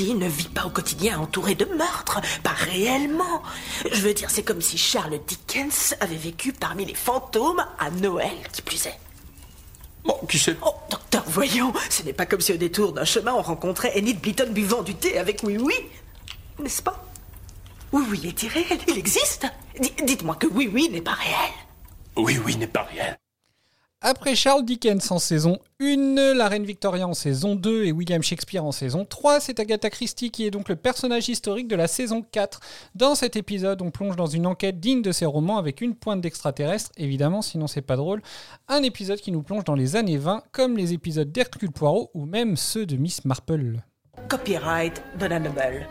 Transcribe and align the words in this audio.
Ne 0.00 0.26
vit 0.28 0.48
pas 0.48 0.64
au 0.64 0.70
quotidien 0.70 1.18
entourée 1.20 1.54
de 1.54 1.66
meurtres, 1.66 2.20
pas 2.42 2.50
réellement. 2.56 3.42
Je 3.92 4.00
veux 4.00 4.14
dire, 4.14 4.30
c'est 4.30 4.42
comme 4.42 4.60
si 4.62 4.78
Charles 4.78 5.18
Dickens 5.26 5.94
avait 6.00 6.16
vécu 6.16 6.52
parmi 6.54 6.84
les 6.86 6.94
fantômes 6.94 7.62
à 7.78 7.90
Noël, 7.90 8.32
qui 8.52 8.62
plus 8.62 8.86
est. 8.86 8.98
Bon, 10.04 10.16
qui 10.28 10.38
sait? 10.38 10.56
Oh, 10.64 10.72
docteur, 10.90 11.22
voyons, 11.26 11.72
ce 11.90 12.02
n'est 12.02 12.14
pas 12.14 12.24
comme 12.24 12.40
si 12.40 12.52
au 12.52 12.56
détour 12.56 12.92
d'un 12.94 13.04
chemin 13.04 13.34
on 13.34 13.42
rencontrait 13.42 13.92
Enid 13.98 14.18
Blyton 14.20 14.50
buvant 14.52 14.82
du 14.82 14.94
thé 14.94 15.18
avec 15.18 15.40
Oui 15.42 15.58
Oui, 15.58 15.74
n'est-ce 16.58 16.80
pas? 16.82 17.04
Oui 17.92 18.02
Oui 18.10 18.20
est 18.26 18.42
irréel, 18.42 18.78
il 18.88 18.96
existe 18.96 19.46
D- 19.78 19.92
Dites-moi 20.04 20.36
que 20.36 20.46
Oui 20.46 20.70
Oui 20.72 20.88
n'est 20.90 21.02
pas 21.02 21.12
réel. 21.12 21.52
Oui, 22.16 22.38
oui, 22.44 22.56
n'est 22.56 22.66
pas 22.66 22.84
réel. 22.84 23.18
Après 24.02 24.34
Charles 24.34 24.64
Dickens 24.64 25.10
en 25.10 25.18
saison 25.18 25.58
1, 25.78 26.32
la 26.32 26.48
Reine 26.48 26.64
Victoria 26.64 27.06
en 27.06 27.12
saison 27.12 27.54
2 27.54 27.84
et 27.84 27.92
William 27.92 28.22
Shakespeare 28.22 28.64
en 28.64 28.72
saison 28.72 29.04
3, 29.04 29.40
c'est 29.40 29.60
Agatha 29.60 29.90
Christie 29.90 30.30
qui 30.30 30.46
est 30.46 30.50
donc 30.50 30.70
le 30.70 30.76
personnage 30.76 31.28
historique 31.28 31.68
de 31.68 31.76
la 31.76 31.86
saison 31.86 32.22
4. 32.22 32.60
Dans 32.94 33.14
cet 33.14 33.36
épisode, 33.36 33.82
on 33.82 33.90
plonge 33.90 34.16
dans 34.16 34.24
une 34.24 34.46
enquête 34.46 34.80
digne 34.80 35.02
de 35.02 35.12
ses 35.12 35.26
romans 35.26 35.58
avec 35.58 35.82
une 35.82 35.94
pointe 35.94 36.22
d'extraterrestre, 36.22 36.92
évidemment, 36.96 37.42
sinon 37.42 37.66
c'est 37.66 37.82
pas 37.82 37.96
drôle. 37.96 38.22
Un 38.68 38.82
épisode 38.82 39.20
qui 39.20 39.32
nous 39.32 39.42
plonge 39.42 39.64
dans 39.64 39.74
les 39.74 39.96
années 39.96 40.16
20, 40.16 40.44
comme 40.50 40.78
les 40.78 40.94
épisodes 40.94 41.30
d'Hercule 41.30 41.70
Poirot 41.70 42.10
ou 42.14 42.24
même 42.24 42.56
ceux 42.56 42.86
de 42.86 42.96
Miss 42.96 43.26
Marple. 43.26 43.82
Copyright 44.30 45.02
Noble. 45.20 45.86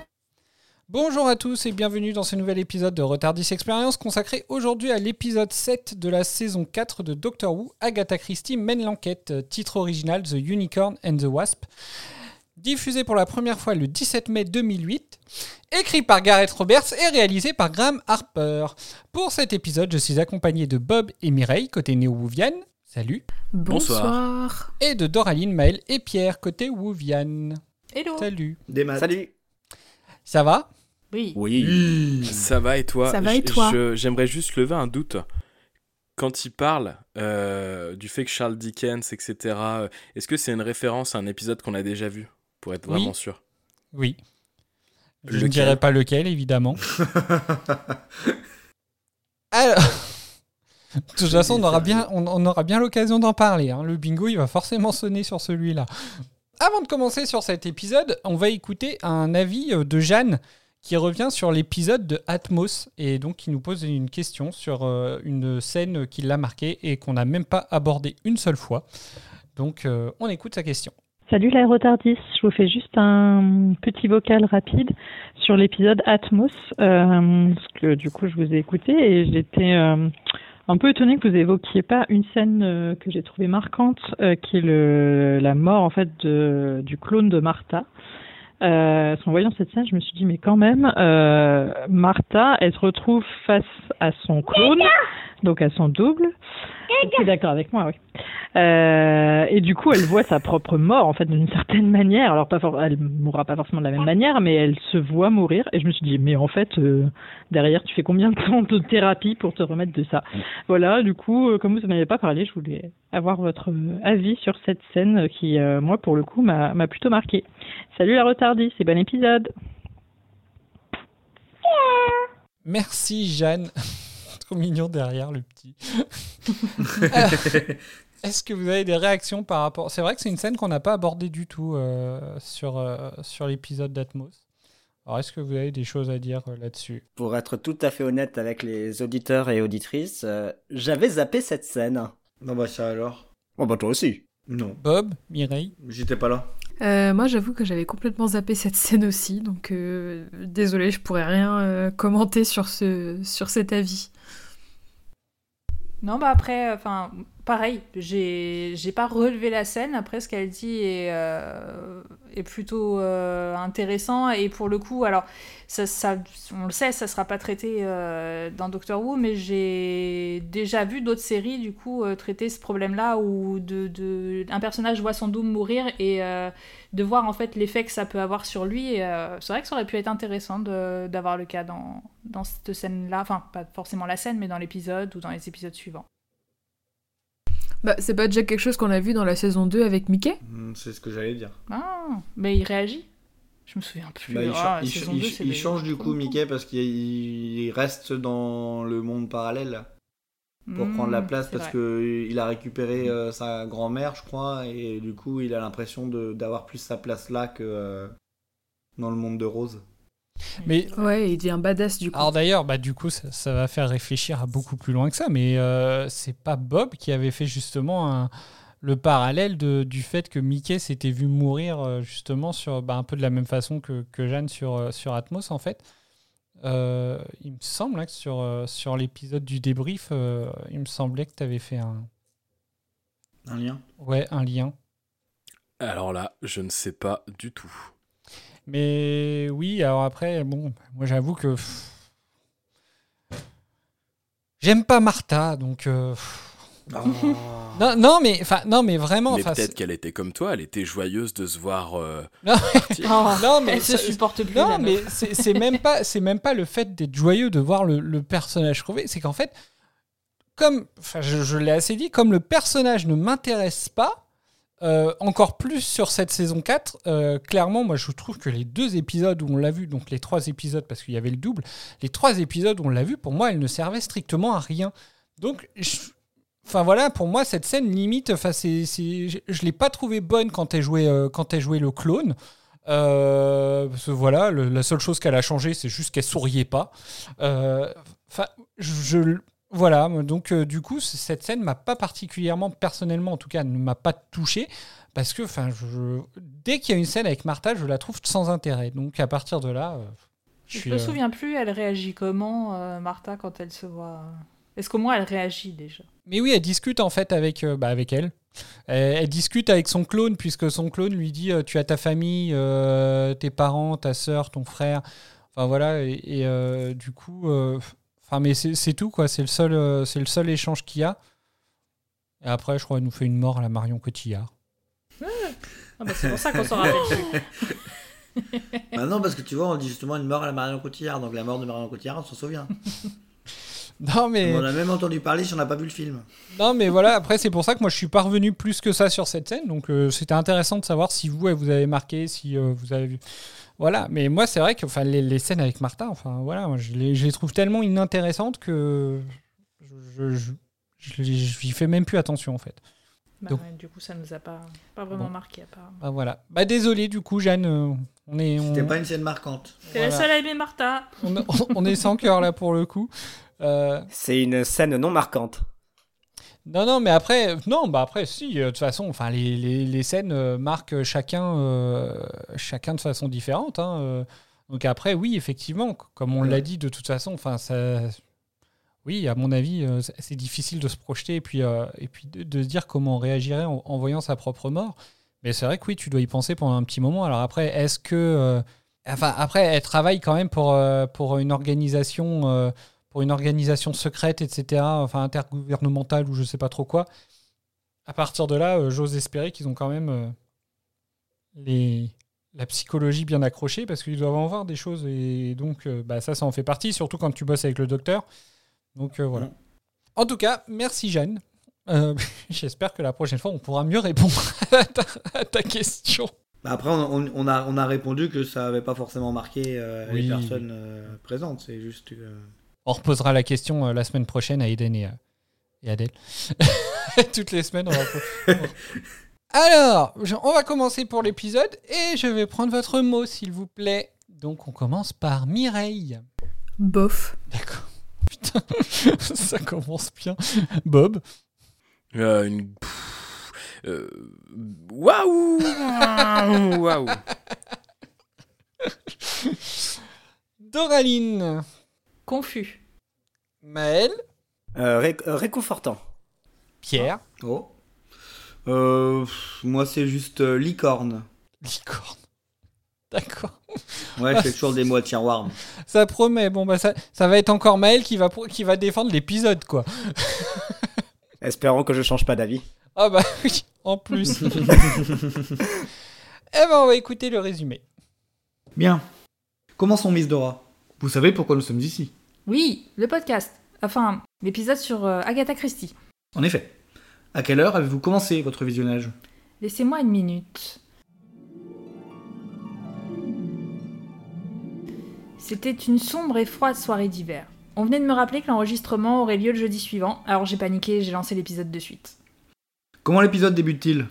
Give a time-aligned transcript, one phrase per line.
[0.91, 4.97] Bonjour à tous et bienvenue dans ce nouvel épisode de Retardis Experience consacré aujourd'hui à
[4.97, 7.71] l'épisode 7 de la saison 4 de Doctor Who.
[7.79, 11.65] Agatha Christie mène l'enquête, titre original The Unicorn and the Wasp.
[12.57, 15.19] Diffusé pour la première fois le 17 mai 2008,
[15.79, 18.65] écrit par Gareth Roberts et réalisé par Graham Harper.
[19.11, 22.63] Pour cet épisode, je suis accompagné de Bob et Mireille côté néo-wouviane.
[22.83, 23.23] Salut.
[23.53, 24.73] Bonsoir.
[24.81, 27.53] Et de Doraline, Maël et Pierre côté wouviane.
[27.93, 28.17] Hello.
[28.17, 28.57] Salut.
[28.67, 28.87] Des.
[28.97, 29.35] Salut
[30.25, 30.71] Ça va?
[31.13, 31.33] Oui.
[31.35, 32.25] Oui.
[32.25, 35.17] Ça va et toi Ça va et toi J'aimerais juste lever un doute.
[36.15, 40.61] Quand il parle euh, du fait que Charles Dickens, etc., euh, est-ce que c'est une
[40.61, 42.27] référence à un épisode qu'on a déjà vu
[42.59, 42.95] Pour être Oui.
[42.95, 43.41] vraiment sûr?
[43.93, 44.17] Oui.
[45.25, 46.75] Je ne dirai pas lequel, évidemment.
[49.51, 49.77] Alors,
[50.95, 53.71] de toute façon, on aura bien, on, on aura bien l'occasion d'en parler.
[53.71, 53.83] hein.
[53.83, 55.85] Le bingo, il va forcément sonner sur celui-là.
[56.59, 60.39] Avant de commencer sur cet épisode, on va écouter un avis euh, de Jeanne
[60.81, 65.19] qui revient sur l'épisode de Atmos et donc qui nous pose une question sur euh,
[65.23, 68.83] une scène qui l'a marqué et qu'on n'a même pas abordée une seule fois.
[69.57, 70.93] Donc, euh, on écoute sa question.
[71.29, 74.89] Salut la retardis, je vous fais juste un petit vocal rapide
[75.35, 80.77] sur l'épisode Atmos, euh, parce que du coup je vous ai écouté et j'étais un
[80.79, 83.99] peu étonnée que vous évoquiez pas une scène que j'ai trouvée marquante,
[84.41, 87.85] qui est le, la mort en fait du clone de Martha.
[88.61, 92.73] Euh, en voyant cette scène, je me suis dit mais quand même, euh, Martha, elle
[92.73, 93.63] se retrouve face
[93.99, 94.81] à son clone,
[95.43, 96.27] donc à son double.
[97.15, 97.93] Tu es d'accord avec moi, oui.
[98.55, 102.31] Euh, et du coup, elle voit sa propre mort, en fait, d'une certaine manière.
[102.33, 105.29] Alors, pas for- elle mourra pas forcément de la même manière, mais elle se voit
[105.29, 105.69] mourir.
[105.71, 107.05] Et je me suis dit, mais en fait, euh,
[107.51, 110.23] derrière, tu fais combien de temps de thérapie pour te remettre de ça?
[110.67, 113.71] Voilà, du coup, euh, comme vous n'en avez pas parlé, je voulais avoir votre
[114.03, 117.43] avis sur cette scène qui, moi, pour le coup, m'a m'a plutôt marqué.
[117.97, 119.49] Salut la retardie, c'est bon épisode.
[122.65, 123.69] Merci Jeanne.
[124.49, 125.75] Trop mignon derrière le petit.
[127.13, 127.31] Alors,
[128.23, 130.69] Est-ce que vous avez des réactions par rapport C'est vrai que c'est une scène qu'on
[130.69, 134.47] n'a pas abordée du tout euh, sur, euh, sur l'épisode d'Atmos.
[135.05, 137.03] Alors est-ce que vous avez des choses à dire euh, là-dessus?
[137.13, 141.63] Pour être tout à fait honnête avec les auditeurs et auditrices, euh, j'avais zappé cette
[141.63, 142.09] scène.
[142.41, 143.31] Non bah ça alors?
[143.55, 144.23] Bon bah toi aussi.
[144.47, 145.75] Non, Bob, Mireille?
[145.89, 146.47] J'étais pas là.
[146.81, 151.25] Euh, moi, j'avoue que j'avais complètement zappé cette scène aussi, donc euh, désolée, je pourrais
[151.25, 154.11] rien euh, commenter sur, ce, sur cet avis.
[156.01, 157.11] Non, bah après, enfin,
[157.45, 159.95] pareil, j'ai j'ai pas relevé la scène.
[159.95, 162.01] Après, ce qu'elle dit est, euh,
[162.35, 164.29] est plutôt euh, intéressant.
[164.29, 165.23] Et pour le coup, alors,
[165.67, 166.17] ça,
[166.53, 171.01] on le sait, ça sera pas traité euh, dans Doctor Who, mais j'ai déjà vu
[171.01, 175.27] d'autres séries, du coup, euh, traiter ce problème-là où de, de, un personnage voit son
[175.27, 176.21] Doom mourir et
[176.93, 178.95] de voir en fait l'effet que ça peut avoir sur lui.
[178.95, 183.21] C'est vrai que ça aurait pu être intéressant d'avoir le cas dans, dans cette scène-là.
[183.21, 186.05] Enfin, pas forcément la scène, mais dans l'épisode ou dans les épisodes suivants.
[187.83, 190.37] Bah, c'est pas déjà quelque chose qu'on a vu dans la saison 2 avec Mickey?
[190.51, 191.51] Hmm, C'est ce que j'allais dire.
[191.69, 193.05] Ah, mais il réagit
[193.65, 194.33] Je me souviens plus.
[194.33, 195.83] Bah, il, Ah, cha- la il saison cha- il 2, ch- c'est il des- change
[195.83, 199.83] du coup Mickey parce qu'il il reste dans le monde parallèle
[200.75, 201.71] pour Hmm, prendre la place parce vrai.
[201.73, 206.05] que il a récupéré euh, sa grand-mère je crois et du coup il a l'impression
[206.07, 208.07] de- d'avoir plus sa place là que euh,
[208.97, 209.81] dans le monde de Rose.
[210.65, 212.17] Mais Ouais, il devient badass du coup.
[212.17, 215.15] alors d'ailleurs, bah du coup, ça, ça va faire réfléchir à beaucoup plus loin que
[215.15, 215.29] ça.
[215.29, 218.29] Mais euh, c'est pas Bob qui avait fait justement un-
[218.81, 223.03] le parallèle de, du fait que Mickey s'était vu mourir euh, justement sur bah, un
[223.03, 225.83] peu de la même façon que, que Jeanne sur, euh, sur Atmos en fait.
[226.65, 231.25] Euh, il me semble hein, que sur, sur l'épisode du débrief, euh, il me semblait
[231.27, 232.07] que tu avais fait un,
[233.47, 233.81] Un lien?
[233.97, 234.73] ouais, un lien.
[235.79, 237.91] Alors là, je ne sais pas du tout.
[238.69, 241.55] Mais oui, alors après, bon, moi j'avoue que.
[244.59, 245.87] J'aime pas Martha, donc.
[245.87, 246.13] euh,
[247.79, 249.37] Non, non, mais, enfin, non, mais vraiment.
[249.37, 252.55] mais peut-être qu'elle était comme toi, elle était joyeuse de se voir euh, Non.
[252.73, 253.05] partir.
[253.09, 254.55] Oh, Non, mais elle se ça- supporte plus.
[254.55, 257.99] Non, mais c'est même pas, c'est même pas le fait d'être joyeux de voir le,
[257.99, 259.07] le personnage crever.
[259.07, 259.53] C'est qu'en fait,
[260.57, 264.28] comme, enfin, je, je l'ai assez dit, comme le personnage ne m'intéresse pas,
[264.81, 268.95] euh, encore plus sur cette saison 4, euh, clairement, moi, je trouve que les deux
[268.95, 271.63] épisodes où on l'a vu, donc les trois épisodes parce qu'il y avait le double,
[272.01, 274.91] les trois épisodes où on l'a vu, pour moi, elles ne servaient strictement à rien.
[275.39, 275.69] Donc,
[276.67, 280.51] Enfin voilà, pour moi cette scène limite, enfin c'est, je, je l'ai pas trouvée bonne
[280.51, 282.35] quand elle jouait euh, quand elle jouait le clone.
[282.85, 286.91] Parce que voilà, la seule chose qu'elle a changé, c'est juste qu'elle souriait pas.
[287.39, 288.45] Enfin,
[288.77, 289.37] je-
[289.71, 293.77] voilà, donc euh, du coup, cette scène m'a pas particulièrement, personnellement en tout cas, ne
[293.77, 294.67] m'a pas touché
[295.13, 298.19] parce que, enfin, je- dès qu'il y a une scène avec Martha, je la trouve
[298.23, 298.89] sans intérêt.
[298.91, 300.05] Donc à partir de là, euh,
[300.65, 300.89] je Je suis.
[300.89, 304.23] me euh, souviens plus, elle réagit comment, Martha, quand elle se voit.
[304.75, 306.03] Est-ce qu'au moins elle réagit déjà?
[306.25, 308.31] Mais oui, elle discute en fait avec, bah, avec elle.
[308.87, 312.55] Elle, elle discute avec son clone, puisque son clone lui dit Tu as ta famille,
[313.39, 315.01] tes parents, ta sœur, ton frère.
[315.55, 317.47] Enfin voilà, et, et, du coup.
[318.29, 319.27] Enfin, mais c'est tout, quoi.
[319.27, 321.17] C'est le, seul, euh, c'est le seul échange qu'il y a.
[322.45, 324.53] Et après, je crois, elle nous fait une mort à la Marion Cotillard.
[325.21, 325.25] ah
[326.05, 327.41] bah, C'est pour ça qu'on s'en rappelle plus.
[328.95, 331.19] Bah non, parce que tu vois, on dit justement une mort à la Marion Cotillard.
[331.19, 332.67] Donc la mort de Marion Cotillard, on s'en souvient.
[333.99, 334.55] Non, mais.
[334.55, 336.21] On en a même entendu parler si on n'a pas vu le film.
[336.57, 338.93] Non, mais voilà, après, c'est pour ça que moi, je suis pas revenu plus que
[338.93, 339.67] ça sur cette scène.
[339.67, 342.93] Donc, euh, c'était intéressant de savoir si vous, elle vous avez marqué, si euh, vous
[342.93, 343.19] avez vu.
[343.79, 346.77] Voilà, mais moi, c'est vrai que enfin, les, les scènes avec Martha, enfin, voilà, moi,
[346.77, 349.19] je, les, je les trouve tellement inintéressantes que
[349.81, 350.35] je, je,
[350.97, 352.75] je, je- j'y fais même plus attention, en fait.
[353.41, 354.59] Bah Donc- ouais, du coup, ça nous a pas,
[354.95, 355.29] pas vraiment Bon.
[355.29, 355.95] marqué, apparemment.
[356.01, 356.43] Bah, voilà.
[356.49, 357.93] Bah, désolé, du coup, Jeanne, euh,
[358.27, 358.59] on est.
[358.59, 359.77] On, C'était pas une scène marquante.
[359.93, 360.23] T'es la Voilà.
[360.23, 361.03] seule à aimer Martha.
[361.23, 361.35] on,
[361.75, 363.09] on est sans cœur, là, pour le coup.
[363.61, 365.61] Euh, C'est une scène non marquante.
[366.71, 369.85] Non, non, mais après, non, bah après, si, euh, de toute façon, enfin, les, les,
[369.85, 372.13] les scènes euh, marquent chacun, euh,
[372.57, 373.79] chacun de façon différente.
[373.79, 374.23] hein, euh.
[374.69, 378.01] donc après, oui, effectivement, comme on l'a dit, de toute façon, enfin, ça,
[379.05, 382.43] oui, à mon avis, euh, c'est- difficile de se projeter et puis, et puis de,
[382.43, 384.95] de se dire comment on réagirait en, en voyant sa propre mort.
[385.43, 387.23] Mais c'est vrai que oui, tu dois y penser pendant un petit moment.
[387.25, 388.61] Alors après, est-ce que,
[389.07, 390.77] enfin, après, elle travaille quand même pour,
[391.13, 392.71] pour une organisation.
[393.09, 397.05] Pour une organisation secrète, etc., enfin intergouvernementale ou je sais pas trop quoi.
[398.05, 400.27] À partir de là, euh, j'ose espérer qu'ils ont quand même euh,
[401.55, 402.09] les,
[402.53, 406.21] la psychologie bien accrochée parce qu'ils doivent en voir des choses et donc euh, bah,
[406.21, 408.25] ça, ça en fait partie, surtout quand tu bosses avec le docteur.
[408.95, 409.47] Donc voilà.
[409.47, 409.53] Mm.
[410.15, 411.39] En tout cas, merci Jeanne.
[412.49, 414.39] J'espère que la prochaine fois, on pourra mieux répondre
[414.71, 415.03] à ta,
[415.33, 416.29] à ta question.
[416.63, 419.81] Bah après, on, a, on a répondu que ça avait pas forcément marqué
[420.11, 420.23] Oui.
[420.23, 421.61] les personnes présentes.
[421.61, 422.37] C'est juste que.
[422.89, 425.09] On reposera la question euh, la semaine prochaine à Eden et, euh,
[425.83, 426.09] et Adèle.
[427.33, 428.53] Toutes les semaines, on va.
[429.53, 434.11] Alors, on va commencer pour l'épisode et je vais prendre votre mot, s'il vous plaît.
[434.27, 436.19] Donc, on commence par Mireille.
[436.79, 437.37] Bof.
[437.51, 437.87] D'accord.
[438.27, 438.61] Putain,
[439.35, 440.35] ça commence bien.
[440.83, 441.21] Bob.
[442.15, 442.73] Euh, une...
[444.91, 445.59] Waouh
[446.79, 447.05] Waouh
[450.59, 451.61] Doraline.
[452.25, 452.78] Confus.
[453.63, 454.11] Maël.
[454.77, 455.97] Euh, ré- euh, réconfortant.
[456.81, 457.19] Pierre.
[457.43, 457.69] Oh.
[458.67, 461.23] Euh, pff, moi, c'est juste euh, licorne.
[461.61, 462.17] Licorne.
[463.11, 463.59] D'accord.
[464.19, 465.43] Ouais, je fais toujours des mots à tiroir.
[465.45, 465.51] moi.
[465.87, 466.49] Ça promet.
[466.49, 469.65] Bon, bah, ça, ça va être encore Maël qui va, pro- qui va défendre l'épisode,
[469.65, 469.83] quoi.
[471.41, 472.61] Espérons que je change pas d'avis.
[472.95, 474.43] Ah, bah oui, en plus.
[474.43, 474.49] eh
[476.53, 477.81] ben, on va écouter le résumé.
[478.75, 479.01] Bien.
[479.77, 480.61] Commençons, Miss Dora?
[480.99, 482.11] Vous savez pourquoi nous sommes ici
[482.49, 483.53] Oui, le podcast.
[483.83, 485.93] Enfin, l'épisode sur euh, Agatha Christie.
[486.35, 486.73] En effet.
[487.35, 489.11] À quelle heure avez-vous commencé votre visionnage?
[489.61, 490.79] Laissez-moi une minute.
[495.37, 497.45] C'était une sombre et froide soirée d'hiver.
[497.75, 500.97] On venait de me rappeler que l'enregistrement aurait lieu le jeudi suivant, alors j'ai paniqué
[500.97, 502.17] et j'ai lancé l'épisode de suite.
[503.03, 504.07] Comment l'épisode débute-t-il?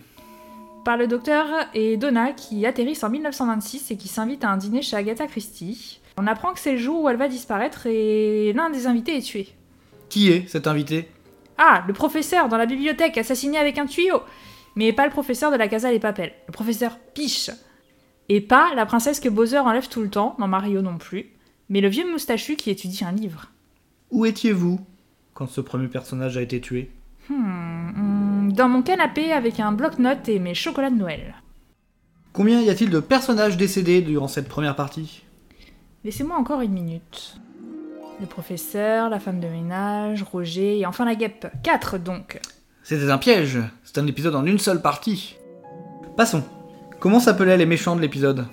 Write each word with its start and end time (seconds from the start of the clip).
Par 0.85 0.95
le 0.95 1.07
docteur 1.07 1.45
et 1.73 1.97
Donna 1.97 2.31
qui 2.31 2.65
atterrissent 2.65 3.03
en 3.03 3.09
1926 3.09 3.91
et 3.91 3.97
qui 3.97 4.07
s'invitent 4.07 4.45
à 4.45 4.49
un 4.49 4.55
dîner 4.57 4.81
chez 4.81 4.95
Agatha 4.95 5.27
Christie. 5.27 5.99
On 6.21 6.27
apprend 6.27 6.51
que 6.51 6.59
c'est 6.59 6.73
le 6.73 6.77
jour 6.77 7.03
où 7.03 7.07
elle 7.07 7.15
va 7.15 7.29
disparaître 7.29 7.87
et 7.87 8.51
l'un 8.51 8.69
des 8.69 8.87
invités 8.87 9.15
est 9.15 9.21
tué. 9.21 9.47
Qui 10.09 10.29
est 10.29 10.49
cet 10.49 10.67
invité? 10.67 11.09
Ah, 11.57 11.85
le 11.87 11.93
professeur 11.93 12.49
dans 12.49 12.57
la 12.57 12.65
bibliothèque 12.65 13.17
assassiné 13.17 13.57
avec 13.57 13.77
un 13.77 13.85
tuyau 13.85 14.21
Mais 14.75 14.91
pas 14.91 15.05
le 15.05 15.13
professeur 15.13 15.49
de 15.49 15.55
la 15.55 15.69
Casa 15.69 15.89
des 15.89 15.99
Papels, 15.99 16.33
le 16.47 16.51
professeur 16.51 16.97
Piche. 17.13 17.51
Et 18.27 18.41
pas 18.41 18.75
la 18.75 18.85
princesse 18.85 19.21
que 19.21 19.29
Bowser 19.29 19.59
enlève 19.59 19.87
tout 19.87 20.01
le 20.01 20.09
temps, 20.09 20.35
dans 20.39 20.49
Mario 20.49 20.81
non 20.81 20.97
plus, 20.97 21.27
mais 21.69 21.79
le 21.79 21.87
vieux 21.87 22.11
moustachu 22.11 22.57
qui 22.57 22.69
étudie 22.69 23.05
un 23.05 23.13
livre. 23.13 23.45
Où 24.11 24.25
étiez-vous 24.25 24.81
quand 25.33 25.47
ce 25.47 25.61
premier 25.61 25.87
personnage 25.87 26.35
a 26.35 26.41
été 26.41 26.59
tué? 26.59 26.91
Hmm, 27.29 27.35
hmm, 27.95 28.51
dans 28.51 28.67
mon 28.67 28.81
canapé 28.81 29.31
avec 29.31 29.61
un 29.61 29.71
bloc-notes 29.71 30.27
et 30.27 30.39
mes 30.39 30.53
chocolats 30.53 30.89
de 30.89 30.97
Noël. 30.97 31.35
Combien 32.33 32.59
y 32.59 32.69
a-t-il 32.69 32.89
de 32.89 32.99
personnages 32.99 33.55
décédés 33.55 34.01
durant 34.01 34.27
cette 34.27 34.49
première 34.49 34.75
partie? 34.75 35.23
Laissez-moi 36.05 36.37
encore 36.37 36.61
une 36.61 36.71
minute. 36.71 37.35
Le 38.21 38.25
professeur, 38.25 39.09
la 39.09 39.19
femme 39.19 39.41
de 39.41 39.47
ménage, 39.47 40.23
Roger 40.23 40.79
et 40.79 40.85
enfin 40.85 41.03
la 41.03 41.15
guêpe. 41.15 41.47
Quatre 41.61 41.97
donc. 41.97 42.39
C'était 42.83 43.11
un 43.11 43.17
piège. 43.17 43.59
C'est 43.83 43.97
un 43.97 44.07
épisode 44.07 44.35
en 44.35 44.45
une 44.45 44.59
seule 44.59 44.81
partie. 44.81 45.35
Passons. 46.15 46.43
Comment 46.99 47.19
s'appelaient 47.19 47.57
les 47.57 47.65
méchants 47.65 47.97
de 47.97 48.01
l'épisode? 48.01 48.47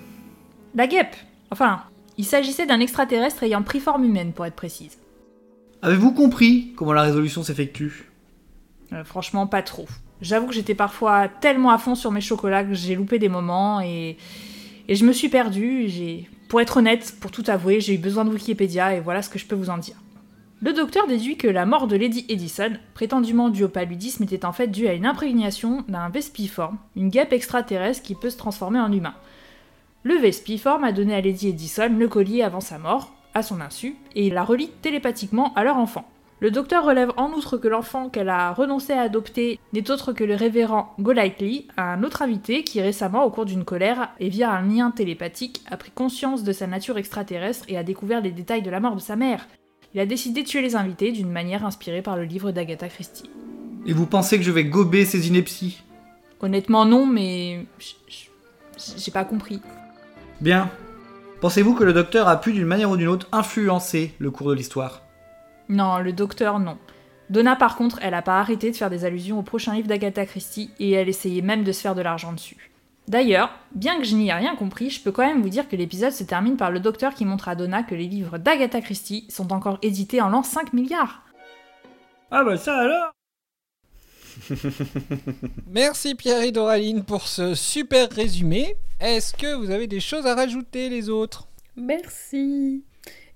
La 0.75 0.87
guêpe. 0.87 1.15
Enfin, 1.49 1.83
il 2.17 2.25
s'agissait 2.25 2.65
d'un 2.65 2.81
extraterrestre 2.81 3.43
ayant 3.43 3.63
pris 3.63 3.79
forme 3.79 4.03
humaine 4.03 4.33
pour 4.33 4.45
être 4.45 4.55
précise. 4.55 4.97
Avez-vous 5.81 6.11
compris 6.11 6.73
comment 6.75 6.93
la 6.93 7.03
résolution 7.03 7.43
s'effectue? 7.43 8.09
Euh, 8.91 9.05
franchement, 9.05 9.47
pas 9.47 9.61
trop. 9.61 9.87
J'avoue 10.21 10.47
que 10.47 10.53
j'étais 10.53 10.75
parfois 10.75 11.29
tellement 11.29 11.71
à 11.71 11.77
fond 11.77 11.95
sur 11.95 12.11
mes 12.11 12.21
chocolats 12.21 12.65
que 12.65 12.73
j'ai 12.73 12.95
loupé 12.95 13.19
des 13.19 13.29
moments 13.29 13.79
et, 13.79 14.17
et 14.87 14.95
je 14.95 15.05
me 15.05 15.13
suis 15.13 15.29
perdue. 15.29 15.87
J'ai, 15.87 16.29
pour 16.47 16.61
être 16.61 16.77
honnête, 16.77 17.15
pour 17.19 17.31
tout 17.31 17.43
avouer, 17.47 17.81
j'ai 17.81 17.95
eu 17.95 17.97
besoin 17.97 18.25
de 18.25 18.29
Wikipédia 18.31 18.95
et 18.95 18.99
voilà 18.99 19.21
ce 19.21 19.29
que 19.29 19.39
je 19.39 19.45
peux 19.45 19.55
vous 19.55 19.69
en 19.69 19.77
dire. 19.77 19.97
Le 20.59 20.73
docteur 20.73 21.05
déduit 21.05 21.37
que 21.37 21.47
la 21.47 21.67
mort 21.67 21.87
de 21.87 21.95
Lady 21.95 22.25
Edison, 22.29 22.71
prétendument 22.95 23.49
due 23.49 23.65
au 23.65 23.69
paludisme, 23.69 24.23
était 24.23 24.43
en 24.43 24.53
fait 24.53 24.67
due 24.67 24.87
à 24.87 24.93
une 24.93 25.05
imprégnation 25.05 25.83
d'un 25.87 26.09
Vespiforme, 26.09 26.79
une 26.95 27.09
guêpe 27.09 27.31
extraterrestre 27.31 28.01
qui 28.01 28.15
peut 28.15 28.31
se 28.31 28.37
transformer 28.37 28.79
en 28.79 28.91
humain. 28.91 29.13
Le 30.03 30.15
Vespiforme 30.15 30.83
a 30.83 30.93
donné 30.93 31.13
à 31.13 31.21
Lady 31.21 31.49
Edison 31.49 31.89
le 31.95 32.07
collier 32.07 32.41
avant 32.41 32.61
sa 32.61 32.79
mort, 32.79 33.13
à 33.35 33.43
son 33.43 33.61
insu, 33.61 33.97
et 34.15 34.25
il 34.27 34.33
la 34.33 34.43
relie 34.43 34.71
télépathiquement 34.81 35.53
à 35.53 35.63
leur 35.63 35.77
enfant. 35.77 36.09
Le 36.39 36.51
docteur 36.51 36.85
relève 36.85 37.11
en 37.17 37.31
outre 37.31 37.57
que 37.57 37.67
l'enfant 37.67 38.09
qu'elle 38.09 38.29
a 38.29 38.53
renoncé 38.53 38.93
à 38.93 39.01
adopter 39.01 39.59
n'est 39.73 39.89
autre 39.89 40.13
que 40.13 40.23
le 40.23 40.35
révérend 40.35 40.93
Golightly, 40.99 41.67
un 41.77 42.03
autre 42.03 42.21
invité 42.21 42.63
qui 42.63 42.79
récemment, 42.79 43.23
au 43.23 43.31
cours 43.31 43.45
d'une 43.45 43.65
colère 43.65 44.09
et 44.19 44.29
via 44.29 44.51
un 44.51 44.61
lien 44.61 44.91
télépathique, 44.91 45.63
a 45.71 45.77
pris 45.77 45.89
conscience 45.89 46.43
de 46.43 46.51
sa 46.51 46.67
nature 46.67 46.99
extraterrestre 46.99 47.65
et 47.69 47.77
a 47.77 47.83
découvert 47.83 48.21
les 48.21 48.29
détails 48.29 48.61
de 48.61 48.69
la 48.69 48.79
mort 48.79 48.95
de 48.95 49.01
sa 49.01 49.15
mère. 49.15 49.47
Il 49.95 49.99
a 49.99 50.05
décidé 50.05 50.43
de 50.43 50.47
tuer 50.47 50.61
les 50.61 50.75
invités 50.75 51.11
d'une 51.11 51.31
manière 51.31 51.65
inspirée 51.65 52.03
par 52.03 52.15
le 52.15 52.23
livre 52.23 52.51
d'Agatha 52.51 52.87
Christie. 52.87 53.31
Et 53.87 53.93
vous 53.93 54.05
pensez 54.05 54.37
que 54.37 54.43
je 54.43 54.51
vais 54.51 54.65
gober 54.65 55.05
ces 55.05 55.27
inepties? 55.27 55.81
Honnêtement 56.39 56.85
non, 56.85 57.07
mais 57.07 57.65
j'ai 58.95 59.11
pas 59.11 59.25
compris. 59.25 59.59
Bien. 60.39 60.69
Pensez-vous 61.41 61.73
que 61.73 61.83
le 61.83 61.93
docteur 61.93 62.27
a 62.27 62.39
pu 62.39 62.53
d'une 62.53 62.65
manière 62.65 62.91
ou 62.91 62.97
d'une 62.97 63.07
autre 63.07 63.27
influencer 63.31 64.13
le 64.19 64.29
cours 64.29 64.49
de 64.49 64.53
l'histoire? 64.53 65.01
Non, 65.69 65.99
le 65.99 66.13
docteur, 66.13 66.59
non. 66.59 66.77
Donna, 67.29 67.55
par 67.55 67.75
contre, 67.75 67.99
elle 68.01 68.13
a 68.13 68.21
pas 68.21 68.39
arrêté 68.39 68.71
de 68.71 68.75
faire 68.75 68.89
des 68.89 69.03
allusions 69.03 69.39
au 69.39 69.43
prochain 69.43 69.73
livre 69.73 69.87
d'Agatha 69.87 70.25
Christie 70.25 70.71
et 70.79 70.91
elle 70.91 71.09
essayait 71.09 71.41
même 71.41 71.63
de 71.63 71.71
se 71.71 71.81
faire 71.81 71.95
de 71.95 72.01
l'argent 72.01 72.31
dessus. 72.31 72.71
D'ailleurs, 73.07 73.51
bien 73.73 73.97
que 73.97 74.03
je 74.05 74.15
n'y 74.15 74.27
ai 74.27 74.33
rien 74.33 74.55
compris, 74.55 74.89
je 74.89 75.01
peux 75.01 75.11
quand 75.11 75.25
même 75.25 75.41
vous 75.41 75.49
dire 75.49 75.69
que 75.69 75.75
l'épisode 75.75 76.11
se 76.11 76.23
termine 76.23 76.57
par 76.57 76.71
le 76.71 76.79
docteur 76.79 77.13
qui 77.13 77.25
montre 77.25 77.47
à 77.47 77.55
Donna 77.55 77.83
que 77.83 77.95
les 77.95 78.07
livres 78.07 78.37
d'Agatha 78.37 78.81
Christie 78.81 79.25
sont 79.29 79.53
encore 79.53 79.77
édités 79.81 80.21
en 80.21 80.29
l'an 80.29 80.43
5 80.43 80.73
milliards. 80.73 81.21
Ah 82.31 82.43
bah 82.43 82.57
ça 82.57 82.77
alors? 82.77 83.11
Merci 85.71 86.15
Pierre 86.15 86.43
et 86.43 86.51
Doraline 86.51 87.03
pour 87.03 87.27
ce 87.27 87.55
super 87.55 88.09
résumé. 88.09 88.75
Est-ce 88.99 89.33
que 89.33 89.55
vous 89.55 89.71
avez 89.71 89.87
des 89.87 90.01
choses 90.01 90.25
à 90.25 90.35
rajouter 90.35 90.89
les 90.89 91.09
autres? 91.09 91.47
Merci. 91.77 92.83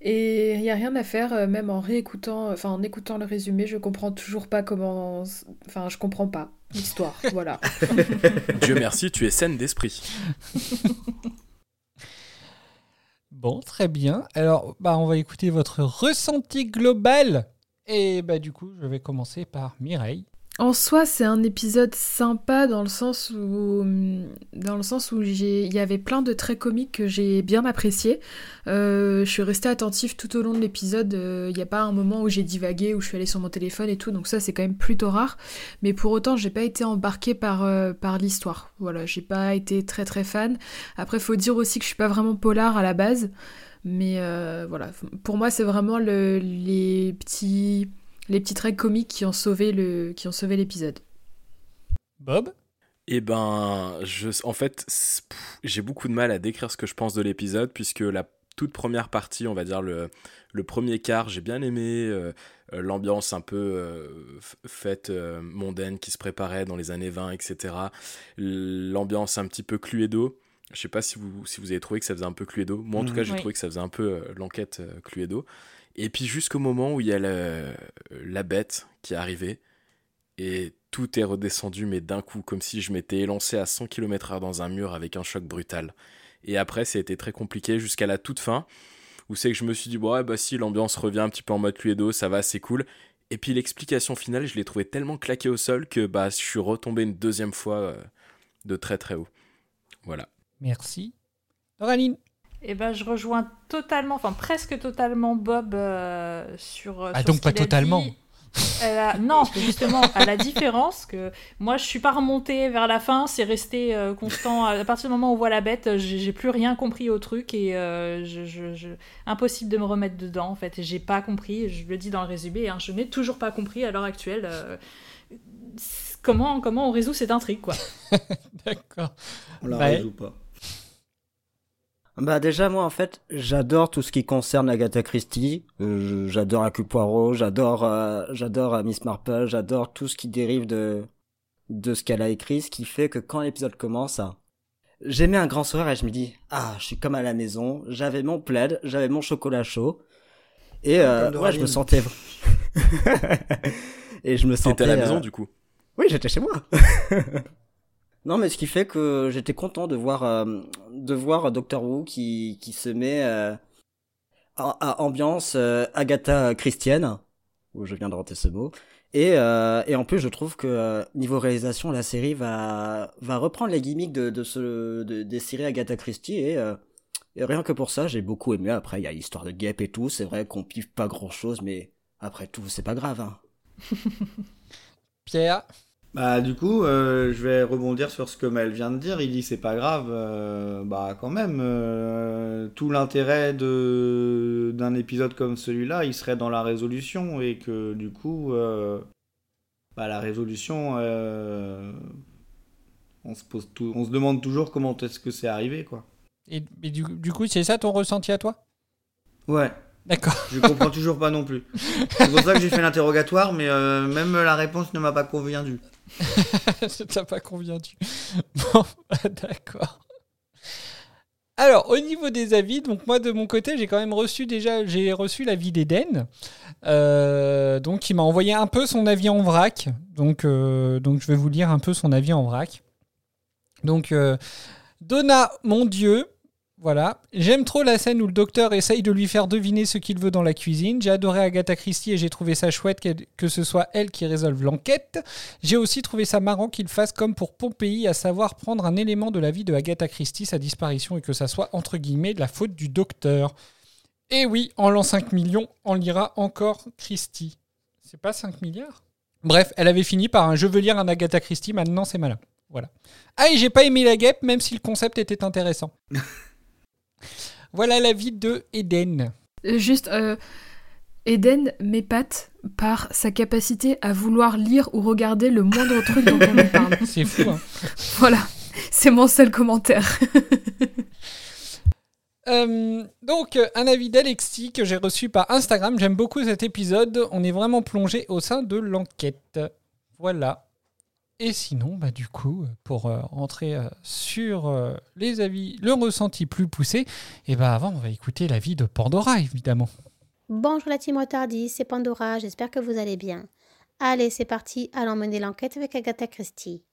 Et 0.04 0.54
il 0.54 0.60
n'y 0.60 0.70
a 0.70 0.74
rien 0.74 0.96
à 0.96 1.04
faire, 1.04 1.32
euh, 1.32 1.46
même 1.46 1.70
en 1.70 1.80
réécoutant, 1.80 2.50
enfin 2.50 2.70
en 2.70 2.82
écoutant 2.82 3.18
le 3.18 3.24
résumé, 3.24 3.68
je 3.68 3.76
comprends 3.76 4.10
toujours 4.10 4.48
pas 4.48 4.64
comment. 4.64 5.22
Enfin, 5.66 5.88
je 5.88 5.96
comprends 5.96 6.26
pas 6.26 6.50
l'histoire. 6.74 7.14
voilà. 7.32 7.60
Dieu 8.62 8.74
merci, 8.74 9.12
tu 9.12 9.26
es 9.26 9.30
saine 9.30 9.56
d'esprit. 9.56 10.02
Bon, 13.30 13.58
très 13.58 13.88
bien. 13.88 14.24
Alors, 14.34 14.76
bah, 14.78 14.96
on 14.98 15.06
va 15.06 15.16
écouter 15.16 15.50
votre 15.50 15.82
ressenti 15.82 16.66
global. 16.66 17.48
Et 17.86 18.22
bah, 18.22 18.38
du 18.38 18.52
coup, 18.52 18.72
je 18.80 18.86
vais 18.86 19.00
commencer 19.00 19.44
par 19.44 19.74
Mireille. 19.80 20.26
En 20.58 20.74
soi, 20.74 21.06
c'est 21.06 21.24
un 21.24 21.42
épisode 21.42 21.94
sympa 21.94 22.66
dans 22.66 22.82
le 22.82 22.88
sens 22.88 23.30
où, 23.30 23.84
dans 24.52 24.76
le 24.76 24.82
sens 24.82 25.10
où 25.10 25.22
il 25.22 25.72
y 25.72 25.78
avait 25.78 25.96
plein 25.96 26.20
de 26.20 26.34
traits 26.34 26.58
comiques 26.58 26.92
que 26.92 27.06
j'ai 27.06 27.40
bien 27.40 27.64
appréciés. 27.64 28.20
Euh, 28.66 29.24
je 29.24 29.30
suis 29.30 29.42
restée 29.42 29.70
attentive 29.70 30.14
tout 30.14 30.36
au 30.36 30.42
long 30.42 30.52
de 30.52 30.58
l'épisode. 30.58 31.14
euh, 31.14 31.46
Il 31.50 31.56
n'y 31.56 31.62
a 31.62 31.66
pas 31.66 31.80
un 31.80 31.92
moment 31.92 32.20
où 32.22 32.28
j'ai 32.28 32.42
divagué, 32.42 32.92
où 32.94 33.00
je 33.00 33.08
suis 33.08 33.16
allée 33.16 33.24
sur 33.24 33.40
mon 33.40 33.48
téléphone 33.48 33.88
et 33.88 33.96
tout. 33.96 34.10
Donc 34.10 34.26
ça, 34.26 34.40
c'est 34.40 34.52
quand 34.52 34.62
même 34.62 34.76
plutôt 34.76 35.08
rare. 35.08 35.38
Mais 35.80 35.94
pour 35.94 36.12
autant, 36.12 36.36
j'ai 36.36 36.50
pas 36.50 36.62
été 36.62 36.84
embarquée 36.84 37.34
par 37.34 37.64
euh, 37.64 37.94
l'histoire. 38.20 38.74
Voilà, 38.78 39.06
j'ai 39.06 39.22
pas 39.22 39.54
été 39.54 39.86
très 39.86 40.04
très 40.04 40.22
fan. 40.22 40.58
Après, 40.98 41.18
faut 41.18 41.34
dire 41.34 41.56
aussi 41.56 41.78
que 41.78 41.84
je 41.84 41.88
suis 41.88 41.96
pas 41.96 42.08
vraiment 42.08 42.36
polar 42.36 42.76
à 42.76 42.82
la 42.82 42.92
base. 42.92 43.30
Mais 43.84 44.18
voilà, 44.68 44.90
pour 45.24 45.38
moi, 45.38 45.50
c'est 45.50 45.64
vraiment 45.64 45.98
le- 45.98 46.38
les 46.38 47.16
petits 47.18 47.88
les 48.32 48.40
petits 48.40 48.54
traits 48.54 48.76
comiques 48.76 49.08
qui 49.08 49.24
ont 49.24 49.32
sauvé 49.32 49.72
le 49.72 50.12
qui 50.14 50.26
ont 50.28 50.32
sauvé 50.32 50.56
l'épisode. 50.56 50.98
Bob? 52.20 52.52
Eh 53.08 53.20
ben, 53.20 53.98
je, 54.04 54.28
en 54.44 54.52
fait, 54.52 54.86
j'ai 55.64 55.82
beaucoup 55.82 56.06
de 56.08 56.12
mal 56.12 56.30
à 56.30 56.38
décrire 56.38 56.70
ce 56.70 56.76
que 56.76 56.86
je 56.86 56.94
pense 56.94 57.14
de 57.14 57.22
l'épisode, 57.22 57.72
puisque 57.72 58.00
la 58.00 58.28
toute 58.56 58.72
première 58.72 59.08
partie, 59.08 59.46
on 59.48 59.54
va 59.54 59.64
dire 59.64 59.82
le, 59.82 60.08
le 60.52 60.62
premier 60.62 61.00
quart, 61.00 61.28
j'ai 61.28 61.40
bien 61.40 61.62
aimé 61.62 62.06
euh, 62.08 62.32
euh, 62.74 62.80
l'ambiance 62.82 63.32
un 63.32 63.40
peu 63.40 63.56
euh, 63.56 64.08
f- 64.40 64.54
faite 64.68 65.10
euh, 65.10 65.40
mondaine 65.42 65.98
qui 65.98 66.10
se 66.12 66.18
préparait 66.18 66.64
dans 66.64 66.76
les 66.76 66.90
années 66.92 67.10
20, 67.10 67.32
etc. 67.32 67.74
L'ambiance 68.36 69.36
un 69.38 69.46
petit 69.48 69.62
peu 69.64 69.78
Cluedo. 69.78 70.38
Je 70.72 70.80
sais 70.80 70.88
pas 70.88 71.02
si 71.02 71.18
vous, 71.18 71.44
si 71.44 71.60
vous 71.60 71.70
avez 71.72 71.80
trouvé 71.80 71.98
que 72.00 72.06
ça 72.06 72.14
faisait 72.14 72.24
un 72.26 72.32
peu 72.32 72.44
Cluedo. 72.46 72.78
Moi, 72.78 73.00
en 73.00 73.04
tout 73.04 73.10
Mhm. 73.10 73.16
cas, 73.16 73.22
j'ai 73.24 73.32
Oui. 73.32 73.38
trouvé 73.38 73.52
que 73.52 73.58
ça 73.58 73.66
faisait 73.68 73.80
un 73.80 73.88
peu 73.88 74.04
euh, 74.04 74.20
l'enquête 74.36 74.78
euh, 74.80 75.00
Cluedo. 75.02 75.44
Et 75.96 76.08
puis 76.08 76.26
jusqu'au 76.26 76.58
moment 76.58 76.94
où 76.94 77.00
il 77.00 77.06
y 77.08 77.12
a 77.12 77.18
la 77.18 78.42
bête 78.42 78.86
qui 79.02 79.14
est 79.14 79.16
arrivée 79.16 79.60
et 80.38 80.74
tout 80.90 81.18
est 81.18 81.24
redescendu, 81.24 81.86
mais 81.86 82.00
d'un 82.00 82.22
coup, 82.22 82.42
comme 82.42 82.62
si 82.62 82.80
je 82.80 82.92
m'étais 82.92 83.20
élancé 83.20 83.58
à 83.58 83.66
100 83.66 83.86
km/h 83.86 84.40
dans 84.40 84.62
un 84.62 84.68
mur 84.68 84.94
avec 84.94 85.16
un 85.16 85.22
choc 85.22 85.44
brutal. 85.44 85.94
Et 86.44 86.56
après, 86.56 86.82
été 86.82 87.16
très 87.16 87.32
compliqué 87.32 87.78
jusqu'à 87.78 88.06
la 88.06 88.18
toute 88.18 88.40
fin, 88.40 88.66
où 89.28 89.36
c'est 89.36 89.50
que 89.50 89.56
je 89.56 89.64
me 89.64 89.74
suis 89.74 89.90
dit, 89.90 89.98
bon, 89.98 90.12
ouais, 90.12 90.24
bah 90.24 90.36
si, 90.36 90.58
l'ambiance 90.58 90.96
revient 90.96 91.20
un 91.20 91.28
petit 91.28 91.42
peu 91.42 91.52
en 91.52 91.58
mode 91.58 91.78
Cluedo, 91.78 92.12
ça 92.12 92.28
va, 92.28 92.42
c'est 92.42 92.60
cool. 92.60 92.84
Et 93.30 93.38
puis 93.38 93.54
l'explication 93.54 94.14
finale, 94.14 94.46
je 94.46 94.56
l'ai 94.56 94.64
trouvé 94.64 94.84
tellement 94.84 95.16
claqué 95.16 95.48
au 95.48 95.56
sol 95.56 95.86
que 95.86 96.06
bah, 96.06 96.28
je 96.28 96.36
suis 96.36 96.58
retombé 96.58 97.02
une 97.02 97.14
deuxième 97.14 97.52
fois 97.52 97.76
euh, 97.76 98.02
de 98.66 98.76
très 98.76 98.98
très 98.98 99.14
haut. 99.14 99.28
Voilà. 100.04 100.28
Merci. 100.60 101.14
Doraline 101.78 102.16
Et 102.64 102.74
ben, 102.74 102.92
je 102.92 103.04
rejoins 103.04 103.48
totalement, 103.68 104.14
enfin 104.14 104.32
presque 104.32 104.78
totalement 104.78 105.34
Bob 105.34 105.74
euh, 105.74 106.44
sur. 106.58 107.02
euh, 107.02 107.10
Ah, 107.14 107.18
sur 107.20 107.26
donc 107.26 107.36
ce 107.36 107.40
pas 107.42 107.52
totalement. 107.52 108.00
dit. 108.02 108.14
Elle 108.82 108.98
a- 108.98 109.16
Non, 109.18 109.44
justement, 109.56 110.02
à 110.14 110.26
la 110.26 110.36
différence 110.36 111.06
que 111.06 111.32
moi, 111.58 111.78
je 111.78 111.84
suis 111.84 112.00
pas 112.00 112.12
remontée 112.12 112.68
vers 112.68 112.86
la 112.86 113.00
fin, 113.00 113.26
c'est 113.26 113.44
resté 113.44 113.94
euh, 113.96 114.12
constant. 114.14 114.66
À 114.66 114.84
partir 114.84 115.08
du 115.08 115.12
moment 115.12 115.30
où 115.30 115.34
on 115.34 115.36
voit 115.38 115.48
la 115.48 115.62
bête, 115.62 115.96
j'ai 115.96 116.18
j'ai 116.18 116.32
plus 116.32 116.50
rien 116.50 116.74
compris 116.76 117.08
au 117.08 117.18
truc 117.18 117.54
et 117.54 117.74
euh, 117.74 118.24
je, 118.26 118.44
je- 118.44 118.74
je- 118.74 118.88
impossible 119.26 119.70
de 119.70 119.78
me 119.78 119.84
remettre 119.84 120.16
dedans. 120.18 120.48
En 120.50 120.54
fait, 120.54 120.74
j'ai 120.82 120.98
pas 120.98 121.22
compris. 121.22 121.70
Je 121.70 121.88
le 121.88 121.96
dis 121.96 122.10
dans 122.10 122.20
le 122.22 122.28
résumé, 122.28 122.68
hein, 122.68 122.76
je 122.78 122.92
n'ai 122.92 123.08
toujours 123.08 123.38
pas 123.38 123.50
compris 123.52 123.84
à 123.86 123.90
l'heure 123.90 124.04
actuelle. 124.04 124.42
euh, 124.44 124.76
Comment, 126.20 126.60
comment 126.60 126.88
on 126.88 126.92
résout 126.92 127.14
cette 127.14 127.30
intrigue, 127.32 127.60
quoi. 127.60 127.74
D'accord. 128.66 129.12
On 129.62 129.66
la 129.66 129.78
Bah, 129.78 129.84
résout 129.86 130.12
pas. 130.12 130.32
Bah 132.18 132.40
déjà 132.40 132.68
moi 132.68 132.84
en 132.84 132.90
fait 132.90 133.22
j'adore 133.30 133.90
tout 133.90 134.02
ce 134.02 134.12
qui 134.12 134.24
concerne 134.24 134.68
Agatha 134.68 135.02
Christie, 135.02 135.64
Euh, 135.80 136.28
j'adore 136.28 136.64
Hercule 136.66 136.84
Poirot, 136.86 137.32
j'adore 137.32 137.84
euh, 137.84 138.24
j'adore 138.32 138.74
euh, 138.74 138.82
Miss 138.82 139.04
Marple, 139.04 139.46
j'adore 139.46 139.92
tout 139.94 140.08
ce 140.08 140.16
qui 140.16 140.28
dérive 140.28 140.66
de 140.66 141.04
de 141.70 141.94
ce 141.94 142.04
qu'elle 142.04 142.20
a 142.20 142.28
écrit, 142.28 142.60
ce 142.60 142.70
qui 142.70 142.84
fait 142.84 143.08
que 143.08 143.18
quand 143.18 143.40
l'épisode 143.40 143.76
commence, 143.76 144.20
j'ai 145.00 145.26
mis 145.26 145.38
un 145.38 145.46
grand 145.46 145.64
sourire 145.64 145.88
et 145.88 145.96
je 145.96 146.04
me 146.04 146.10
dis 146.10 146.34
ah 146.50 146.74
je 146.78 146.84
suis 146.84 146.98
comme 146.98 147.14
à 147.14 147.22
la 147.22 147.32
maison, 147.32 147.82
j'avais 147.88 148.22
mon 148.22 148.38
plaid, 148.40 148.78
j'avais 148.82 149.08
mon 149.08 149.22
chocolat 149.22 149.62
chaud 149.62 150.02
et 150.84 151.00
euh, 151.00 151.30
ouais 151.32 151.52
je 151.52 151.60
me 151.60 151.66
sentais 151.66 152.02
et 154.24 154.36
je 154.36 154.46
me 154.46 154.56
sentais 154.56 154.84
T'étais 154.84 154.90
à 154.90 154.96
la 154.96 155.02
maison 155.02 155.16
euh, 155.16 155.20
du 155.20 155.30
coup. 155.30 155.48
oui, 155.96 156.06
j'étais 156.10 156.28
chez 156.28 156.40
moi. 156.40 156.52
non, 158.24 158.38
mais 158.38 158.48
ce 158.48 158.56
qui 158.56 158.66
fait 158.66 158.86
que 158.86 159.30
j'étais 159.32 159.54
content 159.54 159.86
de 159.88 159.96
voir 159.96 160.22
euh, 160.22 160.60
de 160.92 161.14
voir 161.14 161.50
Doctor 161.52 161.82
Who 161.82 162.04
qui 162.04 162.58
qui 162.60 162.72
se 162.72 162.88
met 162.88 163.24
euh, 163.24 163.56
à, 164.56 165.00
ambiance 165.02 165.54
euh, 165.56 165.86
Agatha 165.94 166.54
Christienne, 166.54 167.18
où 167.74 167.86
je 167.86 167.94
viens 167.94 168.08
de 168.08 168.14
rater 168.14 168.34
ce 168.34 168.48
mot, 168.48 168.70
Et, 169.14 169.30
et 169.32 169.96
en 169.96 170.04
plus, 170.04 170.18
je 170.18 170.28
trouve 170.28 170.56
que 170.56 171.04
niveau 171.14 171.38
réalisation, 171.38 171.90
la 171.90 172.02
série 172.02 172.34
va, 172.34 173.14
va 173.20 173.36
reprendre 173.38 173.72
les 173.72 173.80
gimmicks 173.82 174.12
de, 174.12 174.30
de 174.30 174.44
ce, 174.44 175.02
de- 175.04 175.22
des 175.22 175.40
séries 175.40 175.64
Agatha 175.64 175.96
Christie. 175.96 176.36
Et, 176.38 176.58
rien 177.36 177.62
que 177.62 177.72
pour 177.72 177.90
ça, 177.90 178.08
j'ai 178.08 178.22
beaucoup 178.22 178.54
aimé. 178.54 178.70
Après, 178.70 179.00
il 179.00 179.04
y 179.04 179.06
a 179.08 179.12
l'histoire 179.12 179.44
de 179.44 179.50
guêpe 179.52 179.80
et 179.82 179.88
tout. 179.90 180.08
C'est 180.10 180.24
vrai 180.24 180.46
qu'on 180.46 180.64
pive 180.64 180.90
pas 180.90 181.08
grand 181.08 181.30
chose, 181.30 181.62
mais 181.62 181.92
après 182.20 182.46
tout, 182.48 182.68
c'est 182.68 182.82
pas 182.82 182.94
grave. 182.94 183.20
Hein. 183.20 183.38
Pierre? 185.24 185.64
Bah 186.14 186.42
du 186.42 186.54
coup, 186.54 186.84
euh, 186.84 187.32
je 187.32 187.42
vais 187.42 187.62
rebondir 187.62 188.10
sur 188.10 188.28
ce 188.28 188.36
que 188.36 188.44
Mel 188.44 188.70
vient 188.70 188.90
de 188.90 188.98
dire. 188.98 189.20
Il 189.22 189.30
dit 189.32 189.42
c'est 189.42 189.56
pas 189.56 189.74
grave. 189.74 190.08
euh, 190.10 190.84
bah 190.84 191.16
quand 191.18 191.30
même, 191.30 191.58
euh, 191.62 192.68
tout 192.74 192.90
l'intérêt 192.90 193.54
de 193.54 194.72
d'un 194.74 194.94
épisode 194.94 195.34
comme 195.34 195.56
celui-là, 195.56 196.04
il 196.04 196.12
serait 196.12 196.36
dans 196.36 196.50
la 196.50 196.62
résolution 196.62 197.40
et 197.40 197.56
que 197.58 197.94
du 197.94 198.10
coup, 198.10 198.52
bah 199.96 200.06
la 200.08 200.20
résolution, 200.20 200.96
on 203.24 203.34
se 203.34 203.44
pose 203.44 203.68
tout, 203.72 203.92
on 203.94 204.04
se 204.04 204.10
demande 204.10 204.42
toujours 204.42 204.70
comment 204.70 204.96
est-ce 204.98 205.18
que 205.18 205.30
c'est 205.30 205.48
arrivé 205.48 205.84
quoi. 205.84 206.04
Et, 206.50 206.62
et 206.82 206.90
du, 206.90 207.04
du 207.04 207.32
coup, 207.32 207.46
c'est 207.46 207.64
ça 207.64 207.78
ton 207.78 207.92
ressenti 207.92 208.32
à 208.32 208.38
toi? 208.38 208.66
Ouais. 209.48 209.72
D'accord. 210.04 210.34
Je 210.52 210.58
comprends 210.58 210.90
toujours 210.90 211.18
pas 211.18 211.30
non 211.30 211.44
plus. 211.44 211.62
C'est 212.18 212.30
pour 212.30 212.40
ça 212.40 212.54
que 212.54 212.60
j'ai 212.60 212.70
fait 212.70 212.82
l'interrogatoire, 212.82 213.52
mais 213.52 213.68
euh, 213.68 214.06
même 214.06 214.34
la 214.34 214.56
réponse 214.56 214.92
ne 214.94 214.98
m'a 214.98 215.12
pas 215.12 215.24
convaincu. 215.24 215.80
Ça 216.88 217.04
t'a 217.06 217.24
pas 217.24 217.40
convaincu. 217.40 217.96
Bon, 218.56 218.84
bah, 219.08 219.16
d'accord. 219.42 220.00
Alors, 221.56 221.90
au 221.90 221.98
niveau 221.98 222.30
des 222.30 222.54
avis, 222.54 222.80
donc 222.80 223.06
moi 223.06 223.20
de 223.20 223.30
mon 223.30 223.46
côté, 223.46 223.78
j'ai 223.78 223.86
quand 223.86 223.98
même 223.98 224.14
reçu 224.14 224.46
déjà, 224.46 224.84
j'ai 224.84 225.12
reçu 225.12 225.44
l'avis 225.44 225.70
d'Eden, 225.70 226.26
euh, 226.86 227.78
donc 227.78 228.10
il 228.10 228.14
m'a 228.14 228.22
envoyé 228.22 228.54
un 228.54 228.66
peu 228.66 228.86
son 228.86 229.06
avis 229.06 229.28
en 229.28 229.42
vrac. 229.42 229.88
Donc, 230.16 230.44
euh, 230.44 230.98
donc 230.98 231.20
je 231.20 231.26
vais 231.28 231.36
vous 231.36 231.48
lire 231.48 231.70
un 231.70 231.78
peu 231.78 231.94
son 231.94 232.10
avis 232.10 232.32
en 232.32 232.42
vrac. 232.42 232.82
Donc, 233.84 234.14
Donna, 235.00 235.50
mon 235.62 235.84
Dieu, 235.84 236.26
voilà. 236.82 237.20
J'aime 237.32 237.64
trop 237.64 237.84
la 237.84 237.96
scène 237.96 238.20
où 238.20 238.26
le 238.26 238.32
docteur 238.32 238.72
essaye 238.72 239.02
de 239.02 239.12
lui 239.12 239.28
faire 239.28 239.46
deviner 239.46 239.86
ce 239.86 239.98
qu'il 239.98 240.18
veut 240.18 240.32
dans 240.32 240.42
la 240.42 240.52
cuisine. 240.52 241.00
J'ai 241.00 241.10
adoré 241.10 241.38
Agatha 241.38 241.76
Christie 241.76 242.10
et 242.10 242.18
j'ai 242.18 242.28
trouvé 242.28 242.56
ça 242.56 242.72
chouette 242.72 242.98
que 243.36 243.46
ce 243.46 243.62
soit 243.62 243.86
elle 243.92 244.10
qui 244.10 244.26
résolve 244.26 244.64
l'enquête. 244.64 245.24
J'ai 245.62 245.76
aussi 245.76 246.02
trouvé 246.02 246.24
ça 246.24 246.40
marrant 246.40 246.68
qu'il 246.68 246.88
fasse 246.88 247.12
comme 247.12 247.36
pour 247.36 247.56
Pompéi, 247.56 248.08
à 248.08 248.14
savoir 248.14 248.56
prendre 248.56 248.84
un 248.84 248.96
élément 248.96 249.30
de 249.30 249.38
la 249.38 249.52
vie 249.52 249.62
de 249.62 249.72
Agatha 249.72 250.08
Christie, 250.08 250.44
sa 250.44 250.58
disparition, 250.58 251.16
et 251.16 251.20
que 251.20 251.32
ça 251.32 251.46
soit 251.46 251.70
entre 251.72 251.98
guillemets 251.98 252.34
de 252.34 252.40
la 252.40 252.48
faute 252.48 252.74
du 252.74 252.88
docteur. 252.88 253.54
Et 254.30 254.44
oui, 254.44 254.72
en 254.76 254.90
l'an 254.90 255.04
5 255.04 255.30
millions, 255.30 255.68
on 255.84 255.94
lira 255.94 256.32
encore 256.34 256.88
Christie. 256.96 257.58
C'est 258.00 258.20
pas 258.20 258.32
5 258.32 258.60
milliards? 258.60 259.04
Bref, 259.44 259.72
elle 259.76 259.86
avait 259.86 260.02
fini 260.02 260.28
par 260.28 260.48
un 260.48 260.56
je 260.56 260.66
veux 260.66 260.80
lire 260.80 260.98
un 260.98 261.06
Agatha 261.06 261.38
Christie, 261.38 261.74
maintenant 261.74 262.04
c'est 262.04 262.18
malin. 262.18 262.40
Voilà. 262.70 262.88
Ah, 263.36 263.50
et 263.50 263.56
j'ai 263.56 263.70
pas 263.70 263.84
aimé 263.84 264.02
la 264.02 264.16
guêpe, 264.16 264.42
même 264.42 264.60
si 264.60 264.74
le 264.74 264.80
concept 264.80 265.18
était 265.18 265.44
intéressant. 265.44 265.92
voilà 267.72 268.00
l'avis 268.00 268.32
de 268.32 268.64
Eden. 268.72 269.32
Euh, 269.64 269.78
Juste, 269.78 270.08
euh, 270.08 270.36
Eden 271.26 271.72
m'épate 271.80 272.50
par 272.76 273.08
sa 273.12 273.30
capacité 273.30 273.96
à 274.02 274.12
vouloir 274.12 274.56
lire 274.56 274.88
ou 274.92 275.00
regarder 275.00 275.50
le 275.50 275.62
moindre 275.62 276.02
truc 276.02 276.24
dont 276.24 276.38
on 276.40 276.52
lui 276.54 276.68
parle. 276.72 276.96
C'est 277.06 277.24
fou, 277.24 277.50
hein. 277.50 277.60
Voilà, 278.18 278.38
c'est 278.90 279.10
mon 279.10 279.26
seul 279.26 279.50
commentaire. 279.50 280.18
Euh, 282.48 283.04
donc, 283.22 283.56
un 283.76 283.86
avis 283.86 284.10
d'Alexis 284.10 284.72
que 284.72 284.84
j'ai 284.84 284.96
reçu 284.96 285.28
par 285.28 285.48
Instagram. 285.48 285.96
J'aime 285.96 286.16
beaucoup 286.16 286.42
cet 286.42 286.64
épisode. 286.64 287.28
On 287.30 287.44
est 287.44 287.52
vraiment 287.52 287.82
plongé 287.82 288.26
au 288.28 288.40
sein 288.40 288.64
de 288.64 288.76
l'enquête. 288.76 289.60
Voilà. 290.18 290.66
Et 291.44 291.52
sinon, 291.52 291.96
bah, 291.96 292.12
du 292.12 292.28
coup, 292.28 292.66
pour 292.84 293.06
euh, 293.06 293.18
entrer 293.32 293.74
euh, 293.74 293.88
sur 294.04 294.68
euh, 294.68 294.94
les 295.16 295.40
avis, 295.40 295.76
le 295.82 295.92
ressenti 295.92 296.46
plus 296.46 296.68
poussé, 296.68 297.04
et 297.48 297.56
bah, 297.56 297.74
avant, 297.74 297.88
on 297.88 297.98
va 297.98 298.10
écouter 298.10 298.46
l'avis 298.46 298.76
de 298.76 298.84
Pandora, 298.84 299.40
évidemment. 299.40 299.88
Bonjour 300.48 300.88
la 300.88 300.98
team 300.98 301.18
Retardis, 301.18 301.68
c'est 301.68 301.84
Pandora, 301.84 302.38
j'espère 302.38 302.70
que 302.70 302.78
vous 302.78 302.96
allez 302.96 303.16
bien. 303.16 303.48
Allez, 303.98 304.30
c'est 304.30 304.44
parti, 304.44 304.88
allons 304.92 305.16
mener 305.16 305.40
l'enquête 305.40 305.76
avec 305.76 305.96
Agatha 305.96 306.28
Christie. 306.28 306.84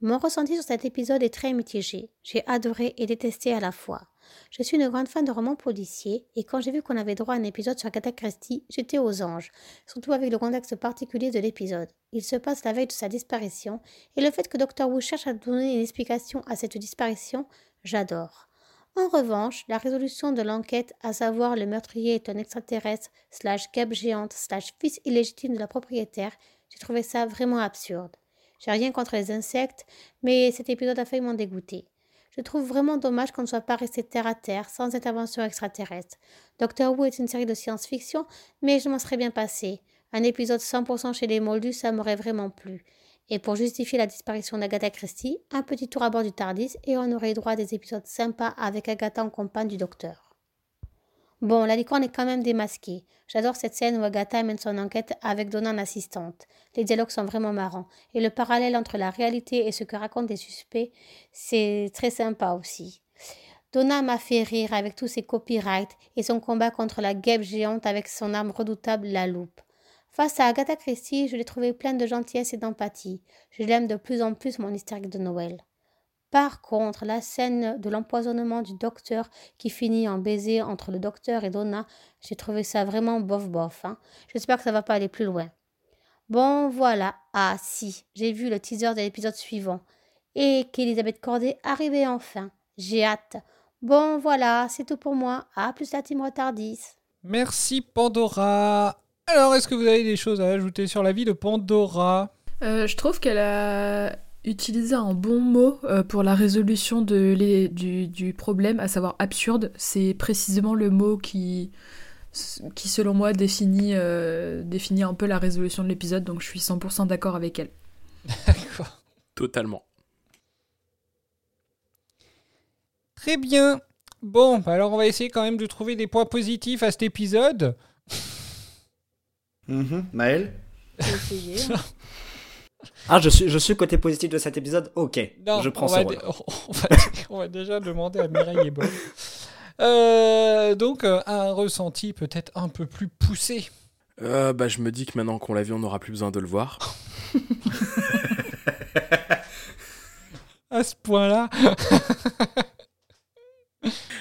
Mon 0.00 0.18
ressenti 0.18 0.54
sur 0.54 0.64
cet 0.64 0.84
épisode 0.84 1.22
est 1.22 1.32
très 1.32 1.52
mitigé. 1.52 2.10
J'ai 2.24 2.44
adoré 2.48 2.94
et 2.96 3.06
détesté 3.06 3.54
à 3.54 3.60
la 3.60 3.70
fois. 3.70 4.08
Je 4.50 4.62
suis 4.62 4.76
une 4.76 4.88
grande 4.88 5.08
fan 5.08 5.24
de 5.24 5.30
romans 5.30 5.56
policiers 5.56 6.26
et 6.36 6.44
quand 6.44 6.60
j'ai 6.60 6.70
vu 6.70 6.82
qu'on 6.82 6.96
avait 6.96 7.14
droit 7.14 7.34
à 7.34 7.38
un 7.38 7.44
épisode 7.44 7.78
sur 7.78 7.88
Agatha 7.88 8.12
Christie, 8.12 8.64
j'étais 8.68 8.98
aux 8.98 9.22
anges, 9.22 9.50
surtout 9.86 10.12
avec 10.12 10.30
le 10.30 10.38
contexte 10.38 10.76
particulier 10.76 11.30
de 11.30 11.38
l'épisode. 11.38 11.88
Il 12.12 12.22
se 12.22 12.36
passe 12.36 12.64
la 12.64 12.72
veille 12.72 12.86
de 12.86 12.92
sa 12.92 13.08
disparition 13.08 13.80
et 14.16 14.20
le 14.20 14.30
fait 14.30 14.48
que 14.48 14.58
Dr. 14.58 14.88
Wu 14.88 15.00
cherche 15.00 15.26
à 15.26 15.32
donner 15.32 15.74
une 15.74 15.82
explication 15.82 16.42
à 16.46 16.56
cette 16.56 16.76
disparition, 16.78 17.46
j'adore. 17.84 18.48
En 18.94 19.08
revanche, 19.08 19.64
la 19.68 19.78
résolution 19.78 20.32
de 20.32 20.42
l'enquête, 20.42 20.92
à 21.00 21.14
savoir 21.14 21.56
le 21.56 21.64
meurtrier 21.64 22.14
est 22.14 22.28
un 22.28 22.36
extraterrestre, 22.36 23.08
slash 23.30 23.72
guêpe 23.72 23.94
géante, 23.94 24.34
slash 24.34 24.74
fils 24.78 25.00
illégitime 25.06 25.54
de 25.54 25.58
la 25.58 25.66
propriétaire, 25.66 26.32
j'ai 26.68 26.78
trouvé 26.78 27.02
ça 27.02 27.24
vraiment 27.24 27.58
absurde. 27.58 28.16
J'ai 28.58 28.70
rien 28.70 28.92
contre 28.92 29.16
les 29.16 29.30
insectes, 29.30 29.86
mais 30.22 30.52
cet 30.52 30.68
épisode 30.68 30.98
a 30.98 31.04
failli 31.04 31.22
m'en 31.22 31.34
dégoûter. 31.34 31.86
Je 32.34 32.40
trouve 32.40 32.66
vraiment 32.66 32.96
dommage 32.96 33.30
qu'on 33.30 33.42
ne 33.42 33.46
soit 33.46 33.60
pas 33.60 33.76
resté 33.76 34.02
terre 34.02 34.26
à 34.26 34.34
terre, 34.34 34.70
sans 34.70 34.94
intervention 34.94 35.44
extraterrestre. 35.44 36.16
Doctor 36.58 36.98
Who 36.98 37.04
est 37.04 37.18
une 37.18 37.28
série 37.28 37.44
de 37.44 37.52
science-fiction, 37.52 38.26
mais 38.62 38.80
je 38.80 38.88
m'en 38.88 38.98
serais 38.98 39.18
bien 39.18 39.30
passé. 39.30 39.82
Un 40.14 40.22
épisode 40.22 40.60
100% 40.60 41.12
chez 41.12 41.26
les 41.26 41.40
Moldus, 41.40 41.74
ça 41.74 41.92
m'aurait 41.92 42.16
vraiment 42.16 42.48
plu. 42.48 42.84
Et 43.28 43.38
pour 43.38 43.56
justifier 43.56 43.98
la 43.98 44.06
disparition 44.06 44.56
d'Agatha 44.56 44.90
Christie, 44.90 45.38
un 45.50 45.62
petit 45.62 45.88
tour 45.88 46.02
à 46.02 46.10
bord 46.10 46.22
du 46.22 46.32
Tardis 46.32 46.74
et 46.84 46.96
on 46.96 47.12
aurait 47.12 47.34
droit 47.34 47.52
à 47.52 47.56
des 47.56 47.74
épisodes 47.74 48.06
sympas 48.06 48.54
avec 48.56 48.88
Agatha 48.88 49.22
en 49.22 49.30
compagne 49.30 49.68
du 49.68 49.76
docteur. 49.76 50.31
Bon, 51.42 51.64
la 51.64 51.74
licorne 51.74 52.04
est 52.04 52.14
quand 52.14 52.24
même 52.24 52.44
démasquée. 52.44 53.04
J'adore 53.26 53.56
cette 53.56 53.74
scène 53.74 54.00
où 54.00 54.04
Agatha 54.04 54.44
mène 54.44 54.58
son 54.58 54.78
enquête 54.78 55.14
avec 55.22 55.48
Donna 55.48 55.72
en 55.72 55.78
assistante. 55.78 56.46
Les 56.76 56.84
dialogues 56.84 57.10
sont 57.10 57.24
vraiment 57.24 57.52
marrants. 57.52 57.88
Et 58.14 58.20
le 58.20 58.30
parallèle 58.30 58.76
entre 58.76 58.96
la 58.96 59.10
réalité 59.10 59.66
et 59.66 59.72
ce 59.72 59.82
que 59.82 59.96
racontent 59.96 60.28
les 60.28 60.36
suspects, 60.36 60.92
c'est 61.32 61.90
très 61.92 62.10
sympa 62.10 62.52
aussi. 62.52 63.02
Donna 63.72 64.02
m'a 64.02 64.18
fait 64.18 64.44
rire 64.44 64.72
avec 64.72 64.94
tous 64.94 65.08
ses 65.08 65.24
copyrights 65.24 65.96
et 66.14 66.22
son 66.22 66.38
combat 66.38 66.70
contre 66.70 67.00
la 67.00 67.12
guêpe 67.12 67.42
géante 67.42 67.86
avec 67.86 68.06
son 68.06 68.34
arme 68.34 68.52
redoutable, 68.52 69.08
la 69.08 69.26
loupe. 69.26 69.60
Face 70.10 70.38
à 70.38 70.46
Agatha 70.46 70.76
Christie, 70.76 71.26
je 71.26 71.34
l'ai 71.34 71.44
trouvée 71.44 71.72
pleine 71.72 71.98
de 71.98 72.06
gentillesse 72.06 72.52
et 72.52 72.58
d'empathie. 72.58 73.20
Je 73.50 73.64
l'aime 73.64 73.88
de 73.88 73.96
plus 73.96 74.22
en 74.22 74.34
plus, 74.34 74.60
mon 74.60 74.72
hystérique 74.72 75.08
de 75.08 75.18
Noël. 75.18 75.58
Par 76.32 76.62
contre, 76.62 77.04
la 77.04 77.20
scène 77.20 77.78
de 77.78 77.90
l'empoisonnement 77.90 78.62
du 78.62 78.72
docteur 78.72 79.28
qui 79.58 79.68
finit 79.68 80.08
en 80.08 80.16
baiser 80.16 80.62
entre 80.62 80.90
le 80.90 80.98
docteur 80.98 81.44
et 81.44 81.50
Donna, 81.50 81.86
j'ai 82.22 82.36
trouvé 82.36 82.62
ça 82.62 82.86
vraiment 82.86 83.20
bof-bof. 83.20 83.84
Hein. 83.84 83.98
J'espère 84.32 84.56
que 84.56 84.62
ça 84.62 84.72
va 84.72 84.82
pas 84.82 84.94
aller 84.94 85.08
plus 85.08 85.26
loin. 85.26 85.50
Bon, 86.30 86.70
voilà. 86.70 87.14
Ah, 87.34 87.56
si, 87.62 88.06
j'ai 88.14 88.32
vu 88.32 88.48
le 88.48 88.58
teaser 88.58 88.94
de 88.94 89.02
l'épisode 89.02 89.34
suivant. 89.34 89.80
Et 90.34 90.68
qu'Elisabeth 90.72 91.20
Corday 91.20 91.58
arrivait 91.64 92.06
enfin. 92.06 92.50
J'ai 92.78 93.04
hâte. 93.04 93.36
Bon, 93.82 94.16
voilà, 94.16 94.68
c'est 94.70 94.86
tout 94.86 94.96
pour 94.96 95.14
moi. 95.14 95.44
À 95.54 95.74
plus 95.74 95.92
la 95.92 96.00
team 96.00 96.22
retardis. 96.22 96.80
Merci 97.22 97.82
Pandora. 97.82 99.02
Alors, 99.26 99.54
est-ce 99.54 99.68
que 99.68 99.74
vous 99.74 99.86
avez 99.86 100.02
des 100.02 100.16
choses 100.16 100.40
à 100.40 100.48
ajouter 100.48 100.86
sur 100.86 101.02
la 101.02 101.12
vie 101.12 101.26
de 101.26 101.32
Pandora? 101.32 102.34
Euh, 102.62 102.86
je 102.86 102.96
trouve 102.96 103.20
qu'elle 103.20 103.36
a 103.36 104.16
utilisé 104.44 104.94
un 104.94 105.14
bon 105.14 105.40
mot 105.40 105.78
euh, 105.84 106.02
pour 106.02 106.22
la 106.22 106.34
résolution 106.34 107.00
de 107.02 107.34
les- 107.38 107.68
du, 107.68 108.08
du 108.08 108.32
problème, 108.32 108.80
à 108.80 108.88
savoir 108.88 109.14
absurde. 109.18 109.72
C'est 109.76 110.14
précisément 110.14 110.74
le 110.74 110.90
mot 110.90 111.16
qui, 111.16 111.70
qui 112.74 112.88
selon 112.88 113.14
moi, 113.14 113.32
définit, 113.32 113.94
euh, 113.94 114.62
définit 114.64 115.02
un 115.04 115.14
peu 115.14 115.26
la 115.26 115.38
résolution 115.38 115.82
de 115.84 115.88
l'épisode, 115.88 116.24
donc 116.24 116.40
je 116.42 116.46
suis 116.48 116.60
100% 116.60 117.06
d'accord 117.06 117.36
avec 117.36 117.58
elle. 117.58 117.70
D'accord. 118.46 119.02
Totalement. 119.34 119.84
Très 123.16 123.36
bien. 123.36 123.80
Bon, 124.22 124.58
bah 124.58 124.72
alors 124.72 124.92
on 124.92 124.96
va 124.96 125.06
essayer 125.06 125.30
quand 125.30 125.42
même 125.42 125.56
de 125.56 125.66
trouver 125.66 125.96
des 125.96 126.06
points 126.06 126.26
positifs 126.26 126.82
à 126.82 126.90
cet 126.90 127.02
épisode. 127.02 127.76
Mhm. 129.68 130.06
Maël 130.12 130.52
J'ai 130.98 131.12
essayé. 131.14 131.56
Ah, 133.08 133.18
je 133.20 133.28
suis, 133.28 133.48
je 133.48 133.58
suis 133.58 133.74
côté 133.76 133.98
positif 133.98 134.30
de 134.30 134.38
cet 134.38 134.56
épisode 134.56 134.92
Ok, 134.94 135.18
Non, 135.46 135.60
je 135.62 135.68
prends 135.70 135.86
on 135.86 135.88
ce 135.88 135.94
va, 135.94 136.00
rôle. 136.02 136.14
dé- 136.16 136.20
on, 136.68 136.72
va, 136.72 136.88
on 137.30 137.38
va 137.38 137.48
déjà 137.48 137.80
demander 137.80 138.20
à 138.20 138.28
Mireille 138.28 138.66
et 138.68 138.70
Bob. 138.70 138.86
Euh, 139.80 140.74
donc, 140.74 141.02
euh, 141.04 141.20
un 141.26 141.52
ressenti 141.52 142.12
peut-être 142.12 142.52
un 142.54 142.68
peu 142.68 142.86
plus 142.86 143.08
poussé. 143.08 143.68
Euh, 144.20 144.52
bah, 144.52 144.68
je 144.68 144.80
me 144.80 144.92
dis 144.92 145.06
que 145.06 145.12
maintenant 145.16 145.38
qu'on 145.38 145.54
l'a 145.54 145.62
vu, 145.62 145.72
on 145.72 145.78
n'aura 145.80 145.98
plus 145.98 146.12
besoin 146.12 146.30
de 146.30 146.38
le 146.38 146.46
voir. 146.46 146.78
À 150.70 150.82
ce 150.84 150.94
point-là. 151.02 151.50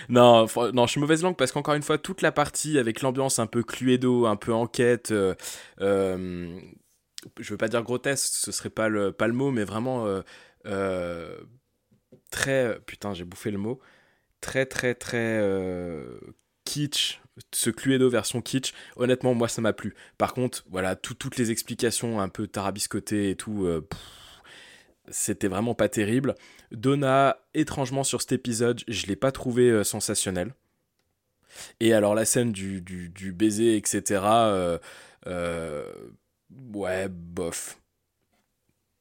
Non, 0.10 0.48
non, 0.74 0.88
je 0.88 0.92
suis 0.92 1.00
mauvaise 1.00 1.22
langue 1.24 1.38
parce 1.38 1.52
qu'encore 1.54 1.76
une 1.76 1.84
fois, 1.84 1.98
toute 1.98 2.22
la 2.22 2.32
partie 2.34 2.78
avec 2.80 3.02
l'ambiance 3.02 3.40
un 3.40 3.46
peu 3.46 3.64
cluedo, 3.64 4.26
un 4.26 4.36
peu 4.36 4.52
enquête, 4.54 5.12
euh, 5.12 5.36
euh, 5.80 6.60
je 7.40 7.52
veux 7.52 7.58
pas 7.58 7.68
dire 7.68 7.84
grotesque, 7.84 8.34
ce 8.34 8.52
serait 8.52 8.70
pas 8.70 8.90
le, 8.90 9.12
pas 9.12 9.28
mot, 9.28 9.52
mais 9.52 9.64
vraiment 9.64 10.22
très, 12.30 12.80
putain, 12.86 13.14
j'ai 13.14 13.26
bouffé 13.26 13.52
le 13.52 13.58
mot, 13.58 13.80
très 14.40 14.66
très 14.66 14.96
très 14.96 15.42
kitsch, 16.66 17.22
ce 17.54 17.70
Cluedo 17.70 18.10
version 18.10 18.42
kitsch, 18.42 18.74
honnêtement, 18.96 19.34
moi 19.34 19.48
ça 19.48 19.62
m'a 19.62 19.74
plu. 19.74 19.96
Par 20.18 20.34
contre, 20.34 20.64
voilà, 20.70 20.96
toutes 20.96 21.38
les 21.38 21.52
explications 21.52 22.20
un 22.22 22.30
peu 22.30 22.48
tarabiscotées 22.48 23.30
et 23.32 23.36
tout, 23.36 23.68
c'était 25.10 25.48
vraiment 25.48 25.76
pas 25.76 25.90
terrible. 25.90 26.36
Donna, 26.72 27.38
étrangement 27.54 28.04
sur 28.04 28.22
cet 28.22 28.32
épisode, 28.32 28.82
je 28.88 29.08
l'ai 29.08 29.16
pas 29.16 29.32
trouvé 29.32 29.70
euh, 29.70 29.84
sensationnel. 29.84 30.54
Et 31.80 31.94
alors 31.94 32.16
la 32.16 32.26
scène 32.26 32.52
du, 32.52 32.82
baiser, 33.36 33.76
etc. 33.76 34.22
Euh, 34.24 34.78
euh, 35.28 35.92
ouais, 36.74 37.08
bof. 37.10 37.80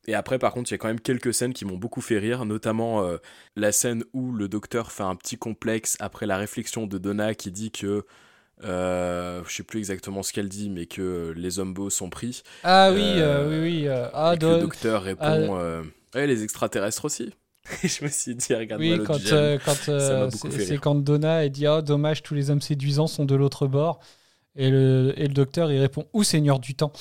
Et 0.06 0.14
après, 0.14 0.38
par 0.38 0.52
contre, 0.52 0.70
il 0.70 0.74
y 0.74 0.76
a 0.76 0.78
quand 0.78 0.88
même 0.88 1.00
quelques 1.00 1.34
scènes 1.34 1.52
qui 1.52 1.64
m'ont 1.64 1.76
beaucoup 1.76 2.00
fait 2.00 2.18
rire, 2.18 2.44
notamment 2.44 3.06
la 3.54 3.70
scène 3.70 4.02
où 4.14 4.32
le 4.32 4.48
docteur 4.48 4.90
fait 4.90 5.02
un 5.02 5.14
petit 5.14 5.36
complexe 5.36 5.96
après 6.00 6.26
la 6.26 6.38
réflexion 6.38 6.86
de 6.86 6.96
Donna 6.96 7.34
qui 7.34 7.52
dit 7.52 7.70
que 7.70 8.06
euh, 8.64 9.42
je 9.46 9.54
sais 9.54 9.62
plus 9.62 9.78
exactement 9.78 10.22
ce 10.22 10.32
qu'elle 10.32 10.48
dit, 10.48 10.70
mais 10.70 10.86
que 10.86 11.34
les 11.36 11.50
zombos 11.50 11.90
sont 11.90 12.08
pris. 12.08 12.42
Ah 12.64 12.90
oui, 12.92 13.04
oui, 13.48 13.60
oui. 13.60 13.88
Ah, 13.88 14.32
et 14.34 14.42
le 14.42 14.60
docteur 14.60 15.02
répond 15.02 15.54
ah, 15.54 15.82
Ouais, 16.14 16.26
les 16.26 16.42
extraterrestres 16.42 17.04
aussi. 17.04 17.32
je 17.82 18.04
me 18.04 18.08
suis 18.08 18.34
dit, 18.34 18.54
regarde 18.54 18.80
Oui, 18.80 19.00
quand, 19.04 19.20
euh, 19.32 19.58
quand 19.64 19.88
euh, 19.88 20.30
c'est 20.30 20.78
quand 20.78 20.94
Donna 20.94 21.44
elle 21.44 21.50
dit 21.50 21.68
oh, 21.68 21.82
dommage, 21.82 22.22
tous 22.22 22.34
les 22.34 22.50
hommes 22.50 22.60
séduisants 22.60 23.06
sont 23.06 23.24
de 23.24 23.34
l'autre 23.34 23.66
bord. 23.66 24.00
Et 24.56 24.70
le, 24.70 25.14
et 25.16 25.26
le 25.26 25.34
docteur 25.34 25.70
il 25.70 25.78
répond 25.80 26.06
Ou 26.12 26.24
Seigneur 26.24 26.58
du 26.58 26.74
temps 26.74 26.92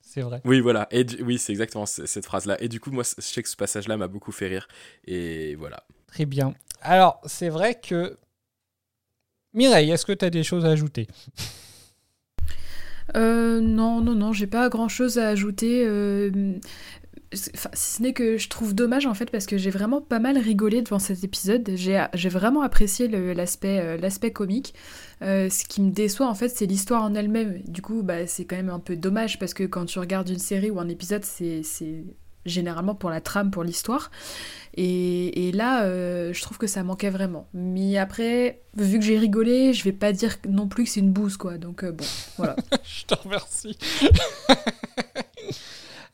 C'est 0.00 0.22
vrai. 0.22 0.40
Oui, 0.44 0.60
voilà. 0.60 0.88
Et 0.90 1.04
oui, 1.22 1.38
c'est 1.38 1.52
exactement 1.52 1.86
cette 1.86 2.24
phrase-là. 2.24 2.60
Et 2.62 2.68
du 2.68 2.80
coup, 2.80 2.90
moi, 2.90 3.04
je 3.04 3.22
sais 3.22 3.42
que 3.42 3.48
ce 3.48 3.56
passage-là 3.56 3.96
m'a 3.96 4.08
beaucoup 4.08 4.32
fait 4.32 4.48
rire. 4.48 4.66
Et 5.04 5.54
voilà. 5.56 5.84
Très 6.06 6.24
bien. 6.24 6.54
Alors, 6.80 7.20
c'est 7.26 7.50
vrai 7.50 7.78
que. 7.78 8.16
Mireille, 9.52 9.90
est-ce 9.90 10.06
que 10.06 10.12
tu 10.12 10.24
as 10.24 10.30
des 10.30 10.42
choses 10.42 10.64
à 10.64 10.68
ajouter? 10.68 11.06
Euh, 13.16 13.60
non, 13.60 14.02
non, 14.02 14.14
non, 14.14 14.32
j'ai 14.32 14.46
pas 14.46 14.68
grand 14.68 14.88
chose 14.88 15.18
à 15.18 15.28
ajouter. 15.28 15.84
Euh, 15.86 16.58
si 17.32 17.50
ce 17.74 18.02
n'est 18.02 18.12
que 18.12 18.38
je 18.38 18.48
trouve 18.48 18.74
dommage 18.74 19.06
en 19.06 19.14
fait 19.14 19.30
parce 19.30 19.46
que 19.46 19.58
j'ai 19.58 19.70
vraiment 19.70 20.00
pas 20.00 20.18
mal 20.18 20.38
rigolé 20.38 20.82
devant 20.82 20.98
cet 20.98 21.24
épisode. 21.24 21.70
J'ai 21.74 22.28
vraiment 22.28 22.62
apprécié 22.62 23.08
euh, 23.12 23.34
l'aspect 23.34 24.32
comique. 24.32 24.74
Euh, 25.22 25.50
ce 25.50 25.64
qui 25.64 25.82
me 25.82 25.90
déçoit 25.90 26.28
en 26.28 26.34
fait 26.34 26.48
c'est 26.48 26.66
l'histoire 26.66 27.02
en 27.02 27.14
elle-même. 27.14 27.60
Du 27.66 27.82
coup 27.82 28.02
bah, 28.02 28.26
c'est 28.26 28.44
quand 28.44 28.56
même 28.56 28.70
un 28.70 28.78
peu 28.78 28.96
dommage 28.96 29.38
parce 29.38 29.54
que 29.54 29.64
quand 29.64 29.84
tu 29.84 29.98
regardes 29.98 30.28
une 30.28 30.38
série 30.38 30.70
ou 30.70 30.80
un 30.80 30.88
épisode 30.88 31.24
c'est 31.24 31.62
généralement 32.46 32.94
pour 32.94 33.10
la 33.10 33.20
trame, 33.20 33.50
pour 33.50 33.62
l'histoire. 33.62 34.10
Et, 34.74 35.50
là, 35.52 35.82
euh, 35.82 36.32
je 36.32 36.40
trouve 36.40 36.56
que 36.56 36.68
ça 36.68 36.82
manquait 36.82 37.10
vraiment. 37.10 37.48
Mais 37.52 37.98
après, 37.98 38.62
vu 38.74 38.98
que 38.98 39.04
j'ai 39.04 39.18
rigolé, 39.18 39.74
je 39.74 39.84
vais 39.84 39.92
pas 39.92 40.12
dire 40.12 40.36
non 40.48 40.68
plus 40.68 40.84
que 40.84 40.90
c'est 40.90 41.00
une 41.00 41.10
bouse, 41.10 41.36
quoi. 41.36 41.58
Donc 41.58 41.84
bon, 41.84 42.04
voilà. 42.38 42.56
je 42.84 43.04
te 43.04 43.14
remercie. 43.14 43.76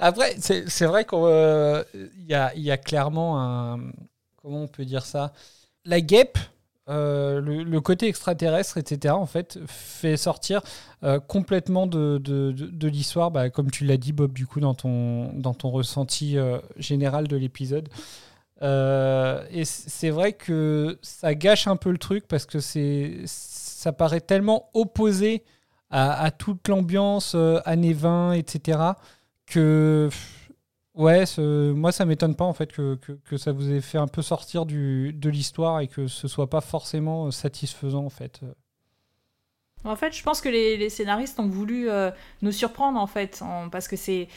Après, 0.04 0.36
c'est 0.38 0.84
vrai 0.84 1.06
qu'il 1.06 1.18
euh, 1.18 1.82
y, 2.28 2.34
a, 2.34 2.76
clairement 2.76 3.40
un. 3.40 3.80
Comment 4.36 4.64
on 4.64 4.66
peut 4.66 4.84
dire 4.84 5.06
ça? 5.06 5.32
La 5.86 6.02
guêpe, 6.02 6.36
euh, 6.90 7.40
le, 7.40 7.80
côté 7.80 8.06
extraterrestre, 8.08 8.76
etc., 8.76 9.14
en 9.14 9.24
fait, 9.24 9.58
fait 9.66 10.18
sortir 10.18 10.60
euh, 11.04 11.20
complètement 11.20 11.86
de, 11.86 12.20
l'histoire, 12.86 13.30
bah, 13.30 13.48
comme 13.48 13.70
tu 13.70 13.86
l'as 13.86 13.96
dit, 13.96 14.12
Bob, 14.12 14.34
du 14.34 14.46
coup, 14.46 14.60
dans 14.60 14.74
ton, 14.74 15.32
dans 15.32 15.54
ton 15.54 15.70
ressenti 15.70 16.36
général 16.76 17.26
de 17.26 17.36
l'épisode. 17.36 17.88
et 18.60 19.64
c'est 19.64 20.10
vrai 20.10 20.34
que 20.34 20.98
ça 21.00 21.34
gâche 21.34 21.66
un 21.66 21.76
peu 21.76 21.90
le 21.90 21.96
truc 21.98 22.28
parce 22.28 22.44
que 22.44 22.58
ça 22.60 23.92
paraît 23.94 24.20
tellement 24.20 24.68
opposé 24.74 25.44
à, 25.88 26.24
à 26.24 26.30
toute 26.30 26.68
l'ambiance 26.68 27.34
années 27.64 27.94
20, 27.94 28.32
etc 28.32 28.92
que 29.46 30.08
ouais, 30.94 31.24
moi 31.38 31.92
ça 31.92 32.04
m'étonne 32.04 32.34
pas 32.34 32.44
en 32.44 32.54
fait 32.54 32.72
que, 32.72 32.96
que, 32.96 33.36
ça 33.36 33.52
vous 33.52 33.72
ait 33.72 33.80
fait 33.80 33.98
un 33.98 34.06
peu 34.06 34.22
sortir 34.22 34.66
du, 34.66 35.12
de 35.12 35.30
l'histoire 35.30 35.80
et 35.80 35.88
que 35.88 36.06
ce 36.06 36.28
soit 36.28 36.50
pas 36.50 36.60
forcément 36.60 37.30
satisfaisant 37.30 38.04
en 38.04 38.10
fait. 38.10 38.40
En 39.84 39.96
fait, 39.96 40.16
je 40.16 40.22
pense 40.22 40.40
que 40.40 40.48
les, 40.48 40.78
les 40.78 40.88
scénaristes 40.88 41.38
ont 41.38 41.46
voulu 41.46 41.90
euh, 41.90 42.10
nous 42.40 42.52
surprendre 42.52 42.98
en 42.98 43.06
fait, 43.06 43.42
parce 43.70 43.86
que 43.86 43.96
c'était 43.96 44.28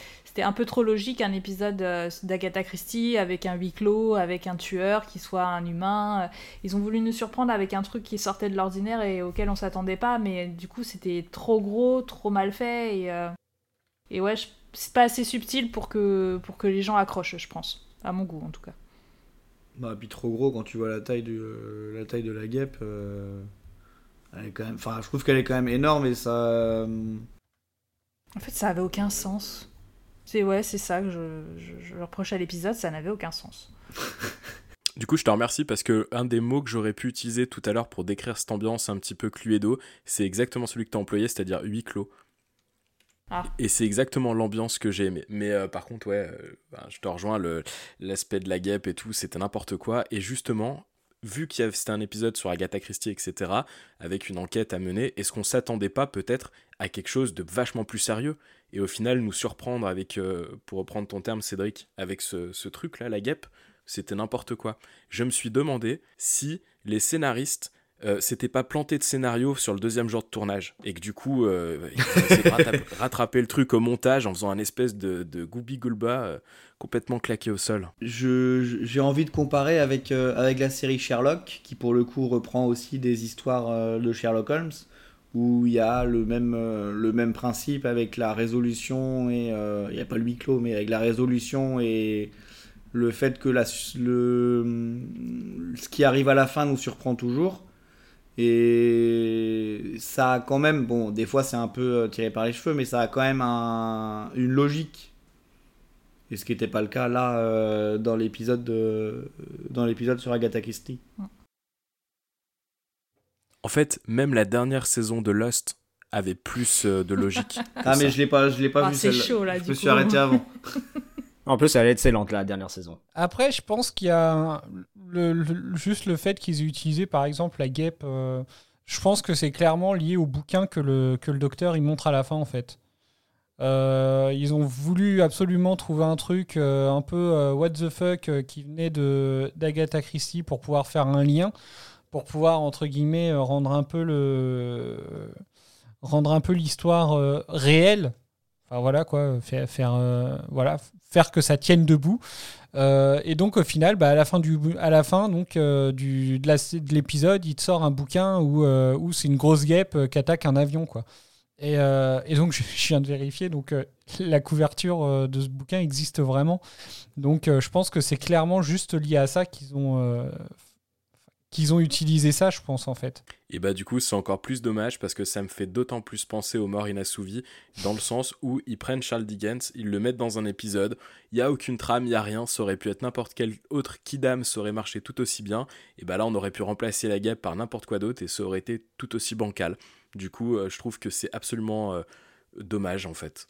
un 0.41 0.51
peu 0.51 0.65
trop 0.65 0.83
logique 0.83 1.21
un 1.21 1.31
épisode 1.31 1.81
euh, 1.81 2.09
d'Agatha 2.23 2.63
Christie 2.63 3.17
avec 3.17 3.45
un 3.45 3.55
huis 3.55 3.71
clos, 3.71 4.15
avec 4.15 4.45
un 4.45 4.57
tueur 4.57 5.05
qui 5.05 5.19
soit 5.19 5.45
un 5.45 5.65
humain. 5.65 6.29
Ils 6.63 6.75
ont 6.75 6.79
voulu 6.79 6.99
nous 6.99 7.13
surprendre 7.13 7.53
avec 7.53 7.73
un 7.73 7.81
truc 7.81 8.03
qui 8.03 8.17
sortait 8.17 8.49
de 8.49 8.57
l'ordinaire 8.57 9.01
et 9.01 9.21
auquel 9.21 9.49
on 9.49 9.55
s'attendait 9.55 9.95
pas, 9.95 10.19
mais 10.19 10.47
du 10.47 10.67
coup 10.67 10.83
c'était 10.83 11.25
trop 11.31 11.61
gros, 11.61 12.01
trop 12.01 12.29
mal 12.29 12.51
fait 12.51 12.99
et, 12.99 13.11
euh, 13.11 13.29
et 14.11 14.19
ouais, 14.19 14.35
je 14.35 14.47
c'est 14.77 14.93
pas 14.93 15.03
assez 15.03 15.23
subtil 15.23 15.71
pour 15.71 15.89
que, 15.89 16.39
pour 16.43 16.57
que 16.57 16.67
les 16.67 16.83
gens 16.83 16.95
accrochent, 16.95 17.35
je 17.37 17.47
pense. 17.47 17.87
À 18.03 18.11
mon 18.11 18.25
goût, 18.25 18.43
en 18.45 18.51
tout 18.51 18.61
cas. 18.61 18.73
Bah, 19.77 19.95
puis 19.97 20.07
trop 20.07 20.29
gros, 20.29 20.51
quand 20.51 20.61
tu 20.61 20.77
vois 20.77 20.89
la 20.89 21.01
taille, 21.01 21.23
du, 21.23 21.39
euh, 21.39 21.97
la 21.97 22.05
taille 22.05 22.21
de 22.21 22.31
la 22.31 22.47
guêpe, 22.47 22.77
euh, 22.83 23.41
elle 24.33 24.45
est 24.45 24.51
quand 24.51 24.65
même, 24.65 24.75
enfin, 24.75 24.99
je 25.01 25.07
trouve 25.07 25.23
qu'elle 25.23 25.37
est 25.37 25.43
quand 25.43 25.55
même 25.55 25.67
énorme 25.67 26.05
et 26.05 26.13
ça. 26.13 26.45
Euh, 26.45 27.15
en 28.35 28.39
fait, 28.39 28.51
ça 28.51 28.67
avait 28.67 28.81
aucun 28.81 29.09
sens. 29.09 29.71
C'est 30.25 30.43
ouais, 30.43 30.61
c'est 30.61 30.77
ça 30.77 31.01
que 31.01 31.09
je, 31.09 31.41
je, 31.81 31.95
reproche 31.95 32.33
à 32.33 32.37
l'épisode, 32.37 32.75
ça 32.75 32.91
n'avait 32.91 33.09
aucun 33.09 33.31
sens. 33.31 33.73
Du 34.97 35.05
coup, 35.05 35.15
je 35.15 35.23
te 35.23 35.29
remercie 35.29 35.63
parce 35.63 35.83
que 35.83 36.07
un 36.11 36.25
des 36.25 36.39
mots 36.39 36.63
que 36.63 36.71
j'aurais 36.71 36.91
pu 36.91 37.07
utiliser 37.07 37.45
tout 37.45 37.61
à 37.65 37.71
l'heure 37.71 37.87
pour 37.87 38.03
décrire 38.03 38.35
cette 38.35 38.51
ambiance 38.51 38.89
un 38.89 38.97
petit 38.97 39.13
peu 39.13 39.29
Cluedo, 39.29 39.79
c'est 40.05 40.25
exactement 40.25 40.65
celui 40.65 40.85
que 40.85 40.89
tu 40.89 40.97
as 40.97 40.99
employé, 40.99 41.27
c'est-à-dire 41.27 41.61
huis 41.61 41.83
clos. 41.83 42.09
Ah. 43.29 43.43
Et 43.59 43.67
c'est 43.67 43.85
exactement 43.85 44.33
l'ambiance 44.33 44.79
que 44.79 44.91
j'ai 44.91 45.05
aimé. 45.05 45.25
Mais 45.29 45.51
euh, 45.51 45.67
par 45.67 45.85
contre, 45.85 46.07
ouais, 46.07 46.29
euh, 46.31 46.59
ben, 46.71 46.85
je 46.89 46.99
te 46.99 47.07
rejoins, 47.07 47.39
l'aspect 47.99 48.39
de 48.39 48.49
la 48.49 48.59
guêpe 48.59 48.87
et 48.87 48.93
tout, 48.93 49.13
c'était 49.13 49.39
n'importe 49.39 49.75
quoi. 49.75 50.05
Et 50.11 50.21
justement, 50.21 50.85
vu 51.23 51.47
qu'il 51.47 51.71
c'était 51.73 51.91
un 51.91 51.99
épisode 51.99 52.37
sur 52.37 52.49
Agatha 52.49 52.79
Christie, 52.79 53.09
etc., 53.09 53.51
avec 53.99 54.29
une 54.29 54.37
enquête 54.37 54.73
à 54.73 54.79
mener, 54.79 55.13
est-ce 55.19 55.31
qu'on 55.31 55.43
s'attendait 55.43 55.89
pas 55.89 56.07
peut-être 56.07 56.51
à 56.79 56.89
quelque 56.89 57.09
chose 57.09 57.33
de 57.33 57.43
vachement 57.43 57.83
plus 57.83 57.99
sérieux? 57.99 58.37
Et 58.73 58.79
au 58.79 58.87
final, 58.87 59.19
nous 59.19 59.33
surprendre 59.33 59.87
avec, 59.87 60.17
euh, 60.17 60.59
pour 60.65 60.79
reprendre 60.79 61.07
ton 61.07 61.21
terme, 61.21 61.41
Cédric, 61.41 61.89
avec 61.97 62.21
ce, 62.21 62.51
ce 62.51 62.69
truc-là, 62.69 63.09
la 63.09 63.19
guêpe, 63.19 63.47
c'était 63.85 64.15
n'importe 64.15 64.55
quoi. 64.55 64.79
Je 65.09 65.23
me 65.23 65.29
suis 65.29 65.51
demandé 65.51 66.01
si 66.17 66.61
les 66.85 66.99
scénaristes 66.99 67.71
euh, 68.05 68.17
c'était 68.19 68.47
pas 68.47 68.63
planté 68.63 68.99
de 68.99 69.03
scénario 69.03 69.55
sur 69.55 69.73
le 69.73 69.79
deuxième 69.79 70.07
jour 70.07 70.21
de 70.21 70.27
tournage 70.27 70.75
et 70.83 70.93
que 70.93 70.99
du 70.99 71.13
coup 71.13 71.45
euh, 71.45 71.89
il 71.95 72.51
rattraper, 72.99 73.41
le 73.41 73.47
truc 73.47 73.73
au 73.73 73.79
montage 73.79 74.27
en 74.27 74.33
faisant 74.35 74.51
un 74.51 74.59
espèce 74.59 74.95
de, 74.95 75.23
de 75.23 75.43
goubi 75.43 75.79
gulba 75.79 76.21
euh, 76.21 76.37
complètement 76.77 77.17
claqué 77.17 77.49
au 77.49 77.57
sol. 77.57 77.89
J'ai 78.01 78.99
envie 78.99 79.25
de 79.25 79.31
comparer 79.31 79.79
avec, 79.79 80.11
avec 80.11 80.59
la 80.59 80.69
série 80.69 80.99
Sherlock 80.99 81.61
qui 81.63 81.73
pour 81.73 81.95
le 81.95 82.03
coup 82.03 82.27
reprend 82.27 82.67
aussi 82.67 82.99
des 82.99 83.25
histoires 83.25 83.99
de 83.99 84.13
Sherlock 84.13 84.51
Holmes 84.51 84.71
où 85.33 85.65
il 85.65 85.73
y 85.73 85.79
a 85.79 86.03
le 86.03 86.23
même, 86.23 86.51
le 86.53 87.11
même 87.13 87.33
principe 87.33 87.87
avec 87.87 88.15
la 88.15 88.31
résolution 88.33 89.31
et 89.31 89.47
il 89.47 89.95
n'y 89.95 90.01
a 90.01 90.05
pas 90.05 90.17
le 90.17 90.23
huis 90.23 90.35
clos 90.35 90.59
mais 90.59 90.75
avec 90.75 90.91
la 90.91 90.99
résolution 90.99 91.79
et 91.79 92.29
le 92.91 93.09
fait 93.09 93.39
que 93.39 93.49
la, 93.49 93.63
le, 93.97 94.99
ce 95.75 95.89
qui 95.89 96.03
arrive 96.03 96.29
à 96.29 96.35
la 96.35 96.45
fin 96.45 96.67
nous 96.67 96.77
surprend 96.77 97.15
toujours 97.15 97.66
et 98.37 99.95
ça 99.99 100.33
a 100.33 100.39
quand 100.39 100.59
même, 100.59 100.85
bon, 100.85 101.09
des 101.09 101.25
fois 101.25 101.43
c'est 101.43 101.55
un 101.55 101.67
peu 101.67 102.03
euh, 102.03 102.07
tiré 102.07 102.29
par 102.29 102.45
les 102.45 102.53
cheveux, 102.53 102.75
mais 102.75 102.85
ça 102.85 103.01
a 103.01 103.07
quand 103.07 103.21
même 103.21 103.41
un, 103.41 104.31
une 104.35 104.51
logique. 104.51 105.13
Et 106.29 106.37
ce 106.37 106.45
qui 106.45 106.51
n'était 106.51 106.67
pas 106.67 106.81
le 106.81 106.87
cas 106.87 107.07
là 107.07 107.39
euh, 107.39 107.97
dans 107.97 108.15
l'épisode 108.15 108.63
dans 109.69 109.85
l'épisode 109.85 110.19
sur 110.19 110.31
Agatha 110.33 110.61
Christie. 110.61 110.99
En 113.63 113.69
fait, 113.69 113.99
même 114.07 114.33
la 114.33 114.45
dernière 114.45 114.85
saison 114.85 115.21
de 115.21 115.31
Lost 115.31 115.77
avait 116.11 116.35
plus 116.35 116.85
euh, 116.85 117.03
de 117.03 117.15
logique. 117.15 117.59
ah 117.75 117.95
mais 117.97 118.09
je 118.09 118.17
l'ai 118.17 118.27
pas, 118.27 118.49
je 118.49 118.61
l'ai 118.61 118.69
pas 118.69 118.87
ah, 118.87 118.89
vu. 118.91 118.95
C'est 118.95 119.11
chaud 119.11 119.43
là. 119.43 119.57
Je 119.59 119.69
me 119.69 119.73
suis 119.73 119.89
arrêté 119.89 120.17
avant. 120.17 120.45
En 121.47 121.57
plus, 121.57 121.75
elle 121.75 121.87
est 121.87 121.91
excellente 121.91 122.31
la 122.31 122.43
dernière 122.43 122.69
saison. 122.69 122.97
Après, 123.15 123.51
je 123.51 123.61
pense 123.61 123.91
qu'il 123.91 124.07
y 124.07 124.11
a 124.11 124.61
juste 125.75 126.05
le 126.05 126.17
fait 126.17 126.39
qu'ils 126.39 126.61
aient 126.61 126.65
utilisé 126.65 127.05
par 127.05 127.25
exemple 127.25 127.59
la 127.59 127.69
guêpe. 127.69 128.03
Euh, 128.03 128.43
je 128.85 128.99
pense 128.99 129.21
que 129.21 129.33
c'est 129.33 129.51
clairement 129.51 129.93
lié 129.93 130.17
au 130.17 130.25
bouquin 130.25 130.67
que 130.67 130.79
le, 130.79 131.17
que 131.19 131.31
le 131.31 131.39
docteur 131.39 131.75
il 131.75 131.81
montre 131.81 132.07
à 132.07 132.11
la 132.11 132.23
fin 132.23 132.35
en 132.35 132.45
fait. 132.45 132.79
Euh, 133.59 134.31
ils 134.35 134.53
ont 134.53 134.61
voulu 134.61 135.21
absolument 135.21 135.75
trouver 135.75 136.03
un 136.03 136.15
truc 136.15 136.57
euh, 136.57 136.91
un 136.91 137.01
peu 137.01 137.51
what 137.53 137.71
the 137.71 137.89
fuck 137.89 138.29
qui 138.45 138.63
venait 138.63 138.91
de 138.91 139.51
d'Agatha 139.55 140.01
Christie 140.01 140.43
pour 140.43 140.59
pouvoir 140.59 140.85
faire 140.85 141.07
un 141.07 141.23
lien, 141.23 141.51
pour 142.11 142.23
pouvoir 142.23 142.61
entre 142.61 142.85
guillemets 142.85 143.33
rendre 143.33 143.71
un 143.71 143.83
peu 143.83 144.03
le 144.03 144.99
rendre 146.01 146.31
un 146.33 146.41
peu 146.41 146.53
l'histoire 146.53 147.17
réelle 147.47 148.13
Enfin 148.69 148.81
voilà 148.81 149.05
quoi, 149.05 149.39
faire, 149.39 149.97
voilà, 150.49 150.77
faire 151.09 151.31
que 151.31 151.41
ça 151.41 151.57
tienne 151.57 151.85
debout. 151.85 152.19
Euh, 152.75 153.21
et 153.23 153.35
donc 153.35 153.57
au 153.57 153.63
final, 153.63 153.95
bah, 153.95 154.09
à 154.09 154.15
la 154.15 154.25
fin, 154.25 154.39
du, 154.39 154.59
à 154.79 154.89
la 154.89 155.03
fin 155.03 155.29
donc, 155.29 155.57
euh, 155.57 155.91
du, 155.91 156.39
de, 156.39 156.93
l'épisode, 156.93 157.45
il 157.45 157.55
te 157.55 157.61
sort 157.61 157.83
un 157.83 157.91
bouquin 157.91 158.39
où, 158.39 158.65
euh, 158.65 158.95
où 158.97 159.13
c'est 159.13 159.27
une 159.27 159.37
grosse 159.37 159.65
guêpe 159.65 159.97
qui 160.09 160.17
attaque 160.17 160.45
un 160.45 160.55
avion. 160.55 160.85
Quoi. 160.85 161.05
Et, 161.59 161.73
et 161.73 162.35
donc 162.35 162.51
je, 162.53 162.63
je 162.63 162.87
viens 162.87 163.01
de 163.01 163.07
vérifier, 163.07 163.49
donc 163.49 163.73
la 164.19 164.39
couverture 164.39 165.27
de 165.27 165.41
ce 165.41 165.47
bouquin 165.47 165.79
existe 165.79 166.21
vraiment. 166.21 166.61
Donc 167.15 167.45
je 167.47 167.69
pense 167.69 167.89
que 167.89 168.01
c'est 168.01 168.17
clairement 168.17 168.61
juste 168.61 168.93
lié 168.93 169.17
à 169.17 169.27
ça 169.27 169.45
qu'ils 169.45 169.75
ont, 169.75 170.29
qu'ils 171.57 171.73
ont 171.73 171.79
utilisé 171.79 172.31
ça, 172.31 172.51
je 172.51 172.61
pense 172.61 172.87
en 172.87 172.93
fait. 172.93 173.23
Et 173.49 173.57
bah 173.57 173.73
du 173.73 173.83
coup 173.83 173.99
c'est 173.99 174.15
encore 174.15 174.43
plus 174.43 174.61
dommage 174.61 174.99
parce 174.99 175.15
que 175.15 175.25
ça 175.25 175.41
me 175.41 175.47
fait 175.47 175.65
d'autant 175.65 176.01
plus 176.01 176.23
penser 176.23 176.59
aux 176.59 176.67
morts 176.67 176.87
inassouvis 176.87 177.43
dans 177.83 177.93
le 177.93 177.99
sens 177.99 178.35
où 178.43 178.61
ils 178.67 178.77
prennent 178.77 179.01
Charles 179.01 179.25
Dickens, 179.25 179.71
ils 179.73 179.89
le 179.89 179.99
mettent 179.99 180.17
dans 180.17 180.37
un 180.37 180.45
épisode, 180.45 180.99
il 181.31 181.39
y 181.39 181.41
a 181.41 181.51
aucune 181.51 181.77
trame, 181.77 182.05
il 182.05 182.11
y 182.11 182.15
a 182.15 182.21
rien, 182.21 182.45
ça 182.45 182.61
aurait 182.61 182.77
pu 182.77 182.91
être 182.91 183.01
n'importe 183.01 183.33
quel 183.33 183.55
autre 183.71 183.97
Kidam, 184.03 184.43
ça 184.43 184.59
aurait 184.59 184.71
marché 184.71 185.01
tout 185.01 185.19
aussi 185.19 185.41
bien, 185.41 185.65
et 185.97 186.05
bah 186.05 186.17
là 186.17 186.27
on 186.27 186.35
aurait 186.35 186.51
pu 186.51 186.61
remplacer 186.61 187.07
la 187.07 187.17
guêpe 187.17 187.41
par 187.41 187.55
n'importe 187.55 187.87
quoi 187.87 187.97
d'autre 187.97 188.21
et 188.21 188.27
ça 188.27 188.43
aurait 188.43 188.59
été 188.59 188.83
tout 188.99 189.15
aussi 189.15 189.33
bancal. 189.33 189.79
Du 190.13 190.29
coup 190.29 190.57
euh, 190.57 190.69
je 190.69 190.77
trouve 190.77 190.99
que 190.99 191.09
c'est 191.09 191.33
absolument 191.33 191.95
euh, 191.95 192.03
dommage 192.55 193.07
en 193.07 193.15
fait. 193.15 193.47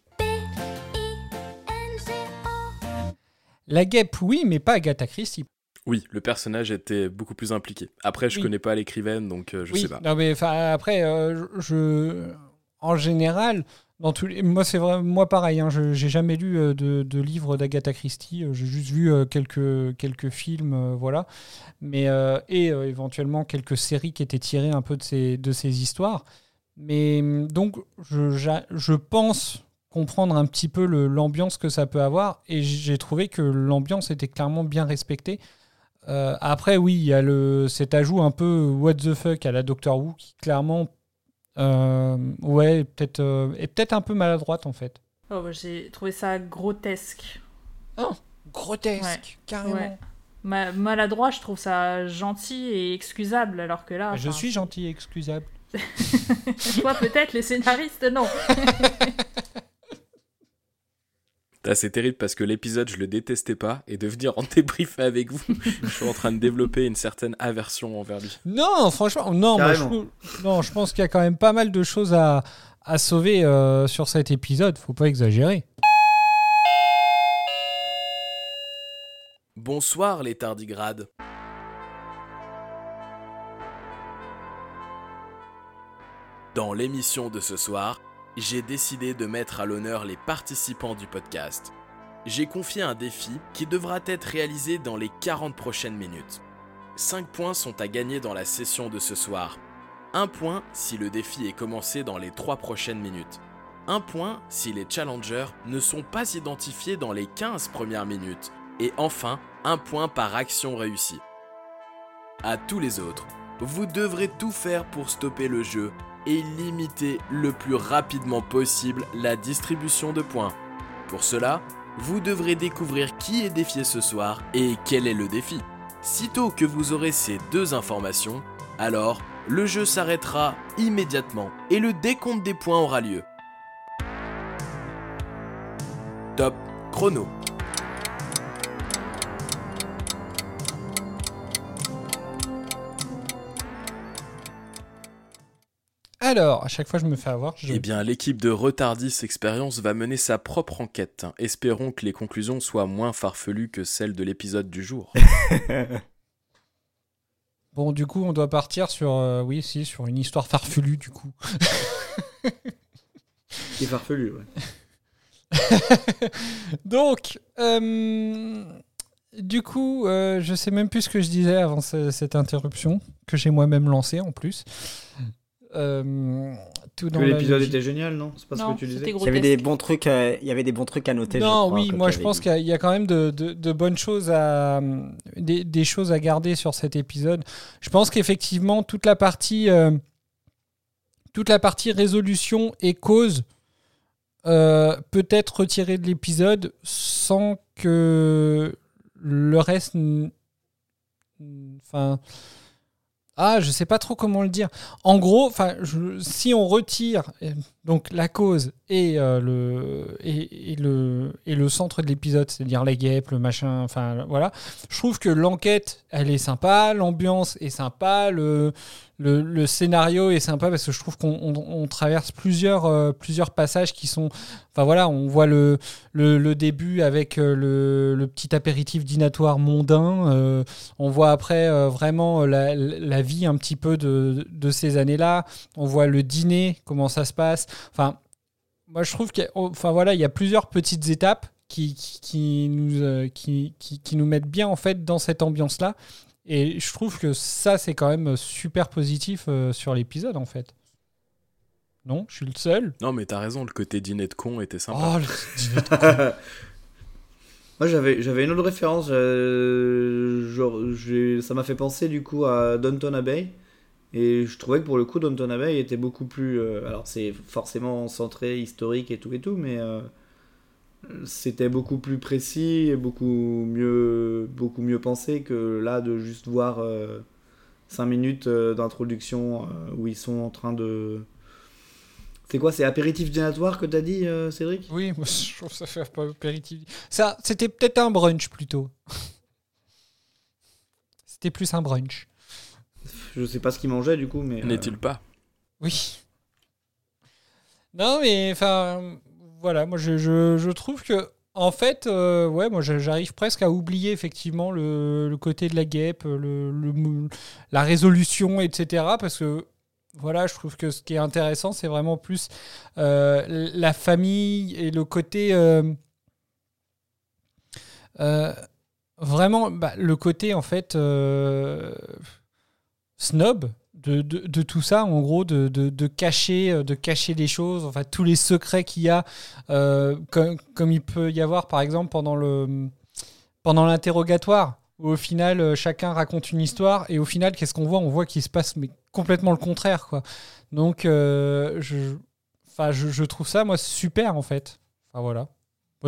La 3.68 3.84
guêpe, 3.84 4.22
oui, 4.22 4.44
mais 4.46 4.60
pas 4.60 4.76
Agatha 4.76 5.08
Christie. 5.08 5.44
Oui, 5.88 6.04
le 6.12 6.22
personnage 6.22 6.70
était 6.72 7.10
beaucoup 7.10 7.34
plus 7.36 7.52
impliqué. 7.54 7.90
Après 8.04 8.30
je 8.30 8.38
Oui. 8.38 8.44
connais 8.44 8.60
pas 8.60 8.76
l'écrivaine 8.76 9.28
donc 9.28 9.54
euh, 9.54 9.66
je 9.66 9.74
oui, 9.74 9.80
sais 9.82 9.88
pas. 9.88 10.00
non, 10.04 10.16
mais 10.16 10.34
après, 10.44 11.04
euh, 11.04 11.48
je, 11.60 12.34
en 12.80 12.96
général, 12.98 13.66
dans 14.00 14.14
tous 14.14 14.28
les, 14.28 14.44
moi 14.44 14.64
c'est 14.64 14.78
vrai, 14.78 15.02
moi 15.02 15.28
pareil, 15.30 15.60
hein, 15.60 15.70
je 15.70 15.94
j'ai 15.94 16.10
jamais 16.10 16.36
lu 16.36 16.58
euh, 16.60 16.74
de, 16.74 17.04
de 17.04 17.22
livre 17.22 17.58
d'Agatha 17.58 17.94
Christie, 17.94 18.46
j'ai 18.52 18.66
juste 18.66 18.92
vu 18.92 19.12
quelques 19.28 19.96
quelques 19.98 20.30
films, 20.30 20.96
voilà, 20.96 21.26
mais 21.82 22.08
euh, 22.10 22.40
et 22.50 22.68
éventuellement 22.68 23.46
quelques 23.46 23.78
séries 23.78 24.14
qui 24.14 24.24
étaient 24.24 24.40
tirées 24.40 24.72
un 24.72 24.82
peu 24.82 24.98
de 24.98 25.04
ces 25.04 25.38
de 25.38 25.52
ces 25.52 25.82
histoires. 25.82 26.26
Mais 26.76 27.20
hum, 27.22 27.48
donc 27.48 27.78
je 28.12 28.94
pense 28.94 29.64
comprendre 29.90 30.36
un 30.38 30.46
petit 30.46 30.68
peu 30.68 30.86
l'ambiance 30.86 31.58
que 31.58 31.70
ça 31.70 31.88
peut 31.88 32.02
avoir 32.02 32.44
et 32.48 32.62
j'ai 32.62 32.98
trouvé 33.00 33.30
que 33.30 33.42
l'ambiance 33.42 34.12
était 34.12 34.28
clairement 34.28 34.64
bien 34.64 34.86
respectée. 34.86 35.40
Euh, 36.08 36.36
après, 36.40 36.78
oui, 36.78 36.94
il 36.94 37.04
y 37.04 37.14
a 37.14 37.22
le, 37.22 37.68
cet 37.68 37.94
ajout 37.94 38.22
un 38.22 38.32
peu 38.32 38.66
what 38.70 38.94
the 38.96 39.14
fuck 39.14 39.46
à 39.46 39.52
la 39.52 39.62
Doctor 39.64 39.98
Who 40.00 40.14
qui 40.18 40.36
clairement, 40.42 40.88
euh, 41.58 42.18
ouais, 42.42 42.84
peut-être 42.86 43.20
euh, 43.20 43.54
est 43.58 43.68
peut-être 43.68 43.94
un 43.94 44.02
peu 44.02 44.14
maladroite 44.14 44.66
en 44.66 44.74
fait. 44.74 45.02
Oh, 45.30 45.42
bah, 45.42 45.52
j'ai 45.52 45.90
trouvé 45.92 46.12
ça 46.14 46.40
grotesque. 46.40 47.42
Grotesque, 48.54 49.04
Ouais. 49.04 49.38
carrément. 49.46 49.76
Ouais. 49.76 49.98
Ma- 50.44 50.72
maladroit, 50.72 51.32
je 51.32 51.42
trouve 51.42 51.58
ça 51.60 52.08
gentil 52.08 52.68
et 52.70 52.94
excusable, 52.94 53.60
alors 53.60 53.84
que 53.86 53.94
là. 53.94 54.16
Je 54.16 54.30
suis 54.30 54.52
gentil 54.52 54.86
et 54.86 54.90
excusable. 54.90 55.46
Toi, 56.82 56.94
peut-être, 56.94 57.34
les 57.34 57.42
scénaristes, 57.42 58.06
non. 58.10 58.26
C'est 61.76 61.90
terrible 61.90 62.18
parce 62.18 62.36
que 62.36 62.44
l'épisode, 62.44 62.90
je 62.90 62.98
le 62.98 63.08
détestais 63.08 63.56
pas 63.56 63.84
et 63.88 63.98
de 63.98 64.08
venir 64.08 64.34
en 64.38 64.44
débriefer 64.56 65.04
avec 65.04 65.32
vous, 65.32 65.42
je 65.84 65.90
suis 65.90 66.08
en 66.08 66.14
train 66.14 66.32
de 66.32 66.40
développer 66.40 66.86
une 66.86 66.96
certaine 66.96 67.36
aversion 67.40 68.00
envers 68.00 68.20
lui. 68.20 68.40
Non, 68.46 68.90
franchement, 68.92 69.34
non, 69.34 69.58
moi, 69.58 69.74
je, 69.74 69.84
non, 70.44 70.62
je 70.62 70.72
pense 70.72 70.92
qu'il 70.92 71.02
y 71.02 71.06
a 71.06 71.08
quand 71.08 71.20
même 71.20 71.38
pas 71.38 71.54
mal 71.54 71.72
de 71.72 71.84
choses 71.84 72.14
à, 72.14 72.44
à 72.84 72.98
sauver 72.98 73.44
euh, 73.44 73.88
sur 73.88 74.08
cet 74.08 74.32
épisode. 74.32 74.78
Faut 74.78 74.94
pas 74.94 75.08
exagérer. 75.08 75.66
Bonsoir 79.58 80.24
les 80.24 80.36
tardigrades. 80.36 81.10
Dans 86.56 86.74
l'émission 86.74 87.30
de 87.30 87.40
ce 87.40 87.58
soir, 87.58 88.02
j'ai 88.38 88.62
décidé 88.62 89.16
de 89.16 89.26
mettre 89.26 89.60
à 89.62 89.66
l'honneur 89.66 90.06
les 90.06 90.16
participants 90.16 90.94
du 90.94 91.08
podcast. 91.08 91.74
J'ai 92.28 92.46
confié 92.46 92.84
un 92.84 92.94
défi 92.94 93.32
qui 93.54 93.66
devra 93.66 94.00
être 94.06 94.26
réalisé 94.26 94.78
dans 94.78 94.96
les 94.96 95.10
40 95.22 95.56
prochaines 95.56 95.98
minutes. 95.98 96.42
5 96.98 97.28
points 97.28 97.56
sont 97.56 97.82
à 97.82 97.88
gagner 97.88 98.20
dans 98.20 98.36
la 98.36 98.46
session 98.46 98.90
de 98.90 99.00
ce 99.00 99.16
soir. 99.16 99.58
1 100.14 100.28
point 100.28 100.64
si 100.72 100.98
le 100.98 101.10
défi 101.10 101.48
est 101.48 101.54
commencé 101.54 102.04
dans 102.04 102.20
les 102.20 102.30
3 102.30 102.58
prochaines 102.58 103.00
minutes. 103.00 103.40
1 103.88 104.02
point 104.02 104.40
si 104.50 104.72
les 104.72 104.86
challengers 104.88 105.48
ne 105.66 105.80
sont 105.80 106.04
pas 106.04 106.36
identifiés 106.36 106.96
dans 106.96 107.14
les 107.14 107.26
15 107.26 107.70
premières 107.70 108.06
minutes. 108.06 108.52
Et 108.80 108.94
enfin, 108.98 109.40
un 109.64 109.80
point 109.80 110.08
par 110.08 110.36
action 110.36 110.76
réussie. 110.76 111.20
À 112.44 112.58
tous 112.58 112.80
les 112.80 113.00
autres, 113.00 113.26
vous 113.62 113.88
devrez 113.88 114.28
tout 114.28 114.52
faire 114.52 114.86
pour 114.86 115.10
stopper 115.10 115.48
le 115.48 115.64
jeu 115.64 115.92
et 116.28 116.44
limiter 116.58 117.20
le 117.32 117.52
plus 117.52 117.76
rapidement 117.76 118.42
possible 118.42 119.06
la 119.16 119.36
distribution 119.36 120.14
de 120.14 120.22
points. 120.22 120.54
Pour 121.08 121.24
cela, 121.24 121.62
vous 121.98 122.20
devrez 122.20 122.56
découvrir 122.56 123.18
qui 123.18 123.46
est 123.46 123.50
défié 123.50 123.84
ce 123.84 124.02
soir 124.02 124.44
et 124.54 124.76
quel 124.86 125.08
est 125.08 125.14
le 125.14 125.28
défi. 125.28 125.60
Sitôt 126.02 126.52
que 126.52 126.66
vous 126.66 126.94
aurez 126.94 127.12
ces 127.12 127.38
deux 127.52 127.74
informations, 127.74 128.44
alors 128.78 129.22
le 129.48 129.66
jeu 129.66 129.86
s'arrêtera 129.86 130.56
immédiatement 130.78 131.50
et 131.72 131.80
le 131.80 131.94
décompte 131.94 132.44
des 132.44 132.54
points 132.54 132.80
aura 132.80 133.02
lieu. 133.02 133.24
Top 136.36 136.54
chrono. 136.92 137.28
Alors, 146.28 146.66
à 146.66 146.68
chaque 146.68 146.88
fois, 146.90 147.00
je 147.00 147.06
me 147.06 147.16
fais 147.16 147.30
avoir. 147.30 147.54
Je... 147.56 147.72
Eh 147.74 147.80
bien, 147.80 148.04
l'équipe 148.04 148.42
de 148.42 148.50
Retardis 148.50 149.16
Experience 149.24 149.80
va 149.80 149.94
mener 149.94 150.18
sa 150.18 150.38
propre 150.38 150.82
enquête. 150.82 151.26
Espérons 151.38 151.94
que 151.94 152.06
les 152.06 152.12
conclusions 152.12 152.60
soient 152.60 152.86
moins 152.86 153.14
farfelues 153.14 153.70
que 153.70 153.86
celles 153.86 154.12
de 154.14 154.24
l'épisode 154.26 154.70
du 154.70 154.84
jour. 154.84 155.14
Bon, 157.74 157.92
du 157.92 158.08
coup, 158.08 158.24
on 158.26 158.34
doit 158.34 158.50
partir 158.50 158.90
sur, 158.90 159.12
euh, 159.12 159.44
oui, 159.44 159.62
si, 159.62 159.86
sur 159.86 160.08
une 160.08 160.18
histoire 160.18 160.48
farfelue, 160.48 160.98
du 160.98 161.12
coup. 161.12 161.32
C'est 163.50 163.86
farfelu, 163.86 164.32
ouais. 164.32 164.46
Donc, 166.86 167.40
euh, 167.60 168.66
du 169.38 169.62
coup, 169.62 170.08
euh, 170.08 170.42
je 170.42 170.56
sais 170.56 170.72
même 170.72 170.90
plus 170.90 171.04
ce 171.04 171.10
que 171.10 171.22
je 171.22 171.30
disais 171.30 171.58
avant 171.58 171.82
ce- 171.82 172.10
cette 172.10 172.36
interruption, 172.36 173.00
que 173.28 173.38
j'ai 173.38 173.52
moi-même 173.52 173.88
lancée 173.88 174.22
en 174.22 174.32
plus. 174.32 174.66
Euh, 175.76 176.54
tout 176.96 177.10
dans 177.10 177.20
la 177.20 177.28
l'épisode 177.28 177.62
était 177.62 177.82
génial, 177.82 178.16
non? 178.16 178.32
C'est 178.38 178.48
pas 178.48 178.56
Non, 178.56 178.70
ce 178.70 178.74
que 178.76 178.80
tu 178.80 178.88
disais 178.88 179.06
Il 179.12 179.22
y 179.22 179.28
avait 179.28 179.42
des 179.42 179.58
bons 179.58 179.76
trucs, 179.78 180.08
euh, 180.08 180.36
il 180.42 180.48
y 180.48 180.52
avait 180.52 180.64
des 180.64 180.72
bons 180.72 180.86
trucs 180.86 181.08
à 181.10 181.14
noter. 181.14 181.40
Non, 181.40 181.72
oui, 181.74 181.92
moi 181.92 182.10
je 182.10 182.20
pense 182.20 182.40
qu'il 182.40 182.58
y 182.60 182.72
a- 182.72 182.78
quand 182.78 182.92
même 182.92 183.06
de, 183.06 183.32
de- 183.32 183.54
de 183.54 183.72
bonnes 183.74 183.98
choses 183.98 184.32
à 184.32 184.82
des, 185.36 185.64
des 185.66 185.84
choses 185.84 186.12
à 186.12 186.20
garder 186.20 186.56
sur 186.56 186.74
cet 186.74 186.96
épisode. 186.96 187.44
Je 187.82 187.90
pense 187.90 188.10
qu'effectivement 188.10 188.82
toute 188.82 189.06
la 189.06 189.16
partie 189.18 189.70
euh, 189.70 189.92
toute 191.34 191.50
la 191.50 191.60
partie 191.60 191.92
résolution 191.92 192.74
et 192.80 192.94
cause 192.94 193.44
euh, 194.46 194.96
peut 195.12 195.28
être 195.30 195.58
retirée 195.58 195.98
de 195.98 196.08
l'épisode 196.08 196.74
sans 196.82 197.58
que 197.76 198.74
le 199.20 199.60
reste, 199.60 199.96
enfin. 201.94 202.20
Ah, 203.38 203.60
je 203.60 203.70
sais 203.72 203.86
pas 203.86 204.00
trop 204.00 204.16
comment 204.16 204.42
le 204.42 204.50
dire. 204.50 204.68
En 205.04 205.20
gros, 205.20 205.52
si 206.20 206.54
on 206.54 206.68
retire 206.68 207.32
donc 207.88 208.12
la 208.12 208.28
cause 208.28 208.74
et 208.90 209.18
euh, 209.18 209.40
le 209.42 210.18
et, 210.24 210.76
le 210.76 211.34
et 211.46 211.56
le 211.56 211.70
centre 211.70 212.02
de 212.04 212.08
l'épisode, 212.08 212.52
c'est-à-dire 212.52 212.84
la 212.86 212.96
guêpe, 212.96 213.32
le 213.32 213.40
machin, 213.40 213.82
enfin 213.84 214.26
voilà, 214.30 214.52
je 214.90 214.98
trouve 214.98 215.18
que 215.20 215.30
l'enquête, 215.30 216.04
elle 216.12 216.30
est 216.30 216.38
sympa, 216.38 216.94
l'ambiance 216.94 217.58
est 217.62 217.70
sympa, 217.70 218.30
le, 218.32 219.42
le 219.42 219.66
scénario 219.66 220.30
est 220.30 220.40
sympa 220.40 220.70
parce 220.70 220.86
que 220.86 220.92
je 220.92 221.00
trouve 221.00 221.18
qu'on 221.18 221.40
on- 221.42 221.82
on 221.84 221.88
traverse 221.88 222.32
plusieurs 222.32 222.86
euh, 222.86 223.12
plusieurs 223.14 223.52
passages 223.52 223.92
qui 223.94 224.06
sont, 224.08 224.30
enfin 224.74 224.84
voilà, 224.84 225.10
on 225.10 225.28
voit 225.28 225.48
le 225.48 225.80
le, 226.14 226.56
début 226.56 227.02
avec 227.02 227.38
euh, 227.38 227.56
le, 227.56 228.16
le 228.16 228.28
petit 228.28 228.56
apéritif 228.56 229.06
dînatoire 229.06 229.60
mondain. 229.60 230.32
euh, 230.32 230.64
on 231.00 231.10
voit 231.10 231.32
après 231.32 231.70
vraiment 231.90 232.46
la, 232.46 232.74
la 232.76 233.22
vie 233.22 233.46
un 233.46 233.56
petit 233.58 233.76
peu 233.76 233.98
de, 233.98 234.46
de 234.50 234.72
ces 234.72 234.98
années-là. 234.98 235.46
On 235.76 235.86
voit 235.86 236.08
le 236.08 236.24
dîner, 236.24 236.78
comment 236.86 237.08
ça 237.10 237.26
se 237.26 237.34
passe. 237.34 237.68
Enfin, 237.92 238.20
moi 238.88 239.04
je 239.04 239.12
trouve 239.12 239.32
qu'il 239.32 239.44
y 239.44 239.48
a- 239.48 239.52
enfin, 239.56 239.92
voilà, 239.92 240.14
il 240.14 240.20
y 240.20 240.24
a 240.26 240.30
plusieurs 240.30 240.70
petites 240.70 241.10
étapes 241.10 241.48
qui, 241.68 241.96
qui, 241.96 242.20
qui 242.22 242.70
nous, 242.70 243.02
euh, 243.02 243.28
qui, 243.30 243.74
qui, 243.80 244.00
qui 244.00 244.16
nous 244.16 244.26
mettent 244.26 244.48
bien 244.48 244.68
en 244.68 244.76
fait 244.76 245.04
dans 245.06 245.20
cette 245.20 245.42
ambiance-là. 245.42 245.96
Et 246.46 246.80
je 246.80 246.94
trouve 246.94 247.20
que 247.20 247.34
ça, 247.34 247.78
c'est 247.78 247.94
quand 247.94 248.08
même 248.10 248.38
super 248.38 248.88
positif 248.90 249.46
euh, 249.50 249.74
sur 249.74 249.94
l'épisode 249.94 250.38
en 250.38 250.46
fait. 250.46 250.74
Non, 252.06 252.26
je 252.30 252.36
suis 252.38 252.46
le 252.46 252.54
seul? 252.56 252.94
Non, 253.02 253.12
mais 253.12 253.26
t'as 253.26 253.40
raison, 253.40 253.66
le 253.66 253.72
côté 253.74 254.00
dîner 254.00 254.30
de 254.30 254.34
con 254.34 254.62
était 254.62 254.80
sympa. 254.80 255.16
Oh, 255.16 255.18
le 255.20 255.26
dîner 255.58 255.82
de 255.82 255.90
con. 255.90 256.34
Moi 257.80 257.88
j'avais 257.88 258.22
j'avais 258.24 258.46
une 258.46 258.52
autre 258.52 258.64
référence, 258.64 259.08
euh, 259.12 260.52
genre 260.52 260.80
ça 261.44 261.54
m'a 261.54 261.64
fait 261.64 261.76
penser 261.76 262.08
du 262.10 262.24
coup 262.24 262.46
à 262.46 262.78
Downton 262.80 263.14
Abbey 263.14 263.50
et 264.14 264.46
je 264.46 264.58
trouvais 264.58 264.80
que 264.80 264.86
pour 264.86 264.98
le 264.98 265.06
coup 265.06 265.20
Downton 265.20 265.52
Abbey 265.52 265.80
était 265.80 265.98
beaucoup 265.98 266.26
plus 266.26 266.60
euh, 266.60 266.88
alors 266.88 267.08
c'est 267.08 267.34
forcément 267.34 268.08
centré 268.08 268.60
historique 268.60 269.12
et 269.12 269.20
tout 269.20 269.34
et 269.34 269.40
tout 269.40 269.58
mais 269.58 269.78
euh, 269.78 270.02
c'était 271.26 271.70
beaucoup 271.70 271.98
plus 271.98 272.18
précis 272.18 272.90
et 272.90 272.96
beaucoup 272.96 273.26
mieux 273.26 274.50
beaucoup 274.52 274.82
mieux 274.82 275.00
pensé 275.00 275.42
que 275.42 275.80
là 275.84 276.02
de 276.02 276.20
juste 276.20 276.48
voir 276.48 276.80
5 277.90 278.06
minutes 278.06 278.48
euh, 278.48 278.74
d'introduction 278.74 279.64
euh, 279.64 279.68
où 279.98 280.08
ils 280.08 280.16
sont 280.16 280.40
en 280.40 280.50
train 280.50 280.74
de 280.74 281.26
c'est 282.50 282.60
quoi 282.60 282.72
c'est 282.72 282.84
apéritif 282.84 283.30
dînatoire 283.30 283.78
que 283.78 283.86
t'as 283.86 284.00
dit 284.00 284.26
Cédric? 284.52 284.88
Oui, 284.90 285.12
je 285.18 285.58
trouve 285.58 285.72
ça 285.72 285.86
fait 285.86 286.10
pas 286.10 286.30
apéritif. 286.30 286.80
Ça, 287.10 287.38
c'était 287.44 287.68
peut-être 287.68 287.98
un 287.98 288.10
brunch 288.10 288.48
plutôt. 288.48 288.90
C'était 291.26 291.52
plus 291.52 291.74
un 291.74 291.82
brunch. 291.82 292.30
Je 293.36 293.46
sais 293.46 293.60
pas 293.60 293.72
ce 293.72 293.80
qu'ils 293.80 293.90
mangeaient 293.90 294.18
du 294.18 294.28
coup, 294.28 294.42
mais. 294.42 294.62
euh, 294.64 294.66
N'est-il 294.66 294.98
pas? 294.98 295.22
Oui. 295.82 296.18
Non, 297.94 298.20
mais 298.22 298.52
enfin, 298.52 299.18
voilà, 299.62 299.86
moi 299.86 299.98
je, 299.98 300.18
je, 300.18 300.58
je 300.58 300.72
trouve 300.72 301.04
que, 301.04 301.30
en 301.54 301.72
fait, 301.72 302.06
euh, 302.08 302.48
ouais, 302.48 302.70
moi 302.70 302.82
j'arrive 302.82 303.34
presque 303.34 303.62
à 303.64 303.70
oublier 303.72 304.12
effectivement 304.12 304.72
le, 304.72 305.28
le 305.30 305.38
côté 305.38 305.68
de 305.68 305.76
la 305.76 305.86
guêpe, 305.86 306.24
le, 306.26 307.28
la 307.72 307.82
résolution, 307.84 308.62
etc. 308.62 309.04
Parce 309.20 309.40
que, 309.40 309.66
voilà, 310.20 310.46
je 310.48 310.54
trouve 310.54 310.78
que 310.78 310.92
ce 310.92 311.02
qui 311.02 311.14
est 311.16 311.18
intéressant, 311.20 311.72
c'est 311.72 311.88
vraiment 311.88 312.18
plus 312.18 312.50
euh, 312.98 313.44
la 313.74 313.94
famille 313.94 314.76
et 314.76 314.92
le 314.92 315.04
côté. 315.06 315.54
euh, 315.54 315.84
euh, 318.20 318.54
vraiment, 319.18 319.72
bah, 319.72 319.94
le 319.98 320.16
côté 320.16 320.54
en 320.54 320.62
fait 320.62 320.96
euh, 320.96 321.94
snob 323.18 323.72
de, 323.94 324.22
de, 324.22 324.40
de 324.46 324.62
tout 324.62 324.82
ça, 324.82 325.04
en 325.06 325.20
gros, 325.22 325.44
de, 325.44 325.68
de, 325.68 325.90
de 325.90 326.08
cacher, 326.08 326.72
euh, 326.72 326.84
de 326.84 326.94
cacher 326.94 327.34
les 327.34 327.48
choses, 327.48 327.84
enfin 327.86 328.04
tous 328.04 328.24
les 328.24 328.36
secrets 328.36 328.84
qu'il 328.84 329.04
y 329.04 329.10
a, 329.10 329.26
euh, 329.70 330.16
comme, 330.32 330.58
comme 330.76 330.92
il 330.92 331.02
peut 331.02 331.32
y 331.32 331.42
avoir 331.42 331.68
par 331.68 331.82
exemple 331.82 332.10
pendant 332.10 332.36
le 332.36 332.90
pendant 333.64 333.86
l'interrogatoire, 333.86 334.78
où 335.00 335.10
au 335.10 335.18
final 335.18 335.60
euh, 335.60 335.76
chacun 335.76 336.14
raconte 336.14 336.52
une 336.52 336.62
histoire 336.62 337.06
et 337.10 337.20
au 337.20 337.26
final 337.26 337.54
qu'est-ce 337.56 337.74
qu'on 337.74 337.86
voit? 337.86 338.00
On 338.00 338.10
voit 338.10 338.26
qu'il 338.26 338.42
se 338.42 338.50
passe 338.50 338.76
mais 338.76 338.90
complètement 339.12 339.52
le 339.52 339.58
contraire, 339.58 340.08
quoi. 340.08 340.22
Donc, 340.72 341.06
euh, 341.06 341.82
je, 341.82 342.16
enfin, 342.68 342.92
je, 342.92 343.08
je 343.10 343.24
trouve 343.24 343.48
ça 343.48 343.66
moi 343.66 343.78
super 343.78 344.38
en 344.38 344.42
fait. 344.44 344.80
Enfin 345.12 345.22
voilà. 345.22 345.48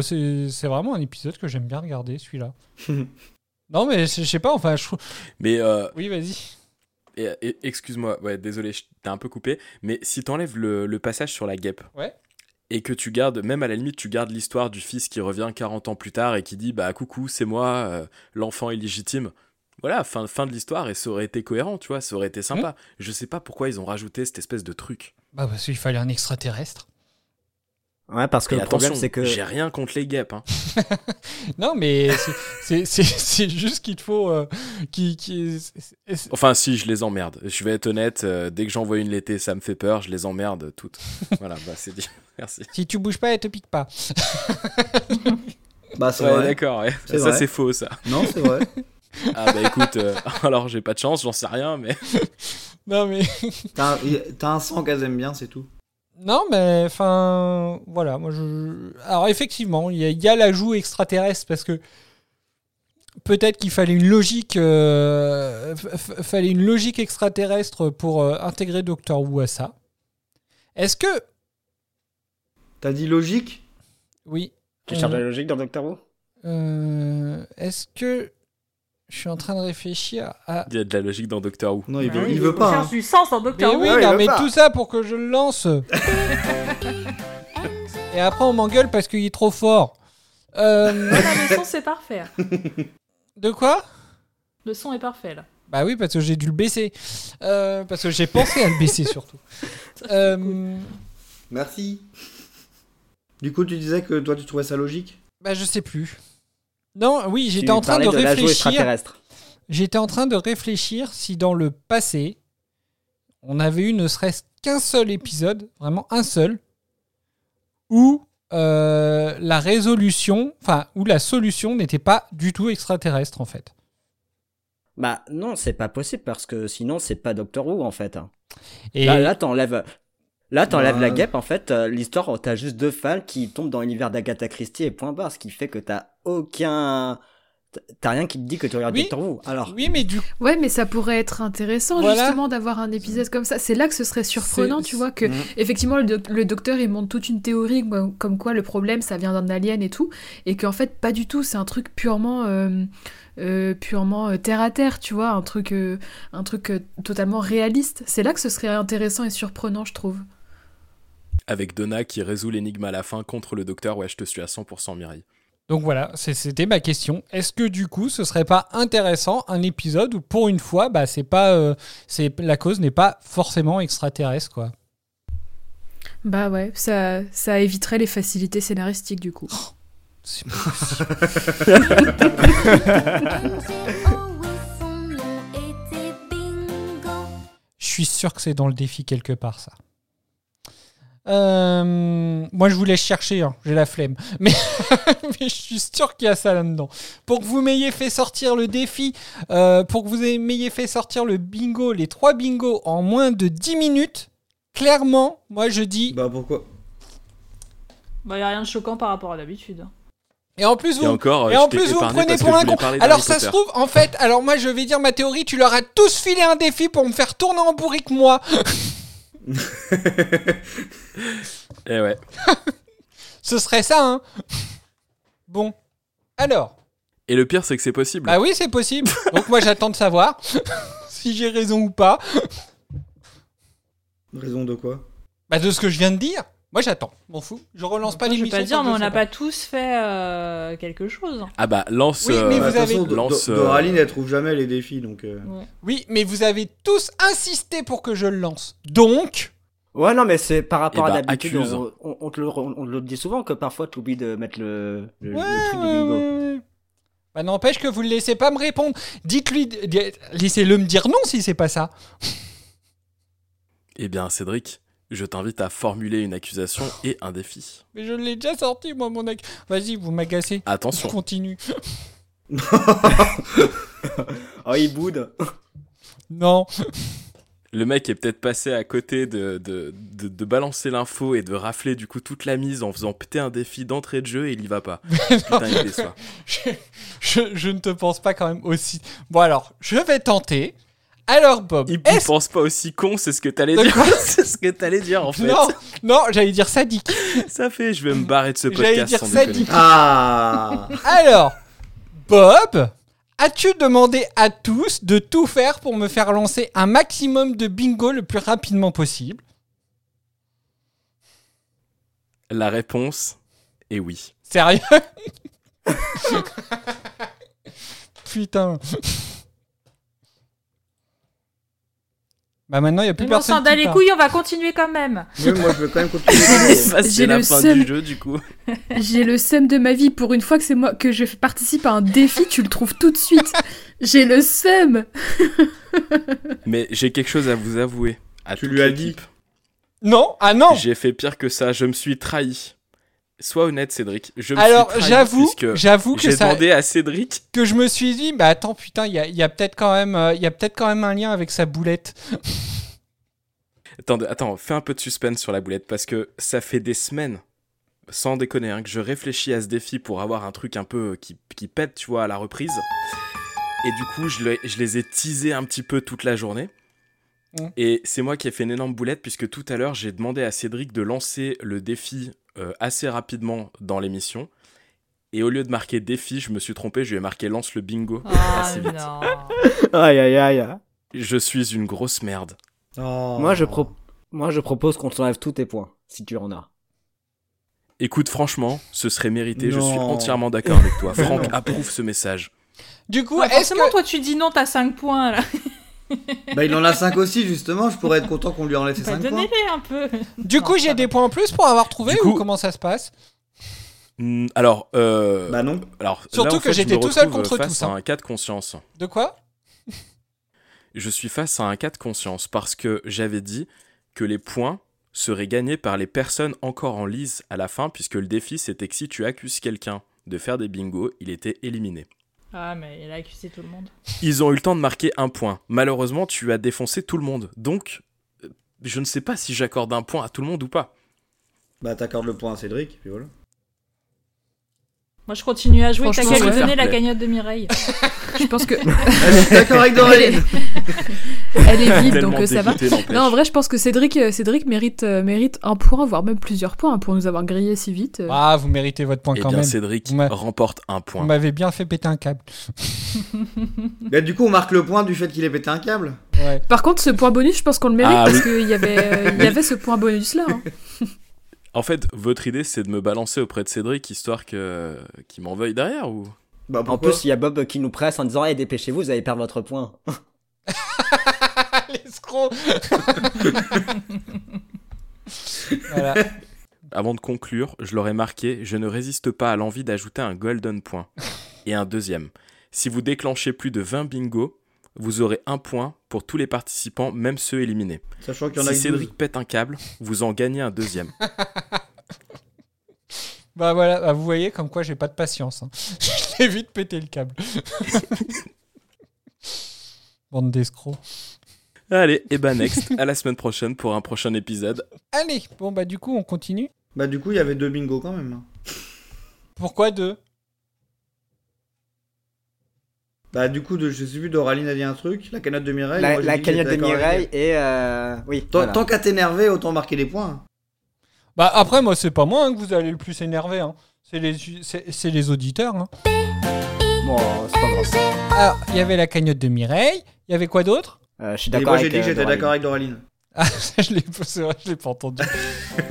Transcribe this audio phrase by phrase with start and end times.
[0.01, 2.53] C'est c'est vraiment un épisode que j'aime bien regarder, celui-là.
[3.69, 4.99] non, mais je sais pas, enfin, je trouve.
[5.39, 6.35] Mais euh, Oui, vas-y.
[7.21, 9.59] Et- et- excuse-moi, ouais, désolé, je t'ai un peu coupé.
[9.81, 12.13] Mais si t'enlèves le, le passage sur la guêpe Ouais.
[12.69, 15.49] et que tu gardes, même à la limite, tu gardes l'histoire du fils qui revient
[15.55, 19.31] 40 ans plus tard et qui dit Bah, coucou, c'est moi, euh, l'enfant illégitime.
[19.81, 22.41] Voilà, fin, fin de l'histoire et ça aurait été cohérent, tu vois, ça aurait été
[22.41, 22.75] sympa.
[22.99, 25.15] Je sais pas pourquoi ils ont rajouté cette espèce de truc.
[25.31, 26.87] Bah, parce qu'il fallait un extraterrestre.
[28.11, 29.23] Ouais, parce que Et le problème, c'est que.
[29.23, 30.33] j'ai rien contre les guêpes.
[30.33, 30.43] Hein.
[31.57, 32.31] Non, mais c'est-
[32.63, 34.29] c'est- c'est c'est juste qu'il te faut.
[34.31, 34.45] euh,
[34.91, 35.57] qui, qui,
[36.31, 37.39] Enfin, si, je les emmerde.
[37.43, 40.01] Je vais être honnête, euh, dès que j'en vois une l'été, ça me fait peur,
[40.01, 40.97] je les emmerde toutes.
[41.39, 42.07] voilà, bah c'est dit.
[42.39, 42.63] Merci.
[42.73, 43.87] si tu bouges pas, elle te pique pas.
[45.97, 46.43] Bah, c'est Ouais, vrai.
[46.47, 46.93] d'accord, ouais.
[47.05, 47.37] C'est Ça, vrai.
[47.37, 47.89] c'est faux, ça.
[48.07, 48.59] Non, c'est vrai.
[49.35, 51.97] Ah, bah écoute, euh, alors j'ai pas de chance, j'en sais rien, mais.
[52.87, 53.21] Non, mais.
[53.75, 53.97] T'as un,
[54.37, 55.65] t'as un sang qu'elles aiment bien, c'est tout.
[56.21, 58.17] Non, mais enfin, voilà.
[58.17, 58.91] Moi, je...
[59.05, 61.79] Alors, effectivement, il y y a l'ajout extraterrestre parce que
[63.23, 69.21] peut-être qu'il fallait une logique, euh, f- fallait une logique extraterrestre pour euh, intégrer Doctor
[69.21, 69.75] Who à ça.
[70.75, 71.07] Est-ce que,
[72.81, 73.63] T'as dit logique?
[74.25, 74.53] Oui,
[74.85, 75.97] Tu cherches la logique dans Doctor Who?
[76.45, 78.31] euh, est-ce que
[79.09, 81.75] je suis en train de réfléchir à Il y a de la logique dans Doctor
[81.75, 81.83] Who.
[81.87, 82.71] Non, il Bah veut, oui, il veut pas.
[82.71, 82.89] cherche hein.
[82.91, 83.81] du sens en Mais Doctor Who.
[83.81, 84.37] oui, il non, mais pas.
[84.37, 85.67] tout ça pour que je le lance.
[88.15, 89.95] Et après, on m'engueule parce qu'il est trop fort.
[90.57, 92.23] Euh, Voilà, le son c'est parfait.
[93.37, 93.83] de quoi?
[94.65, 95.45] Le son est parfait là.
[95.69, 96.91] Bah oui, parce que j'ai dû le baisser.
[97.43, 99.37] Euh, parce que j'ai pensé à le baisser surtout.
[100.11, 100.77] Euh,
[101.51, 102.01] Merci.
[103.41, 105.19] Du coup, tu disais que toi, tu trouvais ça logique?
[105.43, 106.17] Bah je sais plus.
[106.99, 108.97] Non, oui, j'étais en train de réfléchir.
[109.69, 112.37] J'étais en train de réfléchir si dans le passé,
[113.43, 116.59] on avait eu ne serait-ce qu'un seul épisode, vraiment un seul,
[117.89, 123.73] où euh, la résolution, enfin, où la solution n'était pas du tout extraterrestre en fait.
[124.97, 128.17] Bah non, c'est pas possible parce que sinon c'est pas Doctor Who en fait.
[128.17, 128.29] hein.
[128.93, 129.83] Et Là, là t'enlèves,
[130.51, 131.01] là t'enlèves Ouais.
[131.01, 131.71] la guêpe en fait.
[131.71, 135.31] euh, L'histoire, t'as juste deux fans qui tombent dans l'univers d'Agatha Christie et point barre,
[135.31, 137.19] ce qui fait que t'as aucun,
[138.01, 139.03] t'as rien qui te dit que tu regardes Oui.
[139.03, 139.41] Doctor Who.
[139.45, 142.23] Alors, oui, mais du Ouais, mais ça pourrait être intéressant Voilà.
[142.23, 143.59] justement d'avoir un épisode comme ça.
[143.59, 145.33] C'est là que ce serait surprenant, tu vois, que Mhm.
[145.57, 149.01] effectivement le, doc- le docteur il montre toute une théorie comme, comme quoi le problème
[149.03, 150.09] ça vient d'un alien et tout,
[150.47, 152.85] et qu'en fait pas du tout, c'est un truc purement euh,
[153.37, 155.97] euh, purement euh, terre à terre, tu vois, un truc euh,
[156.33, 158.01] un truc euh, totalement réaliste.
[158.07, 160.17] C'est là que ce serait intéressant et surprenant, je trouve.
[161.47, 163.97] Avec Donna qui résout l'énigme à la fin contre le docteur.
[163.97, 165.23] Ouais, je te suis à 100% Mireille.
[165.69, 167.23] Donc voilà, c'était ma question.
[167.31, 171.05] Est-ce que du coup, ce serait pas intéressant un épisode où pour une fois, bah
[171.05, 171.75] c'est pas, euh,
[172.07, 174.71] c'est la cause n'est pas forcément extraterrestre quoi?
[176.25, 179.47] Bah ouais, ça ça éviterait les facilités scénaristiques du coup.
[180.23, 180.47] C'est.
[187.77, 189.73] Je suis sûr que c'est dans le défi quelque part ça.
[191.27, 194.15] Euh, moi je vous laisse chercher, hein, j'ai la flemme.
[194.39, 194.53] Mais,
[195.23, 196.89] mais je suis sûr qu'il y a ça là-dedans.
[197.25, 199.13] Pour que vous m'ayez fait sortir le défi,
[199.51, 203.47] euh, pour que vous m'ayez fait sortir le bingo, les trois bingos en moins de
[203.47, 204.29] 10 minutes,
[204.73, 206.13] clairement, moi je dis.
[206.13, 206.63] Bah pourquoi?
[208.25, 209.85] Bah, y a rien de choquant par rapport à d'habitude.
[210.57, 212.75] Et en plus, Et vous, encore, et en plus, vous prenez pour un con.
[212.99, 215.45] Alors, ça se trouve, en fait, alors moi, je vais dire ma théorie.
[215.45, 218.41] Tu leur as tous filé un défi pour me faire tourner en bourrique, moi.
[221.87, 222.17] Eh ouais.
[223.41, 224.21] Ce serait ça, hein.
[225.47, 225.73] Bon.
[226.37, 226.75] Alors.
[227.27, 228.25] Et le pire, c'est que c'est possible.
[228.25, 229.09] Bah oui, c'est possible.
[229.33, 230.39] Donc, moi, j'attends de savoir
[231.09, 232.19] si j'ai raison ou pas.
[234.33, 234.99] Raison de quoi?
[235.49, 236.43] Bah, de ce que je viens de dire.
[236.71, 237.11] Moi, j'attends.
[237.29, 237.59] M'en fous.
[237.73, 238.57] Je relance pas Moi, je vais l'émission.
[238.59, 241.43] pas dire, mais on n'a pas tous fait euh, quelque chose.
[241.57, 242.27] Ah bah, lance.
[242.27, 245.01] Oui, mais euh, vous Bah, avez- lance, Do- euh, Doraline, elle trouve jamais les défis,
[245.01, 245.23] donc...
[245.23, 245.39] euh,
[245.81, 248.77] Oui, mais vous avez tous insisté pour que je le lance.
[248.85, 249.51] Donc.
[249.95, 251.55] Ouais, non, mais c'est par rapport Eh à bah, d'habitude.
[251.57, 251.73] accuse.
[251.73, 254.35] On, on- on te le, on, on le dit souvent que parfois tu oublies de
[254.35, 256.59] mettre le, le, le Ouais, truc du ouais.
[257.33, 258.95] Bah, n'empêche que vous le laissez pas me répondre.
[259.25, 259.69] Dites-lui.
[260.33, 261.89] Laissez-le me dire non si c'est pas ça.
[263.97, 267.83] Eh bien, Cédric, je t'invite à formuler une accusation et un défi.
[267.95, 269.41] Mais je l'ai déjà sorti, moi, mon ac.
[269.67, 270.61] Vas-y, vous m'agacez.
[270.65, 271.09] Attention.
[271.09, 271.57] Continue.
[274.65, 275.31] Oh, il boude.
[276.29, 276.65] Non.
[277.71, 281.53] Le mec est peut-être passé à côté de, de, de, de balancer l'info et de
[281.53, 284.53] rafler du coup toute la mise en faisant péter un défi d'entrée de jeu et
[284.53, 285.01] il y va pas.
[285.29, 286.15] Putain, il déçoit.
[286.45, 286.69] je,
[287.19, 289.01] je, je ne te pense pas quand même aussi.
[289.29, 290.75] Bon, alors, je vais tenter.
[291.27, 291.89] Alors, Bob.
[291.89, 293.93] Il, est-ce- pense pas aussi con, c'est ce que t'allais De dire.
[293.93, 295.43] quoi c'est ce que t'allais dire en fait.
[295.43, 295.67] Non,
[296.01, 297.07] non, j'allais dire sadique.
[297.47, 299.67] Ça fait, je vais me barrer de ce J'allais podcast dire sans sadique.
[299.71, 301.51] Ah Alors,
[302.27, 302.89] Bob,
[303.37, 308.11] as-tu demandé à tous de tout faire pour me faire lancer un maximum de bingo
[308.11, 309.43] le plus rapidement possible?
[312.51, 313.37] La réponse
[313.91, 314.33] est oui.
[314.41, 314.79] Sérieux?
[318.31, 318.79] Putain.
[322.69, 324.17] Bah maintenant, il n'y a plus Mais on personne s'en bat qui les couilles, on
[324.17, 325.25] va continuer quand même.
[325.43, 326.37] Oui, moi je veux quand même continuer.
[326.91, 327.79] Bah, J'ai c'est la le fin seum.
[327.79, 328.39] du jeu du coup.
[328.97, 330.11] J'ai le seum de ma vie.
[330.11, 332.93] Pour une fois que c'est moi que je participe à un défi, tu le trouves
[332.93, 333.51] tout de suite.
[334.01, 335.03] J'ai le seum.
[336.67, 338.19] Mais j'ai quelque chose à vous avouer.
[338.45, 339.21] À Tu toute lui as l'équipe.
[340.03, 342.75] Non, ah non J'ai fait pire que ça, je me suis trahi.
[343.41, 344.33] Sois honnête, Cédric.
[344.35, 347.43] Je me Alors, j'avoue, j'avoue que j'ai demandé à Cédric.
[347.53, 349.93] que je me suis dit, bah attends, putain, il y a, y a peut-être quand
[349.93, 352.13] même, euh, il peut-être quand même un lien avec sa boulette.
[353.99, 356.93] Attends, attends, fais un peu de suspense sur la boulette parce que ça fait des
[356.93, 357.39] semaines,
[358.07, 361.17] sans déconner, hein, que je réfléchis à ce défi pour avoir un truc un peu
[361.19, 362.71] qui, qui pète, tu vois, à la reprise.
[363.85, 366.69] Et du coup, je, le- je les ai teasés un petit peu toute la journée.
[367.59, 367.67] Mm.
[367.75, 370.43] Et c'est moi qui ai fait une énorme boulette puisque tout à l'heure, j'ai demandé
[370.43, 374.49] à Cédric de lancer le défi euh, assez rapidement dans l'émission.
[375.31, 377.75] Et au lieu de marquer défi, je me suis trompé, je lui ai marqué lance
[377.75, 378.93] le bingo Ah assez vite.
[378.93, 379.19] non.
[379.99, 380.67] Aïe, aïe, aïe.
[381.13, 382.57] Je suis une grosse merde.
[382.97, 383.37] Oh.
[383.39, 383.91] Moi, je pro-
[384.31, 386.69] Moi, je propose qu'on t'enlève tous tes points, si tu en as.
[387.99, 391.13] Écoute, franchement, ce serait mérité, je suis entièrement d'accord avec toi.
[391.15, 392.51] Franck approuve ce message.
[393.09, 393.91] Du coup, Ouais, est-ce forcément, que...
[393.91, 395.41] toi, tu dis non, t'as 5 points là.
[396.55, 397.89] Bah, il en a 5 aussi, justement.
[397.89, 399.29] Je pourrais être content qu'on lui enlève ses Bah, 5 points.
[399.29, 400.09] Donnez-les un peu.
[400.37, 403.11] Du coup, j'ai des points en plus pour avoir trouvé ou comment ça se passe?
[404.17, 405.79] Hmm, Alors, euh, Bah, non.
[405.99, 407.95] alors Surtout là, en que fait, j'étais tout seul contre face tous, à hein.
[407.95, 408.75] un cas de conscience.
[408.97, 409.37] De quoi?
[410.95, 413.67] Je suis face à un cas de conscience parce que j'avais dit
[414.15, 414.79] que les points
[415.13, 418.87] seraient gagnés par les personnes encore en lice à la fin, puisque le défi c'était
[418.87, 422.07] que si tu accuses quelqu'un de faire des bingos, il était éliminé.
[422.51, 423.89] Ah, mais il a accusé tout le monde.
[424.21, 425.59] Ils ont eu le temps de marquer un point.
[425.67, 427.51] Malheureusement, tu as défoncé tout le monde.
[427.57, 428.01] Donc,
[428.43, 428.49] euh,
[428.81, 430.95] je ne sais pas si j'accorde un point à tout le monde ou pas.
[431.81, 433.27] Bah, t'accordes le point à Cédric, puis voilà.
[435.29, 436.09] Moi, je continue à jouer.
[436.11, 437.67] T'as qu'à lui donner la cagnotte de Mireille.
[438.39, 440.41] Je pense que Je suis d'accord avec Doraline.
[441.67, 442.73] elle est vide, donc euh, ça va.
[443.13, 446.23] Non, en vrai, je pense que Cédric, euh, Cédric mérite, euh, mérite un point, voire
[446.23, 448.21] même plusieurs points, hein, pour nous avoir grillé si vite.
[448.21, 448.27] euh.
[448.31, 449.67] Ah, vous méritez votre point Eh quand bien, même.
[449.67, 451.25] Cédric Vous remporte un Vous point.
[451.25, 452.39] m'avez bien fait péter un câble.
[454.11, 456.13] Bah, du coup, on marque le point du fait qu'il ait pété un câble.
[456.43, 456.59] Ouais.
[456.67, 458.41] Par contre, ce point bonus, je pense qu'on le mérite Ah, parce oui.
[458.61, 460.45] qu'il y avait, euh, il y avait ce point bonus là.
[460.49, 460.61] hein.
[461.73, 464.97] En fait, votre idée, c'est de me balancer auprès de Cédric, histoire que
[465.27, 466.27] qu'il m'en veuille derrière ou?
[466.67, 469.09] Bah, En plus, il y a Bob qui nous presse en disant Eh, dépêchez-vous, vous
[469.09, 469.93] allez perdre votre point.
[471.89, 472.49] L'escroc
[475.91, 476.15] Voilà.
[476.91, 480.33] Avant de conclure, je leur ai marqué Je ne résiste pas à l'envie d'ajouter un
[480.35, 481.07] golden point.
[481.65, 482.29] Et un deuxième.
[482.71, 484.58] Si vous déclenchez plus de 20 bingos,
[484.95, 488.01] vous aurez un point pour tous les participants, même ceux éliminés.
[488.21, 488.99] Sachant qu'il y en a Si que 12.
[488.99, 491.11] Cédric pète un câble, vous en gagnez un deuxième.
[493.55, 495.63] Bah voilà, bah, vous voyez comme quoi j'ai pas de patience.
[495.63, 495.69] hein.
[496.39, 497.35] J'ai vite pété le câble.
[500.31, 500.95] Bande d'escrocs.
[501.91, 504.85] Allez, et bah next, à la semaine prochaine pour un prochain épisode.
[505.11, 506.69] Allez, bon bah du coup on continue.
[506.95, 508.31] Bah du coup, il y avait deux bingo quand même.
[508.33, 508.43] hein.
[509.55, 510.15] Pourquoi deux?
[513.31, 515.71] Bah du coup, de, je sais plus, Doraline a dit un truc, la cagnotte de
[515.71, 516.01] Mireille.
[516.01, 518.41] La, cagnotte de Mireille et euh, oui.
[518.41, 518.73] Tant, voilà.
[518.73, 520.43] tant qu'à t'énerver, autant marquer des points.
[521.37, 523.59] Bah après moi c'est pas moi hein, que vous allez le plus énerver.
[523.59, 523.75] Hein.
[524.01, 525.75] C'est les, c'est c'est les auditeurs.
[525.75, 525.87] Hein.
[527.05, 527.17] Bon,
[527.47, 528.29] c'est pas grave.
[528.31, 530.03] Alors, il y avait la cagnotte de Mireille.
[530.27, 530.99] Il y avait quoi d'autre?
[531.21, 532.97] Euh, je suis d'accord moi, j'ai avec dit que euh, j'étais d'accord avec Doraline.
[533.41, 535.23] Ah, ça, je l'ai c'est vrai, je l'ai pas entendu.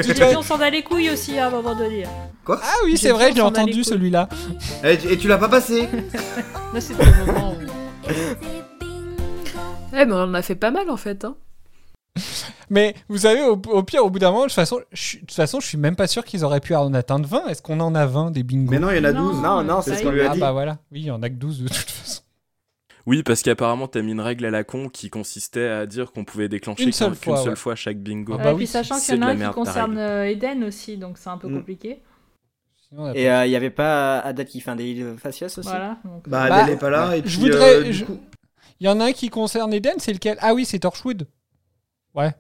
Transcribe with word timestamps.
J'ai 0.01 0.13
dit 0.13 0.23
on 0.37 0.43
s'en 0.43 0.61
a 0.61 0.69
les 0.69 0.83
couilles 0.83 1.09
aussi 1.11 1.39
à 1.39 1.47
un 1.47 1.51
moment 1.51 1.75
donné. 1.75 2.05
Quoi? 2.45 2.61
Ah 2.63 2.75
oui, 2.85 2.91
J'ai 2.93 2.97
c'est 3.09 3.11
vrai, 3.13 3.31
les 3.31 3.41
entendu 3.41 3.83
celui-là. 3.85 4.29
Et, 4.85 4.99
tu- 4.99 5.09
et 5.09 5.17
tu 5.17 5.29
l'as 5.29 5.39
pas 5.39 5.49
passé? 5.49 5.89
Là 6.75 6.81
c'était 6.81 7.05
le 7.05 7.25
moment 7.27 7.55
où... 7.55 8.15
Ouais, 9.95 10.05
mais 10.07 10.13
on 10.13 10.23
en 10.25 10.35
a 10.35 10.43
fait 10.43 10.57
pas 10.57 10.71
mal 10.71 10.91
en 10.91 10.97
fait. 10.99 11.25
Hein. 11.25 11.37
Mais 12.71 12.95
vous 13.09 13.19
savez, 13.19 13.43
au, 13.45 13.53
au 13.71 13.83
pire, 13.83 14.05
au 14.05 14.11
bout 14.11 14.19
d'un 14.19 14.31
moment, 14.31 14.43
de 14.43 14.49
toute 14.49 14.55
façon, 14.55 14.81
je, 14.93 15.01
suis- 15.03 15.17
de 15.21 15.27
toute 15.27 15.33
façon, 15.37 15.59
je 15.61 15.67
suis 15.67 15.79
même 15.79 15.97
pas 15.97 16.07
sûr 16.07 16.25
qu'ils 16.25 16.45
auraient 16.45 16.61
pu 16.61 16.75
en 16.75 16.93
atteindre 16.93 17.27
20. 17.27 17.47
Est-ce 17.47 17.63
qu'on 17.63 17.81
en 17.81 17.95
a 17.95 18.05
20 18.05 18.31
des 18.33 18.43
bingos? 18.43 18.71
Mais 18.73 18.79
non, 18.79 18.91
il 18.91 18.97
y 18.99 19.01
en 19.01 19.05
a 19.05 19.13
Non. 19.13 19.31
12. 19.33 19.41
Non, 19.43 19.63
non, 19.65 19.81
c'est 19.83 19.97
ce 19.97 20.03
qu'on 20.03 20.11
lui 20.11 20.21
a 20.21 20.31
Ah 20.33 20.35
dit. 20.35 20.41
bah 20.41 20.53
voilà, 20.53 20.73
oui, 20.93 21.01
il 21.01 21.07
y 21.07 21.11
en 21.11 21.23
a 21.23 21.29
que 21.31 21.35
12 21.35 21.63
de 21.63 21.69
toute 21.69 21.77
façon. 21.91 22.21
Oui, 23.09 23.23
parce 23.23 23.41
qu'apparemment, 23.43 23.89
t'as 23.89 24.03
mis 24.03 24.13
une 24.13 24.21
règle 24.21 24.45
à 24.45 24.51
la 24.51 24.65
con 24.65 24.91
qui 24.91 25.09
consistait 25.09 25.67
à 25.67 25.87
dire 25.87 26.13
qu'on 26.13 26.27
pouvait 26.27 26.51
déclencher 26.51 26.83
Une 26.85 26.91
qu'un- 26.91 26.97
seule 26.97 27.09
qu'une 27.13 27.17
fois, 27.33 27.37
seule 27.39 27.49
ouais. 27.51 27.57
fois 27.57 27.75
chaque 27.75 27.99
bingo. 27.99 28.35
Ah 28.35 28.43
bah 28.43 28.51
et 28.51 28.53
oui, 28.53 28.59
puis 28.59 28.67
sachant 28.67 29.01
qu'il 29.01 29.15
y 29.15 29.19
en 29.19 29.23
a 29.23 29.27
un 29.31 29.49
qui 29.49 29.55
concerne 29.55 29.97
euh, 29.97 30.29
Eden 30.29 30.63
aussi, 30.65 30.99
donc 30.99 31.17
c'est 31.17 31.31
un 31.31 31.39
peu 31.39 31.49
Mm. 31.49 31.55
compliqué. 31.57 32.03
Et 33.15 33.27
pas- 33.27 33.47
il 33.47 33.51
y 33.51 33.57
avait 33.57 33.71
pas 33.71 34.19
Adèle 34.21 34.47
qui 34.47 34.61
fait 34.61 34.71
un 34.71 34.77
délit 34.77 35.01
de 35.01 35.17
faciès 35.17 35.57
aussi 35.57 35.69
Voilà. 35.69 35.97
donc- 36.05 36.29
Bah, 36.29 36.49
Bah, 36.51 36.65
elle 36.67 36.75
est 36.75 36.79
pas 36.79 36.91
là. 36.91 37.17
Et 37.17 37.23
je 37.25 37.39
puis, 37.39 37.49
voudrais- 37.51 37.77
euh, 37.77 37.93
je- 37.93 38.05
coup- 38.05 38.21
Il 38.81 38.87
y 38.87 38.91
en 38.91 39.01
a 39.01 39.07
un 39.07 39.13
qui 39.13 39.29
concerne 39.31 39.73
Eden, 39.73 39.95
c'est 39.99 40.13
lequel? 40.13 40.37
Ah 40.41 40.53
oui, 40.55 40.65
c'est 40.67 40.79
Torchwood. 40.79 41.27
Ouais. 42.15 42.33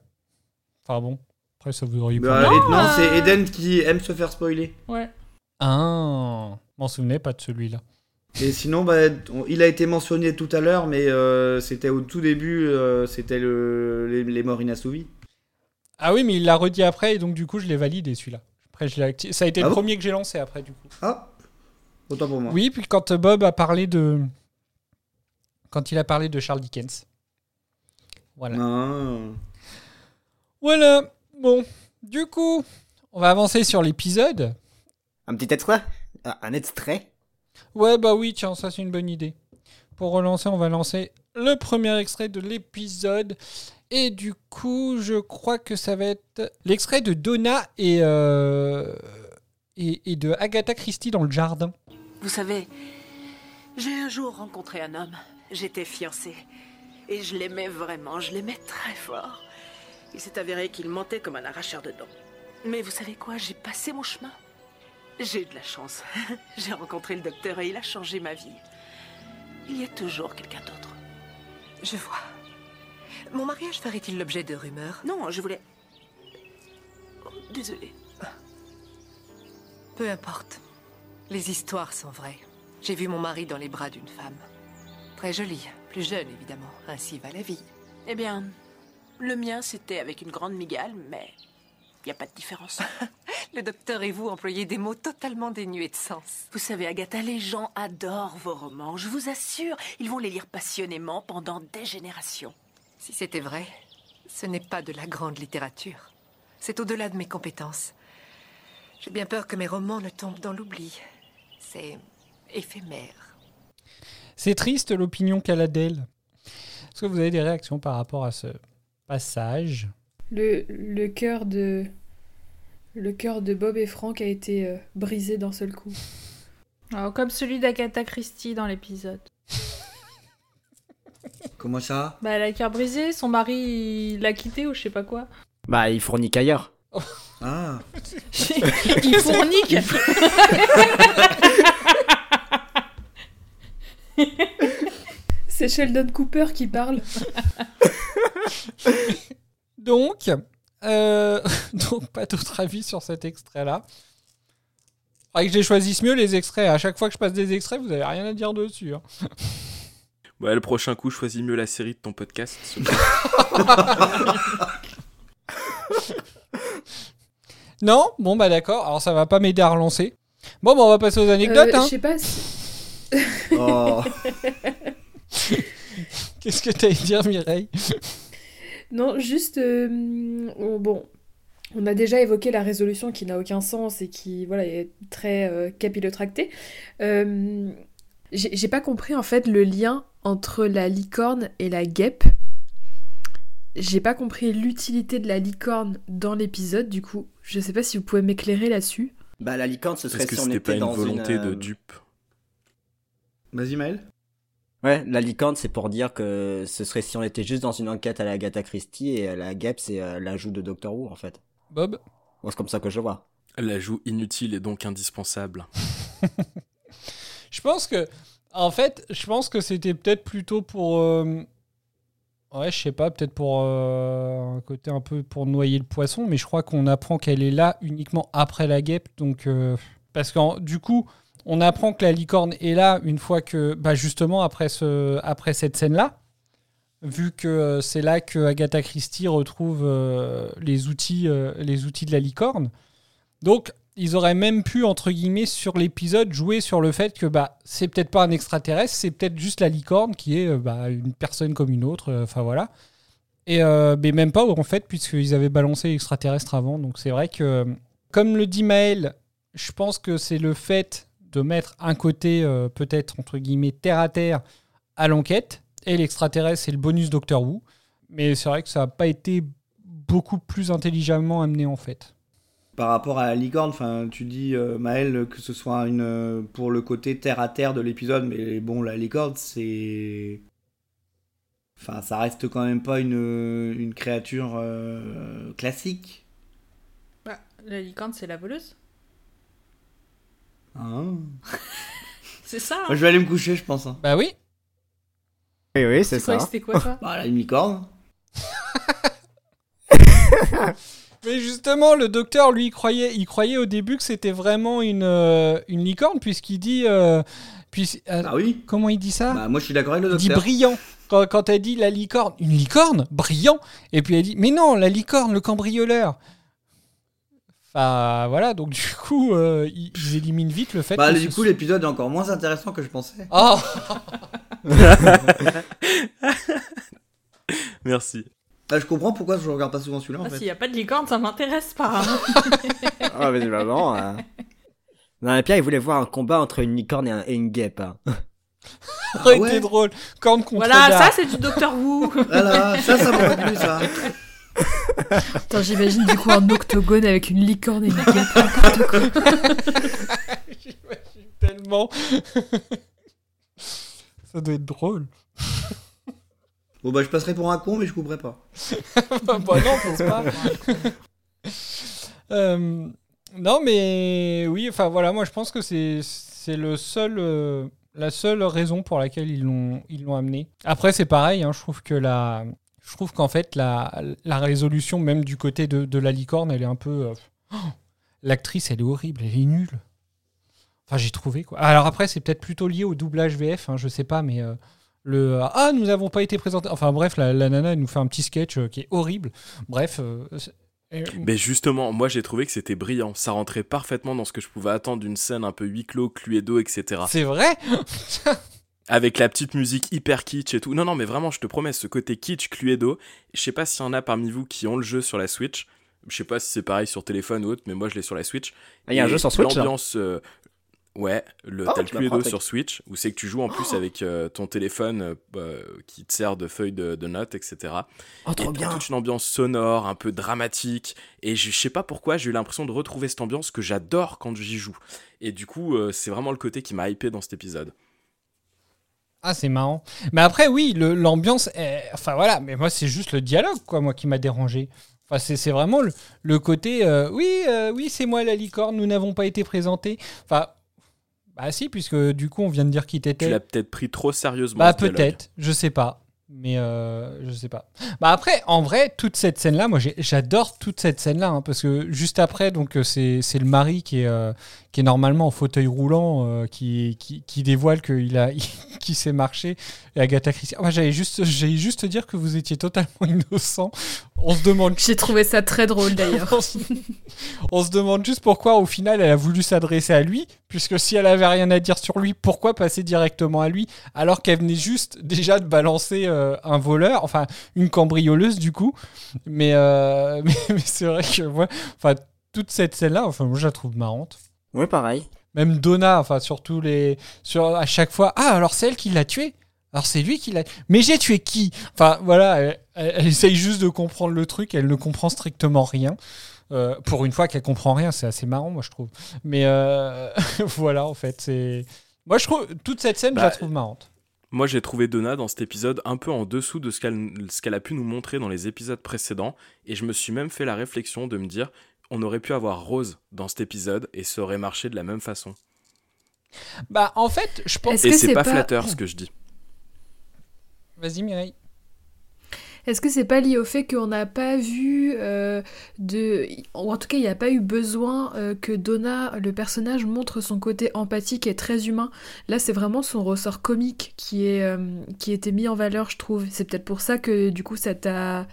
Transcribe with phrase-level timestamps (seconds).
[0.86, 1.18] Enfin bon,
[1.60, 2.52] après ça vous auriez Bah, pas.
[2.52, 4.74] et- non, euh, c'est Eden qui aime se faire spoiler.
[4.86, 5.08] Ouais.
[5.60, 7.78] Ah, m'en souvenais pas de celui-là.
[8.40, 8.94] Et sinon, bah,
[9.32, 13.06] on- il a été mentionné tout à l'heure, mais euh, c'était au tout début, euh,
[13.06, 15.06] c'était le, les, les morts inassouvis.
[15.98, 18.40] Ah oui, mais il l'a redit après, et donc du coup, je l'ai validé celui-là.
[18.72, 20.62] Après, je l'ai acti- Ça a été Ah le bon premier que j'ai lancé après,
[20.62, 20.88] du coup.
[21.02, 21.28] Ah
[22.10, 22.52] Autant pour moi.
[22.54, 24.20] Oui, puis quand Bob a parlé de.
[25.70, 27.04] Quand il a parlé de Charles Dickens.
[28.36, 28.56] Voilà.
[28.56, 29.34] Non.
[30.62, 31.12] Voilà.
[31.42, 31.64] Bon,
[32.02, 32.64] du coup,
[33.12, 34.54] on va avancer sur l'épisode.
[35.26, 35.82] Un petit extrait?
[36.24, 37.10] Ah, Un extrait?
[37.74, 39.34] Ouais, bah oui, tiens, ça c'est une bonne idée.
[39.96, 43.36] Pour relancer, on va lancer le premier extrait de l'épisode.
[43.90, 48.94] Et du coup, je crois que ça va être l'extrait de Donna et, euh,
[49.76, 51.72] et, et de Agatha Christie dans le jardin.
[52.20, 52.68] Vous savez,
[53.76, 55.16] j'ai un jour rencontré un homme.
[55.50, 56.34] J'étais fiancée.
[57.08, 59.40] Et je l'aimais vraiment, je l'aimais très fort.
[60.12, 62.04] Il s'est avéré qu'il mentait comme un arracheur de dents.
[62.66, 64.32] Mais vous savez quoi, j'ai passé mon chemin.
[65.20, 66.02] J'ai eu de la chance.
[66.56, 68.52] j'ai rencontré le docteur et il a changé ma vie.
[69.68, 70.94] Il y a toujours quelqu'un d'autre.
[71.82, 72.18] Je vois.
[73.32, 75.02] Mon mariage ferait-il l'objet de rumeurs?
[75.04, 75.60] Non, je voulais...
[77.24, 77.92] Oh, désolée.
[79.96, 80.60] Peu importe.
[81.30, 82.38] Les histoires sont vraies.
[82.80, 84.36] J'ai vu mon mari dans les bras d'une femme.
[85.16, 86.70] Très jolie, plus jeune évidemment.
[86.86, 87.62] Ainsi va la vie.
[88.06, 88.44] Eh bien,
[89.18, 91.34] le mien c'était avec une grande migale, mais
[92.08, 92.80] n'y a pas de différence.
[93.54, 96.46] Le docteur et vous employez des mots totalement dénués de sens.
[96.52, 98.96] Vous savez, Agatha, les gens adorent vos romans.
[98.96, 102.54] Je vous assure, ils vont les lire passionnément pendant des générations.
[102.98, 103.66] Si c'était vrai,
[104.28, 106.12] ce n'est pas de la grande littérature.
[106.58, 107.94] C'est au-delà de mes compétences.
[109.00, 111.00] J'ai bien peur que mes romans ne tombent dans l'oubli.
[111.60, 111.98] C'est
[112.52, 113.36] éphémère.
[114.36, 116.06] C'est triste l'opinion qu'elle a d'elle.
[116.46, 118.48] Est-ce que vous avez des réactions par rapport à ce
[119.06, 119.88] passage?
[120.30, 121.86] Le, le cœur de.
[122.98, 125.92] Le cœur de Bob et Frank a été euh, brisé d'un seul coup.
[126.92, 129.20] Alors, comme celui d'Agatha Christie dans l'épisode.
[131.58, 132.18] Comment ça?
[132.22, 135.04] Bah, elle a le cœur brisé, son mari il l'a quitté ou je sais pas
[135.04, 135.28] quoi.
[135.68, 136.72] Bah, il fournit qu'ailleurs.
[137.40, 137.78] Ah
[139.04, 139.76] il fournique
[145.46, 147.00] C'est Sheldon Cooper qui parle.
[149.78, 150.30] Donc,
[150.84, 151.40] euh,
[151.90, 153.82] donc pas d'autre avis sur cet extrait-là.
[155.32, 156.68] Faudrait que je les choisisse mieux les extraits.
[156.68, 158.94] À chaque fois que je passe des extraits, vous avez rien à dire dessus.
[158.94, 159.02] hein.
[160.40, 162.56] Ouais, le prochain coup, choisis mieux la série de ton podcast.
[167.82, 168.06] Non?
[168.18, 168.86] Bon bah d'accord.
[168.86, 170.14] Alors ça va pas m'aider à relancer.
[170.62, 171.68] Bon bah on va passer aux anecdotes.
[171.74, 171.84] Euh, hein.
[171.84, 172.40] Je sais pas si.
[173.52, 174.02] Oh.
[176.40, 177.68] Qu'est-ce que t'allais dire Mireille?
[178.90, 179.58] Non, juste.
[179.58, 181.04] euh, bon.
[181.74, 185.50] On a déjà évoqué la résolution qui n'a aucun sens et qui voilà, est très
[185.50, 186.48] euh, capillotractée.
[187.02, 187.70] Euh,
[188.32, 192.24] J'ai pas compris en fait le lien entre la licorne et la guêpe.
[193.76, 197.28] J'ai pas compris l'utilité de la licorne dans l'épisode, du coup.
[197.42, 199.12] Je sais pas si vous pouvez m'éclairer là-dessus.
[199.38, 201.42] Bah, la licorne, ce serait Est-ce que si on était pas une dans volonté une,
[201.42, 201.92] de euh, dupe?
[203.52, 204.00] Vas-y, Maël.
[204.84, 207.88] Ouais, la licorne, c'est pour dire que ce serait si on était juste dans une
[207.88, 211.16] enquête à la Agatha Christie et la guêpe, c'est euh, l'ajout de Doctor Who, en
[211.16, 211.40] fait.
[211.70, 211.98] Bob?
[212.44, 213.28] C'est comme ça que je vois.
[213.56, 215.66] L'ajout inutile et donc indispensable.
[217.50, 218.06] Je pense que,
[218.52, 221.42] en fait, je pense que c'était peut-être plutôt pour, euh,
[222.52, 226.26] Ouais, je sais pas, peut-être pour euh, un côté un peu pour noyer le poisson,
[226.26, 229.08] mais je crois qu'on apprend qu'elle est là uniquement après la guêpe.
[229.18, 229.76] Donc, euh,
[230.14, 231.06] parce que du coup,
[231.46, 235.54] on apprend que la licorne est là une fois que, bah justement, après, ce, après
[235.54, 236.18] cette scène-là,
[237.02, 239.86] vu que euh, c'est là que Agatha Christie retrouve
[240.60, 241.28] les, outils,
[241.58, 242.70] les outils de la licorne.
[243.42, 247.58] Donc, ils auraient même pu, entre guillemets, sur l'épisode, jouer sur le fait que bah,
[247.64, 251.12] c'est peut-être pas un extraterrestre, c'est peut-être juste la licorne qui est euh, bah, une
[251.12, 252.10] personne comme une autre.
[252.10, 252.70] Euh, enfin voilà.
[253.48, 256.78] Et euh, mais même pas en fait, puisqu'ils avaient balancé l'extraterrestre avant.
[256.78, 257.66] Donc c'est vrai que,
[258.12, 259.14] comme le dit Maël,
[259.54, 262.42] je pense que c'est le fait de mettre un côté,
[262.74, 264.40] peut-être, entre guillemets, terre à terre
[264.96, 265.62] à l'enquête.
[265.86, 267.62] Et l'extraterrestre, c'est le bonus Doctor Who.
[268.08, 269.42] Mais c'est vrai que ça n'a pas été
[269.84, 272.14] beaucoup plus intelligemment amené en fait
[272.78, 276.42] par rapport à la licorne, enfin, tu dis euh, Maël que ce soit une euh,
[276.52, 280.40] pour le côté terre à terre de l'épisode, mais bon, la licorne, c'est,
[281.76, 286.24] enfin, ça reste quand même pas une, une créature euh, classique.
[287.24, 288.76] Bah, la licorne, c'est la voleuse.
[290.74, 291.02] Ah.
[292.44, 292.76] c'est ça.
[292.88, 293.86] je vais aller me coucher, je pense.
[293.86, 293.96] Hein.
[294.02, 294.32] Bah oui.
[295.76, 296.38] Oui, oui, c'est ça.
[296.38, 297.86] C'était quoi ça Bah, la licorne.
[301.26, 305.02] Mais justement, le docteur, lui, il croyait, il croyait au début que c'était vraiment une,
[305.02, 306.84] euh, une licorne, puisqu'il dit.
[306.86, 307.22] Euh,
[307.70, 310.10] puis, euh, ah oui Comment il dit ça bah, Moi, je suis d'accord avec le
[310.10, 310.24] docteur.
[310.24, 310.78] Il dit brillant.
[311.08, 313.06] Quand, quand elle dit la licorne, une licorne?
[313.10, 313.58] Brillant
[313.92, 316.18] Et puis elle dit Mais non, la licorne, le cambrioleur
[317.78, 321.86] Enfin, voilà, donc du coup, ils, éliminent vite le fait bah, du coup, l'épisode est
[321.86, 323.28] encore moins intéressant que je pensais.
[323.30, 323.56] Oh
[327.84, 328.24] Merci.
[328.72, 330.20] Ah, je comprends pourquoi je regarde pas souvent celui-là.
[330.20, 330.38] En ah, fait.
[330.38, 332.02] S'il n'y a pas de licorne, ça m'intéresse pas.
[332.02, 332.18] Hein.
[333.18, 333.94] ah, mais vraiment.
[333.96, 334.16] Hein.
[335.22, 337.80] Non, et Pierre, il voulait voir un combat entre une licorne et, une guêpe.
[337.80, 337.96] Hein.
[339.14, 339.60] Ah ouais.
[339.60, 339.90] drôle.
[340.20, 342.10] Corne contre Voilà, ça c'est du Docteur Who.
[342.28, 343.80] voilà, ça, ça m'aurait plu, ça.
[345.34, 348.04] Attends, j'imagine du coup un octogone avec une licorne et une guêpe.
[350.60, 351.88] j'imagine tellement.
[353.56, 355.06] ça doit être drôle.
[356.82, 358.38] Bon bah je passerai pour un con mais je couperai pas.
[359.26, 359.50] bah non,
[359.82, 360.22] pense pas.
[362.30, 362.88] Euh,
[363.36, 368.10] non mais oui, enfin voilà, moi je pense que c'est c'est le seul euh, la
[368.10, 370.48] seule raison pour laquelle ils l'ont ils l'ont amené.
[370.64, 372.44] Après c'est pareil, hein, je trouve que la
[372.88, 376.62] je trouve qu'en fait la, la résolution même du côté de, de la licorne, elle
[376.62, 377.14] est un peu euh,
[377.52, 377.70] oh,
[378.22, 379.80] l'actrice elle est horrible, elle est nulle.
[380.86, 381.58] Enfin j'ai trouvé quoi.
[381.58, 384.42] Alors après c'est peut-être plutôt lié au doublage VF, hein, je sais pas mais
[385.08, 386.68] le ah nous n'avons pas été présentés.
[386.68, 389.32] Enfin bref la, nana elle nous fait un petit sketch euh, qui est horrible.
[389.68, 390.26] Bref euh,
[391.18, 393.12] mais justement moi j'ai trouvé que c'était brillant.
[393.14, 396.08] Ça rentrait parfaitement dans ce que je pouvais attendre d'une scène un peu huis clos
[396.08, 397.56] cluedo etc c'est vrai?
[398.88, 401.72] avec la petite musique hyper kitsch et tout non non mais vraiment je te promets
[401.72, 402.98] ce côté kitsch cluedo
[403.34, 405.28] je sais pas s'il y en a parmi vous qui ont le jeu sur la
[405.28, 405.66] Switch
[406.06, 408.14] je sais pas si c'est pareil sur téléphone ou autre, mais moi je l'ai sur
[408.14, 408.54] la Switch.
[408.86, 409.54] Ah, il y a un jeu sur Switch.
[409.56, 410.20] L'ambiance, euh,
[410.98, 413.72] Ouais, le, oh, t'as le Cluedo sur Switch, où c'est que tu joues en plus
[413.72, 417.72] avec euh, ton téléphone euh, bah, qui te sert de feuille de, notes, etc.
[418.26, 418.68] Oh, trop et bien.
[418.68, 420.96] toute une ambiance sonore, un peu dramatique.
[421.22, 424.34] Et je, sais pas pourquoi, j'ai eu l'impression de retrouver cette ambiance que j'adore quand
[424.34, 424.76] j'y joue.
[425.20, 427.72] Et du coup, euh, c'est vraiment le côté qui m'a hypé dans cet épisode.
[429.22, 429.82] Ah, c'est marrant.
[430.12, 431.50] Mais après, oui, l'ambiance,
[431.92, 434.68] enfin voilà, mais moi, c'est juste le dialogue, quoi, moi, qui m'a dérangé.
[435.10, 435.80] Enfin, c'est vraiment
[436.22, 437.44] le, côté, oui,
[437.74, 439.98] oui, c'est moi la licorne, nous n'avons pas été présentés.
[440.24, 440.48] Enfin,
[441.38, 443.26] bah si, puisque du coup, on vient de dire qui t'étais.
[443.26, 444.58] Tu l'as peut-être pris trop sérieusement.
[444.58, 446.00] Bah peut-être, je sais pas.
[446.30, 447.70] Mais euh, je sais pas.
[448.00, 451.90] Bah après, en vrai, toute cette scène-là, moi j'adore toute cette scène-là, hein, parce que
[451.90, 454.32] juste après, donc euh, c'est le mari qui est, euh,
[454.72, 458.30] qui est normalement en fauteuil roulant, euh, qui, qui, qui, dévoile qu'il a,
[458.80, 459.56] qui sait marcher.
[459.96, 460.56] Et Agatha Christie.
[460.60, 463.70] Moi j'allais juste, juste dire que vous étiez totalement innocent.
[464.18, 464.74] On se demande.
[464.76, 466.32] J'ai trouvé ça très drôle d'ailleurs.
[467.52, 470.96] on, se demande juste pourquoi au final elle a voulu s'adresser à lui, puisque si
[470.96, 474.54] elle avait rien à dire sur lui, pourquoi passer directement à lui, alors qu'elle venait
[474.54, 478.74] juste déjà de balancer euh, un voleur, enfin une cambrioleuse du coup.
[479.24, 481.94] Mais, euh, mais, c'est vrai que moi, enfin
[482.32, 484.18] toute cette scène-là, enfin moi je la trouve marrante.
[484.54, 485.04] Oui, pareil.
[485.34, 489.04] Même Donna, enfin surtout les, sur à chaque fois, ah alors c'est elle qui l'a
[489.04, 489.34] tué?
[489.72, 490.44] Alors c'est lui qui l'a.
[490.68, 491.52] Mais j'ai tué qui?
[491.74, 495.96] Enfin voilà, elle, essaye juste de comprendre le truc, elle ne comprend strictement rien.
[496.50, 498.88] Euh, pour une fois qu'elle comprend rien, c'est assez marrant, moi je trouve.
[499.22, 499.44] Mais
[500.38, 501.66] voilà, en fait, c'est.
[502.06, 503.90] Moi je trouve toute cette scène, je la bah, trouve marrante.
[504.30, 507.60] Moi, j'ai trouvé Donna dans cet épisode un peu en dessous de ce qu'elle a
[507.60, 509.34] pu nous montrer dans les épisodes précédents,
[509.64, 511.50] et je me suis même fait la réflexion de me dire,
[511.90, 515.00] on aurait pu avoir Rose dans cet épisode et ça aurait marché de la même
[515.00, 515.34] façon.
[516.70, 517.84] Bah, en fait, je pense.
[517.84, 519.10] Et c'est pas, flatteur ce que je dis.
[520.76, 521.34] Vas-y, Mireille.
[522.66, 525.40] Est-ce que c'est pas lié au fait qu'on n'a pas vu euh,
[525.78, 526.26] de.
[526.54, 529.86] Ou en tout cas, il n'y a pas eu besoin euh, que Donna, le personnage,
[529.86, 531.90] montre son côté empathique et très humain?
[532.28, 534.58] Là, c'est vraiment son ressort comique qui est euh,
[534.98, 536.26] qui était mis en valeur, je trouve.
[536.30, 538.28] C'est peut-être pour ça que du coup, ça t'a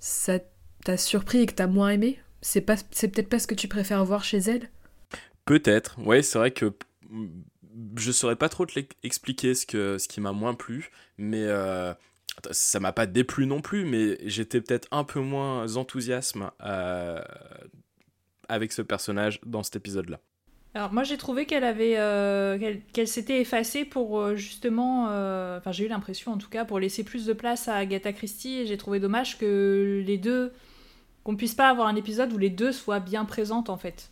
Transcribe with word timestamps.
ça 0.00 0.40
t'a 0.84 0.96
surpris 0.96 1.42
et 1.42 1.46
que 1.46 1.54
t'as 1.54 1.68
moins 1.68 1.90
aimé? 1.90 2.18
C'est 2.40 2.60
pas 2.60 2.76
c'est 2.90 3.08
peut-être 3.08 3.28
pas 3.28 3.38
ce 3.38 3.46
que 3.46 3.54
tu 3.54 3.68
préfères 3.68 4.04
voir 4.04 4.24
chez 4.24 4.38
elle? 4.38 4.70
Peut-être. 5.44 5.98
Ouais, 6.00 6.22
c'est 6.22 6.38
vrai 6.38 6.50
que 6.50 6.72
je 7.96 8.12
saurais 8.12 8.36
pas 8.36 8.48
trop 8.48 8.66
te 8.66 8.78
expliquer 9.02 9.54
ce 9.54 9.66
que 9.66 9.98
ce 9.98 10.08
qui 10.08 10.20
m'a 10.20 10.32
moins 10.32 10.54
plu, 10.54 10.90
mais 11.16 11.46
ça 12.50 12.80
m'a 12.80 12.92
pas 12.92 13.06
déplu 13.06 13.46
non 13.46 13.60
plus, 13.60 13.84
mais 13.84 14.18
j'étais 14.24 14.60
peut-être 14.60 14.88
un 14.90 15.04
peu 15.04 15.20
moins 15.20 15.76
enthousiasme 15.76 16.50
euh, 16.64 17.20
avec 18.48 18.72
ce 18.72 18.82
personnage 18.82 19.40
dans 19.44 19.62
cet 19.62 19.76
épisode-là. 19.76 20.20
Alors 20.74 20.92
moi 20.92 21.02
j'ai 21.02 21.16
trouvé 21.16 21.46
qu'elle 21.46 21.64
avait 21.64 21.96
euh, 21.96 22.58
qu'elle 22.92 23.08
s'était 23.08 23.40
effacée 23.40 23.84
pour 23.84 24.20
euh, 24.20 24.36
justement 24.36 25.04
enfin 25.04 25.72
j'ai 25.72 25.86
eu 25.86 25.88
l'impression 25.88 26.32
en 26.32 26.38
tout 26.38 26.50
cas 26.50 26.64
pour 26.66 26.78
laisser 26.78 27.04
plus 27.04 27.24
de 27.24 27.32
place 27.32 27.68
à 27.68 27.76
Agatha 27.76 28.12
Christie 28.12 28.58
et 28.58 28.66
j'ai 28.66 28.76
trouvé 28.76 29.00
dommage 29.00 29.38
que 29.38 30.02
les 30.06 30.18
deux 30.18 30.52
qu'on 31.28 31.36
puisse 31.36 31.54
pas 31.54 31.68
avoir 31.68 31.88
un 31.88 31.96
épisode 31.96 32.32
où 32.32 32.38
les 32.38 32.48
deux 32.48 32.72
soient 32.72 33.00
bien 33.00 33.26
présentes 33.26 33.68
en 33.68 33.76
fait. 33.76 34.10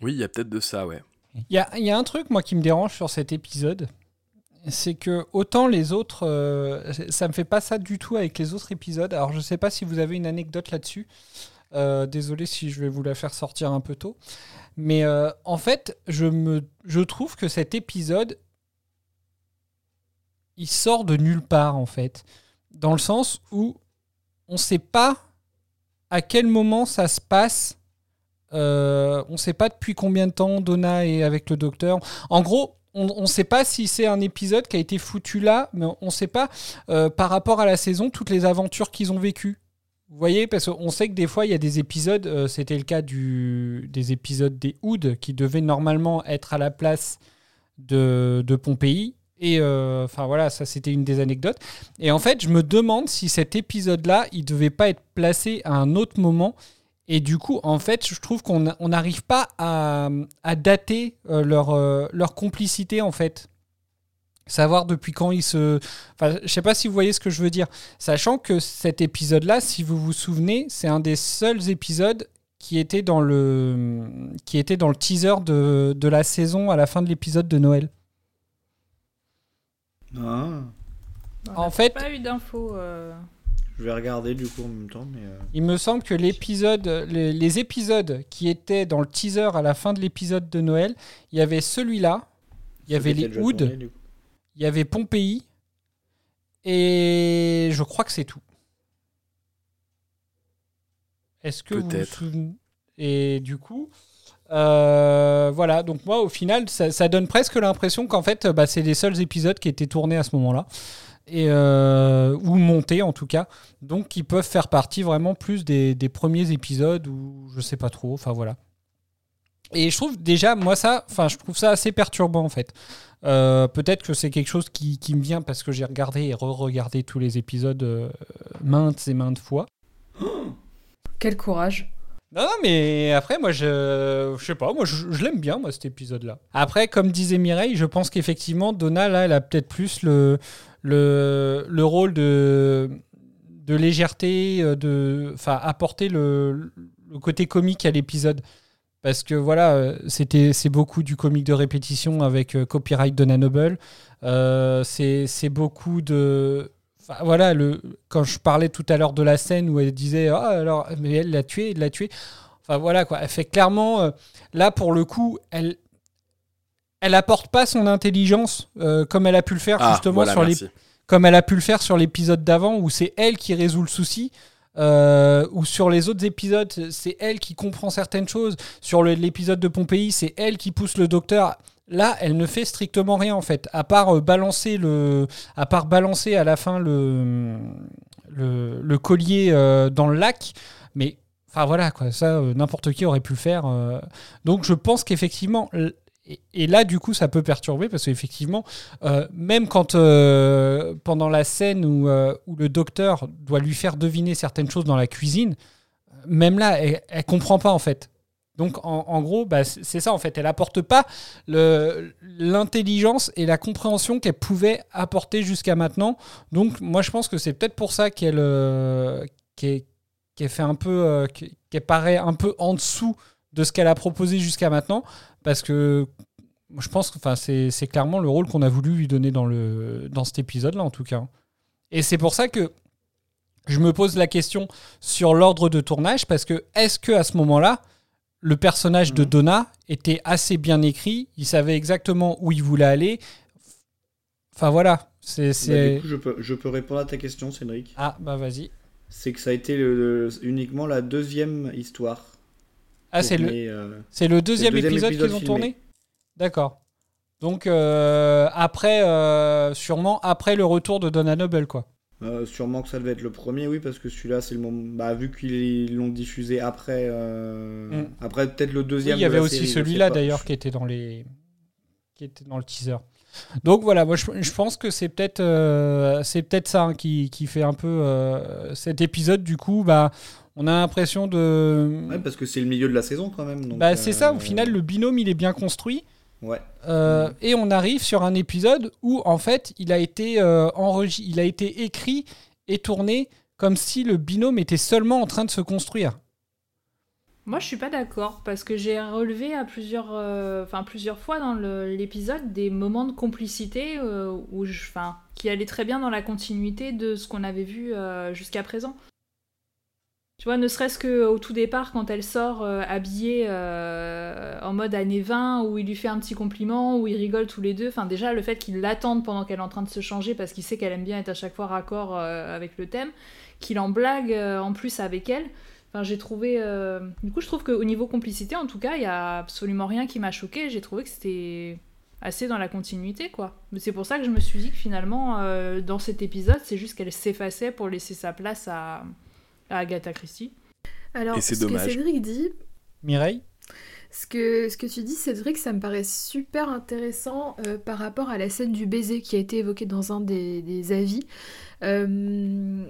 Oui, 0.00 0.14
il 0.14 0.18
y 0.18 0.24
a 0.24 0.28
peut-être 0.28 0.48
de 0.48 0.60
ça, 0.60 0.86
ouais. 0.86 1.02
Il 1.34 1.54
y 1.54 1.58
a, 1.58 1.78
y 1.78 1.90
a, 1.90 1.98
un 1.98 2.02
truc 2.02 2.30
moi 2.30 2.42
qui 2.42 2.56
me 2.56 2.62
dérange 2.62 2.94
sur 2.94 3.10
cet 3.10 3.30
épisode, 3.30 3.90
c'est 4.66 4.94
que 4.94 5.26
autant 5.34 5.68
les 5.68 5.92
autres, 5.92 6.26
euh, 6.26 6.94
ça 7.10 7.28
me 7.28 7.34
fait 7.34 7.44
pas 7.44 7.60
ça 7.60 7.76
du 7.76 7.98
tout 7.98 8.16
avec 8.16 8.38
les 8.38 8.54
autres 8.54 8.72
épisodes. 8.72 9.12
Alors 9.12 9.34
je 9.34 9.40
sais 9.40 9.58
pas 9.58 9.68
si 9.68 9.84
vous 9.84 9.98
avez 9.98 10.16
une 10.16 10.24
anecdote 10.24 10.70
là-dessus. 10.70 11.06
Euh, 11.74 12.06
désolé 12.06 12.46
si 12.46 12.70
je 12.70 12.80
vais 12.80 12.88
vous 12.88 13.02
la 13.02 13.14
faire 13.14 13.34
sortir 13.34 13.70
un 13.70 13.80
peu 13.80 13.94
tôt. 13.94 14.16
Mais 14.78 15.04
euh, 15.04 15.30
en 15.44 15.58
fait, 15.58 15.98
je, 16.08 16.24
me, 16.24 16.64
je 16.86 17.00
trouve 17.00 17.36
que 17.36 17.48
cet 17.48 17.74
épisode, 17.74 18.38
il 20.56 20.68
sort 20.68 21.04
de 21.04 21.18
nulle 21.18 21.42
part 21.42 21.76
en 21.76 21.84
fait. 21.84 22.24
Dans 22.70 22.92
le 22.92 22.98
sens 22.98 23.42
où 23.52 23.76
on 24.48 24.56
sait 24.56 24.78
pas 24.78 25.25
à 26.10 26.22
quel 26.22 26.46
moment 26.46 26.86
ça 26.86 27.08
se 27.08 27.20
passe. 27.20 27.78
on 28.52 28.56
ne 29.28 29.36
sait 29.36 29.52
pas 29.52 29.68
depuis 29.68 29.94
combien 29.94 30.26
de 30.26 30.32
temps 30.32 30.60
Donna 30.60 31.06
est 31.06 31.22
avec 31.22 31.50
le 31.50 31.56
docteur. 31.56 31.98
En 32.30 32.42
gros, 32.42 32.76
on 32.96 33.20
ne 33.20 33.26
sait 33.26 33.44
pas 33.44 33.64
si 33.64 33.86
c'est 33.88 34.06
un 34.06 34.20
épisode 34.20 34.66
qui 34.66 34.76
a 34.76 34.80
été 34.80 34.96
foutu 34.96 35.38
là, 35.38 35.68
mais 35.74 35.84
on 36.00 36.06
ne 36.06 36.10
sait 36.10 36.26
pas 36.26 36.48
euh, 36.88 37.10
par 37.10 37.28
rapport 37.28 37.60
à 37.60 37.66
la 37.66 37.76
saison 37.76 38.08
toutes 38.08 38.30
les 38.30 38.46
aventures 38.46 38.90
qu'ils 38.90 39.12
ont 39.12 39.18
vécues. 39.18 39.58
Vous 40.08 40.16
voyez, 40.16 40.46
parce 40.46 40.66
qu'on 40.66 40.88
sait 40.88 41.08
que 41.08 41.12
des 41.12 41.26
fois, 41.26 41.44
il 41.44 41.50
y 41.50 41.54
a 41.54 41.58
des 41.58 41.78
épisodes, 41.78 42.26
euh, 42.26 42.46
c'était 42.46 42.78
le 42.78 42.84
cas 42.84 43.02
des 43.02 44.12
épisodes 44.12 44.58
des 44.58 44.76
Hoods, 44.82 45.16
qui 45.20 45.34
devaient 45.34 45.60
normalement 45.60 46.24
être 46.24 46.54
à 46.54 46.58
la 46.58 46.70
place 46.70 47.18
de, 47.76 48.42
de 48.46 48.56
Pompéi. 48.56 49.14
Et 49.38 49.60
euh, 49.60 50.04
enfin 50.04 50.26
voilà, 50.26 50.48
ça 50.50 50.64
c'était 50.64 50.92
une 50.92 51.04
des 51.04 51.20
anecdotes. 51.20 51.58
Et 51.98 52.10
en 52.10 52.18
fait, 52.18 52.42
je 52.42 52.48
me 52.48 52.62
demande 52.62 53.08
si 53.08 53.28
cet 53.28 53.54
épisode-là, 53.54 54.26
il 54.32 54.44
devait 54.44 54.70
pas 54.70 54.88
être 54.88 55.02
placé 55.14 55.60
à 55.64 55.74
un 55.74 55.94
autre 55.94 56.20
moment 56.20 56.54
et 57.08 57.20
du 57.20 57.38
coup, 57.38 57.60
en 57.62 57.78
fait, 57.78 58.06
je 58.06 58.18
trouve 58.20 58.42
qu'on 58.42 58.60
n'arrive 58.88 59.22
pas 59.22 59.48
à, 59.58 60.08
dater 60.56 61.16
euh, 61.30 61.44
leur, 61.44 61.70
euh, 61.70 62.08
leur 62.12 62.34
complicité, 62.34 63.00
en 63.00 63.12
fait. 63.12 63.48
Savoir 64.48 64.86
depuis 64.86 65.12
quand 65.12 65.32
ils 65.32 65.42
se. 65.42 65.80
Enfin, 66.14 66.38
je 66.42 66.48
sais 66.48 66.62
pas 66.62 66.74
si 66.74 66.86
vous 66.86 66.94
voyez 66.94 67.12
ce 67.12 67.18
que 67.18 67.30
je 67.30 67.42
veux 67.42 67.50
dire. 67.50 67.66
Sachant 67.98 68.38
que 68.38 68.60
cet 68.60 69.00
épisode-là, 69.00 69.60
si 69.60 69.82
vous 69.82 69.98
vous 69.98 70.12
souvenez, 70.12 70.66
c'est 70.68 70.86
un 70.86 71.00
des 71.00 71.16
seuls 71.16 71.68
épisodes 71.68 72.28
qui 72.58 72.78
était 72.78 73.02
dans 73.02 73.20
le, 73.20 74.08
qui 74.44 74.58
était 74.58 74.76
dans 74.76 74.88
le 74.88 74.94
teaser 74.94 75.34
de, 75.44 75.94
de 75.96 76.08
la 76.08 76.22
saison 76.22 76.70
à 76.70 76.76
la 76.76 76.86
fin 76.86 77.02
de 77.02 77.08
l'épisode 77.08 77.48
de 77.48 77.58
Noël. 77.58 77.90
Ah. 80.18 80.62
en 81.54 81.70
fait. 81.70 81.94
pas 81.94 82.10
eu 82.10 82.18
d'infos. 82.18 82.76
Euh. 82.76 83.14
Je 83.78 83.84
vais 83.84 83.92
regarder 83.92 84.34
du 84.34 84.46
coup 84.46 84.64
en 84.64 84.68
même 84.68 84.90
temps. 84.90 85.06
Mais 85.10 85.20
euh. 85.22 85.38
Il 85.52 85.62
me 85.62 85.76
semble 85.76 86.02
que 86.02 86.14
l'épisode, 86.14 86.86
les, 86.86 87.58
épisodes 87.58 88.24
qui 88.30 88.48
étaient 88.48 88.86
dans 88.86 89.00
le 89.00 89.06
teaser 89.06 89.50
à 89.54 89.62
la 89.62 89.74
fin 89.74 89.92
de 89.92 90.00
l'épisode 90.00 90.48
de 90.48 90.60
Noël, 90.60 90.94
il 91.32 91.38
y 91.38 91.42
avait 91.42 91.60
celui-là, 91.60 92.28
il 92.86 92.92
y 92.92 92.96
avait 92.96 93.12
les 93.12 93.36
Hoods, 93.36 93.68
il 94.54 94.62
y 94.62 94.64
avait 94.64 94.84
Pompéi, 94.84 95.44
et 96.64 97.68
je 97.72 97.82
crois 97.84 98.04
que 98.04 98.12
c'est 98.12 98.24
tout. 98.24 98.40
Est-ce 101.42 101.62
que 101.62 101.76
vous 101.76 101.88
vous 101.88 102.04
souvenez 102.04 102.54
Et 102.98 103.38
du 103.38 103.56
coup, 103.56 103.88
euh, 104.50 105.50
voilà, 105.54 105.82
donc 105.82 106.04
moi 106.06 106.20
au 106.20 106.28
final, 106.28 106.68
ça, 106.68 107.08
donne 107.08 107.26
presque 107.26 107.56
l'impression 107.56 108.06
qu'en 108.06 108.22
fait, 108.22 108.46
bah, 108.46 108.66
c'est 108.66 108.82
les 108.82 108.94
seuls 108.94 109.20
épisodes 109.20 109.58
qui 109.58 109.68
étaient 109.68 109.86
tournés 109.86 110.16
à 110.16 110.22
ce 110.22 110.34
moment-là 110.36 110.66
et, 111.26 111.46
euh, 111.48 112.36
ou 112.42 112.56
monter 112.56 113.02
en 113.02 113.12
tout 113.12 113.26
cas. 113.26 113.48
Donc 113.82 114.08
qui 114.08 114.22
peuvent 114.22 114.46
faire 114.46 114.68
partie 114.68 115.02
vraiment 115.02 115.34
plus 115.34 115.64
des, 115.64 116.08
premiers 116.08 116.52
épisodes 116.52 117.06
ou 117.06 117.48
je 117.54 117.60
sais 117.60 117.76
pas 117.76 117.90
trop. 117.90 118.14
Enfin 118.14 118.32
voilà. 118.32 118.56
Et 119.72 119.90
je 119.90 119.96
trouve 119.96 120.16
déjà, 120.16 120.54
moi 120.54 120.76
ça, 120.76 121.04
enfin 121.10 121.28
je 121.28 121.36
trouve 121.36 121.56
ça 121.56 121.70
assez 121.70 121.92
perturbant 121.92 122.44
en 122.44 122.48
fait. 122.48 122.72
Euh, 123.24 123.66
peut-être 123.66 124.04
que 124.04 124.14
c'est 124.14 124.30
quelque 124.30 124.46
chose 124.46 124.68
qui, 124.68 124.98
qui, 124.98 125.14
me 125.16 125.22
vient 125.22 125.42
parce 125.42 125.62
que 125.62 125.72
j'ai 125.72 125.84
regardé 125.84 126.24
et 126.24 126.34
re-regardé 126.34 127.02
tous 127.02 127.18
les 127.18 127.38
épisodes 127.38 127.82
euh, 127.82 128.08
maintes 128.62 129.08
et 129.08 129.14
maintes 129.14 129.38
fois. 129.38 129.66
Quel 131.18 131.36
courage. 131.36 131.92
Non, 132.32 132.42
non, 132.42 132.48
mais 132.62 133.12
après, 133.12 133.38
moi, 133.38 133.52
je, 133.52 134.34
je 134.38 134.44
sais 134.44 134.54
pas, 134.54 134.72
moi, 134.72 134.84
je, 134.84 135.24
l'aime 135.24 135.40
bien, 135.40 135.58
moi, 135.58 135.70
cet 135.72 135.84
épisode-là. 135.84 136.38
Après, 136.52 136.88
comme 136.88 137.10
disait 137.12 137.38
Mireille, 137.38 137.76
je 137.76 137.84
pense 137.84 138.10
qu'effectivement, 138.10 138.72
Donna, 138.72 139.08
là, 139.08 139.24
elle 139.24 139.32
a 139.32 139.40
peut-être 139.40 139.68
plus 139.68 140.02
le, 140.02 140.38
le, 140.82 141.64
le 141.68 141.84
rôle 141.84 142.12
de, 142.12 142.90
de 143.48 143.74
légèreté, 143.74 144.58
euh, 144.60 144.74
de, 144.74 145.30
enfin, 145.34 145.58
apporter 145.62 146.08
le, 146.08 146.72
le 147.10 147.18
côté 147.20 147.46
comique 147.46 147.86
à 147.86 147.90
l'épisode. 147.92 148.40
Parce 149.02 149.22
que 149.22 149.36
voilà, 149.36 149.74
euh, 149.74 149.98
c'était 150.08 150.52
c'est 150.52 150.68
beaucoup 150.68 151.04
du 151.04 151.14
comique 151.14 151.44
de 151.44 151.52
répétition 151.52 152.22
avec 152.22 152.56
euh, 152.56 152.66
copyright 152.66 153.14
de 153.14 153.24
Noble. 153.24 153.78
Euh, 154.24 154.82
c'est 154.82 155.48
beaucoup 155.48 156.02
de 156.02 156.72
voilà, 157.22 157.54
le, 157.54 157.80
quand 158.08 158.24
je 158.24 158.38
parlais 158.38 158.68
tout 158.68 158.84
à 158.88 158.96
l'heure 158.96 159.12
de 159.12 159.22
la 159.22 159.36
scène 159.36 159.68
où 159.70 159.80
elle 159.80 159.92
disait 159.92 160.28
ah 160.28 160.48
alors 160.48 160.88
mais 160.98 161.12
elle 161.12 161.30
l'a 161.30 161.42
tué, 161.42 161.70
elle 161.70 161.78
l'a 161.78 161.90
tué. 161.90 162.10
Enfin 162.62 162.78
voilà 162.78 163.04
quoi, 163.04 163.18
elle 163.20 163.28
fait 163.28 163.44
clairement 163.44 164.10
là 164.52 164.70
pour 164.70 164.92
le 164.92 165.04
coup, 165.04 165.38
elle 165.50 165.76
elle 167.00 167.14
apporte 167.14 167.48
pas 167.48 167.66
son 167.66 167.86
intelligence 167.86 168.68
euh, 168.80 169.04
comme 169.04 169.26
elle 169.26 169.36
a 169.36 169.42
pu 169.42 169.54
le 169.54 169.60
faire 169.60 169.78
ah, 169.80 169.92
justement 169.92 170.24
sur 170.26 170.42
les 170.44 170.56
comme 171.06 171.24
elle 171.24 171.34
a 171.34 171.42
pu 171.42 171.54
le 171.54 171.60
faire 171.60 171.82
sur 171.82 171.96
l'épisode 171.96 172.42
d'avant 172.42 172.76
où 172.76 172.90
c'est 172.90 173.14
elle 173.16 173.36
qui 173.36 173.54
résout 173.54 173.82
le 173.82 173.88
souci. 173.88 174.32
Euh, 174.78 175.46
ou 175.52 175.64
sur 175.64 175.88
les 175.88 176.08
autres 176.10 176.24
épisodes, 176.26 176.70
c'est 176.90 177.16
elle 177.18 177.38
qui 177.38 177.54
comprend 177.54 177.90
certaines 177.90 178.28
choses. 178.28 178.56
Sur 178.80 179.02
l'épisode 179.04 179.60
de 179.60 179.68
Pompéi, 179.68 180.12
c'est 180.12 180.34
elle 180.36 180.58
qui 180.58 180.72
pousse 180.72 180.98
le 180.98 181.08
docteur. 181.08 181.56
Là, 181.88 182.16
elle 182.20 182.36
ne 182.36 182.46
fait 182.46 182.64
strictement 182.64 183.16
rien 183.16 183.34
en 183.34 183.42
fait, 183.42 183.68
à 183.72 183.84
part 183.84 184.16
euh, 184.16 184.20
balancer 184.20 184.76
le, 184.76 185.26
à 185.56 185.66
part 185.66 185.86
balancer 185.86 186.34
à 186.34 186.42
la 186.42 186.56
fin 186.56 186.78
le, 186.78 187.58
le, 188.28 188.98
collier 188.98 189.50
dans 189.92 190.08
le 190.08 190.16
lac. 190.16 190.52
Mais 190.94 191.18
enfin 191.48 191.64
voilà 191.64 191.90
quoi, 191.90 192.10
ça 192.10 192.40
n'importe 192.40 192.92
qui 192.92 193.04
aurait 193.04 193.20
pu 193.20 193.34
le 193.34 193.38
faire. 193.38 193.64
Donc 194.44 194.64
je 194.64 194.74
pense 194.74 195.04
qu'effectivement 195.04 195.70
et, 196.52 196.66
là, 196.66 196.84
du 196.84 196.98
coup, 196.98 197.14
ça 197.14 197.28
peut 197.28 197.42
perturber 197.42 197.88
parce 197.88 198.04
qu'effectivement, 198.04 198.64
euh, 199.04 199.26
même 199.32 199.68
quand 199.68 199.94
euh, 199.94 200.94
pendant 201.04 201.28
la 201.28 201.44
scène 201.44 201.84
où, 201.84 202.08
euh, 202.08 202.34
où, 202.46 202.56
le 202.56 202.68
docteur 202.68 203.28
doit 203.28 203.60
lui 203.60 203.74
faire 203.74 203.96
deviner 203.96 204.34
certaines 204.34 204.70
choses 204.70 204.84
dans 204.84 204.96
la 204.96 205.06
cuisine, 205.06 205.54
même 206.26 206.58
là, 206.58 206.80
elle, 206.80 207.00
elle 207.08 207.24
comprend 207.24 207.58
pas 207.58 207.70
en 207.70 207.78
fait. 207.78 208.10
Donc, 208.56 208.78
en, 208.84 209.22
gros, 209.22 209.44
bah, 209.44 209.64
c'est 209.64 210.00
ça 210.00 210.12
en 210.12 210.18
fait. 210.18 210.38
Elle 210.38 210.46
apporte 210.46 210.80
pas 210.82 211.06
l'intelligence 211.46 213.30
et 213.36 213.46
la 213.46 213.58
compréhension 213.58 214.18
qu'elle 214.20 214.34
pouvait 214.34 214.82
apporter 214.92 215.42
jusqu'à 215.42 215.76
maintenant. 215.76 216.16
Donc, 216.52 216.80
moi, 216.80 217.02
je 217.02 217.10
pense 217.10 217.28
que 217.28 217.38
c'est 217.38 217.52
peut-être 217.52 217.74
pour 217.74 217.92
ça 217.92 218.10
qu'elle 218.10 218.40
qu'elle 219.56 220.48
fait 220.48 220.62
un 220.62 220.74
peu, 220.74 221.26
qu'elle 221.70 221.80
paraît 221.80 222.16
un 222.16 222.34
peu 222.34 222.54
en 222.58 222.74
dessous 222.74 223.16
de 223.52 223.64
ce 223.64 223.72
qu'elle 223.72 223.88
a 223.88 223.94
proposé 223.94 224.38
jusqu'à 224.38 224.70
maintenant, 224.70 225.02
parce 225.42 225.62
que 225.62 226.06
je 226.78 226.88
pense 226.88 227.10
que 227.10 227.18
c'est 227.70 227.86
clairement 227.86 228.18
le 228.18 228.28
rôle 228.28 228.46
qu'on 228.48 228.62
a 228.62 228.68
voulu 228.68 228.92
lui 228.92 229.08
donner 229.08 229.30
dans, 229.30 229.48
dans 229.48 230.24
cet 230.24 230.38
épisode-là, 230.38 230.82
en 230.82 230.90
tout 230.90 231.04
cas. 231.04 231.26
Et 231.90 232.02
c'est 232.02 232.18
pour 232.18 232.34
ça 232.34 232.48
que 232.48 232.72
je 233.66 233.80
me 233.80 233.92
pose 233.92 234.16
la 234.16 234.26
question 234.26 234.68
sur 235.00 235.34
l'ordre 235.34 235.68
de 235.68 235.80
tournage, 235.80 236.26
parce 236.26 236.44
que 236.44 236.64
est-ce 236.74 236.98
que 236.98 237.12
à 237.12 237.24
ce 237.24 237.36
moment-là, 237.36 237.80
le 238.46 238.56
personnage 238.56 239.12
de 239.12 239.24
mhm. 239.24 239.28
Donna 239.28 239.72
était 239.88 240.20
assez 240.24 240.56
bien 240.56 240.80
écrit, 240.80 241.28
il 241.36 241.44
savait 241.44 241.74
exactement 241.74 242.38
où 242.40 242.52
il 242.52 242.62
voulait 242.62 242.84
aller. 242.84 243.18
Enfin 244.54 244.70
voilà, 244.70 245.10
c'est. 245.20 245.50
Bah, 245.68 245.94
du 245.94 246.00
coup, 246.00 246.06
je 246.06 246.14
peux, 246.14 246.36
je 246.38 246.54
peux 246.54 246.68
répondre 246.68 247.00
à 247.00 247.04
ta 247.04 247.16
question, 247.16 247.50
Cédric. 247.50 247.92
Ah, 247.96 248.16
bah 248.20 248.36
vas-y. 248.36 248.70
c'est 249.08 249.32
que 249.32 249.40
ça 249.40 249.50
a 249.50 249.52
été 249.52 249.76
le- 249.76 250.30
uniquement 250.42 250.86
la 250.86 251.02
deuxième 251.02 251.72
histoire. 251.74 252.24
Ah, 253.10 253.24
c'est 253.24 253.36
le, 253.36 253.48
euh, 253.50 253.98
c'est 254.12 254.28
le 254.28 254.40
deuxième, 254.42 254.74
deuxième 254.74 254.92
épisode, 254.92 255.12
épisode 255.12 255.28
qu'ils 255.28 255.36
ont 255.36 255.40
filmé. 255.40 255.60
tourné? 255.60 255.76
D'accord. 256.36 256.82
Donc, 257.40 257.66
euh, 257.66 258.48
après, 258.52 259.02
euh, 259.02 259.74
sûrement 259.74 260.20
après 260.20 260.54
le 260.54 260.64
retour 260.64 261.00
de 261.00 261.10
Donna 261.10 261.34
Noble, 261.34 261.66
quoi. 261.66 261.88
Euh, 262.22 262.46
sûrement 262.46 262.82
que 262.82 262.88
ça 262.88 262.98
devait 262.98 263.12
être 263.12 263.22
le 263.22 263.30
premier, 263.30 263.66
oui, 263.68 263.78
parce 263.78 263.98
que 263.98 264.08
celui-là, 264.08 264.40
c'est 264.40 264.54
le 264.54 264.60
moment. 264.60 264.82
Bah, 264.96 265.14
vu 265.14 265.30
qu'ils 265.30 265.94
l'ont 265.94 266.08
diffusé 266.08 266.60
après. 266.60 267.06
euh, 267.10 268.02
Mm. 268.02 268.06
Après, 268.20 268.46
peut-être 268.54 268.72
le 268.72 268.80
Oui, 268.80 268.86
deuxième. 268.86 269.18
il 269.18 269.20
y 269.20 269.24
avait 269.24 269.38
aussi 269.38 269.66
celui-là 269.66 270.10
d'ailleurs 270.10 270.44
qui 270.44 270.52
était 270.52 270.70
dans 270.70 270.84
les 270.84 271.24
qui 272.14 272.24
était 272.24 272.44
dans 272.46 272.56
le 272.56 272.64
teaser. 272.64 272.96
Donc 273.64 273.82
voilà, 273.82 274.06
moi 274.06 274.16
je, 274.16 274.24
je 274.40 274.50
pense 274.50 274.78
que 274.78 274.88
c'est 274.90 275.10
peut-être 275.10 275.40
euh, 275.40 276.22
c'est 276.24 276.40
peut-être 276.42 276.68
ça 276.68 276.84
hein, 276.84 276.94
qui, 276.94 277.28
qui 277.28 277.46
fait 277.46 277.62
un 277.62 277.74
peu 277.74 278.02
cet 278.74 279.02
épisode 279.02 279.42
du 279.44 279.58
coup 279.58 279.84
bah 279.84 280.10
on 280.56 280.66
a 280.66 280.70
l'impression 280.70 281.26
de 281.26 282.06
Ouais, 282.08 282.18
parce 282.18 282.34
que 282.36 282.46
c'est 282.46 282.60
le 282.60 282.66
milieu 282.66 282.88
de 282.88 282.94
la 282.94 283.02
saison 283.02 283.28
quand 283.28 283.44
même. 283.44 283.74
bah 283.74 283.94
c'est 283.94 284.12
ça 284.14 284.32
au 284.32 284.38
final 284.40 284.70
le 284.70 284.80
binôme 284.80 285.18
il 285.18 285.28
est 285.28 285.34
bien 285.34 285.52
construit 285.52 286.04
Ouais. 286.46 286.60
euh, 286.86 287.30
et 287.42 287.54
on 287.54 287.70
arrive 287.70 288.02
sur 288.02 288.22
un 288.22 288.34
épisode 288.34 288.92
où 289.02 289.20
en 289.24 289.38
fait 289.38 289.72
il 289.78 289.92
a 289.92 289.98
été 289.98 290.40
euh, 290.40 290.68
enregi- 290.76 291.24
il 291.26 291.40
a 291.40 291.42
été 291.44 291.82
écrit 291.82 292.24
et 292.68 292.78
tourné 292.78 293.28
comme 293.56 293.76
si 293.76 294.04
le 294.04 294.16
binôme 294.16 294.58
était 294.58 294.76
seulement 294.76 295.20
en 295.22 295.26
train 295.26 295.44
de 295.44 295.50
se 295.50 295.60
construire. 295.60 296.18
Moi, 297.48 297.60
je 297.60 297.66
suis 297.66 297.76
pas 297.76 297.90
d'accord 297.90 298.42
parce 298.44 298.64
que 298.64 298.76
j'ai 298.76 299.00
relevé 299.00 299.54
à 299.54 299.64
plusieurs, 299.64 300.08
euh, 300.12 300.64
enfin 300.64 300.82
plusieurs 300.82 301.18
fois 301.18 301.38
dans 301.38 301.54
l'épisode 301.54 302.52
des 302.52 302.70
moments 302.70 303.04
de 303.04 303.12
complicité 303.12 303.98
euh, 303.98 304.36
où, 304.50 304.64
je- 304.64 304.88
enfin, 304.88 305.16
qui 305.36 305.48
allaient 305.48 305.64
très 305.64 305.84
bien 305.84 306.00
dans 306.00 306.10
la 306.10 306.22
continuité 306.22 306.90
de 306.90 307.14
ce 307.14 307.28
qu'on 307.28 307.44
avait 307.44 307.62
vu 307.62 307.94
euh, 307.94 308.34
jusqu'à 308.34 308.64
présent. 308.64 308.96
Tu 310.38 310.44
vois, 310.44 310.58
ne 310.58 310.68
serait-ce 310.68 310.98
que 310.98 311.24
au 311.24 311.38
tout 311.38 311.54
départ, 311.54 311.92
quand 311.92 312.10
elle 312.10 312.22
sort 312.22 312.62
euh, 312.62 312.82
habillée 312.86 313.46
euh, 313.48 314.60
en 314.60 314.74
mode 314.74 314.94
années 314.94 315.22
20, 315.22 315.62
où 315.62 315.78
il 315.78 315.86
lui 315.86 315.96
fait 315.96 316.08
un 316.08 316.18
petit 316.18 316.34
compliment, 316.34 316.98
où 316.98 317.06
ils 317.06 317.16
rigolent 317.16 317.46
tous 317.46 317.62
les 317.62 317.72
deux. 317.72 317.88
Enfin, 317.88 318.04
déjà, 318.04 318.34
le 318.34 318.42
fait 318.42 318.56
qu'il 318.56 318.82
l'attende 318.82 319.24
pendant 319.24 319.46
qu'elle 319.46 319.60
est 319.60 319.62
en 319.62 319.70
train 319.70 319.82
de 319.82 319.88
se 319.88 320.00
changer, 320.00 320.34
parce 320.34 320.52
qu'il 320.52 320.62
sait 320.62 320.76
qu'elle 320.76 320.92
aime 320.92 321.04
bien 321.04 321.18
être 321.18 321.30
à 321.30 321.34
chaque 321.34 321.54
fois 321.54 321.66
raccord 321.66 322.16
euh, 322.16 322.54
avec 322.54 322.76
le 322.76 322.86
thème, 322.86 323.08
qu'il 323.60 323.78
en 323.78 323.88
blague 323.88 324.32
en 324.32 324.74
plus 324.74 325.00
avec 325.00 325.30
elle. 325.30 325.46
Enfin, 325.90 326.02
j'ai 326.02 326.18
trouvé. 326.18 326.62
Du 327.22 327.32
coup, 327.32 327.40
je 327.40 327.46
trouve 327.46 327.64
qu'au 327.64 327.84
niveau 327.84 328.06
complicité, 328.06 328.56
en 328.56 328.66
tout 328.66 328.78
cas, 328.78 328.96
il 328.96 329.02
y 329.02 329.06
a 329.06 329.38
absolument 329.38 329.86
rien 329.86 330.06
qui 330.06 330.20
m'a 330.20 330.32
choqué. 330.32 330.68
J'ai 330.68 330.82
trouvé 330.82 331.04
que 331.04 331.08
c'était 331.08 331.78
assez 332.20 332.46
dans 332.46 332.58
la 332.58 332.68
continuité, 332.68 333.30
quoi. 333.30 333.54
C'est 333.78 333.92
pour 333.92 334.04
ça 334.04 334.18
que 334.18 334.24
je 334.24 334.30
me 334.30 334.40
suis 334.40 334.58
dit 334.58 334.70
que 334.70 334.76
finalement, 334.76 335.40
dans 335.80 335.98
cet 335.98 336.20
épisode, 336.20 336.60
c'est 336.64 336.76
juste 336.76 336.98
qu'elle 336.98 337.12
s'effaçait 337.12 337.70
pour 337.70 337.88
laisser 337.88 338.12
sa 338.12 338.34
place 338.34 338.68
à, 338.68 339.04
à 339.70 339.78
Agatha 339.78 340.12
Christie. 340.12 340.52
Alors, 341.14 341.38
Et 341.38 341.40
c'est 341.40 341.54
ce 341.54 341.64
que. 341.66 341.78
Cédric 341.78 342.20
dit, 342.22 342.50
Mireille 343.02 343.42
ce 344.12 344.26
que, 344.26 344.68
ce 344.70 344.76
que 344.78 344.86
tu 344.86 345.02
dis, 345.02 345.12
Cédric, 345.14 345.58
ça 345.58 345.72
me 345.74 345.80
paraît 345.80 346.04
super 346.04 346.70
intéressant 346.70 347.56
euh, 347.66 347.76
par 347.76 347.98
rapport 347.98 348.30
à 348.30 348.38
la 348.38 348.48
scène 348.48 348.72
du 348.72 348.86
baiser 348.86 349.20
qui 349.20 349.36
a 349.36 349.38
été 349.38 349.58
évoquée 349.58 349.84
dans 349.84 350.10
un 350.12 350.20
des, 350.20 350.62
des 350.62 350.92
avis. 350.92 351.20
Euh, 351.82 352.86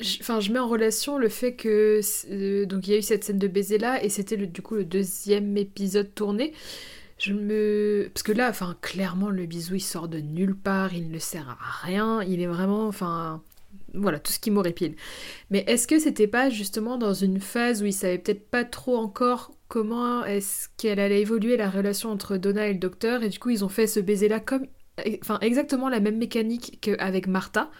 je- 0.00 0.18
Enfin, 0.20 0.40
je 0.40 0.50
mets 0.52 0.58
en 0.58 0.66
relation 0.68 1.18
le 1.18 1.28
fait 1.28 1.54
que 1.54 2.00
euh, 2.30 2.66
donc 2.66 2.86
il 2.86 2.92
y 2.92 2.94
a 2.94 2.98
eu 2.98 3.02
cette 3.02 3.24
scène 3.24 3.38
de 3.38 3.48
baiser 3.48 3.78
là 3.78 4.02
et 4.02 4.08
c'était 4.08 4.36
le- 4.36 4.46
du 4.46 4.62
coup 4.62 4.74
le 4.74 4.84
deuxième 4.84 5.56
épisode 5.56 6.14
tourné. 6.14 6.52
Je 7.18 7.32
me 7.32 8.08
parce 8.12 8.22
que 8.22 8.32
là, 8.32 8.48
enfin 8.48 8.76
clairement 8.80 9.28
le 9.30 9.44
bisou 9.46 9.74
il 9.76 9.80
sort 9.80 10.08
de 10.08 10.18
nulle 10.18 10.56
part, 10.56 10.94
il 10.94 11.10
ne 11.10 11.18
sert 11.18 11.48
à 11.50 11.86
rien, 11.86 12.22
il 12.22 12.40
est 12.40 12.46
vraiment, 12.46 12.86
enfin 12.86 13.42
voilà 13.94 14.18
tout 14.18 14.32
ce 14.32 14.38
qui 14.38 14.50
m'horripile. 14.50 14.94
Mais 15.50 15.64
est-ce 15.66 15.86
que 15.88 15.98
c'était 15.98 16.26
pas 16.26 16.50
justement 16.50 16.98
dans 16.98 17.14
une 17.14 17.40
phase 17.40 17.82
où 17.82 17.86
il 17.86 17.92
savait 17.92 18.18
peut-être 18.18 18.48
pas 18.50 18.64
trop 18.64 18.96
encore 18.96 19.52
comment 19.68 20.24
est-ce 20.24 20.68
qu'elle 20.76 21.00
allait 21.00 21.20
évoluer 21.20 21.56
la 21.56 21.70
relation 21.70 22.10
entre 22.10 22.36
Donna 22.36 22.68
et 22.68 22.72
le 22.74 22.78
docteur 22.78 23.22
et 23.22 23.28
du 23.28 23.38
coup 23.38 23.50
ils 23.50 23.64
ont 23.64 23.68
fait 23.68 23.86
ce 23.86 24.00
baiser 24.00 24.28
là 24.28 24.40
comme 24.40 24.66
enfin 25.20 25.38
exactement 25.40 25.88
la 25.88 26.00
même 26.00 26.16
mécanique 26.18 26.78
qu'avec 26.80 27.26
Martha. 27.28 27.70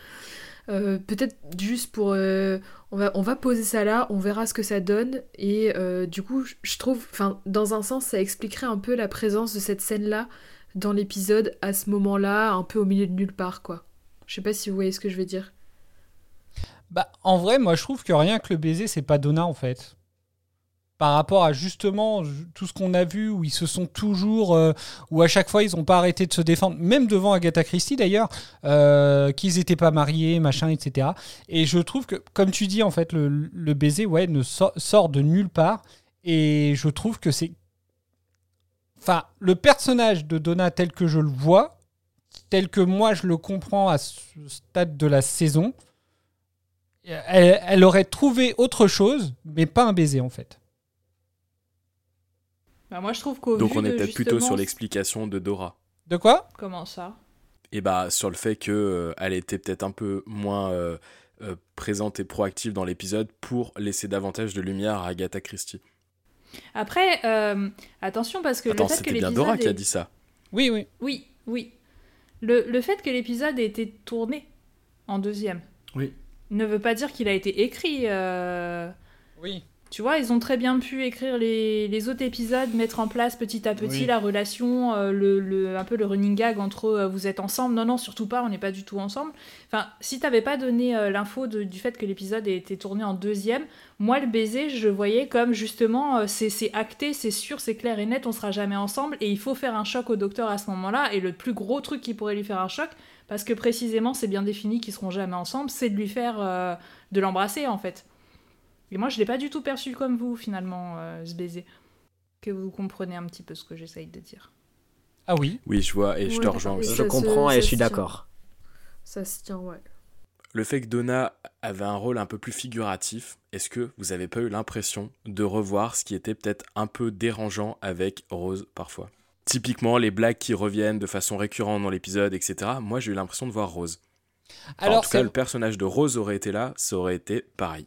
Euh, 0.70 0.98
peut-être 0.98 1.36
juste 1.58 1.92
pour 1.92 2.12
euh, 2.12 2.58
on 2.90 2.98
va 2.98 3.10
on 3.14 3.22
va 3.22 3.36
poser 3.36 3.62
ça 3.62 3.84
là 3.84 4.06
on 4.10 4.18
verra 4.18 4.44
ce 4.46 4.52
que 4.52 4.62
ça 4.62 4.80
donne 4.80 5.22
et 5.34 5.72
euh, 5.76 6.04
du 6.04 6.22
coup 6.22 6.44
je- 6.62 6.78
trouve 6.78 7.06
enfin 7.10 7.40
dans 7.46 7.72
un 7.72 7.80
sens 7.80 8.04
ça 8.04 8.20
expliquerait 8.20 8.66
un 8.66 8.76
peu 8.76 8.94
la 8.94 9.08
présence 9.08 9.54
de 9.54 9.60
cette 9.60 9.80
scène 9.80 10.04
là 10.04 10.28
dans 10.74 10.92
l'épisode 10.92 11.56
à 11.62 11.72
ce 11.72 11.88
moment 11.88 12.18
là 12.18 12.52
un 12.52 12.64
peu 12.64 12.78
au 12.78 12.84
milieu 12.84 13.06
de 13.06 13.12
nulle 13.12 13.32
part 13.32 13.62
quoi 13.62 13.86
je 14.26 14.34
sais 14.34 14.42
pas 14.42 14.52
si 14.52 14.68
vous 14.68 14.74
voyez 14.76 14.92
ce 14.92 15.00
que 15.00 15.08
je 15.08 15.16
veux 15.16 15.24
dire 15.24 15.54
Bah, 16.90 17.10
en 17.22 17.38
vrai, 17.38 17.58
moi, 17.58 17.74
je 17.74 17.82
trouve 17.82 18.02
que 18.02 18.12
rien 18.12 18.38
que 18.38 18.52
le 18.52 18.56
baiser, 18.58 18.86
c'est 18.86 19.02
pas 19.02 19.18
Donna, 19.18 19.44
en 19.46 19.54
fait. 19.54 19.96
Par 20.96 21.14
rapport 21.14 21.44
à 21.44 21.52
justement 21.52 22.24
ju- 22.24 22.48
tout 22.54 22.66
ce 22.66 22.72
qu'on 22.72 22.92
a 22.92 23.04
vu, 23.04 23.28
où 23.28 23.44
ils 23.44 23.52
se 23.52 23.66
sont 23.66 23.86
toujours. 23.86 24.56
euh, 24.56 24.72
où 25.12 25.22
à 25.22 25.28
chaque 25.28 25.48
fois, 25.48 25.62
ils 25.62 25.76
n'ont 25.76 25.84
pas 25.84 25.98
arrêté 25.98 26.26
de 26.26 26.32
se 26.32 26.40
défendre, 26.42 26.76
même 26.80 27.06
devant 27.06 27.32
Agatha 27.32 27.62
Christie 27.62 27.94
d'ailleurs, 27.94 28.28
euh, 28.64 29.30
qu'ils 29.30 29.54
n'étaient 29.56 29.76
pas 29.76 29.92
mariés, 29.92 30.40
machin, 30.40 30.68
etc. 30.70 31.08
Et 31.48 31.66
je 31.66 31.78
trouve 31.78 32.06
que, 32.06 32.16
comme 32.32 32.50
tu 32.50 32.66
dis, 32.66 32.82
en 32.82 32.90
fait, 32.90 33.12
le, 33.12 33.74
baiser, 33.74 34.06
ouais, 34.06 34.26
ne 34.26 34.42
so- 34.42 34.72
sort 34.76 35.08
de 35.08 35.20
nulle 35.20 35.48
part. 35.50 35.82
Et 36.24 36.72
je 36.74 36.88
trouve 36.88 37.20
que 37.20 37.30
c'est. 37.30 37.52
Enfin, 39.00 39.22
le 39.38 39.54
personnage 39.54 40.24
de 40.26 40.38
Donna 40.38 40.70
tel 40.72 40.90
que 40.90 41.06
je 41.06 41.20
le 41.20 41.30
vois, 41.30 41.78
tel 42.50 42.68
que 42.68 42.80
moi 42.80 43.14
je 43.14 43.26
le 43.26 43.36
comprends 43.36 43.88
à 43.88 43.98
ce 43.98 44.20
stade 44.48 44.96
de 44.96 45.06
la 45.06 45.22
saison, 45.22 45.72
elle, 47.08 47.60
elle 47.66 47.84
aurait 47.84 48.04
trouvé 48.04 48.54
autre 48.58 48.86
chose, 48.86 49.34
mais 49.44 49.66
pas 49.66 49.84
un 49.84 49.92
baiser 49.92 50.20
en 50.20 50.30
fait. 50.30 50.60
Bah, 52.90 53.00
moi, 53.00 53.12
je 53.12 53.20
trouve 53.20 53.38
qu'au 53.40 53.56
Donc 53.56 53.72
vu 53.72 53.78
on 53.78 53.84
est 53.84 53.96
peut-être 53.96 54.14
plutôt 54.14 54.40
sur 54.40 54.56
l'explication 54.56 55.26
de 55.26 55.38
Dora. 55.38 55.76
De 56.06 56.16
quoi? 56.16 56.48
Comment 56.56 56.86
ça? 56.86 57.16
Et 57.70 57.82
bah 57.82 58.08
sur 58.08 58.30
le 58.30 58.36
fait 58.36 58.56
que 58.56 58.72
euh, 58.72 59.12
elle 59.18 59.34
était 59.34 59.58
peut-être 59.58 59.82
un 59.82 59.90
peu 59.90 60.22
moins 60.24 60.72
euh, 60.72 60.96
euh, 61.42 61.54
présente 61.76 62.18
et 62.18 62.24
proactive 62.24 62.72
dans 62.72 62.84
l'épisode 62.84 63.28
pour 63.42 63.72
laisser 63.76 64.08
davantage 64.08 64.54
de 64.54 64.62
lumière 64.62 65.00
à 65.00 65.08
Agatha 65.08 65.42
Christie. 65.42 65.82
Après, 66.72 67.22
euh, 67.26 67.68
attention 68.00 68.40
parce 68.40 68.62
que 68.62 68.70
Attends, 68.70 68.84
le 68.84 68.88
fait 68.88 69.02
que 69.02 69.10
c'était 69.10 69.18
bien 69.18 69.32
Dora 69.32 69.58
qui 69.58 69.68
a 69.68 69.74
dit 69.74 69.84
ça. 69.84 70.08
Oui, 70.52 70.70
oui. 70.70 70.86
Oui, 71.00 71.26
oui. 71.46 71.72
Le, 72.40 72.64
le 72.66 72.80
fait 72.80 73.02
que 73.02 73.10
l'épisode 73.10 73.58
ait 73.58 73.66
été 73.66 73.90
tourné 74.06 74.46
en 75.06 75.18
deuxième 75.18 75.60
Oui. 75.94 76.14
Ne 76.50 76.64
veut 76.64 76.78
pas 76.78 76.94
dire 76.94 77.12
qu'il 77.12 77.28
a 77.28 77.32
été 77.32 77.62
écrit. 77.62 78.02
euh, 78.04 78.90
Oui. 79.42 79.62
Tu 79.90 80.02
vois, 80.02 80.18
ils 80.18 80.34
ont 80.34 80.38
très 80.38 80.58
bien 80.58 80.78
pu 80.80 81.02
écrire 81.04 81.38
les, 81.38 81.88
les 81.88 82.08
autres 82.10 82.20
épisodes, 82.20 82.74
mettre 82.74 83.00
en 83.00 83.08
place 83.08 83.36
petit 83.36 83.66
à 83.66 83.74
petit 83.74 84.00
Oui. 84.00 84.04
la 84.06 84.18
relation, 84.18 84.92
euh, 84.94 85.12
le, 85.12 85.40
le- 85.40 85.78
un 85.78 85.84
peu 85.84 85.96
le 85.96 86.04
running 86.04 86.34
gag 86.34 86.58
entre 86.58 86.84
euh, 86.84 87.08
vous 87.08 87.26
êtes 87.26 87.40
ensemble. 87.40 87.74
Non, 87.74 87.86
non, 87.86 87.96
surtout 87.96 88.26
pas, 88.26 88.42
on 88.44 88.50
n'est 88.50 88.58
pas 88.58 88.70
du 88.70 88.84
tout 88.84 88.98
ensemble. 88.98 89.32
Enfin, 89.72 89.86
si 90.02 90.20
t'avais 90.20 90.42
pas 90.42 90.58
donné 90.58 90.94
euh, 90.94 91.08
l'info 91.08 91.46
du 91.46 91.78
fait 91.78 91.96
que 91.96 92.04
l'épisode 92.04 92.46
ait 92.46 92.56
été 92.56 92.76
tourné 92.76 93.02
en 93.02 93.14
deuxième, 93.14 93.62
moi, 93.98 94.20
le 94.20 94.26
baiser, 94.26 94.68
je 94.68 94.88
voyais 94.90 95.26
comme 95.26 95.54
justement, 95.54 96.18
euh, 96.18 96.24
c'est 96.26 96.50
c'est 96.50 96.70
acté, 96.74 97.14
c'est 97.14 97.30
sûr, 97.30 97.58
c'est 97.58 97.74
clair 97.74 97.98
et 97.98 98.04
net, 98.04 98.26
on 98.26 98.32
sera 98.32 98.50
jamais 98.50 98.76
ensemble 98.76 99.16
et 99.22 99.30
il 99.30 99.38
faut 99.38 99.54
faire 99.54 99.74
un 99.74 99.84
choc 99.84 100.10
au 100.10 100.16
docteur 100.16 100.50
à 100.50 100.58
ce 100.58 100.68
moment-là. 100.70 101.14
Et 101.14 101.20
le 101.20 101.32
plus 101.32 101.54
gros 101.54 101.80
truc 101.80 102.02
qui 102.02 102.12
pourrait 102.12 102.34
lui 102.34 102.44
faire 102.44 102.60
un 102.60 102.68
choc, 102.68 102.90
parce 103.28 103.44
que 103.44 103.52
précisément, 103.52 104.14
c'est 104.14 104.28
bien 104.28 104.42
défini 104.42 104.80
qu'ils 104.80 104.94
seront 104.94 105.10
jamais 105.10 105.34
ensemble, 105.36 105.70
c'est 105.70 105.90
de 105.90 105.96
lui 105.96 106.08
faire. 106.08 106.40
euh, 106.40 106.74
de 107.12 107.20
l'embrasser 107.20 107.66
en 107.66 107.78
fait. 107.78 108.06
Et 108.92 108.98
moi, 108.98 109.08
je 109.10 109.18
l'ai 109.18 109.26
pas 109.26 109.38
du 109.38 109.50
tout 109.50 109.62
perçu 109.62 109.94
comme 109.94 110.16
vous, 110.16 110.36
finalement, 110.36 110.96
euh, 110.98 111.24
ce 111.24 111.34
baiser. 111.34 111.66
Que 112.42 112.50
vous 112.50 112.70
comprenez 112.70 113.16
un 113.16 113.26
petit 113.26 113.42
peu 113.42 113.54
ce 113.54 113.64
que 113.64 113.76
j'essaye 113.76 114.06
de 114.08 114.20
dire. 114.20 114.52
Ah 115.26 115.34
oui. 115.36 115.60
Oui, 115.66 115.82
je 115.82 115.92
vois 115.94 116.18
et 116.18 116.30
je 116.30 116.40
te 116.40 116.48
rejoins 116.48 116.74
aussi. 116.74 116.94
Je 116.94 117.02
comprends 117.02 117.48
ça 117.48 117.56
et 117.56 117.60
je 117.62 117.66
suis 117.66 117.76
d'accord. 117.76 118.28
ça 119.04 119.24
se 119.24 119.42
tient 119.42 119.58
ouais 119.58 119.82
Le 120.52 120.64
fait 120.64 120.80
que 120.82 120.86
Donna 120.86 121.34
avait 121.62 121.84
un 121.86 121.96
rôle 121.96 122.18
un 122.18 122.26
peu 122.26 122.38
plus 122.38 122.52
figuratif, 122.52 123.38
est-ce 123.52 123.70
que 123.70 123.90
vous 123.98 124.12
avez 124.12 124.28
pas 124.28 124.40
eu 124.40 124.48
l'impression 124.50 125.10
de 125.24 125.42
revoir 125.42 125.96
ce 125.96 126.04
qui 126.04 126.14
était 126.14 126.34
peut-être 126.34 126.64
un 126.74 126.86
peu 126.86 127.10
dérangeant 127.10 127.78
avec 127.80 128.24
Rose 128.30 128.66
parfois? 128.74 129.10
Typiquement, 129.48 129.96
les 129.96 130.10
blagues 130.10 130.36
qui 130.36 130.52
reviennent 130.52 130.98
de 130.98 131.06
façon 131.06 131.38
récurrente 131.38 131.82
dans 131.82 131.88
l'épisode, 131.88 132.34
etc. 132.34 132.72
Moi, 132.82 133.00
j'ai 133.00 133.12
eu 133.12 133.14
l'impression 133.14 133.46
de 133.46 133.52
voir 133.52 133.70
Rose. 133.70 133.98
Enfin, 134.50 134.74
en 134.76 134.90
Alors, 134.90 135.04
tout 135.04 135.10
cas, 135.10 135.22
le 135.22 135.30
personnage 135.30 135.78
de 135.78 135.86
Rose 135.86 136.18
aurait 136.18 136.36
été 136.36 136.52
là, 136.52 136.74
ça 136.76 136.96
aurait 136.96 137.16
été 137.16 137.46
pareil. 137.56 137.86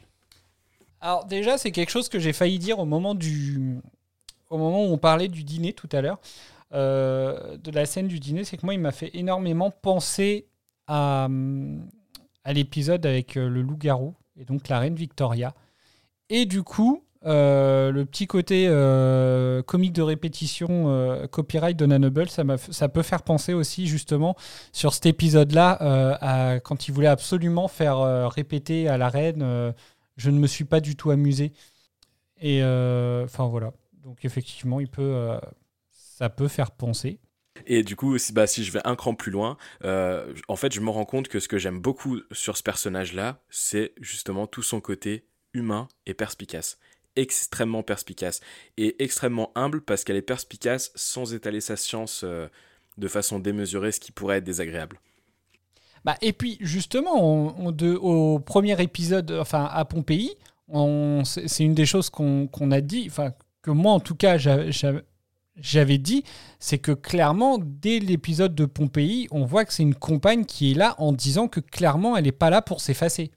Alors 1.02 1.26
déjà, 1.26 1.60
c'est 1.60 1.72
quelque 1.72 1.92
chose 1.92 2.10
que 2.10 2.18
j'ai 2.18 2.34
failli 2.34 2.58
dire 2.58 2.80
au 2.80 2.86
moment 2.86 3.14
du, 3.14 3.80
au 4.50 4.58
moment 4.58 4.86
où 4.86 4.88
on 4.88 4.98
parlait 4.98 5.28
du 5.28 5.44
dîner 5.44 5.74
tout 5.74 5.90
à 5.92 6.02
l'heure, 6.02 6.20
euh, 6.74 7.58
de 7.58 7.70
la 7.70 7.86
scène 7.86 8.08
du 8.08 8.20
dîner, 8.20 8.44
c'est 8.44 8.58
que 8.58 8.66
moi, 8.66 8.74
il 8.74 8.80
m'a 8.80 8.92
fait 8.92 9.12
énormément 9.14 9.70
penser 9.70 10.48
à, 10.88 11.28
à 12.44 12.54
l'épisode 12.54 13.06
avec 13.06 13.38
euh, 13.38 13.48
le 13.50 13.62
loup-garou 13.62 14.16
et 14.36 14.46
donc 14.46 14.68
la 14.68 14.80
reine 14.80 14.96
Victoria. 14.96 15.54
Et 16.30 16.46
du 16.46 16.64
coup, 16.64 17.04
euh, 17.24 17.92
le 17.92 18.06
petit 18.06 18.26
côté 18.26 18.66
euh, 18.68 19.62
comique 19.62 19.94
de 19.94 20.02
répétition, 20.02 20.90
euh, 20.90 21.28
copyright 21.28 21.78
de 21.78 21.86
Noble, 21.86 22.28
ça, 22.30 22.90
peut 22.90 23.04
faire 23.04 23.22
penser 23.22 23.54
aussi 23.54 23.88
justement 23.88 24.36
sur 24.72 24.94
cet 24.94 25.06
épisode-là, 25.06 26.60
quand 26.64 26.88
il 26.88 26.94
voulait 26.94 27.08
absolument 27.08 27.68
faire 27.68 28.30
répéter 28.30 28.88
à 28.88 28.98
la 28.98 29.10
reine, 29.10 29.74
je 30.18 30.30
ne 30.30 30.40
me 30.40 30.48
suis 30.48 30.66
pas 30.66 30.80
du 30.80 30.96
tout 30.96 31.12
amusé. 31.12 31.52
Et 32.42 32.64
enfin 32.64 33.48
voilà. 33.48 33.72
Donc 34.04 34.26
effectivement, 34.26 34.80
il 34.80 34.88
peut, 34.88 35.40
ça 35.92 36.30
peut 36.30 36.48
faire 36.48 36.72
penser. 36.72 37.20
Et 37.68 37.84
du 37.84 37.96
coup, 37.96 38.18
si, 38.18 38.34
bah, 38.34 38.48
si 38.48 38.64
je 38.64 38.72
vais 38.72 38.80
un 38.86 38.96
cran 38.96 39.14
plus 39.14 39.32
loin, 39.32 39.58
en 39.84 40.56
fait, 40.56 40.74
je 40.74 40.80
me 40.80 40.90
rends 40.90 41.06
compte 41.06 41.28
que 41.28 41.40
ce 41.40 41.48
que 41.48 41.60
j'aime 41.60 41.80
beaucoup 41.80 42.20
sur 42.32 42.58
ce 42.58 42.64
personnage-là, 42.64 43.44
c'est 43.50 43.94
justement 44.00 44.48
tout 44.48 44.64
son 44.64 44.82
côté 44.82 45.28
humain 45.54 45.88
et 46.06 46.14
perspicace. 46.14 46.80
Extrêmement 47.16 47.84
perspicace. 47.84 48.40
Et 48.78 49.04
extrêmement 49.04 49.52
humble 49.56 49.82
parce 49.82 50.04
qu'elle 50.04 50.16
est 50.16 50.22
perspicace 50.22 50.92
sans 50.96 51.34
étaler 51.34 51.62
sa 51.62 51.76
science 51.76 52.22
euh, 52.24 52.48
de 52.98 53.08
façon 53.08 53.40
démesurée, 53.40 53.92
ce 53.92 54.00
qui 54.00 54.12
pourrait 54.12 54.38
être 54.38 54.44
désagréable. 54.44 55.00
Bah, 56.04 56.18
et 56.22 56.34
puis 56.34 56.58
justement, 56.62 57.54
au 57.58 58.40
premier 58.40 58.82
épisode, 58.82 59.32
enfin 59.40 59.70
à 59.72 59.86
Pompéi, 59.86 60.36
c'est 61.26 61.64
une 61.64 61.76
des 61.76 61.86
choses 61.86 62.10
qu'on 62.10 62.72
a 62.72 62.82
dit, 62.82 63.06
enfin 63.08 63.34
que 63.62 63.70
moi 63.72 63.92
en 63.92 64.00
tout 64.00 64.16
cas 64.16 64.38
j'a- 64.40 64.72
j'a- 64.72 65.02
j'avais 65.58 66.00
dit, 66.00 66.24
c'est 66.60 66.80
que 66.80 66.94
clairement 66.94 67.60
dès 67.62 68.00
l'épisode 68.00 68.56
de 68.56 68.66
Pompéi, 68.66 69.28
on 69.32 69.46
voit 69.46 69.64
que 69.66 69.74
c'est 69.74 69.84
une 69.84 69.94
compagne 69.94 70.46
qui 70.46 70.72
est 70.72 70.76
là 70.76 70.96
en 70.98 71.12
disant 71.12 71.48
que 71.48 71.60
clairement 71.60 72.18
elle 72.18 72.24
n'est 72.24 72.32
pas 72.32 72.50
là 72.50 72.62
pour 72.64 72.82
s'effacer. 72.82 73.32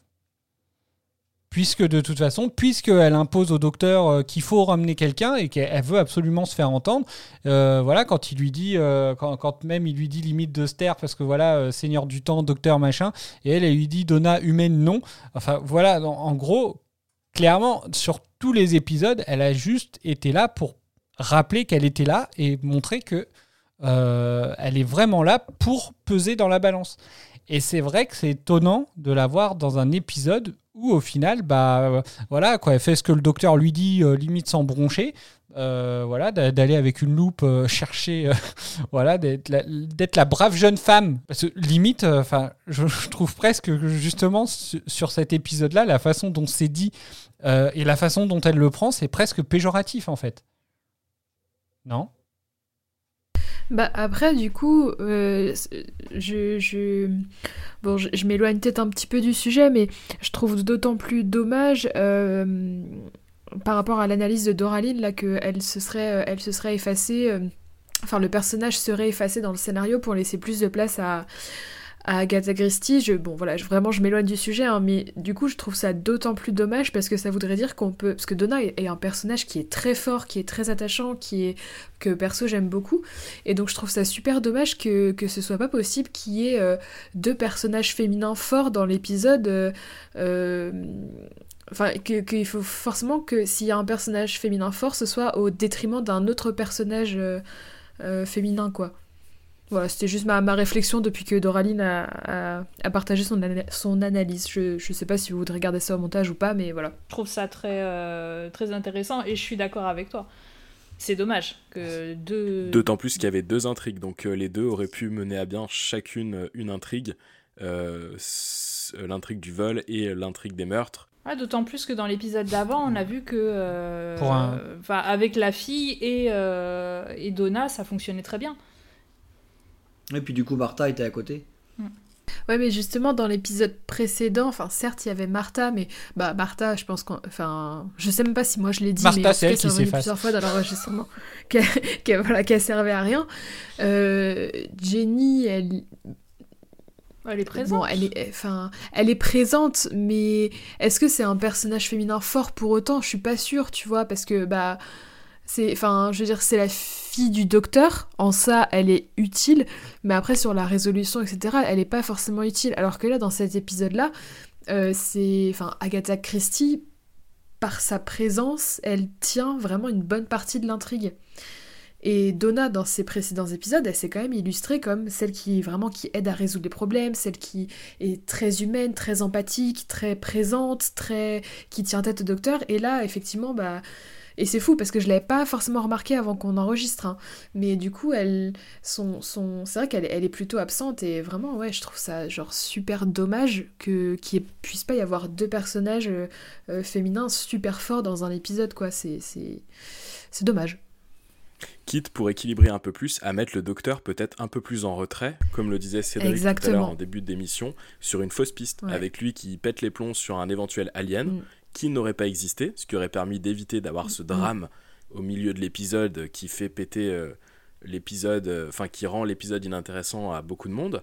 Puisque 1.55 1.86
de 1.86 2.00
toute 2.00 2.18
façon, 2.18 2.48
puisqu'elle 2.48 3.14
impose 3.14 3.52
au 3.52 3.61
docteur 3.61 4.09
euh, 4.09 4.22
qu'il 4.24 4.42
faut 4.42 4.64
ramener 4.64 4.96
quelqu'un 4.96 5.36
et 5.36 5.48
qu'elle 5.48 5.68
elle 5.70 5.84
veut 5.84 6.00
absolument 6.00 6.46
se 6.46 6.55
faire 6.57 6.68
entendre, 6.68 7.07
euh, 7.46 7.80
voilà, 7.80 8.05
quand 8.05 8.32
il 8.32 8.38
lui 8.38 8.50
dit, 8.50 8.76
euh, 8.76 9.14
quand, 9.14 9.62
même 9.62 9.86
il 9.86 9.94
lui 9.94 10.09
dit 10.09 10.20
limite 10.20 10.50
de 10.50 10.66
se 10.66 10.74
taire 10.74 10.96
parce 10.96 11.14
que 11.14 11.22
voilà, 11.22 11.70
Seigneur 11.70 12.07
du 12.07 12.22
temps, 12.22 12.42
docteur 12.42 12.80
machin, 12.80 13.12
et 13.44 13.52
elle, 13.52 13.72
lui 13.72 13.86
dit 13.86 14.05
Donna 14.05 14.40
humaine 14.40 14.80
non. 14.80 15.00
Enfin 15.34 15.61
voilà, 15.62 16.00
en, 16.00 16.07
en 16.07 16.34
gros, 16.34 16.82
clairement, 17.32 17.84
sur 17.92 18.18
tous 18.40 18.52
les 18.52 18.74
épisodes, 18.74 19.22
elle 19.28 19.40
a 19.40 19.52
juste 19.52 20.00
été 20.02 20.32
là 20.32 20.48
pour 20.48 20.74
rappeler 21.18 21.66
qu'elle 21.66 21.84
était 21.84 22.05
là 22.05 22.30
et 22.36 22.59
montrer 22.64 22.98
que 22.98 23.28
elle 23.80 24.76
est 24.76 24.82
vraiment 24.82 25.22
là 25.22 25.38
pour 25.38 25.92
peser 26.05 26.34
dans 26.34 26.48
la 26.48 26.59
balance. 26.59 26.96
Et 27.49 27.61
c'est 27.61 27.80
vrai 27.80 28.07
que 28.07 28.16
c'est 28.16 28.30
étonnant 28.30 28.86
de 28.97 29.12
la 29.12 29.26
voir 29.26 29.55
dans 29.55 29.78
un 29.78 29.92
épisode 29.92 30.55
où 30.74 30.90
au 30.92 31.01
final, 31.01 31.42
bah 31.42 31.80
euh, 31.80 32.03
voilà, 32.30 32.59
quoi, 32.59 32.74
elle 32.74 32.80
fait 32.80 32.97
ce 32.97 33.03
que 33.03 33.12
le 33.12 33.20
docteur 33.20 33.57
lui 33.57 33.70
dit, 33.72 34.03
euh, 34.03 34.16
limite 34.16 34.49
sans 34.49 34.64
broncher. 34.64 35.14
Euh, 35.57 36.05
voilà, 36.07 36.32
d'a- 36.32 36.51
d'aller 36.51 36.74
avec 36.74 37.01
une 37.01 37.14
loupe 37.14 37.45
chercher, 37.68 38.30
voilà, 38.92 39.18
d'être 39.18 39.49
la, 40.16 40.24
brave 40.24 40.55
jeune 40.57 40.76
femme. 40.76 41.20
Parce 41.28 41.42
que 41.42 41.53
limite, 41.55 42.03
enfin, 42.05 42.51
je, 42.66 42.86
trouve 43.09 43.34
presque 43.36 43.66
que 43.66 43.88
justement 43.88 44.47
su- 44.47 44.82
sur 44.86 45.12
cet 45.12 45.32
épisode-là, 45.32 45.84
la 45.84 45.99
façon 45.99 46.30
dont 46.30 46.47
c'est 46.47 46.68
dit 46.68 46.90
et 47.45 47.84
la 47.84 47.97
façon 47.97 48.24
dont 48.26 48.40
elle 48.40 48.57
le 48.57 48.70
prend, 48.70 48.90
c'est 48.90 49.07
presque 49.07 49.42
péjoratif 49.42 50.09
en 50.09 50.16
fait. 50.16 50.42
Non? 51.84 52.09
Bah 53.70 53.90
après, 53.95 54.34
du 54.34 54.51
coup, 54.51 54.90
euh, 55.01 55.55
je, 56.14 56.59
je... 56.59 57.09
Je, 57.84 58.26
m'éloigne 58.26 58.61
peut-être 58.61 58.78
un 58.78 58.88
petit 58.88 59.07
peu 59.07 59.20
du 59.20 59.34
sujet, 59.34 59.68
mais 59.68 59.88
je 60.22 60.30
trouve 60.30 60.64
d'autant 60.64 60.97
plus 60.97 61.22
dommage 61.22 61.86
euh, 61.97 62.82
par 63.62 63.74
rapport 63.74 64.01
à 64.01 64.07
l'analyse 64.07 64.47
de 64.47 64.53
Doraline, 64.53 65.03
là, 65.03 65.12
qu'elle 65.12 65.61
se 65.61 65.80
serait, 65.80 66.12
euh, 66.12 66.24
elle 66.26 66.40
se 66.40 66.53
serait 66.53 66.74
effacée... 66.74 67.30
Enfin, 68.03 68.18
le 68.18 68.28
personnage 68.28 68.78
serait 68.78 69.09
effacé 69.09 69.40
dans 69.40 69.51
le 69.51 69.57
scénario 69.57 69.99
pour 69.99 70.14
laisser 70.14 70.38
plus 70.38 70.61
de 70.61 70.68
place 70.68 70.99
à, 70.99 71.26
à 72.05 72.18
Agatha 72.18 72.52
Christie. 72.55 73.00
Je, 73.00 73.14
bon, 73.14 73.34
voilà, 73.34 73.57
vraiment, 73.57 73.90
je 73.90 74.02
m'éloigne 74.02 74.26
du 74.26 74.36
sujet, 74.36 74.64
hein, 74.64 74.80
mais 74.80 75.07
du 75.16 75.32
coup, 75.34 75.48
je 75.48 75.57
trouve 75.57 75.74
ça 75.74 75.92
d'autant 75.92 76.34
plus 76.34 76.52
dommage 76.52 76.92
parce 76.92 77.09
que 77.09 77.16
ça 77.16 77.30
voudrait 77.30 77.57
dire 77.57 77.74
qu'on 77.74 77.92
peut... 77.92 78.14
Parce 78.14 78.26
que 78.26 78.34
Donna 78.34 78.62
est, 78.62 78.86
un 78.86 78.96
personnage 78.96 79.46
qui 79.46 79.59
est 79.59 79.70
très 79.70 79.94
fort, 79.94 80.26
qui 80.26 80.38
est 80.38 80.48
très 80.48 80.68
attachant, 80.70 81.14
qui 81.16 81.44
est... 81.44 81.55
que 82.00 82.11
perso 82.11 82.46
j'aime 82.46 82.68
beaucoup. 82.68 83.02
Et 83.46 83.55
donc 83.55 83.68
je 83.70 83.74
trouve 83.74 83.90
ça 83.90 84.05
super 84.05 84.40
dommage 84.40 84.76
que, 84.78 85.12
que 85.12 85.28
ce 85.28 85.40
soit 85.40 85.59
pas 85.59 85.68
possible 85.68 86.11
qu'il 86.11 86.34
y 86.34 86.48
ait 86.48 86.61
euh, 86.61 86.76
deux 87.14 87.34
personnages 87.34 87.94
féminins 87.94 88.34
forts 88.34 88.70
dans 88.70 88.84
l'épisode. 88.84 89.48
euh, 89.48 89.72
euh, 90.16 90.72
Enfin, 91.72 91.92
que- 91.92 92.20
qu'il 92.20 92.44
faut 92.46 92.61
forcément 92.62 93.20
que 93.20 93.46
s'il 93.46 93.66
y 93.66 93.70
a 93.70 93.78
un 93.78 93.86
personnage 93.86 94.38
féminin 94.38 94.70
fort, 94.70 94.94
ce 94.94 95.07
soit 95.07 95.38
au 95.38 95.48
détriment 95.48 96.02
d'un 96.02 96.28
autre 96.28 96.52
personnage 96.52 97.18
féminin, 98.26 98.70
quoi. 98.70 98.92
Voilà, 99.75 99.89
c'était 99.89 100.07
juste 100.09 100.25
ma, 100.25 100.41
ma 100.41 100.55
réflexion 100.55 101.01
depuis 101.01 101.25
que 101.25 101.35
Doraline 101.37 101.81
a, 101.81 102.05
a- 102.05 102.64
a 102.83 102.91
partagé 102.91 103.25
son, 103.25 103.43
ana- 103.43 103.64
son 103.70 104.03
analyse. 104.03 104.49
Je, 104.49 104.79
je 104.79 104.93
sais 104.93 105.05
pas 105.07 105.18
si 105.18 105.33
vous 105.33 105.39
voudrez 105.39 105.55
regarder 105.55 105.81
ça 105.81 105.97
au 105.97 105.99
montage 105.99 106.31
ou 106.31 106.35
pas, 106.35 106.55
mais 106.55 106.70
voilà. 106.72 106.93
Je 107.09 107.11
trouve 107.14 107.27
ça 107.29 107.49
très, 107.49 107.81
euh, 107.83 108.51
très 108.51 108.72
intéressant 108.72 109.25
et 109.25 109.35
je 109.37 109.41
suis 109.43 109.57
d'accord 109.57 109.87
avec 109.87 110.09
toi. 110.11 110.29
C'est 110.99 111.16
dommage 111.16 111.57
que 111.70 112.14
deux. 112.14 112.70
D'autant 112.70 112.97
plus 112.97 113.14
qu'il 113.14 113.25
y 113.25 113.27
avait 113.27 113.43
deux 113.43 113.66
intrigues, 113.66 113.99
donc 113.99 114.27
euh, 114.27 114.35
les 114.35 114.49
deux 114.49 114.64
auraient 114.64 114.87
pu 114.87 115.11
mener 115.11 115.37
à 115.37 115.45
bien 115.45 115.66
chacune 115.68 116.35
euh, 116.35 116.49
une 116.55 116.70
intrigue, 116.70 117.14
euh, 117.62 118.16
l'intrigue 119.07 119.41
du 119.41 119.53
vol 119.53 119.83
et 119.89 120.14
l'intrigue 120.14 120.55
des 120.55 120.66
meurtres. 120.66 121.09
Ouais, 121.27 121.37
D'autant 121.37 121.64
plus 121.64 121.85
que 121.87 121.93
dans 121.93 122.07
l'épisode 122.07 122.47
d'avant, 122.47 122.81
on 122.89 122.95
a 122.97 123.03
vu 123.03 123.22
que. 123.22 123.35
euh, 123.37 124.16
Pour 124.18 124.33
un- 124.33 124.59
avec 124.89 125.37
la 125.37 125.51
fille 125.53 125.99
et, 126.01 126.29
euh, 126.31 127.05
et 127.16 127.31
Donna, 127.33 127.68
ça 127.68 127.83
fonctionnait 127.83 128.22
très 128.22 128.39
bien. 128.39 128.57
Et 130.14 130.20
puis 130.20 130.34
du 130.34 130.44
coup, 130.44 130.56
Martha 130.56 130.88
était 130.88 131.02
à 131.04 131.10
côté. 131.10 131.44
Ouais, 132.48 132.58
mais 132.58 132.70
justement, 132.70 133.12
dans 133.12 133.26
l'épisode 133.26 133.74
précédent, 133.86 134.48
enfin, 134.48 134.68
certes, 134.70 135.04
il 135.04 135.08
y 135.08 135.10
avait 135.10 135.26
Martha, 135.26 135.70
mais 135.70 135.88
bah, 136.16 136.34
Martha, 136.34 136.74
je 136.76 136.84
pense 136.84 137.02
qu'on. 137.02 137.20
Enfin, 137.26 137.88
je 137.96 138.10
sais 138.10 138.22
même 138.22 138.34
pas 138.34 138.44
si 138.44 138.60
moi 138.60 138.72
je 138.72 138.80
l'ai 138.80 138.92
dit, 138.92 139.02
Martha, 139.04 139.20
mais 139.20 139.32
c'est 139.34 139.46
elle 139.46 139.56
qui 139.58 139.70
s'efface. 139.70 139.90
plusieurs 139.92 140.18
fois 140.18 140.32
dans 140.32 140.40
l'enregistrement, 140.40 141.06
qu'elle 141.48 141.64
qu'elle- 142.02 142.20
voilà, 142.20 142.42
qu'elle 142.44 142.60
servait 142.60 142.90
à 142.92 143.00
rien. 143.02 143.26
Euh, 143.80 144.50
Jenny, 144.82 145.46
elle. 145.46 145.84
Elle 147.26 147.40
est 147.40 147.44
présente. 147.44 147.78
Bon, 147.80 147.86
elle 147.86 148.04
est, 148.04 148.26
enfin, 148.28 148.70
elle 148.92 149.08
est 149.08 149.14
présente, 149.14 149.88
mais 149.94 150.50
est-ce 150.80 151.00
que 151.00 151.08
c'est 151.08 151.22
un 151.22 151.36
personnage 151.36 151.88
féminin 151.88 152.20
fort 152.20 152.52
pour 152.52 152.70
autant? 152.70 153.00
Je 153.00 153.08
suis 153.08 153.18
pas 153.18 153.36
sûre, 153.38 153.70
tu 153.70 153.88
vois, 153.88 154.04
parce 154.04 154.26
que 154.26 154.44
bah, 154.44 154.76
c'est, 155.47 155.72
enfin, 155.72 156.11
je 156.12 156.20
veux 156.20 156.24
dire, 156.24 156.42
c'est 156.42 156.57
la 156.57 156.68
fille 156.68 157.30
du 157.30 157.45
docteur. 157.45 158.09
En 158.18 158.32
ça, 158.32 158.68
elle 158.72 158.90
est 158.90 159.09
utile, 159.16 159.66
mais 160.03 160.14
après 160.14 160.36
sur 160.36 160.55
la 160.55 160.64
résolution, 160.64 161.20
etc., 161.20 161.59
elle 161.66 161.78
est 161.78 161.84
pas 161.84 162.03
forcément 162.03 162.42
utile. 162.42 162.74
Alors 162.76 162.99
que 162.99 163.07
là, 163.07 163.18
dans 163.18 163.30
cet 163.30 163.55
épisode-là, 163.55 164.11
euh, 164.70 164.92
c'est, 164.95 165.49
enfin, 165.51 165.76
Agatha 165.80 166.16
Christie, 166.16 166.84
par 167.61 167.80
sa 167.80 167.99
présence, 167.99 168.80
elle 168.82 169.09
tient 169.20 169.59
vraiment 169.59 169.88
une 169.88 170.03
bonne 170.03 170.26
partie 170.26 170.61
de 170.61 170.66
l'intrigue. 170.66 171.14
Et 172.03 172.32
Donna, 172.32 172.68
dans 172.68 172.84
ses 172.84 173.03
précédents 173.03 173.47
épisodes, 173.47 173.86
elle 173.86 173.95
s'est 173.95 174.11
quand 174.11 174.20
même 174.20 174.34
illustrée 174.34 174.78
comme 174.78 175.09
celle 175.09 175.32
qui 175.32 175.62
vraiment 175.62 175.88
qui 175.88 176.11
aide 176.12 176.28
à 176.28 176.34
résoudre 176.34 176.64
les 176.64 176.70
problèmes, 176.70 177.14
celle 177.14 177.38
qui 177.38 177.68
est 178.01 178.26
très 178.26 178.62
humaine, 178.62 178.92
très 178.92 179.22
empathique, 179.22 179.88
très 179.88 180.14
présente, 180.14 180.95
très 180.95 181.40
qui 181.70 181.82
tient 181.82 182.03
tête 182.03 182.20
au 182.20 182.24
docteur. 182.24 182.62
Et 182.68 182.78
là, 182.78 183.05
effectivement, 183.05 183.55
bah 183.55 183.80
et 184.37 184.47
c'est 184.47 184.61
fou 184.61 184.76
parce 184.76 184.91
que 184.91 185.01
je 185.01 185.09
l'avais 185.09 185.20
pas 185.24 185.47
forcément 185.47 185.82
remarqué 185.82 186.16
avant 186.16 186.35
qu'on 186.37 186.57
enregistre, 186.57 187.07
hein. 187.07 187.16
mais 187.55 187.76
du 187.76 187.91
coup, 187.91 188.12
elle, 188.12 188.53
son, 188.82 189.20
son, 189.22 189.64
c'est 189.66 189.78
vrai 189.78 189.89
qu'elle 189.89 190.07
elle 190.11 190.24
est 190.24 190.28
plutôt 190.28 190.59
absente 190.59 191.03
et 191.03 191.20
vraiment, 191.22 191.57
ouais, 191.57 191.72
je 191.72 191.80
trouve 191.80 191.97
ça 191.97 192.28
genre 192.28 192.53
super 192.53 193.07
dommage 193.07 193.66
que 193.78 194.16
qu'il 194.16 194.45
puisse 194.62 194.85
pas 194.85 194.95
y 194.95 195.01
avoir 195.01 195.28
deux 195.28 195.49
personnages 195.49 196.09
euh, 196.09 196.26
euh, 196.68 196.82
féminins 196.82 197.28
super 197.28 197.80
forts 197.80 198.03
dans 198.03 198.24
un 198.24 198.30
épisode, 198.30 198.74
quoi. 198.74 198.91
C'est, 198.91 199.20
c'est, 199.20 199.62
c'est 200.30 200.45
dommage. 200.45 200.78
Quitte 201.87 202.09
pour 202.09 202.28
équilibrer 202.30 202.68
un 202.68 202.78
peu 202.78 202.93
plus 202.93 203.20
à 203.22 203.32
mettre 203.32 203.53
le 203.55 203.62
docteur 203.62 204.01
peut-être 204.01 204.41
un 204.41 204.49
peu 204.49 204.61
plus 204.61 204.85
en 204.85 204.97
retrait, 204.97 205.39
comme 205.53 205.70
le 205.70 205.78
disait 205.78 206.03
Cédric 206.03 206.43
tout 206.61 206.66
à 206.66 206.70
l'heure 206.70 206.89
en 206.91 206.95
début 206.95 207.20
d'émission, 207.20 207.74
sur 208.01 208.22
une 208.22 208.30
fausse 208.30 208.53
piste, 208.53 208.82
Ouais. 208.82 208.93
avec 208.93 209.18
lui 209.18 209.32
qui 209.32 209.57
pète 209.59 209.80
les 209.80 209.91
plombs 209.91 210.14
sur 210.14 210.39
un 210.39 210.49
éventuel 210.49 210.91
alien 210.95 211.28
Mm. 211.28 211.43
Qui 211.75 211.91
n'aurait 211.91 212.14
pas 212.14 212.27
existé, 212.27 212.72
ce 212.77 212.87
qui 212.87 212.97
aurait 212.97 213.11
permis 213.11 213.39
d'éviter 213.39 213.83
d'avoir 213.83 214.09
ce 214.09 214.22
drame 214.22 214.68
au 215.11 215.20
milieu 215.20 215.53
de 215.53 215.61
l'épisode 215.61 216.29
qui 216.29 216.49
fait 216.49 216.70
péter 216.70 217.11
euh, 217.11 217.35
l'épisode, 217.83 218.49
euh, 218.49 218.68
enfin 218.68 218.89
qui 218.89 219.07
rend 219.07 219.25
l'épisode 219.25 219.62
inintéressant 219.64 220.33
à 220.33 220.41
beaucoup 220.41 220.68
de 220.68 220.72
monde. 220.72 221.03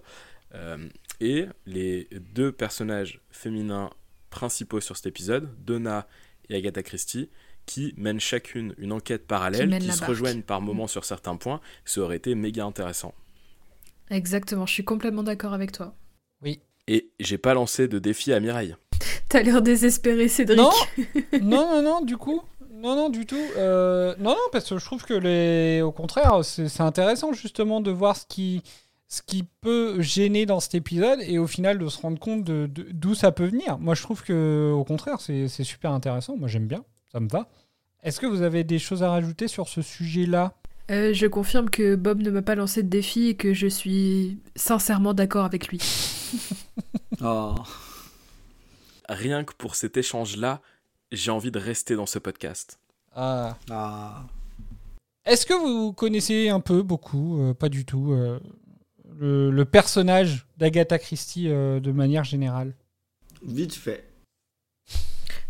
Euh, 0.56 0.90
et 1.20 1.46
les 1.66 2.08
deux 2.34 2.52
personnages 2.52 3.22
féminins 3.30 3.92
principaux 4.32 4.82
sur 4.82 4.96
cet 4.96 5.06
épisode, 5.06 5.50
Donna 5.64 6.08
et 6.50 6.56
Agatha 6.56 6.82
Christie, 6.82 7.30
qui 7.66 7.94
mènent 7.98 8.20
chacune 8.20 8.74
une 8.78 8.92
enquête 8.92 9.28
parallèle, 9.28 9.70
qui 9.78 9.92
se 9.92 10.00
barque. 10.00 10.10
rejoignent 10.10 10.42
par 10.42 10.62
moments 10.62 10.88
sur 10.88 11.06
certains 11.06 11.36
points, 11.36 11.62
ça 11.86 12.02
aurait 12.02 12.18
été 12.18 12.34
méga 12.34 12.66
intéressant. 12.66 13.14
Exactement, 14.10 14.66
je 14.66 14.74
suis 14.74 14.84
complètement 14.84 15.24
d'accord 15.24 15.54
avec 15.54 15.72
toi. 15.72 15.96
Et 16.88 17.12
j'ai 17.20 17.38
pas 17.38 17.54
lancé 17.54 17.88
de 17.88 18.00
défi 18.00 18.34
à 18.34 18.40
Mireille. 18.40 18.76
T'as 19.30 19.42
l'air 19.42 19.62
désespéré, 19.62 20.28
Cédric. 20.28 20.60
Non, 20.60 20.72
non, 21.42 21.68
non, 21.68 21.82
non, 21.82 22.02
du 22.02 22.18
coup, 22.18 22.42
Non, 22.74 22.96
non, 22.96 23.10
du 23.10 23.26
tout. 23.26 23.36
Euh, 23.58 24.16
non, 24.20 24.32
non, 24.32 24.38
parce 24.52 24.70
que 24.70 24.78
je 24.78 24.86
trouve 24.86 25.04
que 25.04 25.14
les, 25.14 25.82
au 25.82 25.92
contraire, 25.92 26.40
c'est 26.44 26.82
intéressant 26.82 27.32
justement 27.34 27.80
de 27.82 27.92
voir 27.92 28.16
ce 28.18 28.26
qui, 28.28 28.64
ce 29.08 29.22
qui 29.22 29.44
peut 29.62 30.02
gêner 30.02 30.46
dans 30.46 30.60
cet 30.60 30.76
épisode 30.76 31.20
et 31.28 31.38
au 31.38 31.48
final 31.48 31.78
de 31.78 31.88
se 31.90 32.00
rendre 32.02 32.18
compte 32.20 32.44
de- 32.44 32.68
de- 32.68 32.88
d'où 32.92 33.14
ça 33.14 33.32
peut 33.32 33.46
venir. 33.46 33.78
Moi, 33.80 33.94
je 33.96 34.02
trouve 34.02 34.24
que 34.24 34.72
au 34.74 34.84
contraire, 34.84 35.20
c'est 35.20 35.48
c'est 35.48 35.64
super 35.66 35.92
intéressant. 35.92 36.38
Moi, 36.38 36.48
j'aime 36.48 36.68
bien. 36.68 36.84
Ça 37.12 37.20
me 37.20 37.28
va. 37.28 37.48
Est-ce 38.04 38.20
que 38.20 38.26
vous 38.26 38.42
avez 38.42 38.64
des 38.64 38.80
choses 38.80 39.04
à 39.04 39.10
rajouter 39.12 39.48
sur 39.48 39.68
ce 39.70 39.82
sujet-là? 39.82 40.54
Euh, 40.90 41.14
je 41.14 41.28
confirme 41.28 41.70
que 41.70 41.96
Bob 41.96 42.22
ne 42.22 42.32
m'a 42.32 42.42
pas 42.42 42.56
lancé 42.56 42.82
de 42.84 42.90
défi 42.90 43.28
et 43.28 43.36
que 43.36 43.54
je 43.54 43.68
suis 43.68 44.40
sincèrement 44.56 45.14
d'accord 45.14 45.46
avec 45.46 45.68
lui. 45.68 45.80
Oh. 47.24 47.54
Rien 49.12 49.44
que 49.44 49.54
pour 49.54 49.76
cet 49.76 49.98
échange-là, 49.98 50.62
j'ai 51.12 51.32
envie 51.32 51.52
de 51.52 51.60
rester 51.60 51.98
dans 51.98 52.06
ce 52.06 52.18
podcast. 52.18 52.80
Ah. 53.14 53.58
Ah. 53.70 54.24
Est-ce 55.26 55.46
que 55.46 55.54
vous 55.54 55.92
connaissez 55.92 56.48
un 56.48 56.62
peu, 56.62 56.82
beaucoup, 56.82 57.42
euh, 57.42 57.54
pas 57.54 57.68
du 57.68 57.84
tout, 57.84 58.14
euh, 58.14 58.40
le, 59.20 59.52
le 59.52 59.66
personnage 59.66 60.48
d'Agatha 60.58 60.98
Christie 60.98 61.50
euh, 61.50 61.82
de 61.82 61.92
manière 61.92 62.24
générale? 62.24 62.74
Vite 63.46 63.76
fait. 63.76 64.08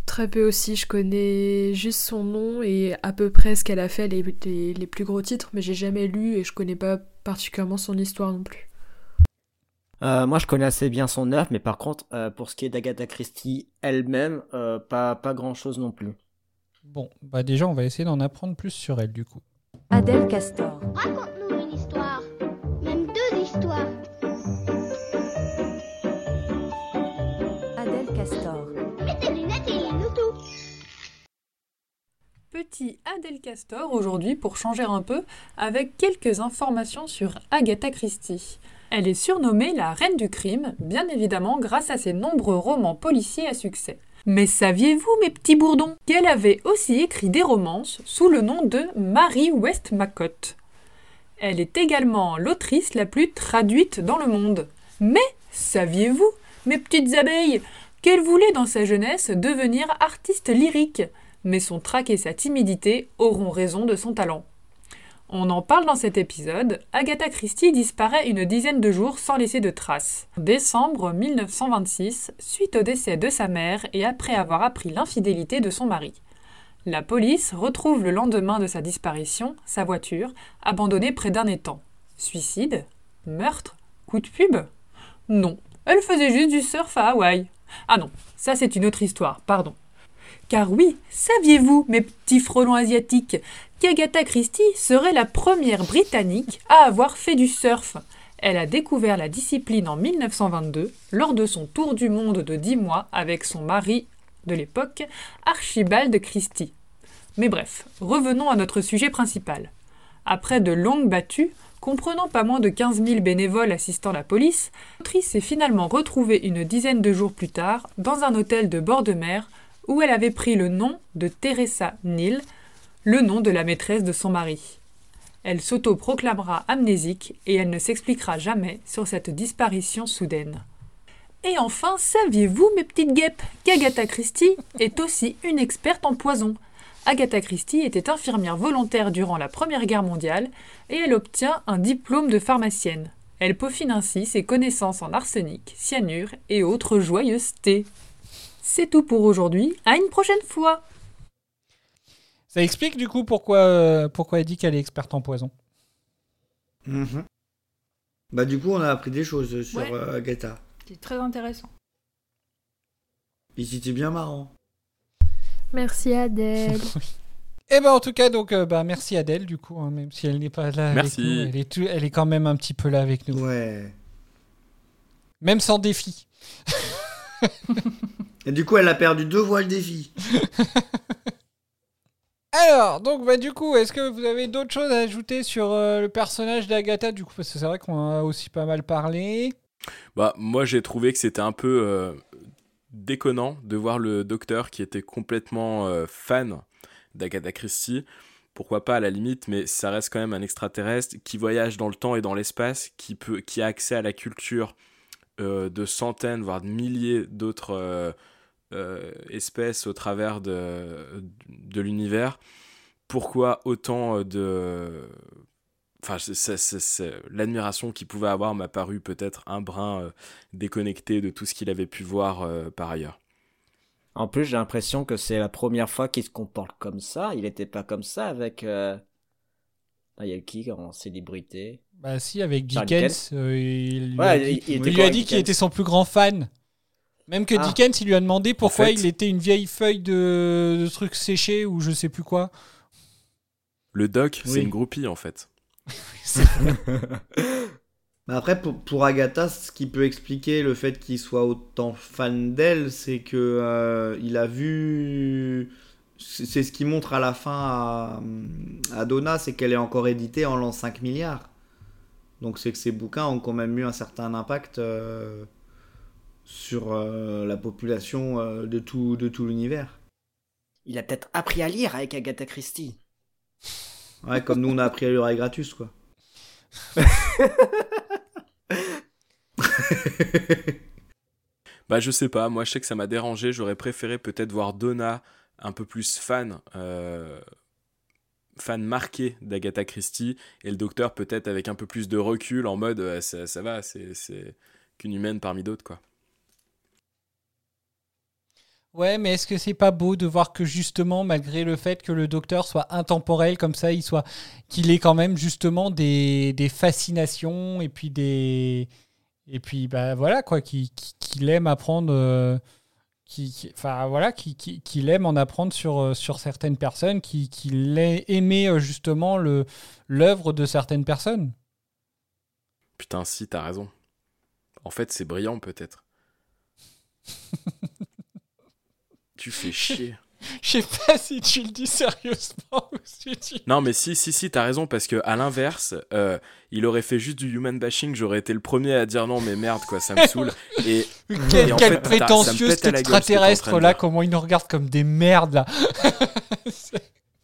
Très 0.07 0.27
peu 0.27 0.47
aussi, 0.47 0.75
je 0.75 0.87
connais 0.87 1.75
juste 1.75 1.99
son 1.99 2.23
nom 2.23 2.63
et 2.63 2.95
à 3.03 3.13
peu 3.13 3.29
près 3.29 3.55
ce 3.55 3.63
qu'elle 3.63 3.79
a 3.79 3.89
fait, 3.89 4.07
les, 4.07 4.23
les, 4.43 4.73
les 4.73 4.87
plus 4.87 5.05
gros 5.05 5.21
titres, 5.21 5.51
mais 5.53 5.61
j'ai 5.61 5.75
jamais 5.75 6.07
lu 6.07 6.33
et 6.33 6.43
je 6.43 6.51
connais 6.51 6.75
pas 6.75 6.97
particulièrement 6.97 7.77
son 7.77 7.95
histoire 7.95 8.33
non 8.33 8.41
plus. 8.41 8.70
Euh, 10.03 10.25
moi, 10.25 10.39
je 10.39 10.47
connais 10.47 10.65
assez 10.65 10.89
bien 10.89 11.07
son 11.07 11.31
œuvre, 11.31 11.47
mais 11.51 11.59
par 11.59 11.77
contre, 11.77 12.05
euh, 12.13 12.31
pour 12.31 12.49
ce 12.49 12.55
qui 12.55 12.65
est 12.65 12.69
d'Agatha 12.69 13.05
Christie 13.05 13.69
elle-même, 13.81 14.41
euh, 14.53 14.79
pas, 14.79 15.15
pas 15.15 15.35
grand-chose 15.35 15.77
non 15.77 15.91
plus. 15.91 16.15
Bon, 16.83 17.09
bah 17.21 17.43
déjà, 17.43 17.67
on 17.67 17.73
va 17.73 17.83
essayer 17.83 18.05
d'en 18.05 18.19
apprendre 18.19 18.55
plus 18.55 18.71
sur 18.71 18.99
elle, 18.99 19.11
du 19.11 19.25
coup. 19.25 19.41
Adèle 19.91 20.27
Castor. 20.27 20.79
Raconte-nous 20.95 21.55
une 21.55 21.73
histoire. 21.73 22.23
Même 22.81 23.05
deux 23.05 23.37
histoires. 23.37 23.87
Adèle 27.77 28.07
Castor. 28.15 28.67
Mets 29.05 29.19
tes 29.19 29.31
lunettes 29.31 29.67
et 29.67 29.73
lis-nous 29.73 30.09
tout. 30.09 30.41
Petit 32.49 32.99
Adèle 33.15 33.39
Castor 33.39 33.93
aujourd'hui 33.93 34.35
pour 34.35 34.57
changer 34.57 34.83
un 34.83 35.03
peu 35.03 35.23
avec 35.57 35.95
quelques 35.97 36.39
informations 36.39 37.05
sur 37.05 37.37
Agatha 37.51 37.91
Christie. 37.91 38.57
Elle 38.93 39.07
est 39.07 39.13
surnommée 39.13 39.73
la 39.73 39.93
reine 39.93 40.17
du 40.17 40.29
crime, 40.29 40.75
bien 40.79 41.07
évidemment 41.07 41.57
grâce 41.59 41.89
à 41.89 41.97
ses 41.97 42.11
nombreux 42.11 42.57
romans 42.57 42.93
policiers 42.93 43.47
à 43.47 43.53
succès. 43.53 43.97
Mais 44.25 44.45
saviez-vous, 44.45 45.09
mes 45.21 45.29
petits 45.29 45.55
bourdons, 45.55 45.95
qu'elle 46.05 46.27
avait 46.27 46.59
aussi 46.65 46.99
écrit 46.99 47.29
des 47.29 47.41
romances 47.41 48.01
sous 48.03 48.27
le 48.27 48.41
nom 48.41 48.65
de 48.65 48.81
Mary 48.97 49.49
Westmacott 49.49 50.57
Elle 51.39 51.61
est 51.61 51.77
également 51.77 52.37
l'autrice 52.37 52.93
la 52.93 53.05
plus 53.05 53.31
traduite 53.31 54.01
dans 54.01 54.17
le 54.17 54.27
monde. 54.27 54.67
Mais 54.99 55.19
saviez-vous, 55.53 56.29
mes 56.65 56.77
petites 56.77 57.13
abeilles, 57.15 57.61
qu'elle 58.01 58.19
voulait 58.19 58.51
dans 58.51 58.65
sa 58.65 58.83
jeunesse 58.83 59.31
devenir 59.31 59.87
artiste 60.01 60.49
lyrique? 60.49 61.03
Mais 61.45 61.61
son 61.61 61.79
trac 61.79 62.09
et 62.09 62.17
sa 62.17 62.33
timidité 62.33 63.07
auront 63.19 63.51
raison 63.51 63.85
de 63.85 63.95
son 63.95 64.13
talent. 64.13 64.43
On 65.33 65.49
en 65.49 65.61
parle 65.61 65.85
dans 65.85 65.95
cet 65.95 66.17
épisode, 66.17 66.81
Agatha 66.91 67.29
Christie 67.29 67.71
disparaît 67.71 68.27
une 68.27 68.43
dizaine 68.43 68.81
de 68.81 68.91
jours 68.91 69.17
sans 69.17 69.37
laisser 69.37 69.61
de 69.61 69.69
traces. 69.69 70.27
Décembre 70.35 71.13
1926, 71.13 72.33
suite 72.37 72.75
au 72.75 72.83
décès 72.83 73.15
de 73.15 73.29
sa 73.29 73.47
mère 73.47 73.85
et 73.93 74.03
après 74.03 74.35
avoir 74.35 74.61
appris 74.61 74.89
l'infidélité 74.89 75.61
de 75.61 75.69
son 75.69 75.85
mari. 75.85 76.13
La 76.85 77.01
police 77.01 77.53
retrouve 77.53 78.03
le 78.03 78.11
lendemain 78.11 78.59
de 78.59 78.67
sa 78.67 78.81
disparition 78.81 79.55
sa 79.65 79.85
voiture, 79.85 80.33
abandonnée 80.63 81.13
près 81.13 81.31
d'un 81.31 81.47
étang. 81.47 81.79
Suicide? 82.17 82.83
Meurtre? 83.25 83.77
Coup 84.07 84.19
de 84.19 84.27
pub? 84.27 84.57
Non, 85.29 85.57
elle 85.85 86.01
faisait 86.01 86.33
juste 86.33 86.51
du 86.51 86.61
surf 86.61 86.97
à 86.97 87.11
Hawaï. 87.11 87.47
Ah 87.87 87.97
non, 87.97 88.11
ça 88.35 88.57
c'est 88.57 88.75
une 88.75 88.85
autre 88.85 89.01
histoire, 89.01 89.39
pardon. 89.39 89.75
Car 90.49 90.71
oui, 90.71 90.97
saviez-vous, 91.09 91.85
mes 91.87 92.01
petits 92.01 92.39
frelons 92.39 92.75
asiatiques, 92.75 93.37
qu'Agatha 93.79 94.23
Christie 94.23 94.61
serait 94.75 95.13
la 95.13 95.25
première 95.25 95.83
Britannique 95.83 96.59
à 96.69 96.85
avoir 96.85 97.17
fait 97.17 97.35
du 97.35 97.47
surf? 97.47 97.97
Elle 98.37 98.57
a 98.57 98.65
découvert 98.65 99.17
la 99.17 99.29
discipline 99.29 99.87
en 99.87 99.95
1922 99.95 100.91
lors 101.11 101.33
de 101.33 101.45
son 101.45 101.67
tour 101.67 101.93
du 101.93 102.09
monde 102.09 102.39
de 102.39 102.55
10 102.55 102.75
mois 102.75 103.07
avec 103.11 103.43
son 103.43 103.61
mari 103.61 104.07
de 104.47 104.55
l'époque, 104.55 105.03
Archibald 105.45 106.19
Christie. 106.19 106.73
Mais 107.37 107.49
bref, 107.49 107.85
revenons 107.99 108.49
à 108.49 108.55
notre 108.55 108.81
sujet 108.81 109.09
principal. 109.09 109.71
Après 110.25 110.59
de 110.59 110.71
longues 110.71 111.07
battues, 111.07 111.51
comprenant 111.79 112.27
pas 112.27 112.43
moins 112.43 112.59
de 112.59 112.69
15 112.69 113.03
000 113.03 113.21
bénévoles 113.21 113.71
assistant 113.71 114.11
la 114.11 114.23
police, 114.23 114.71
l'autrice 114.99 115.33
est 115.35 115.39
finalement 115.39 115.87
retrouvée 115.87 116.45
une 116.45 116.63
dizaine 116.63 117.01
de 117.01 117.13
jours 117.13 117.33
plus 117.33 117.49
tard 117.49 117.87
dans 117.97 118.23
un 118.23 118.35
hôtel 118.35 118.69
de 118.69 118.79
bord 118.79 119.03
de 119.03 119.13
mer 119.13 119.49
où 119.87 120.01
elle 120.01 120.09
avait 120.09 120.31
pris 120.31 120.55
le 120.55 120.67
nom 120.67 120.99
de 121.15 121.27
Teresa 121.27 121.93
Neal, 122.03 122.41
le 123.03 123.21
nom 123.21 123.41
de 123.41 123.51
la 123.51 123.63
maîtresse 123.63 124.03
de 124.03 124.11
son 124.11 124.29
mari. 124.29 124.79
Elle 125.43 125.61
s'auto-proclamera 125.61 126.65
amnésique 126.67 127.35
et 127.47 127.55
elle 127.55 127.69
ne 127.69 127.79
s'expliquera 127.79 128.37
jamais 128.37 128.79
sur 128.85 129.07
cette 129.07 129.29
disparition 129.29 130.05
soudaine. 130.05 130.63
Et 131.43 131.57
enfin, 131.57 131.95
saviez-vous, 131.97 132.69
mes 132.75 132.83
petites 132.83 133.13
guêpes, 133.13 133.41
qu'Agatha 133.63 134.05
Christie 134.05 134.55
est 134.79 134.99
aussi 134.99 135.35
une 135.43 135.57
experte 135.57 136.05
en 136.05 136.13
poison? 136.13 136.55
Agatha 137.07 137.41
Christie 137.41 137.79
était 137.79 138.11
infirmière 138.11 138.57
volontaire 138.57 139.11
durant 139.11 139.37
la 139.37 139.49
Première 139.49 139.87
Guerre 139.87 140.03
mondiale 140.03 140.49
et 140.91 140.97
elle 140.97 141.15
obtient 141.15 141.63
un 141.65 141.79
diplôme 141.79 142.29
de 142.29 142.37
pharmacienne. 142.37 143.09
Elle 143.39 143.57
peaufine 143.57 143.89
ainsi 143.89 144.27
ses 144.27 144.43
connaissances 144.43 145.01
en 145.01 145.11
arsenic, 145.13 145.73
cyanure 145.75 146.29
et 146.49 146.61
autres 146.61 146.99
joyeusetés. 146.99 147.87
C'est 148.61 148.87
tout 148.89 149.03
pour 149.03 149.21
aujourd'hui, 149.21 149.75
à 149.85 149.95
une 149.95 150.09
prochaine 150.09 150.41
fois 150.47 150.83
Ça 152.47 152.61
explique 152.61 152.95
du 152.97 153.07
coup 153.07 153.23
pourquoi, 153.23 153.57
euh, 153.59 154.07
pourquoi 154.09 154.39
elle 154.39 154.45
dit 154.45 154.57
qu'elle 154.57 154.75
est 154.75 154.79
experte 154.79 155.13
en 155.13 155.21
poison. 155.21 155.49
Mhm. 156.85 157.23
Bah 158.31 158.45
du 158.45 158.59
coup 158.59 158.71
on 158.71 158.81
a 158.81 158.89
appris 158.89 159.11
des 159.11 159.23
choses 159.23 159.61
sur 159.63 159.79
Ouais. 159.79 159.91
euh, 159.91 160.15
Agatha. 160.17 160.59
C'est 160.87 160.99
très 161.01 161.15
intéressant. 161.17 161.69
Et 163.57 163.65
c'était 163.65 163.91
bien 163.93 164.11
marrant. 164.11 164.51
Merci 165.73 166.13
Adèle. 166.13 166.79
Et 167.69 167.79
ben 167.79 167.91
en 167.91 168.01
tout 168.01 168.11
cas, 168.11 168.29
donc, 168.29 168.51
euh, 168.51 168.65
bah, 168.65 168.83
merci 168.83 169.15
Adèle, 169.15 169.45
du 169.45 169.57
coup, 169.57 169.79
hein, 169.79 169.91
même 169.91 170.11
si 170.11 170.27
elle 170.27 170.39
n'est 170.39 170.49
pas 170.49 170.71
là 170.71 170.93
Merci. 170.93 171.21
avec 171.21 171.31
nous. 171.31 171.41
Elle 171.47 171.55
est, 171.55 171.71
tout- 171.71 171.87
elle 171.87 172.03
est 172.03 172.09
quand 172.09 172.25
même 172.25 172.45
un 172.45 172.57
petit 172.57 172.73
peu 172.73 172.89
là 172.89 173.01
avec 173.01 173.25
nous. 173.29 173.39
Ouais. 173.45 173.93
Même 175.39 175.61
sans 175.61 175.79
défi. 175.79 176.27
Et 178.45 178.51
du 178.51 178.65
coup 178.65 178.77
elle 178.77 178.87
a 178.87 178.95
perdu 178.95 179.25
deux 179.25 179.43
fois 179.43 179.61
le 179.61 179.67
défi. 179.67 180.13
Alors, 182.53 182.99
donc, 182.99 183.25
bah, 183.25 183.37
du 183.37 183.53
coup, 183.53 183.77
est-ce 183.77 183.93
que 183.93 184.09
vous 184.09 184.25
avez 184.25 184.47
d'autres 184.47 184.73
choses 184.73 184.91
à 184.91 184.99
ajouter 184.99 185.41
sur 185.41 185.71
euh, 185.71 186.01
le 186.01 186.09
personnage 186.09 186.67
d'Agatha, 186.67 187.13
du 187.13 187.23
coup, 187.23 187.33
parce 187.35 187.51
que 187.51 187.57
c'est 187.57 187.65
vrai 187.65 187.79
qu'on 187.79 188.11
a 188.11 188.23
aussi 188.23 188.49
pas 188.49 188.65
mal 188.65 188.83
parlé. 188.83 189.53
Bah, 190.17 190.33
moi, 190.37 190.65
j'ai 190.65 190.81
trouvé 190.81 191.13
que 191.13 191.19
c'était 191.19 191.41
un 191.41 191.53
peu 191.53 191.81
euh, 191.83 192.13
déconnant 192.91 193.57
de 193.63 193.77
voir 193.77 193.99
le 193.99 194.25
docteur 194.25 194.69
qui 194.69 194.81
était 194.81 195.01
complètement 195.01 195.87
euh, 195.87 196.05
fan 196.07 196.59
d'Agatha 197.15 197.53
Christie. 197.53 198.05
Pourquoi 198.53 198.83
pas 198.83 198.97
à 198.97 198.99
la 198.99 199.09
limite, 199.09 199.47
mais 199.47 199.65
ça 199.65 199.89
reste 199.89 200.11
quand 200.11 200.19
même 200.19 200.33
un 200.33 200.41
extraterrestre 200.41 201.15
qui 201.23 201.37
voyage 201.37 201.77
dans 201.77 201.87
le 201.87 201.95
temps 201.95 202.17
et 202.17 202.21
dans 202.21 202.33
l'espace, 202.33 202.91
qui, 202.97 203.15
peut, 203.15 203.39
qui 203.39 203.61
a 203.61 203.67
accès 203.67 203.95
à 203.95 204.01
la 204.01 204.11
culture 204.11 204.75
euh, 205.39 205.69
de 205.69 205.85
centaines, 205.85 206.43
voire 206.43 206.59
de 206.59 206.67
milliers 206.67 207.25
d'autres 207.27 208.13
espèces 209.29 209.87
au 209.87 209.93
travers 209.93 210.41
de, 210.41 211.23
de 211.49 211.81
l'univers. 211.81 212.39
Pourquoi 213.07 213.61
autant 213.65 214.23
de 214.23 215.09
enfin, 216.03 216.17
l'admiration 217.29 217.91
qu'il 217.91 218.07
pouvait 218.07 218.27
avoir 218.27 218.55
m'a 218.55 218.67
paru 218.67 218.99
peut-être 218.99 219.43
un 219.47 219.61
brin 219.61 220.01
euh, 220.03 220.11
déconnecté 220.53 221.21
de 221.21 221.29
tout 221.29 221.45
ce 221.45 221.53
qu'il 221.53 221.69
avait 221.69 221.87
pu 221.87 222.03
voir 222.03 222.41
euh, 222.43 222.69
par 222.71 222.89
ailleurs. 222.91 223.19
En 224.15 224.29
plus, 224.29 224.45
j'ai 224.45 224.55
l'impression 224.55 225.03
que 225.03 225.17
c'est 225.17 225.37
la 225.37 225.49
première 225.49 225.89
fois 225.89 226.07
qu'il 226.07 226.23
se 226.23 226.29
comporte 226.29 226.77
comme 226.79 227.01
ça. 227.01 227.35
Il 227.35 227.43
était 227.45 227.65
pas 227.65 227.83
comme 227.83 228.03
ça 228.03 228.27
avec. 228.27 228.63
Euh... 228.63 228.97
ah, 230.17 230.25
Il 230.25 230.29
y 230.29 230.33
a 230.33 230.39
qui 230.41 230.71
en 230.71 230.93
célébrité 230.93 231.81
Bah, 231.93 232.19
si, 232.19 232.41
avec 232.41 232.65
Dickens, 232.67 233.29
euh, 233.33 233.57
il 233.57 234.17
lui 234.17 234.17
Ouais, 234.17 234.37
a 234.37 234.37
il- 234.49 234.59
dit, 234.59 234.63
il 234.67 234.75
il 234.75 234.77
était 234.77 234.91
lui 234.91 234.93
quoi 234.93 235.05
a 235.05 235.09
avec 235.09 235.09
dit 235.09 235.25
qu'il 235.25 235.37
était 235.37 235.53
son 235.53 235.69
plus 235.69 235.83
grand 235.83 236.05
fan. 236.05 236.49
Même 237.31 237.45
que 237.45 237.55
Ah. 237.57 237.65
Dickens, 237.65 238.01
il 238.01 238.07
lui 238.07 238.13
a 238.15 238.19
demandé 238.19 238.53
pourquoi 238.53 238.85
fait- 238.87 238.93
il 238.93 239.05
était 239.05 239.29
une 239.29 239.39
vieille 239.39 239.65
feuille 239.65 239.99
de, 239.99 240.77
de 240.81 240.87
trucs 240.87 241.15
séchés 241.15 241.65
ou 241.65 241.79
je 241.79 241.91
sais 241.91 242.09
plus 242.09 242.23
quoi. 242.23 242.51
Le 243.93 244.07
doc, 244.07 244.41
c'est 244.45 244.61
une 244.61 244.69
groupie 244.69 245.07
en 245.07 245.15
fait. 245.15 245.49
Mais 248.27 248.33
après, 248.35 248.61
pour, 248.61 248.79
pour 248.81 249.05
Agatha, 249.05 249.49
ce 249.49 249.71
qui 249.71 249.87
peut 249.87 250.05
expliquer 250.05 250.63
le 250.63 250.73
fait 250.73 250.99
qu'il 250.99 251.19
soit 251.19 251.45
autant 251.45 251.93
fan 251.93 252.53
d'elle, 252.53 252.91
c'est 252.91 253.19
que 253.19 253.37
euh, 253.37 254.17
il 254.21 254.37
a 254.37 254.45
vu 254.47 255.71
c'est 256.17 256.45
c'est 256.45 256.63
ce 256.63 256.71
qui 256.71 256.85
montre 256.85 257.13
à 257.13 257.19
la 257.19 257.33
fin 257.33 257.51
à, 257.51 258.21
à 258.93 259.05
Donna, 259.05 259.39
c'est 259.39 259.53
qu'elle 259.53 259.73
est 259.73 259.77
encore 259.77 260.07
éditée 260.07 260.45
en 260.45 260.55
l'an 260.55 260.71
5 260.71 261.01
milliards. 261.01 261.49
Donc 262.41 262.59
c'est 262.59 262.71
que 262.71 262.77
ces 262.77 262.91
bouquins 262.91 263.25
ont 263.27 263.39
quand 263.39 263.53
même 263.53 263.77
eu 263.79 263.85
un 263.85 263.91
certain 263.93 264.33
impact 264.33 264.79
euh, 264.79 265.45
sur 266.43 266.93
euh, 266.93 267.45
la 267.45 267.57
population 267.57 268.39
euh, 268.39 268.65
de 268.65 268.79
tout, 268.79 269.15
de 269.17 269.29
tout 269.29 269.45
l'univers. 269.45 269.99
Il 270.85 270.97
a 270.97 271.03
peut-être 271.03 271.29
appris 271.33 271.61
à 271.61 271.69
lire 271.69 271.95
avec 271.95 272.13
Agatha 272.13 272.45
Christie. 272.45 272.97
Ouais, 274.23 274.43
comme 274.43 274.61
nous 274.61 274.69
on 274.69 274.77
a 274.77 274.85
appris 274.85 275.05
à 275.05 275.09
lire 275.09 275.23
avec 275.23 275.37
Gratus, 275.37 275.73
quoi. 275.73 275.91
Bah 281.91 281.99
je 281.99 282.09
sais 282.09 282.29
pas, 282.29 282.47
moi 282.47 282.63
je 282.63 282.71
sais 282.71 282.79
que 282.79 282.85
ça 282.85 282.95
m'a 282.95 283.05
dérangé, 283.05 283.51
j'aurais 283.51 283.75
préféré 283.75 284.17
peut-être 284.17 284.53
voir 284.53 284.73
Donna 284.73 285.21
un 285.59 285.73
peu 285.73 285.83
plus 285.83 286.17
fan, 286.17 286.61
euh, 286.77 287.41
fan 288.57 288.81
marqué 288.81 289.35
d'Agatha 289.41 289.83
Christie, 289.83 290.37
et 290.63 290.71
le 290.71 290.77
docteur 290.77 291.13
peut-être 291.13 291.49
avec 291.49 291.67
un 291.67 291.75
peu 291.75 291.85
plus 291.85 292.07
de 292.07 292.17
recul 292.17 292.65
en 292.67 292.77
mode 292.77 293.01
euh, 293.01 293.19
ça, 293.19 293.45
ça 293.45 293.61
va, 293.61 293.81
c'est 293.81 294.13
c'est 294.13 294.55
qu'une 294.97 295.13
humaine 295.13 295.41
parmi 295.41 295.63
d'autres 295.63 295.83
quoi. 295.83 295.99
Ouais, 298.93 299.17
mais 299.17 299.35
est-ce 299.35 299.47
que 299.47 299.57
c'est 299.57 299.73
pas 299.73 299.91
beau 299.91 300.17
de 300.17 300.25
voir 300.25 300.51
que 300.51 300.65
justement, 300.65 301.23
malgré 301.23 301.63
le 301.63 301.77
fait 301.77 302.01
que 302.03 302.11
le 302.11 302.27
docteur 302.27 302.65
soit 302.67 302.93
intemporel 302.93 303.57
comme 303.57 303.73
ça, 303.73 303.93
il 303.93 304.03
soit, 304.03 304.25
qu'il 304.67 304.91
ait 304.91 304.99
quand 304.99 305.13
même 305.13 305.37
justement 305.37 305.89
des, 305.91 306.51
des 306.53 306.67
fascinations 306.67 307.79
et 307.79 307.87
puis 307.87 308.09
des, 308.09 308.89
et 309.47 309.59
puis 309.61 309.87
bah 309.87 310.15
voilà 310.15 310.43
quoi, 310.43 310.61
qu'il 310.61 310.89
qu'il 311.19 311.49
aime 311.49 311.67
apprendre, 311.67 312.13
euh, 312.13 312.59
qui, 313.25 313.71
enfin 313.77 314.07
voilà, 314.07 314.31
qui- 314.33 314.55
qui- 314.55 314.81
qu'il 314.81 315.09
aime 315.09 315.25
en 315.27 315.35
apprendre 315.37 315.73
sur 315.73 315.99
euh, 316.01 316.13
sur 316.15 316.39
certaines 316.39 316.77
personnes, 316.77 317.21
qui 317.21 317.49
qu'il 317.49 317.97
ait 317.99 318.25
aimé 318.29 318.67
euh, 318.69 318.79
justement 318.79 319.37
le 319.37 319.65
l'œuvre 320.07 320.53
de 320.53 320.65
certaines 320.65 321.05
personnes. 321.05 321.53
Putain, 322.97 323.25
si, 323.25 323.49
t'as 323.49 323.63
raison. 323.63 323.89
En 324.85 324.91
fait, 324.91 325.11
c'est 325.11 325.25
brillant 325.25 325.59
peut-être. 325.59 326.05
tu 329.41 329.51
fais 329.51 329.71
chier. 329.71 330.15
Je 330.63 330.69
sais 330.81 330.83
pas 331.05 331.19
si 331.19 331.39
tu 331.39 331.61
le 331.61 331.69
dis 331.69 331.85
sérieusement 331.85 332.89
ou 332.91 332.97
si 333.03 333.35
tu 333.37 333.55
Non, 333.67 333.79
mais 333.79 333.93
si, 333.93 334.15
si, 334.15 334.33
si, 334.33 334.49
t'as 334.49 334.63
raison, 334.63 334.87
parce 334.87 335.05
que 335.05 335.21
à 335.23 335.35
l'inverse, 335.35 335.93
euh, 336.13 336.39
il 336.71 336.87
aurait 336.87 337.03
fait 337.03 337.19
juste 337.19 337.37
du 337.37 337.53
human 337.55 337.77
bashing, 337.77 338.15
j'aurais 338.15 338.39
été 338.39 338.51
le 338.51 338.59
premier 338.59 338.95
à 338.95 339.05
dire 339.05 339.27
non, 339.27 339.39
mais 339.39 339.55
merde, 339.55 339.81
quoi, 339.87 339.99
ça 339.99 340.15
me 340.15 340.25
saoule. 340.27 340.51
Et, 340.85 341.05
Quel, 341.51 341.69
et 341.69 341.73
en 341.73 341.75
quel 341.75 341.93
fait, 341.93 342.01
t'as- 342.01 342.01
ça 342.01 342.07
me 342.07 342.17
prétentieux 342.17 342.69
cet 342.71 342.85
extraterrestre 342.85 343.79
là, 343.79 343.93
comment 343.93 344.23
il 344.23 344.31
nous 344.31 344.39
regarde 344.39 344.67
comme 344.67 344.89
des 344.89 345.03
merdes 345.03 345.53
là. 345.53 345.65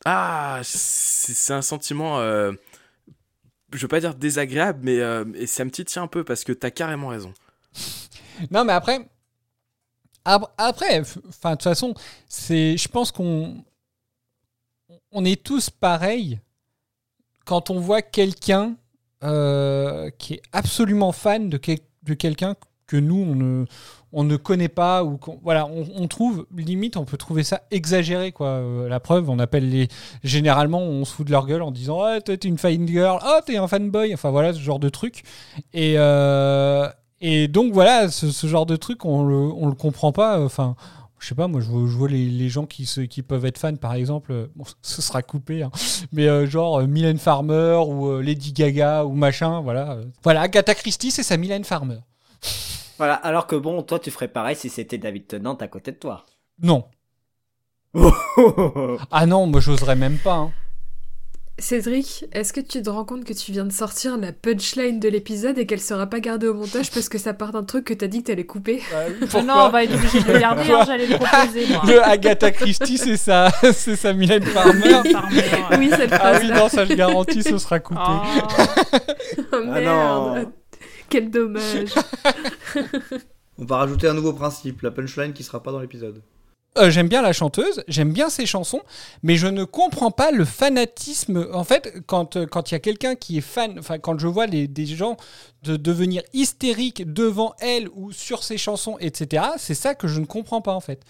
Ah, 0.06 0.62
c'est 0.64 1.54
un 1.54 1.62
sentiment, 1.62 2.20
euh, 2.20 2.54
je 3.74 3.80
veux 3.82 3.88
pas 3.90 4.00
dire 4.00 4.16
désagréable, 4.16 4.80
mais 4.84 5.00
euh, 5.02 5.26
et 5.36 5.48
ça 5.48 5.66
me 5.66 5.70
titille 5.72 6.00
un 6.02 6.08
peu 6.08 6.24
parce 6.24 6.44
que 6.46 6.54
t'as 6.54 6.72
carrément 6.72 7.10
raison. 7.10 7.34
non 8.52 8.64
mais 8.64 8.72
après, 8.74 8.96
ap- 8.96 9.08
après, 10.58 11.02
enfin 11.30 11.52
de 11.52 11.56
toute 11.56 11.64
façon, 11.64 11.94
c'est, 12.28 12.78
je 12.78 12.88
pense 12.88 13.12
qu'on, 13.12 13.64
on 15.12 15.26
est 15.26 15.42
tous 15.42 15.70
pareils 15.70 16.40
quand 17.46 17.70
on 17.70 17.80
voit 17.80 18.02
quelqu'un 18.02 18.76
euh, 19.24 20.10
qui 20.18 20.36
est 20.36 20.42
absolument 20.52 21.12
fan 21.12 21.50
de, 21.50 21.58
quel- 21.58 21.80
de 22.04 22.14
quelqu'un 22.14 22.56
que 22.86 22.98
nous 22.98 23.16
on 23.18 23.36
ne, 23.36 23.66
on 24.14 24.24
ne 24.24 24.38
connaît 24.38 24.70
pas 24.70 25.04
ou 25.04 25.18
qu'on- 25.18 25.40
voilà, 25.44 25.66
on, 25.66 25.88
on 25.96 26.08
trouve 26.08 26.46
limite, 26.56 26.96
on 26.98 27.04
peut 27.06 27.18
trouver 27.18 27.44
ça 27.44 27.64
exagéré 27.72 28.32
quoi. 28.32 28.48
Euh, 28.48 28.88
la 28.88 29.00
preuve, 29.00 29.30
on 29.30 29.40
appelle 29.40 29.70
les, 29.70 29.88
généralement 30.24 30.80
on 30.82 31.04
se 31.04 31.14
fout 31.14 31.26
de 31.26 31.32
leur 31.32 31.46
gueule 31.48 31.62
en 31.64 31.72
disant 31.72 32.02
ah 32.02 32.22
toi 32.22 32.38
t'es 32.38 32.48
une 32.48 32.58
fan 32.58 32.88
girl, 32.88 33.20
ah 33.24 33.42
t'es 33.46 33.58
un 33.58 33.68
fanboy, 33.68 34.14
enfin 34.14 34.30
voilà 34.32 34.54
ce 34.54 34.60
genre 34.60 34.80
de 34.80 34.90
truc. 34.90 35.24
Et 35.74 35.96
euh, 35.98 36.88
et 37.22 37.48
donc 37.48 37.74
voilà, 37.74 38.10
ce, 38.10 38.32
ce 38.32 38.48
genre 38.48 38.66
de 38.66 38.76
truc, 38.76 39.06
on 39.06 39.24
le, 39.24 39.36
on 39.36 39.68
le 39.68 39.76
comprend 39.76 40.12
pas. 40.12 40.40
Enfin, 40.44 40.76
je 41.20 41.28
sais 41.28 41.36
pas, 41.36 41.48
moi 41.48 41.62
je 41.62 41.68
vois, 41.68 41.82
je 41.88 41.96
vois 41.96 42.10
les, 42.10 42.26
les 42.30 42.50
gens 42.50 42.66
qui, 42.66 42.86
se, 42.86 43.02
qui 43.02 43.24
peuvent 43.24 43.46
être 43.46 43.58
fans, 43.58 43.76
par 43.76 43.94
exemple, 43.96 44.32
euh, 44.32 44.48
bon, 44.56 44.66
ce 44.82 45.02
sera 45.02 45.22
coupé, 45.24 45.64
hein, 45.64 45.72
mais 46.12 46.28
euh, 46.28 46.46
genre 46.48 46.80
euh, 46.80 46.88
Mylène 46.88 47.18
Farmer 47.18 47.80
ou 47.88 48.08
euh, 48.08 48.22
Lady 48.22 48.54
Gaga 48.54 49.04
ou 49.06 49.14
machin, 49.14 49.62
voilà. 49.62 49.94
euh. 49.94 50.06
Voilà, 50.24 50.42
Agatha 50.42 50.76
Christie, 50.76 51.12
c'est 51.12 51.24
sa 51.24 51.38
Mylène 51.38 51.64
Farmer. 51.64 52.00
Voilà, 52.98 53.16
alors 53.16 53.48
que 53.48 53.56
bon, 53.56 53.82
toi 53.84 54.00
tu 54.00 54.12
ferais 54.12 54.28
pareil 54.28 54.56
si 54.56 54.70
c'était 54.70 54.98
David 54.98 55.28
Tennant 55.28 55.56
à 55.56 55.68
côté 55.68 55.92
de 55.92 55.98
toi. 55.98 56.26
Non. 56.62 56.86
ah 59.12 59.26
non, 59.26 59.48
moi 59.48 59.60
j'oserais 59.60 59.96
même 59.96 60.18
pas. 60.18 60.36
hein. 60.36 60.52
Cédric, 61.60 62.26
est-ce 62.34 62.54
que 62.54 62.62
tu 62.62 62.84
te 62.84 62.90
rends 62.90 63.04
compte 63.04 63.24
que 63.26 63.34
tu 63.34 63.52
viens 63.52 63.66
de 63.66 63.72
sortir 63.72 64.18
la 64.18 64.32
punchline 64.32 65.00
de 65.00 65.10
l'épisode 65.10 65.58
et 65.58 65.66
qu'elle 65.66 65.82
sera 65.82 66.06
pas 66.06 66.20
gardée 66.20 66.48
au 66.48 66.54
montage 66.54 66.92
parce 66.92 67.10
que 67.10 67.18
ça 67.18 67.34
part 67.34 67.52
d'un 67.52 67.64
truc 67.64 67.86
que 67.86 67.96
t'as 67.96 68.06
dit 68.06 68.22
que 68.22 68.28
t'allais 68.28 68.46
couper 68.46 68.84
non, 69.44 69.66
on 69.66 69.70
va 69.70 69.84
être 69.84 69.96
obligé 69.96 70.22
de 70.22 70.34
le 70.34 70.40
garder, 70.40 70.72
hein, 70.72 70.84
j'allais 70.86 71.08
le 71.08 71.16
proposer, 71.16 71.66
moi. 71.68 71.82
Le 71.88 72.04
Agatha 72.04 72.52
Christie, 72.52 73.00
c'est 73.00 73.18
ça, 73.18 73.50
c'est 73.74 73.96
sa 73.96 74.14
Mylène 74.14 74.44
Farmer. 74.44 75.02
Oui, 75.80 75.90
cette 75.96 76.14
Ah 76.14 76.38
oui, 76.40 76.50
non, 76.52 76.70
ça 76.70 76.86
je 76.86 76.94
garantis, 76.94 77.42
ce 77.42 77.58
sera 77.58 77.80
coupé. 77.80 78.02
Oh 79.52 79.58
merde 79.66 79.84
non. 79.84 80.54
Quel 81.10 81.32
dommage 81.32 81.90
On 83.58 83.66
va 83.66 83.78
rajouter 83.78 84.08
un 84.08 84.14
nouveau 84.14 84.34
principe, 84.34 84.84
la 84.84 84.92
punchline 84.92 85.34
qui 85.34 85.44
sera 85.44 85.64
pas 85.64 85.72
dans 85.72 85.80
l'épisode. 85.80 86.22
Euh, 86.78 86.92
j'aime 86.92 87.08
bien 87.08 87.24
la 87.24 87.34
chanteuse, 87.34 87.84
j'aime 87.88 88.14
bien 88.14 88.30
ses 88.30 88.46
chansons, 88.46 88.82
mais 89.24 89.36
je 89.36 89.48
ne 89.48 89.64
comprends 89.64 90.12
pas 90.12 90.30
le 90.32 90.46
fanatisme. 90.46 91.48
En 91.52 91.64
fait, 91.64 92.02
quand 92.06 92.36
euh, 92.36 92.46
il 92.68 92.72
y 92.72 92.76
a 92.76 92.80
quelqu'un 92.80 93.16
qui 93.16 93.40
est 93.40 93.42
fan, 93.42 93.80
enfin 93.80 93.98
quand 93.98 94.20
je 94.20 94.28
vois 94.28 94.46
des 94.46 94.86
gens 94.86 95.18
de 95.64 95.76
devenir 95.76 96.22
hystériques 96.34 97.12
devant 97.12 97.56
elle 97.60 97.90
ou 97.96 98.12
sur 98.12 98.44
ses 98.44 98.60
chansons, 98.60 98.98
etc., 99.00 99.44
c'est 99.58 99.74
ça 99.74 99.96
que 99.96 100.08
je 100.08 100.20
ne 100.20 100.26
comprends 100.26 100.62
pas 100.62 100.74
en 100.74 100.80
fait. 100.82 101.04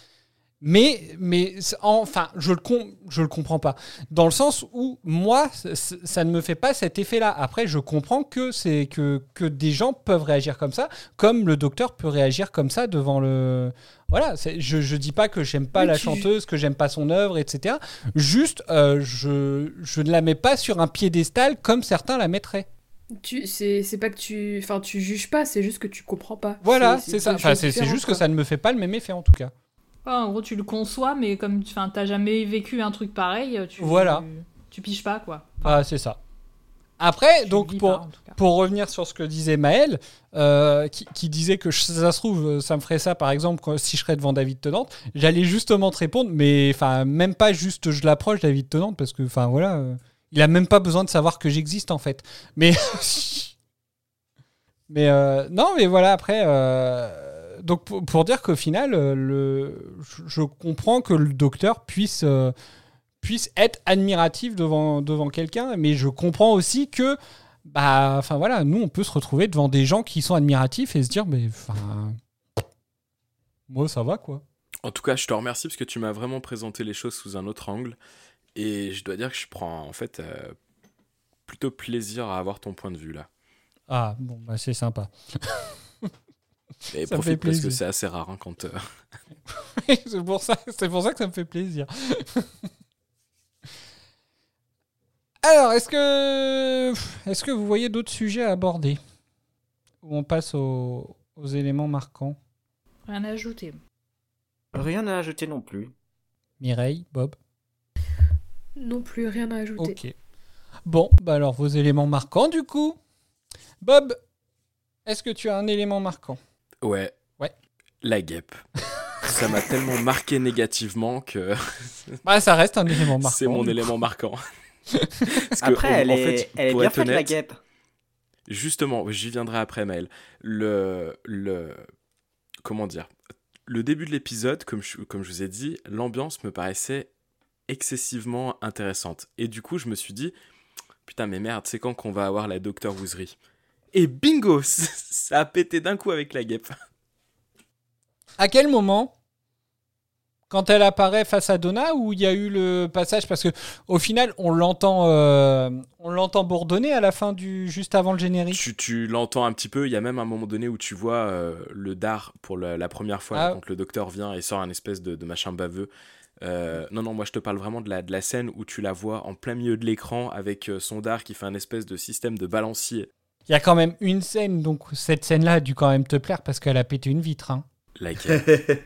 Mais, 0.59 1.09
mais 1.19 1.53
enfin, 1.81 2.29
je 2.35 2.51
le, 2.51 2.57
com- 2.59 2.95
je 3.09 3.21
le 3.21 3.27
comprends 3.27 3.59
pas. 3.59 3.75
Dans 4.09 4.25
le 4.25 4.31
sens 4.31 4.65
où, 4.73 4.97
moi, 5.03 5.51
ça 5.73 6.23
ne 6.23 6.31
me 6.31 6.41
fait 6.41 6.55
pas 6.55 6.73
cet 6.73 6.97
effet-là. 6.97 7.29
Après, 7.31 7.67
je 7.67 7.77
comprends 7.77 8.23
que, 8.23 8.51
c'est 8.51 8.87
que, 8.87 9.21
que 9.35 9.45
des 9.45 9.71
gens 9.71 9.93
peuvent 9.93 10.23
réagir 10.23 10.57
comme 10.57 10.73
ça, 10.73 10.89
comme 11.15 11.45
le 11.45 11.57
docteur 11.57 11.95
peut 11.95 12.07
réagir 12.07 12.51
comme 12.51 12.71
ça 12.71 12.87
devant 12.87 13.19
le. 13.19 13.71
Voilà, 14.09 14.33
je, 14.57 14.81
je 14.81 14.95
dis 14.95 15.11
pas 15.11 15.27
que 15.29 15.43
j'aime 15.43 15.67
pas 15.67 15.85
la 15.85 15.95
tu- 15.95 16.05
chanteuse, 16.05 16.47
que 16.47 16.57
j'aime 16.57 16.75
pas 16.75 16.89
son 16.89 17.11
œuvre, 17.11 17.37
etc. 17.37 17.75
Juste, 18.15 18.63
euh, 18.69 18.99
je, 19.01 19.73
je 19.83 20.01
ne 20.01 20.09
la 20.09 20.21
mets 20.21 20.33
pas 20.33 20.57
sur 20.57 20.79
un 20.79 20.87
piédestal 20.87 21.57
comme 21.61 21.83
certains 21.83 22.17
la 22.17 22.27
mettraient. 22.27 22.67
Tu, 23.21 23.45
c'est, 23.45 23.83
pas 23.99 24.09
que 24.09 24.17
tu, 24.17 24.59
enfin, 24.63 24.79
tu 24.79 25.01
juges 25.01 25.29
pas, 25.29 25.45
c'est 25.45 25.61
juste 25.61 25.79
que 25.79 25.87
tu 25.87 26.03
comprends 26.03 26.35
pas. 26.35 26.57
Voilà, 26.63 26.97
c'est 26.99 27.19
ça. 27.19 27.35
Enfin, 27.35 27.53
c'est 27.53 27.85
juste 27.85 28.05
que 28.05 28.15
ça 28.15 28.27
ne 28.27 28.33
me 28.33 28.43
fait 28.43 28.57
pas 28.57 28.71
le 28.71 28.79
même 28.79 28.95
effet 28.95 29.13
en 29.13 29.21
tout 29.21 29.33
cas. 29.33 29.51
Ouais, 30.07 30.13
en 30.13 30.29
gros, 30.31 30.41
tu 30.41 30.55
le 30.55 30.63
conçois, 30.63 31.15
mais 31.15 31.35
comme 31.37 31.63
tu 31.63 31.75
n'as 31.75 32.05
jamais 32.05 32.45
vécu 32.45 32.81
un 32.81 32.91
truc 32.91 33.13
pareil, 33.13 33.59
tu, 33.69 33.81
Voilà. 33.83 34.23
tu 34.69 34.81
piges 34.81 35.03
pas, 35.03 35.19
quoi. 35.19 35.43
Ah, 35.65 35.83
c'est 35.83 35.97
ça. 35.97 36.17
Après, 36.99 37.43
tu 37.43 37.49
donc 37.49 37.77
pour, 37.77 37.99
pas, 37.99 38.07
pour 38.37 38.55
revenir 38.55 38.89
sur 38.89 39.05
ce 39.05 39.13
que 39.13 39.21
disait 39.21 39.55
Maël, 39.57 39.99
euh, 40.33 40.87
qui, 40.87 41.05
qui 41.13 41.29
disait 41.29 41.59
que 41.59 41.69
ça 41.69 42.11
se 42.11 42.17
trouve, 42.17 42.47
euh, 42.47 42.59
ça 42.59 42.75
me 42.75 42.81
ferait 42.81 42.97
ça 42.97 43.13
par 43.13 43.29
exemple 43.29 43.61
quand- 43.61 43.77
si 43.77 43.97
je 43.97 44.01
serais 44.01 44.15
devant 44.15 44.33
David 44.33 44.59
Tennant, 44.61 44.87
j'allais 45.13 45.43
justement 45.43 45.91
te 45.91 45.97
répondre, 45.97 46.31
mais 46.33 46.71
enfin 46.73 47.05
même 47.05 47.35
pas 47.35 47.53
juste 47.53 47.91
je 47.91 48.03
l'approche 48.03 48.39
David 48.39 48.67
Tennant 48.69 48.93
parce 48.93 49.13
que 49.13 49.21
enfin 49.21 49.45
voilà, 49.45 49.75
euh, 49.75 49.95
il 50.31 50.41
a 50.41 50.47
même 50.47 50.65
pas 50.65 50.79
besoin 50.79 51.03
de 51.03 51.09
savoir 51.11 51.37
que 51.37 51.49
j'existe 51.49 51.91
en 51.91 51.99
fait. 51.99 52.23
Mais 52.55 52.71
mais 54.89 55.09
euh, 55.09 55.47
non, 55.51 55.73
mais 55.77 55.85
voilà 55.85 56.13
après. 56.13 56.41
Donc 57.67 57.83
pour, 57.85 58.03
pour 58.03 58.25
dire 58.25 58.41
qu'au 58.41 58.55
final, 58.55 58.93
euh, 58.93 59.13
le, 59.13 59.95
je, 60.01 60.23
je 60.25 60.41
comprends 60.41 61.01
que 61.01 61.13
le 61.13 61.33
docteur 61.33 61.85
puisse 61.85 62.21
euh, 62.23 62.51
puisse 63.21 63.51
être 63.57 63.81
admiratif 63.85 64.55
devant, 64.55 65.01
devant 65.01 65.27
quelqu'un, 65.27 65.75
mais 65.75 65.93
je 65.93 66.07
comprends 66.07 66.53
aussi 66.53 66.89
que, 66.89 67.17
bah, 67.65 68.15
enfin 68.17 68.37
voilà, 68.37 68.63
nous 68.63 68.81
on 68.81 68.87
peut 68.87 69.03
se 69.03 69.11
retrouver 69.11 69.47
devant 69.47 69.67
des 69.67 69.85
gens 69.85 70.01
qui 70.01 70.21
sont 70.21 70.33
admiratifs 70.33 70.95
et 70.95 71.03
se 71.03 71.09
dire, 71.09 71.25
mais 71.25 71.47
enfin, 71.47 72.13
moi 73.67 73.87
ça 73.89 74.01
va 74.01 74.17
quoi. 74.17 74.43
En 74.83 74.91
tout 74.91 75.01
cas, 75.01 75.15
je 75.17 75.27
te 75.27 75.33
remercie 75.33 75.67
parce 75.67 75.75
que 75.75 75.83
tu 75.83 75.99
m'as 75.99 76.13
vraiment 76.13 76.39
présenté 76.39 76.85
les 76.85 76.93
choses 76.93 77.15
sous 77.15 77.35
un 77.35 77.47
autre 77.47 77.67
angle. 77.67 77.97
Et 78.55 78.91
je 78.93 79.03
dois 79.03 79.17
dire 79.17 79.29
que 79.29 79.37
je 79.37 79.47
prends 79.49 79.81
en 79.81 79.91
fait 79.91 80.19
euh, 80.19 80.53
plutôt 81.45 81.69
plaisir 81.69 82.27
à 82.27 82.37
avoir 82.37 82.59
ton 82.59 82.73
point 82.73 82.91
de 82.91 82.97
vue 82.97 83.11
là. 83.11 83.27
Ah 83.89 84.15
bon, 84.19 84.37
bah 84.39 84.57
c'est 84.57 84.73
sympa. 84.73 85.09
Et 86.93 87.05
Ça 87.05 87.17
me 87.17 87.35
parce 87.37 87.59
que 87.59 87.69
c'est 87.69 87.85
assez 87.85 88.07
rare 88.07 88.29
hein, 88.29 88.37
quand. 88.39 88.65
euh, 88.65 88.69
c'est 90.05 90.23
pour 90.23 90.41
ça, 90.43 90.55
c'est 90.77 90.89
pour 90.89 91.01
ça 91.03 91.11
que 91.11 91.17
ça 91.17 91.27
me 91.27 91.31
fait 91.31 91.45
plaisir. 91.45 91.87
Alors, 95.43 95.71
est-ce 95.71 95.87
que, 95.87 96.93
est-ce 97.29 97.43
que 97.43 97.51
vous 97.51 97.65
voyez 97.65 97.89
d'autres 97.89 98.11
sujets 98.11 98.43
à 98.43 98.51
aborder? 98.51 98.99
Ou 100.03 100.17
on 100.17 100.23
passe 100.23 100.53
aux, 100.53 101.15
aux 101.35 101.47
éléments 101.47 101.87
marquants? 101.87 102.35
Rien 103.07 103.23
à 103.23 103.29
ajouter. 103.29 103.73
Rien 104.73 105.07
à 105.07 105.17
ajouter 105.17 105.47
non 105.47 105.61
plus. 105.61 105.89
Mireille, 106.59 107.05
Bob? 107.13 107.35
Non 108.75 109.01
plus, 109.01 109.27
rien 109.27 109.49
à 109.51 109.57
ajouter. 109.57 109.91
Ok. 109.91 110.15
Bon, 110.85 111.09
bah 111.23 111.35
alors 111.35 111.53
vos 111.53 111.67
éléments 111.67 112.07
marquants 112.07 112.47
du 112.49 112.63
coup. 112.63 112.95
Bob, 113.81 114.13
est-ce 115.05 115.23
que 115.23 115.29
tu 115.29 115.49
as 115.49 115.57
un 115.57 115.67
élément 115.67 115.99
marquant? 115.99 116.37
Ouais. 116.81 117.11
Ouais. 117.39 117.51
La 118.01 118.21
guêpe. 118.21 118.53
Ça 119.23 119.47
m'a 119.47 119.61
tellement 119.61 119.97
marqué 119.97 120.39
négativement 120.39 121.21
que. 121.21 121.53
Bah 122.23 122.39
ça 122.39 122.55
reste 122.55 122.77
un 122.77 122.85
élément 122.85 123.19
marquant. 123.19 123.37
C'est 123.37 123.47
mon 123.47 123.67
élément 123.67 123.97
marquant. 123.97 124.35
Parce 125.49 125.61
Après, 125.63 125.89
elle 125.89 126.11
en 126.11 126.15
est, 126.15 126.37
fait, 126.37 126.51
elle 126.55 126.69
est 126.69 126.73
bien 126.73 126.83
être 126.83 126.95
faite, 126.95 127.07
la 127.07 127.23
guêpe. 127.23 127.53
Justement, 128.47 129.09
j'y 129.11 129.29
viendrai 129.29 129.57
après, 129.57 129.83
Maël. 129.83 130.07
Le, 130.39 131.17
le, 131.25 131.75
comment 132.63 132.87
dire? 132.87 133.09
Le 133.65 133.83
début 133.83 134.05
de 134.05 134.11
l'épisode, 134.11 134.63
comme 134.63 134.81
je, 134.81 134.97
comme 135.01 135.23
je 135.23 135.29
vous 135.29 135.43
ai 135.43 135.49
dit, 135.49 135.77
l'ambiance 135.85 136.41
me 136.45 136.51
paraissait 136.51 137.09
excessivement 137.67 138.57
intéressante. 138.63 139.27
Et 139.37 139.49
du 139.49 139.61
coup, 139.61 139.77
je 139.77 139.89
me 139.89 139.95
suis 139.95 140.13
dit, 140.13 140.33
putain, 141.05 141.27
mais 141.27 141.41
merde, 141.41 141.67
c'est 141.67 141.79
quand 141.79 141.93
qu'on 141.93 142.13
va 142.13 142.25
avoir 142.25 142.47
la 142.47 142.59
Docteur 142.59 142.95
Woozery 142.95 143.37
Et 143.97 144.05
bingo 144.05 144.61
Ça 144.63 145.39
a 145.39 145.45
pété 145.45 145.81
d'un 145.81 145.97
coup 145.97 146.11
avec 146.11 146.33
la 146.35 146.43
guêpe. 146.43 146.67
À 148.37 148.47
quel 148.47 148.67
moment 148.67 149.13
quand 150.49 150.69
elle 150.69 150.83
apparaît 150.83 151.25
face 151.25 151.49
à 151.49 151.57
Donna 151.57 151.93
ou 151.95 152.13
il 152.13 152.19
y 152.21 152.25
a 152.25 152.31
eu 152.31 152.49
le 152.49 152.87
passage 152.87 153.27
parce 153.27 153.43
que 153.43 153.49
au 153.87 153.99
final 153.99 154.33
on 154.37 154.51
l'entend 154.51 155.07
euh, 155.09 155.69
on 155.99 156.09
l'entend 156.09 156.45
bourdonner 156.45 156.93
à 156.93 157.01
la 157.01 157.11
fin 157.11 157.33
du 157.33 157.67
juste 157.67 157.95
avant 157.95 158.13
le 158.13 158.19
générique? 158.19 158.55
Tu, 158.55 158.75
tu 158.75 159.07
l'entends 159.07 159.43
un 159.45 159.51
petit 159.51 159.67
peu, 159.67 159.87
il 159.87 159.91
y 159.91 159.95
a 159.97 160.01
même 160.01 160.19
un 160.19 160.25
moment 160.25 160.45
donné 160.47 160.67
où 160.69 160.77
tu 160.77 160.93
vois 160.93 161.15
euh, 161.15 161.57
le 161.73 161.95
dard 161.95 162.33
pour 162.41 162.57
la, 162.57 162.77
la 162.77 162.87
première 162.87 163.21
fois, 163.23 163.37
Ah. 163.39 163.51
quand 163.55 163.67
le 163.67 163.75
docteur 163.75 164.09
vient 164.09 164.31
et 164.33 164.41
sort 164.41 164.61
un 164.61 164.69
espèce 164.69 165.01
de, 165.01 165.15
de 165.15 165.25
machin 165.25 165.51
baveux. 165.51 165.89
Euh, 166.43 166.85
non, 166.91 167.01
non, 167.01 167.13
moi 167.15 167.25
je 167.25 167.31
te 167.31 167.39
parle 167.39 167.57
vraiment 167.57 167.81
de 167.81 167.89
la, 167.89 168.01
de 168.03 168.11
la 168.11 168.21
scène 168.21 168.51
où 168.55 168.63
tu 168.63 168.79
la 168.81 168.93
vois 168.93 169.25
en 169.25 169.33
plein 169.33 169.55
milieu 169.55 169.75
de 169.75 169.85
l'écran 169.85 170.29
avec 170.29 170.71
son 170.79 171.01
dard 171.01 171.23
qui 171.25 171.33
fait 171.33 171.47
un 171.47 171.55
espèce 171.55 171.85
de 171.87 171.97
système 171.97 172.37
de 172.37 172.45
balancier. 172.47 173.11
Il 173.49 173.53
y 173.53 173.55
a 173.55 173.59
quand 173.59 173.75
même 173.75 173.93
une 174.01 174.21
scène 174.21 174.61
donc 174.61 174.81
cette 174.93 175.23
scène 175.23 175.43
là 175.45 175.53
a 175.53 175.59
dû 175.59 175.73
quand 175.75 175.89
même 175.89 176.05
te 176.05 176.15
plaire 176.17 176.41
parce 176.41 176.59
qu'elle 176.59 176.77
a 176.77 176.83
pété 176.83 177.09
une 177.09 177.21
vitre 177.21 177.51
hein. 177.51 177.63
Laquelle? 177.99 178.43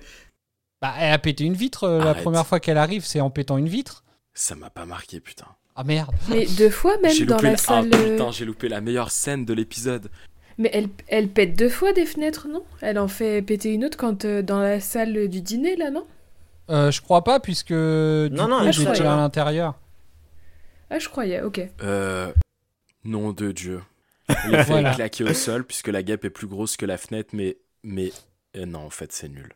Bah 0.81 0.93
elle 0.99 1.13
a 1.13 1.19
pété 1.19 1.43
une 1.43 1.53
vitre 1.53 1.83
euh, 1.83 1.99
la 1.99 2.09
Arrête. 2.11 2.23
première 2.23 2.47
fois 2.47 2.59
qu'elle 2.59 2.77
arrive, 2.79 3.05
c'est 3.05 3.21
en 3.21 3.29
pétant 3.29 3.57
une 3.57 3.67
vitre. 3.69 4.03
Ça 4.33 4.55
m'a 4.55 4.71
pas 4.71 4.85
marqué, 4.87 5.19
putain. 5.19 5.45
Ah 5.75 5.83
merde. 5.83 6.15
Mais 6.29 6.47
deux 6.57 6.71
fois 6.71 6.97
même 7.03 7.11
J'ai 7.13 7.25
dans 7.25 7.35
loupé 7.35 7.45
la 7.47 7.51
la- 7.51 7.57
salle. 7.57 7.89
Ah 7.93 7.97
euh, 7.97 8.11
putain, 8.13 8.31
j'ai 8.31 8.45
loupé 8.45 8.67
la 8.67 8.81
meilleure 8.81 9.11
scène 9.11 9.45
de 9.45 9.53
l'épisode. 9.53 10.09
Mais 10.57 10.71
elle, 10.73 10.89
elle 11.07 11.27
pète 11.29 11.55
deux 11.55 11.69
fois 11.69 11.93
des 11.93 12.05
fenêtres, 12.07 12.47
non? 12.47 12.63
Elle 12.81 12.97
en 12.97 13.07
fait 13.07 13.43
péter 13.43 13.71
une 13.73 13.85
autre 13.85 13.95
quand 13.97 14.25
euh, 14.25 14.41
dans 14.41 14.59
la 14.59 14.79
salle 14.79 15.27
du 15.27 15.41
dîner, 15.41 15.75
là, 15.75 15.91
non? 15.91 16.05
Euh, 16.71 16.89
je 16.89 16.99
crois 17.01 17.23
pas 17.23 17.39
puisque 17.39 17.67
du 17.73 17.73
Non, 18.31 18.47
non, 18.47 18.59
coup 18.61 18.65
elle 18.65 18.73
j'étais 18.73 19.01
à 19.01 19.15
l'intérieur. 19.17 19.75
Ah, 20.89 20.97
je 20.97 21.09
croyais, 21.09 21.41
ok. 21.41 21.61
Euh. 21.83 22.33
Nom 23.03 23.33
de 23.33 23.51
Dieu. 23.51 23.81
L'effet 24.49 24.63
Voilà. 24.65 24.91
est 24.91 24.95
claqué 24.95 25.23
au 25.23 25.33
sol 25.33 25.63
puisque 25.65 25.87
la 25.87 26.03
guêpe 26.03 26.25
est 26.25 26.29
plus 26.29 26.47
grosse 26.47 26.77
que 26.77 26.85
la 26.85 26.97
fenêtre, 26.97 27.29
mais. 27.33 27.57
Mais. 27.83 28.11
euh, 28.57 28.65
non, 28.65 28.79
en 28.85 28.89
fait, 28.89 29.11
c'est 29.11 29.29
nul. 29.29 29.49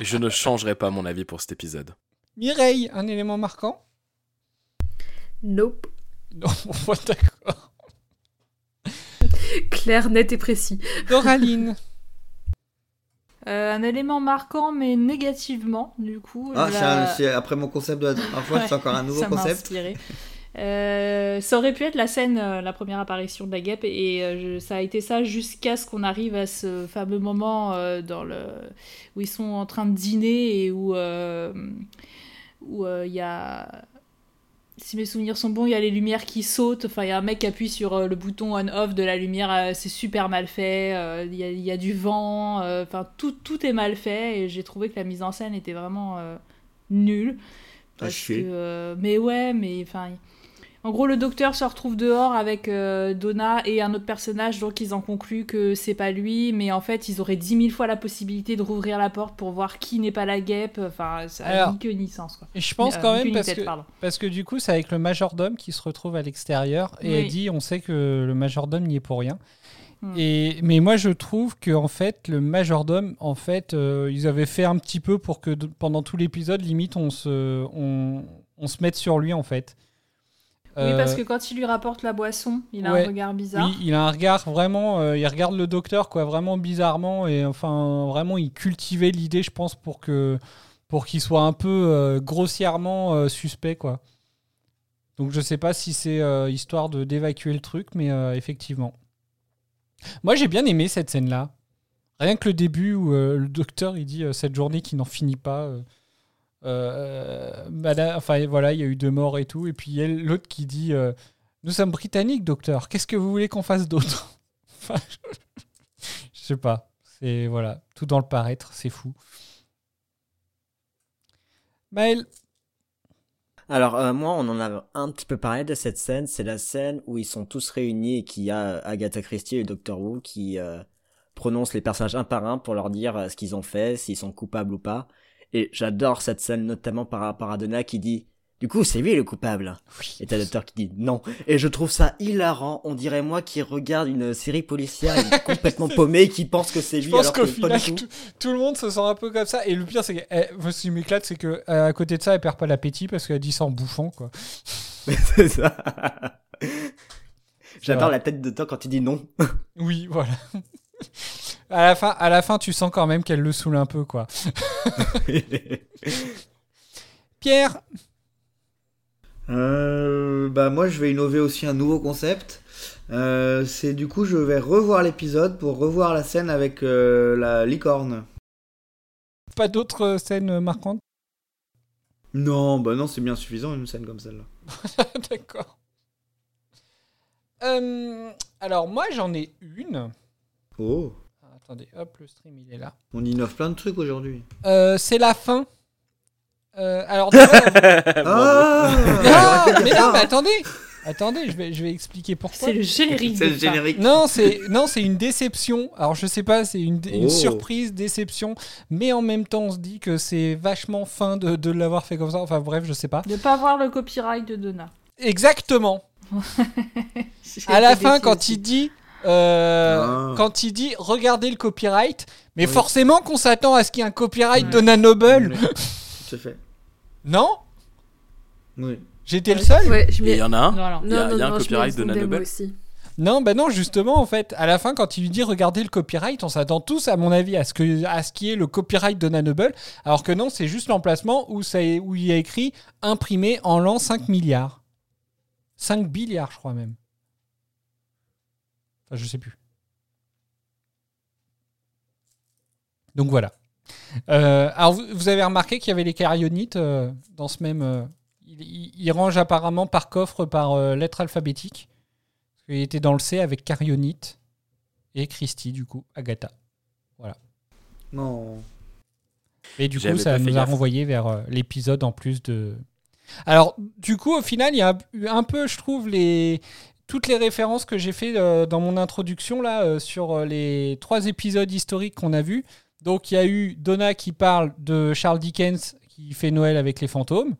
Je 0.00 0.16
ne 0.16 0.28
changerai 0.28 0.74
pas 0.74 0.90
mon 0.90 1.04
avis 1.06 1.24
pour 1.24 1.40
cet 1.40 1.52
épisode. 1.52 1.94
Mireille, 2.36 2.90
un 2.92 3.06
élément 3.06 3.38
marquant? 3.38 3.84
Nope. 5.42 5.86
Non, 6.34 6.48
bon, 6.86 6.94
d'accord. 7.06 7.72
Clair, 9.70 10.08
net 10.10 10.32
et 10.32 10.38
précis. 10.38 10.78
Doraline. 11.08 11.76
Euh, 13.48 13.74
un 13.74 13.82
élément 13.82 14.20
marquant, 14.20 14.70
mais 14.72 14.94
négativement, 14.96 15.94
du 15.98 16.20
coup. 16.20 16.52
Ah, 16.54 16.70
la- 16.70 16.78
c'est 16.78 16.84
un- 16.84 17.06
c'est 17.08 17.28
après 17.32 17.56
mon 17.56 17.68
concept 17.68 18.00
de 18.00 18.06
la 18.06 18.14
dernière 18.14 18.44
fois, 18.44 18.60
c'est 18.60 18.66
Ouais, 18.66 18.72
encore 18.74 18.94
un 18.94 19.02
nouveau 19.02 19.20
ça 19.20 19.28
m'a 19.28 19.36
concept. 19.36 19.72
Euh, 20.58 21.40
ça 21.40 21.56
aurait 21.58 21.72
pu 21.72 21.84
être 21.84 21.94
la 21.94 22.06
scène, 22.06 22.36
euh, 22.38 22.60
la 22.60 22.74
première 22.74 22.98
apparition 23.00 23.46
de 23.46 23.52
la 23.52 23.60
guêpe, 23.62 23.84
et 23.84 24.22
euh, 24.22 24.38
je- 24.38 24.58
ça 24.58 24.76
a 24.76 24.80
été 24.82 25.00
ça 25.00 25.24
jusqu'à 25.24 25.78
ce 25.78 25.86
qu'on 25.86 26.02
arrive 26.02 26.34
à 26.34 26.46
ce 26.46 26.86
fameux 26.86 27.18
moment 27.18 27.72
euh, 27.72 28.02
dans 28.02 28.22
le, 28.22 28.36
où 29.16 29.22
ils 29.22 29.26
sont 29.28 29.44
en 29.44 29.64
train 29.64 29.86
de 29.86 29.94
dîner 29.94 30.64
et 30.64 30.70
où 30.70 30.94
où 32.60 32.86
il 32.86 33.12
y 33.12 33.20
a, 33.20 33.82
si 34.76 34.96
mes 34.96 35.04
souvenirs 35.06 35.36
sont 35.36 35.50
bons, 35.50 35.66
il 35.66 35.70
y 35.70 35.74
a 35.74 35.80
les 35.80 35.90
lumières 35.90 36.24
qui 36.26 36.42
sautent. 36.42 36.84
Enfin, 36.84 37.04
il 37.04 37.08
y 37.08 37.10
a 37.12 37.18
un 37.18 37.22
mec 37.22 37.40
qui 37.40 37.46
appuie 37.46 37.68
sur 37.68 38.06
le 38.06 38.14
bouton 38.14 38.54
on/off 38.56 38.94
de 38.94 39.02
la 39.02 39.16
lumière, 39.16 39.74
c'est 39.74 39.88
super 39.88 40.28
mal 40.28 40.46
fait. 40.46 40.90
Il 41.26 41.34
y, 41.34 41.42
a, 41.44 41.50
il 41.50 41.60
y 41.60 41.70
a 41.70 41.76
du 41.76 41.92
vent, 41.92 42.58
enfin 42.82 43.08
tout, 43.16 43.32
tout 43.32 43.64
est 43.66 43.72
mal 43.72 43.96
fait, 43.96 44.40
et 44.40 44.48
j'ai 44.48 44.62
trouvé 44.62 44.90
que 44.90 44.96
la 44.96 45.04
mise 45.04 45.22
en 45.22 45.32
scène 45.32 45.54
était 45.54 45.72
vraiment 45.72 46.18
nulle. 46.90 47.38
Parce 47.98 48.14
que, 48.42 48.94
mais 49.00 49.18
ouais, 49.18 49.52
mais 49.54 49.82
enfin. 49.82 50.10
En 50.84 50.90
gros, 50.90 51.06
le 51.06 51.16
docteur 51.16 51.54
se 51.54 51.62
retrouve 51.64 51.94
dehors 51.96 52.32
avec 52.32 52.66
euh, 52.66 53.14
Donna 53.14 53.62
et 53.66 53.80
un 53.80 53.94
autre 53.94 54.04
personnage, 54.04 54.58
donc 54.58 54.80
ils 54.80 54.92
en 54.94 55.00
concluent 55.00 55.44
que 55.46 55.76
c'est 55.76 55.94
pas 55.94 56.10
lui, 56.10 56.52
mais 56.52 56.72
en 56.72 56.80
fait, 56.80 57.08
ils 57.08 57.20
auraient 57.20 57.36
dix 57.36 57.54
mille 57.54 57.70
fois 57.70 57.86
la 57.86 57.94
possibilité 57.94 58.56
de 58.56 58.62
rouvrir 58.62 58.98
la 58.98 59.08
porte 59.08 59.36
pour 59.36 59.52
voir 59.52 59.78
qui 59.78 60.00
n'est 60.00 60.10
pas 60.10 60.24
la 60.26 60.40
guêpe. 60.40 60.80
Enfin, 60.84 61.28
ça 61.28 61.44
Alors, 61.46 61.68
a 61.68 61.72
ni 61.72 61.78
queue 61.78 61.92
ni 61.92 62.08
sens, 62.08 62.36
quoi. 62.36 62.48
Je 62.56 62.74
pense 62.74 62.96
Euh, 62.96 62.98
quand 63.00 63.14
même 63.14 63.30
parce 63.32 63.46
tête, 63.46 63.58
que, 63.64 63.70
parce 64.00 64.18
que 64.18 64.26
du 64.26 64.42
coup, 64.44 64.58
c'est 64.58 64.72
avec 64.72 64.90
le 64.90 64.98
majordome 64.98 65.54
qui 65.56 65.70
se 65.70 65.80
retrouve 65.82 66.16
à 66.16 66.22
l'extérieur 66.22 66.96
et 67.00 67.08
Oui. 67.10 67.14
elle 67.14 67.28
dit 67.28 67.48
on 67.48 67.60
sait 67.60 67.78
que 67.80 68.24
le 68.26 68.34
majordome 68.34 68.82
n'y 68.84 68.96
est 68.96 69.00
pour 69.00 69.20
rien. 69.20 69.38
Hmm. 70.00 70.14
Et, 70.16 70.56
mais 70.64 70.80
moi, 70.80 70.96
je 70.96 71.10
trouve 71.10 71.56
que 71.60 71.70
en 71.70 71.86
fait, 71.86 72.26
le 72.26 72.40
majordome, 72.40 73.14
en 73.20 73.36
fait, 73.36 73.72
euh, 73.72 74.10
ils 74.12 74.26
avaient 74.26 74.46
fait 74.46 74.64
un 74.64 74.78
petit 74.78 74.98
peu 74.98 75.18
pour 75.18 75.40
que 75.40 75.50
pendant 75.78 76.02
tout 76.02 76.16
l'épisode, 76.16 76.60
limite, 76.60 76.96
on 76.96 77.10
se, 77.10 77.64
on, 77.72 78.24
on 78.58 78.66
se 78.66 78.78
mette 78.80 78.96
sur 78.96 79.20
lui, 79.20 79.32
en 79.32 79.44
fait. 79.44 79.76
Oui, 80.76 80.82
Euh, 80.84 80.96
parce 80.96 81.14
que 81.14 81.22
quand 81.22 81.50
il 81.50 81.56
lui 81.58 81.66
rapporte 81.66 82.02
la 82.02 82.12
boisson, 82.14 82.62
il 82.72 82.86
a 82.86 82.92
ouais. 82.92 83.04
un 83.04 83.06
regard 83.08 83.34
bizarre. 83.34 83.66
Oui, 83.68 83.76
il 83.82 83.92
a 83.94 84.02
un 84.06 84.10
regard 84.10 84.48
vraiment. 84.48 85.00
euh, 85.00 85.18
il 85.18 85.26
regarde 85.26 85.54
le 85.54 85.66
docteur, 85.66 86.08
quoi, 86.08 86.24
vraiment 86.24 86.56
bizarrement. 86.56 87.26
Et 87.26 87.44
enfin, 87.44 88.06
vraiment, 88.08 88.38
il 88.38 88.52
cultivait 88.52 89.10
l'idée, 89.10 89.42
je 89.42 89.50
pense, 89.50 89.74
pour 89.74 90.00
que 90.00 90.38
pour 90.88 91.06
qu'il 91.06 91.20
soit 91.20 91.42
un 91.42 91.52
peu 91.52 91.68
euh, 91.68 92.20
grossièrement 92.20 93.14
euh, 93.14 93.28
suspect, 93.28 93.76
quoi. 93.76 94.00
Donc, 95.18 95.30
je 95.30 95.40
sais 95.42 95.58
pas 95.58 95.72
si 95.74 95.92
c'est 95.92 96.20
euh, 96.20 96.50
histoire 96.50 96.88
de 96.88 97.04
d'évacuer 97.04 97.52
le 97.52 97.60
truc, 97.60 97.88
mais 97.94 98.10
euh, 98.10 98.34
effectivement. 98.34 98.94
Moi, 100.22 100.34
j'ai 100.36 100.48
bien 100.48 100.64
aimé 100.66 100.88
cette 100.88 101.10
scène-là. 101.10 101.50
Rien 102.18 102.36
que 102.36 102.48
le 102.48 102.54
début 102.54 102.94
où 102.94 103.12
euh, 103.12 103.36
le 103.36 103.48
docteur 103.48 103.96
il 103.98 104.04
dit 104.06 104.24
euh, 104.24 104.32
cette 104.32 104.54
journée 104.54 104.80
qui 104.80 104.96
n'en 104.96 105.04
finit 105.04 105.36
pas. 105.36 105.68
Euh, 106.64 107.68
madame- 107.70 108.16
enfin 108.16 108.46
voilà, 108.46 108.72
il 108.72 108.80
y 108.80 108.82
a 108.82 108.86
eu 108.86 108.96
deux 108.96 109.10
morts 109.10 109.38
et 109.38 109.46
tout. 109.46 109.66
Et 109.66 109.72
puis 109.72 109.90
il 109.92 109.96
y 109.96 110.02
a 110.02 110.08
l'autre 110.08 110.48
qui 110.48 110.66
dit 110.66 110.92
euh, 110.92 111.12
Nous 111.64 111.72
sommes 111.72 111.90
britanniques, 111.90 112.44
docteur. 112.44 112.88
Qu'est-ce 112.88 113.06
que 113.06 113.16
vous 113.16 113.30
voulez 113.30 113.48
qu'on 113.48 113.62
fasse 113.62 113.88
d'autre? 113.88 114.28
Enfin, 114.82 114.96
je... 116.32 116.40
sais 116.40 116.56
pas. 116.56 116.90
C'est 117.04 117.46
voilà, 117.46 117.82
tout 117.94 118.06
dans 118.06 118.18
le 118.18 118.26
paraître, 118.26 118.72
c'est 118.72 118.90
fou. 118.90 119.14
Maël, 121.92 122.26
Alors, 123.68 123.94
euh, 123.96 124.12
moi, 124.12 124.32
on 124.34 124.48
en 124.48 124.60
a 124.60 124.88
un 124.94 125.10
petit 125.10 125.24
peu 125.26 125.36
parlé 125.36 125.64
de 125.64 125.74
cette 125.74 125.98
scène. 125.98 126.26
C'est 126.26 126.42
la 126.44 126.58
scène 126.58 127.02
où 127.06 127.18
ils 127.18 127.24
sont 127.24 127.46
tous 127.46 127.70
réunis 127.70 128.18
et 128.18 128.24
qu'il 128.24 128.44
y 128.44 128.50
a 128.50 128.78
Agatha 128.78 129.22
Christie 129.22 129.56
et 129.56 129.64
Dr. 129.64 129.98
Who 129.98 130.20
qui 130.20 130.58
prononcent 131.34 131.74
les 131.74 131.80
personnages 131.82 132.16
un 132.16 132.24
par 132.24 132.46
un 132.46 132.58
pour 132.58 132.74
leur 132.74 132.90
dire 132.90 133.30
ce 133.30 133.36
qu'ils 133.36 133.56
ont 133.56 133.62
fait, 133.62 133.96
s'ils 133.96 134.16
sont 134.16 134.32
coupables 134.32 134.74
ou 134.74 134.78
pas. 134.78 135.08
Et 135.52 135.68
j'adore 135.72 136.22
cette 136.22 136.40
scène, 136.40 136.66
notamment 136.66 137.04
par 137.04 137.20
rapport 137.20 137.50
à 137.50 137.56
Donna 137.56 137.84
qui 137.84 137.98
dit 137.98 138.26
Du 138.60 138.68
coup, 138.68 138.84
c'est 138.84 139.00
lui 139.00 139.14
le 139.14 139.22
coupable. 139.24 139.76
Et 140.20 140.26
t'as 140.26 140.36
le 140.36 140.44
docteur 140.44 140.64
qui 140.64 140.74
dit 140.74 140.90
non. 140.96 141.20
Et 141.46 141.58
je 141.58 141.68
trouve 141.68 141.90
ça 141.90 142.14
hilarant. 142.18 142.80
On 142.84 142.94
dirait 142.94 143.22
moi 143.22 143.42
qui 143.42 143.60
regarde 143.60 144.08
une 144.08 144.32
série 144.32 144.62
policière 144.62 145.14
complètement 145.44 145.88
paumé 145.88 146.28
qui 146.28 146.46
pense 146.46 146.70
que 146.70 146.80
c'est 146.80 146.98
lui 146.98 147.06
je 147.06 147.10
pense 147.10 147.20
alors 147.20 147.32
qu'au 147.34 147.42
que 147.42 147.60
pas 147.60 147.78
final, 147.78 147.80
du 147.80 147.94
tout. 147.94 148.06
tout, 148.06 148.12
tout 148.38 148.52
le 148.52 148.58
monde 148.58 148.76
se 148.76 148.88
sent 148.88 149.00
un 149.00 149.14
peu 149.14 149.30
comme 149.30 149.46
ça. 149.46 149.66
Et 149.66 149.74
le 149.74 149.84
pire, 149.84 150.02
c'est 150.02 150.14
que 150.14 150.22
eh, 150.30 150.70
ce 150.70 150.80
qui 150.80 150.90
m'éclate, 150.90 151.26
c'est 151.26 151.36
que 151.36 151.62
euh, 151.68 151.88
à 151.88 151.92
côté 151.92 152.16
de 152.16 152.22
ça, 152.22 152.34
elle 152.34 152.40
perd 152.40 152.56
pas 152.56 152.66
l'appétit 152.66 153.08
parce 153.08 153.26
qu'elle 153.26 153.40
dit 153.40 153.52
ça 153.52 153.64
en 153.64 153.70
bouffant, 153.70 154.10
quoi. 154.10 154.30
c'est 155.04 155.48
ça. 155.48 155.76
J'adore 157.82 158.10
la 158.10 158.20
tête 158.20 158.40
de 158.40 158.50
Doc 158.50 158.68
quand 158.68 158.84
il 158.84 158.88
dit 158.88 159.00
non. 159.00 159.26
Oui, 159.76 160.06
voilà. 160.10 160.32
à, 161.72 161.86
la 161.86 161.94
fin, 161.94 162.08
à 162.10 162.28
la 162.28 162.42
fin, 162.42 162.58
tu 162.58 162.72
sens 162.72 162.90
quand 162.92 163.06
même 163.06 163.24
qu'elle 163.24 163.40
le 163.40 163.52
saoule 163.52 163.76
un 163.76 163.86
peu, 163.86 164.04
quoi. 164.04 164.26
Pierre, 167.40 167.80
Euh, 169.48 170.48
bah 170.48 170.70
moi 170.70 170.88
je 170.88 171.00
vais 171.00 171.10
innover 171.10 171.40
aussi 171.40 171.66
un 171.66 171.74
nouveau 171.74 171.98
concept. 171.98 172.62
Euh, 173.10 173.64
c'est 173.66 173.92
du 173.94 174.06
coup 174.08 174.24
je 174.24 174.36
vais 174.36 174.58
revoir 174.60 175.02
l'épisode 175.02 175.58
pour 175.58 175.76
revoir 175.78 176.14
la 176.14 176.22
scène 176.22 176.48
avec 176.48 176.82
euh, 176.82 177.36
la 177.36 177.66
licorne. 177.66 178.24
pas 179.56 179.68
d'autres 179.68 180.16
scènes 180.18 180.60
marquantes? 180.60 181.00
Non, 182.34 182.78
bah 182.78 182.94
non 182.94 183.06
c'est 183.08 183.20
bien 183.20 183.36
suffisant 183.36 183.74
une 183.74 183.86
scène 183.86 184.06
comme 184.06 184.20
celle-là. 184.20 184.44
D'accord. 185.30 185.78
Euh, 187.62 188.30
alors, 188.60 188.88
moi, 188.88 189.04
j'en 189.12 189.32
ai 189.34 189.52
une. 189.60 190.10
Oh, 190.78 191.12
attendez, 191.72 191.88
hop, 191.96 192.16
le 192.20 192.26
stream, 192.26 192.54
il 192.68 192.74
est 192.74 192.78
là. 192.78 192.92
on 193.14 193.24
innove 193.24 193.54
plein 193.54 193.70
de 193.70 193.74
trucs 193.74 193.96
aujourd'hui. 193.98 194.42
Euh, 194.66 194.98
c'est 194.98 195.18
la 195.18 195.32
fin. 195.34 195.64
Euh, 196.78 197.04
alors, 197.08 197.30
d'abord- 197.30 197.50
Ah 198.26 199.66
non, 199.74 199.80
mais 199.84 199.90
non, 199.90 200.12
mais 200.12 200.18
attendez, 200.20 200.62
attendez, 201.04 201.50
je 201.50 201.52
vais, 201.56 201.72
je 201.72 201.82
vais 201.82 201.90
expliquer 201.90 202.34
pourquoi. 202.36 202.58
C'est 202.68 202.72
le 202.72 202.82
générique. 202.82 203.36
C'est 203.38 203.46
de 203.48 203.50
le 203.52 203.58
générique. 203.58 203.98
Non, 203.98 204.26
c'est 204.26 204.60
non, 204.70 204.86
c'est 204.86 205.02
une 205.02 205.16
déception. 205.16 205.90
Alors 205.96 206.14
je 206.14 206.26
sais 206.26 206.42
pas, 206.42 206.64
c'est 206.64 206.80
une, 206.80 207.00
une 207.12 207.26
Oh. 207.26 207.28
surprise, 207.30 207.92
déception, 207.92 208.54
mais 208.90 209.12
en 209.12 209.22
même 209.22 209.46
temps 209.46 209.62
on 209.62 209.72
se 209.72 209.78
dit 209.78 209.98
que 210.00 210.16
c'est 210.16 210.54
vachement 210.54 211.04
fin 211.04 211.36
de, 211.36 211.56
de 211.56 211.70
l'avoir 211.70 212.04
fait 212.06 212.16
comme 212.16 212.30
ça. 212.30 212.38
Enfin 212.38 212.60
bref, 212.60 212.84
je 212.86 212.92
sais 212.94 213.08
pas. 213.08 213.22
De 213.26 213.36
pas 213.36 213.56
voir 213.56 213.76
le 213.78 213.88
copyright 213.90 214.46
de 214.46 214.56
Donna. 214.56 214.88
Exactement. 215.18 216.02
J'ai 217.44 217.62
À 217.68 217.80
la 217.80 217.92
été 217.92 218.02
fin, 218.02 218.10
déçue 218.12 218.22
quand 218.22 218.38
aussi. 218.38 218.52
il 218.54 218.58
dit, 218.62 218.90
euh, 219.26 220.30
Ah. 220.30 220.34
quand 220.36 220.62
il 220.62 220.72
dit, 220.72 220.94
regardez 220.98 221.50
le 221.50 221.56
copyright, 221.56 222.26
mais 222.56 222.66
Oui. 222.66 222.72
forcément 222.72 223.18
qu'on 223.20 223.36
s'attend 223.36 223.74
à 223.74 223.84
ce 223.84 223.90
qu'il 223.92 224.00
y 224.02 224.04
ait 224.04 224.08
un 224.08 224.12
copyright 224.12 224.68
de 224.70 224.80
Nanoble, 224.80 225.52
Oui, 225.52 225.58
Tout 226.28 226.34
à 226.36 226.38
fait. 226.38 226.56
non? 227.24 227.48
Oui. 228.78 228.98
J'étais 229.24 229.54
le 229.54 229.60
seul? 229.60 229.88
Ouais, 229.88 230.06
il 230.10 230.28
y 230.36 230.42
en 230.42 230.52
a 230.52 230.58
un. 230.58 230.72
Non, 230.72 230.90
non. 230.90 231.00
Il 231.04 231.10
y 231.10 231.14
a, 231.16 231.26
Non, 231.28 231.34
il 231.34 231.38
y 231.38 231.42
a 231.42 231.48
non, 231.48 231.54
un 231.54 231.58
copyright 231.58 231.96
de 231.96 232.04
Nanobel. 232.04 232.42
aussi. 232.42 232.74
Non, 233.18 233.42
bah 233.42 233.52
non, 233.52 233.68
justement, 233.68 234.18
en 234.18 234.24
fait, 234.26 234.54
à 234.56 234.66
la 234.66 234.78
fin, 234.78 234.94
quand 234.94 235.18
il 235.18 235.20
lui 235.22 235.30
dit 235.30 235.42
regardez 235.42 235.82
le 235.82 235.90
copyright, 235.90 236.42
on 236.44 236.48
s'attend 236.48 236.80
tous, 236.80 237.08
à 237.08 237.16
mon 237.18 237.30
avis, 237.30 237.56
à 237.58 237.64
ce 237.64 237.74
que, 237.74 238.04
à 238.06 238.22
ce 238.22 238.32
qui 238.32 238.50
est 238.50 238.56
le 238.56 238.66
copyright 238.66 239.18
de 239.18 239.28
Nanoble, 239.28 239.74
alors 240.06 240.22
que 240.22 240.32
non, 240.32 240.48
c'est 240.48 240.66
juste 240.66 240.88
l'emplacement 240.88 241.44
où, 241.52 241.62
ça 241.62 241.78
où 241.78 242.14
il 242.14 242.24
y 242.24 242.32
a 242.32 242.36
écrit 242.36 242.72
imprimé 243.02 243.60
en 243.64 243.78
l'an 243.78 243.98
5 243.98 244.28
milliards. 244.28 244.80
5 245.76 246.10
milliards, 246.12 246.50
je 246.52 246.56
crois 246.56 246.72
même. 246.72 246.94
Enfin, 249.12 249.22
je 249.22 249.26
sais 249.28 249.36
plus. 249.38 249.58
Donc 253.14 253.28
voilà. 253.28 253.52
Euh, 254.30 254.70
alors, 254.74 254.94
vous, 254.94 255.02
vous 255.12 255.28
avez 255.28 255.44
remarqué 255.44 255.78
qu'il 255.78 255.88
y 255.88 255.92
avait 255.92 256.04
les 256.04 256.14
carionites 256.14 256.76
euh, 256.76 257.12
dans 257.30 257.48
ce 257.48 257.62
même. 257.62 257.82
euh, 257.82 258.04
il, 258.46 258.60
il- 258.62 258.92
il 258.96 259.12
range 259.12 259.36
apparemment 259.36 259.86
par 259.86 260.08
coffre, 260.08 260.44
par 260.46 260.96
lettre 260.96 261.20
alphabétique. 261.20 261.88
Parce 262.56 262.66
qu'il 262.66 262.76
était 262.82 263.00
dans 263.00 263.12
le 263.12 263.18
C 263.18 263.40
avec 263.40 263.64
Carionite 263.64 264.38
et 265.14 265.26
Christy, 265.26 265.72
du 265.72 265.84
coup, 265.84 266.04
Agatha. 266.14 266.50
Non. 268.12 268.62
Et 269.78 269.88
du 269.88 269.98
coup, 269.98 270.02
ça 270.18 270.38
nous 270.38 270.48
a 270.48 270.52
gaffe. 270.52 270.68
renvoyé 270.68 271.06
vers 271.06 271.44
l'épisode 271.48 272.04
en 272.04 272.12
plus 272.12 272.42
de. 272.42 272.76
Alors, 273.46 273.74
du 273.96 274.18
coup, 274.18 274.36
au 274.36 274.42
final, 274.42 274.74
il 274.74 274.78
y 274.78 274.82
a 274.82 274.98
eu 275.14 275.26
un 275.28 275.42
peu, 275.42 275.66
je 275.66 275.78
trouve, 275.78 276.08
les 276.08 276.60
toutes 277.06 277.26
les 277.26 277.36
références 277.36 277.84
que 277.84 277.98
j'ai 277.98 278.12
fait 278.12 278.36
euh, 278.36 278.66
dans 278.66 278.80
mon 278.80 278.96
introduction 278.96 279.60
là 279.60 279.82
euh, 279.82 279.98
sur 279.98 280.32
euh, 280.32 280.44
les 280.44 280.98
trois 281.00 281.26
épisodes 281.26 281.70
historiques 281.70 282.14
qu'on 282.14 282.32
a 282.32 282.42
vus. 282.42 282.64
Donc, 283.02 283.30
il 283.30 283.34
y 283.34 283.36
a 283.36 283.44
eu 283.44 283.74
Donna 283.74 284.14
qui 284.14 284.32
parle 284.32 284.72
de 284.78 285.12
Charles 285.12 285.40
Dickens 285.40 285.96
qui 286.08 286.32
fait 286.32 286.50
Noël 286.50 286.76
avec 286.76 287.00
les 287.00 287.08
fantômes. 287.08 287.54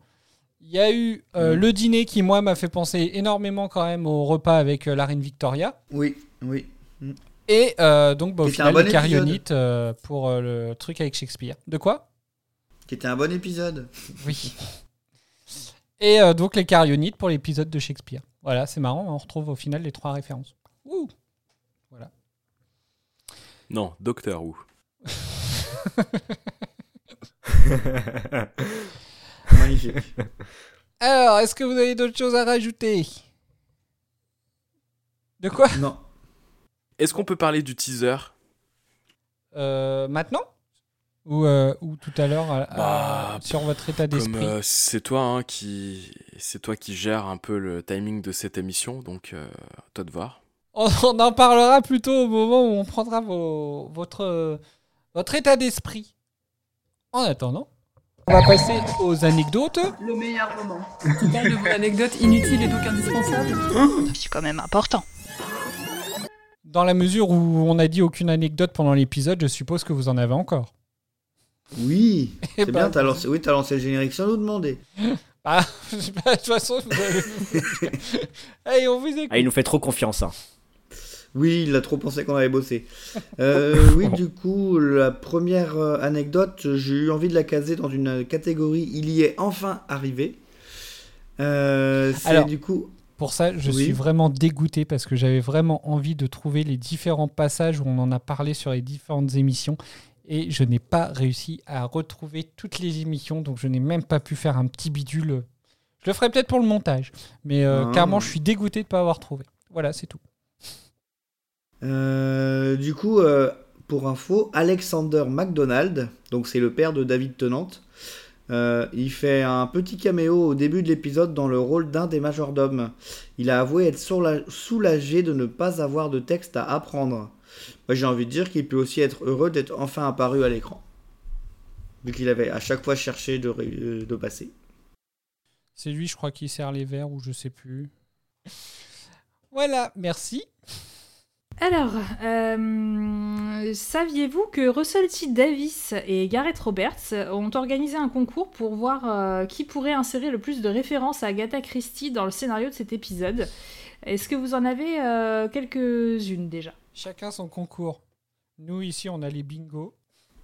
Il 0.61 0.69
y 0.69 0.79
a 0.79 0.91
eu 0.91 1.23
euh, 1.35 1.55
le 1.55 1.73
dîner 1.73 2.05
qui, 2.05 2.21
moi, 2.21 2.41
m'a 2.41 2.55
fait 2.55 2.69
penser 2.69 3.11
énormément 3.13 3.67
quand 3.67 3.85
même 3.85 4.07
au 4.07 4.23
repas 4.23 4.57
avec 4.57 4.85
la 4.85 5.05
reine 5.05 5.19
Victoria. 5.19 5.79
Oui, 5.91 6.15
oui. 6.41 6.65
Et 7.49 7.75
donc, 8.17 8.35
bah, 8.35 8.45
au 8.45 8.47
final, 8.47 8.73
bon 8.73 9.93
pour 10.01 10.29
le 10.31 10.73
truc 10.79 11.01
avec 11.01 11.13
Shakespeare. 11.13 11.55
De 11.67 11.77
quoi? 11.77 12.09
Qui 12.87 12.95
était 12.95 13.07
un 13.07 13.17
bon 13.17 13.31
épisode. 13.31 13.89
Oui. 14.25 14.55
Et 15.99 16.19
donc 16.35 16.55
les 16.55 16.65
carionites 16.65 17.17
pour 17.17 17.29
l'épisode 17.29 17.69
de 17.69 17.79
Shakespeare. 17.79 18.21
Voilà, 18.43 18.67
c'est 18.67 18.79
marrant, 18.81 19.05
on 19.07 19.17
retrouve 19.17 19.49
au 19.49 19.55
final 19.55 19.81
les 19.81 19.91
trois 19.91 20.11
références. 20.11 20.55
Ouh. 20.85 21.07
Voilà. 21.89 22.11
Non, 23.69 23.95
Docteur 24.01 24.43
Who. 24.43 24.57
Magnifique. 29.51 30.15
Alors, 30.99 31.39
est-ce 31.39 31.55
que 31.55 31.63
vous 31.63 31.71
avez 31.71 31.95
d'autres 31.95 32.17
choses 32.17 32.35
à 32.35 32.43
rajouter? 32.45 33.05
De 35.39 35.49
quoi? 35.49 35.67
Non. 35.77 35.97
Est-ce 36.97 37.13
qu'on 37.13 37.25
peut 37.25 37.35
parler 37.35 37.61
du 37.61 37.75
teaser? 37.75 38.17
Euh, 39.55 40.07
Maintenant? 40.07 40.52
Ou, 41.25 41.45
euh, 41.45 41.73
ou 41.81 41.95
tout 41.95 42.11
à 42.17 42.27
l'heure 42.27 42.47
Bah, 42.75 43.37
sur 43.41 43.59
votre 43.61 43.87
état 43.89 44.07
d'esprit 44.07 44.45
euh, 44.45 44.59
c'est 44.61 45.01
toi 45.01 45.21
hein, 45.21 45.43
qui 45.43 46.11
c'est 46.37 46.59
toi 46.61 46.75
qui 46.75 46.95
gère 46.95 47.27
un 47.27 47.37
peu 47.37 47.57
le 47.57 47.81
timing 47.83 48.21
de 48.21 48.31
cette 48.31 48.57
émission, 48.57 48.99
donc 49.01 49.31
euh, 49.33 49.47
à 49.77 49.83
toi 49.93 50.03
de 50.03 50.11
voir. 50.11 50.41
on, 50.73 50.87
on 51.03 51.19
en 51.19 51.31
parlera 51.31 51.81
plutôt 51.81 52.25
au 52.25 52.27
moment 52.27 52.61
où 52.63 52.73
on 52.79 52.85
prendra 52.85 53.21
vos- 53.21 53.89
votre, 53.93 54.59
votre 55.13 55.35
état 55.35 55.55
d'esprit. 55.55 56.15
En 57.13 57.21
attendant, 57.21 57.67
on 58.27 58.33
va 58.33 58.41
passer 58.41 58.73
aux 58.99 59.23
anecdotes. 59.23 59.79
Le 60.01 60.15
meilleur 60.15 60.49
moment. 60.57 60.79
Parles 61.31 61.51
de 61.51 61.55
mon 61.57 61.65
anecdote 61.67 62.19
inutile 62.21 62.63
et 62.63 62.67
donc 62.67 62.81
indispensable 62.85 63.55
C'est 64.15 64.29
quand 64.29 64.41
même 64.41 64.59
important. 64.59 65.03
Dans 66.65 66.83
la 66.83 66.93
mesure 66.95 67.29
où 67.29 67.35
on 67.69 67.75
n'a 67.75 67.87
dit 67.87 68.01
aucune 68.01 68.29
anecdote 68.31 68.71
pendant 68.73 68.93
l'épisode, 68.93 69.39
je 69.41 69.47
suppose 69.47 69.83
que 69.83 69.93
vous 69.93 70.09
en 70.09 70.17
avez 70.17 70.33
encore. 70.33 70.73
Oui. 71.79 72.33
C'est 72.55 72.71
bien, 72.71 72.89
t'as 72.89 73.03
lancé... 73.03 73.27
Oui, 73.27 73.39
t'as 73.41 73.51
lancé 73.51 73.75
le 73.75 73.81
générique 73.81 74.13
sans 74.13 74.27
nous 74.27 74.37
demander. 74.37 74.77
Ah, 75.45 75.59
je 75.91 75.97
sais 75.99 76.11
pas, 76.13 76.35
de 76.35 76.37
toute 76.37 76.45
façon, 76.47 76.79
vous 76.79 77.01
avez... 77.01 77.91
Allez, 78.63 78.87
on 78.87 79.01
vous 79.01 79.07
écoute. 79.07 79.27
Ah, 79.29 79.37
il 79.39 79.43
nous 79.43 79.51
fait 79.51 79.61
trop 79.63 79.77
confiance. 79.77 80.21
hein. 80.23 80.31
Oui, 81.35 81.65
il 81.67 81.75
a 81.75 81.81
trop 81.81 81.97
pensé 81.97 82.23
qu'on 82.23 82.35
avait 82.37 82.47
bossé. 82.47 82.85
Euh, 83.41 83.89
oui, 83.97 84.07
du 84.09 84.29
coup, 84.29 84.79
la 84.79 85.11
première 85.11 85.75
euh, 85.75 85.97
anecdote, 85.99 86.65
j'ai 86.75 86.93
eu 86.93 87.11
envie 87.11 87.27
de 87.27 87.33
la 87.33 87.43
caser 87.43 87.75
dans 87.75 87.89
une 87.89 88.23
catégorie 88.25 88.89
Il 88.93 89.09
y 89.09 89.23
est 89.23 89.35
enfin 89.37 89.81
arrivé. 89.89 90.37
Euh, 91.39 92.13
c'est 92.17 92.45
du 92.45 92.59
coup. 92.59 92.89
Pour 93.17 93.33
ça, 93.33 93.57
je 93.57 93.71
Oui. 93.71 93.83
suis 93.83 93.91
vraiment 93.91 94.29
dégoûté 94.29 94.85
parce 94.85 95.05
que 95.05 95.15
j'avais 95.15 95.39
vraiment 95.39 95.87
envie 95.89 96.15
de 96.15 96.27
trouver 96.27 96.63
les 96.63 96.77
différents 96.77 97.27
passages 97.27 97.79
où 97.79 97.83
on 97.85 97.97
en 97.99 98.11
a 98.11 98.19
parlé 98.19 98.53
sur 98.53 98.71
les 98.71 98.81
différentes 98.81 99.35
émissions 99.35 99.77
et 100.27 100.49
je 100.51 100.63
n'ai 100.63 100.79
pas 100.79 101.07
réussi 101.07 101.61
à 101.65 101.83
retrouver 101.85 102.43
toutes 102.55 102.79
les 102.79 103.01
émissions, 103.01 103.41
donc 103.41 103.57
je 103.57 103.67
n'ai 103.67 103.79
même 103.79 104.03
pas 104.03 104.19
pu 104.19 104.35
faire 104.35 104.57
un 104.57 104.67
petit 104.67 104.89
bidule. 104.89 105.43
Je 106.03 106.09
le 106.09 106.13
ferai 106.13 106.29
peut-être 106.29 106.47
pour 106.47 106.59
le 106.59 106.65
montage, 106.65 107.11
mais 107.45 107.63
euh, 107.65 107.85
Ah. 107.87 107.91
clairement, 107.91 108.19
je 108.19 108.29
suis 108.29 108.39
dégoûté 108.39 108.81
de 108.81 108.85
ne 108.85 108.89
pas 108.89 108.99
avoir 108.99 109.19
trouvé. 109.19 109.45
Voilà, 109.71 109.93
c'est 109.93 110.07
tout. 110.07 110.19
Euh, 111.83 112.75
du 112.77 112.93
coup, 112.93 113.19
euh, 113.19 113.51
pour 113.87 114.07
info, 114.07 114.49
Alexander 114.53 115.25
McDonald, 115.27 116.09
donc 116.31 116.47
c'est 116.47 116.59
le 116.59 116.73
père 116.73 116.93
de 116.93 117.03
David 117.03 117.35
Tennant, 117.37 117.67
euh, 118.49 118.87
il 118.93 119.11
fait 119.11 119.41
un 119.41 119.67
petit 119.67 119.97
caméo 119.97 120.47
au 120.47 120.55
début 120.55 120.83
de 120.83 120.87
l'épisode 120.87 121.33
dans 121.33 121.47
le 121.47 121.59
rôle 121.59 121.91
d'un 121.91 122.07
des 122.07 122.19
majordomes. 122.19 122.91
Il 123.37 123.49
a 123.49 123.59
avoué 123.61 123.87
être 123.87 123.97
soula- 123.97 124.43
soulagé 124.49 125.23
de 125.23 125.33
ne 125.33 125.45
pas 125.45 125.81
avoir 125.81 126.09
de 126.09 126.19
texte 126.19 126.55
à 126.57 126.63
apprendre. 126.63 127.29
Moi, 127.87 127.95
j'ai 127.95 128.05
envie 128.05 128.25
de 128.25 128.31
dire 128.31 128.49
qu'il 128.49 128.67
peut 128.67 128.77
aussi 128.77 129.01
être 129.01 129.23
heureux 129.25 129.49
d'être 129.49 129.73
enfin 129.77 130.07
apparu 130.07 130.43
à 130.43 130.49
l'écran. 130.49 130.81
Vu 132.05 132.11
qu'il 132.11 132.29
avait 132.29 132.49
à 132.49 132.59
chaque 132.59 132.83
fois 132.83 132.95
cherché 132.95 133.39
de, 133.39 133.49
ré- 133.49 133.77
euh, 133.81 134.05
de 134.05 134.15
passer. 134.15 134.51
C'est 135.75 135.89
lui, 135.91 136.07
je 136.07 136.15
crois, 136.15 136.31
qui 136.31 136.47
sert 136.49 136.71
les 136.71 136.85
verres 136.85 137.11
ou 137.11 137.19
je 137.19 137.31
sais 137.31 137.49
plus. 137.49 137.89
Voilà, 139.55 139.91
merci. 139.95 140.43
Alors, 141.61 141.93
euh, 142.23 143.71
saviez-vous 143.75 144.47
que 144.51 144.67
Russell 144.67 145.07
T. 145.07 145.27
Davis 145.27 145.93
et 146.07 146.27
Gareth 146.27 146.57
Roberts 146.57 147.13
ont 147.31 147.51
organisé 147.53 147.95
un 147.95 148.09
concours 148.09 148.49
pour 148.49 148.75
voir 148.75 149.03
euh, 149.05 149.45
qui 149.45 149.63
pourrait 149.63 149.93
insérer 149.93 150.31
le 150.31 150.39
plus 150.39 150.61
de 150.61 150.69
références 150.69 151.21
à 151.21 151.27
Agatha 151.27 151.61
Christie 151.61 152.09
dans 152.09 152.25
le 152.25 152.31
scénario 152.31 152.69
de 152.69 152.73
cet 152.73 152.93
épisode? 152.93 153.47
Est-ce 154.07 154.27
que 154.27 154.33
vous 154.33 154.55
en 154.55 154.65
avez 154.65 154.99
euh, 154.99 155.47
quelques-unes 155.47 156.49
déjà? 156.49 156.73
Chacun 156.93 157.31
son 157.31 157.47
concours. 157.47 158.01
Nous, 158.59 158.81
ici, 158.81 159.09
on 159.09 159.21
a 159.21 159.29
les 159.29 159.43
bingos. 159.43 159.93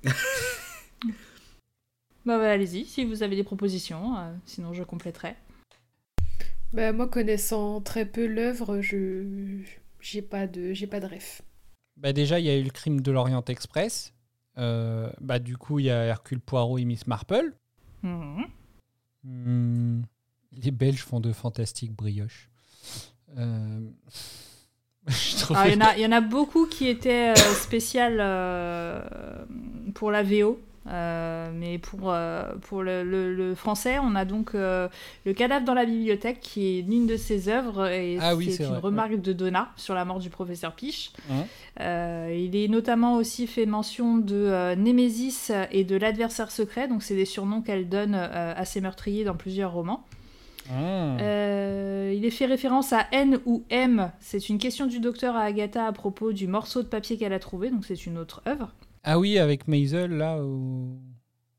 Bah, 2.26 2.38
bah, 2.38 2.52
allez-y, 2.52 2.86
si 2.86 3.06
vous 3.06 3.24
avez 3.24 3.36
des 3.36 3.46
propositions, 3.46 4.18
euh, 4.18 4.34
sinon 4.46 4.74
je 4.74 4.84
compléterai. 4.84 5.36
Bah, 6.74 6.92
moi, 6.92 7.08
connaissant 7.08 7.82
très 7.82 8.06
peu 8.06 8.28
l'œuvre, 8.28 8.82
je 8.82 9.64
j'ai 10.00 10.22
pas 10.22 10.46
de 10.46 10.74
j'ai 10.74 10.86
pas 10.86 11.00
de 11.00 11.08
ref. 11.08 11.42
Bah 11.98 12.14
déjà, 12.14 12.40
il 12.40 12.46
y 12.46 12.50
a 12.50 12.58
eu 12.58 12.64
le 12.64 12.70
crime 12.70 13.02
de 13.02 13.12
l'Orient 13.12 13.44
Express. 13.48 14.14
Euh, 14.58 15.12
bah 15.22 15.40
du 15.40 15.58
coup, 15.58 15.80
il 15.80 15.86
y 15.86 15.90
a 15.90 16.04
Hercule 16.06 16.40
Poirot 16.40 16.78
et 16.78 16.86
Miss 16.86 17.08
Marple. 17.08 17.56
Mhm. 18.04 18.46
Hmm, 19.24 20.02
les 20.52 20.72
Belges 20.72 21.04
font 21.04 21.20
de 21.20 21.34
fantastiques 21.34 21.94
brioches. 21.94 22.50
Euh, 23.38 23.90
Alors, 25.50 25.66
Il 25.68 25.74
y, 25.74 25.78
en 25.78 25.82
a- 25.86 25.96
il 25.98 26.02
y 26.02 26.06
en 26.06 26.12
a 26.12 26.22
beaucoup 26.22 26.66
qui 26.66 26.88
étaient 26.88 27.30
euh, 27.32 27.36
spéciales 27.36 28.18
euh, 28.20 29.02
pour 29.94 30.12
la 30.12 30.24
VO. 30.24 30.60
Euh, 30.88 31.52
mais 31.54 31.78
pour, 31.78 32.16
pour 32.62 32.82
le, 32.82 33.04
le- 33.04 33.36
le 33.36 33.54
français, 33.54 33.98
on 34.02 34.16
a 34.16 34.26
donc 34.26 34.54
Le 34.54 34.90
cadavre 35.36 35.64
dans 35.64 35.76
la 35.76 35.86
bibliothèque, 35.86 36.40
qui 36.42 36.80
est 36.80 36.82
l'une 36.82 37.06
de 37.06 37.16
ses 37.16 37.48
œuvres, 37.48 37.86
et 37.88 38.18
Ah 38.20 38.34
c'est 38.40 38.64
une 38.64 38.70
vrai, 38.72 38.80
remarque 38.80 39.22
de 39.22 39.32
Donna 39.34 39.70
sur 39.76 39.94
la 39.94 40.04
mort 40.04 40.18
du 40.20 40.32
professeur 40.32 40.74
Piche. 40.74 41.12
Hein 41.30 41.46
il 42.32 42.56
est 42.56 42.68
notamment 42.70 43.16
aussi 43.18 43.46
fait 43.46 43.68
mention 43.68 44.18
de 44.18 44.74
Némésis 44.76 45.52
et 45.72 45.84
de 45.84 45.96
l'adversaire 45.96 46.50
secret, 46.50 46.88
donc 46.88 47.04
c'est 47.04 47.16
des 47.16 47.26
surnoms 47.26 47.62
qu'elle 47.62 47.88
donne 47.88 48.16
à 48.16 48.66
ses 48.66 48.82
meurtriers 48.82 49.24
dans 49.26 49.36
plusieurs 49.36 49.72
romans. 49.72 50.04
Ah. 50.70 51.18
Euh, 51.20 52.14
il 52.16 52.26
est 52.26 52.32
fait 52.32 52.46
référence 52.46 52.94
à 52.94 53.08
N 53.12 53.40
ou 53.46 53.64
M. 53.70 54.12
C'est 54.20 54.50
une 54.50 54.58
question 54.58 54.86
du 54.86 55.00
docteur 55.00 55.36
à 55.36 55.42
Agatha 55.42 55.88
à 55.88 55.92
propos 55.92 56.32
du 56.32 56.48
morceau 56.48 56.84
de 56.84 56.88
papier 56.88 57.18
qu'elle 57.18 57.34
a 57.34 57.40
trouvé, 57.40 57.72
donc 57.72 57.86
c'est 57.86 58.06
une 58.06 58.18
autre 58.18 58.42
œuvre. 58.48 58.74
Ah 59.04 59.18
oui, 59.18 59.40
avec 59.40 59.68
Maisel, 59.68 60.12
là. 60.12 60.44
Où... 60.44 61.00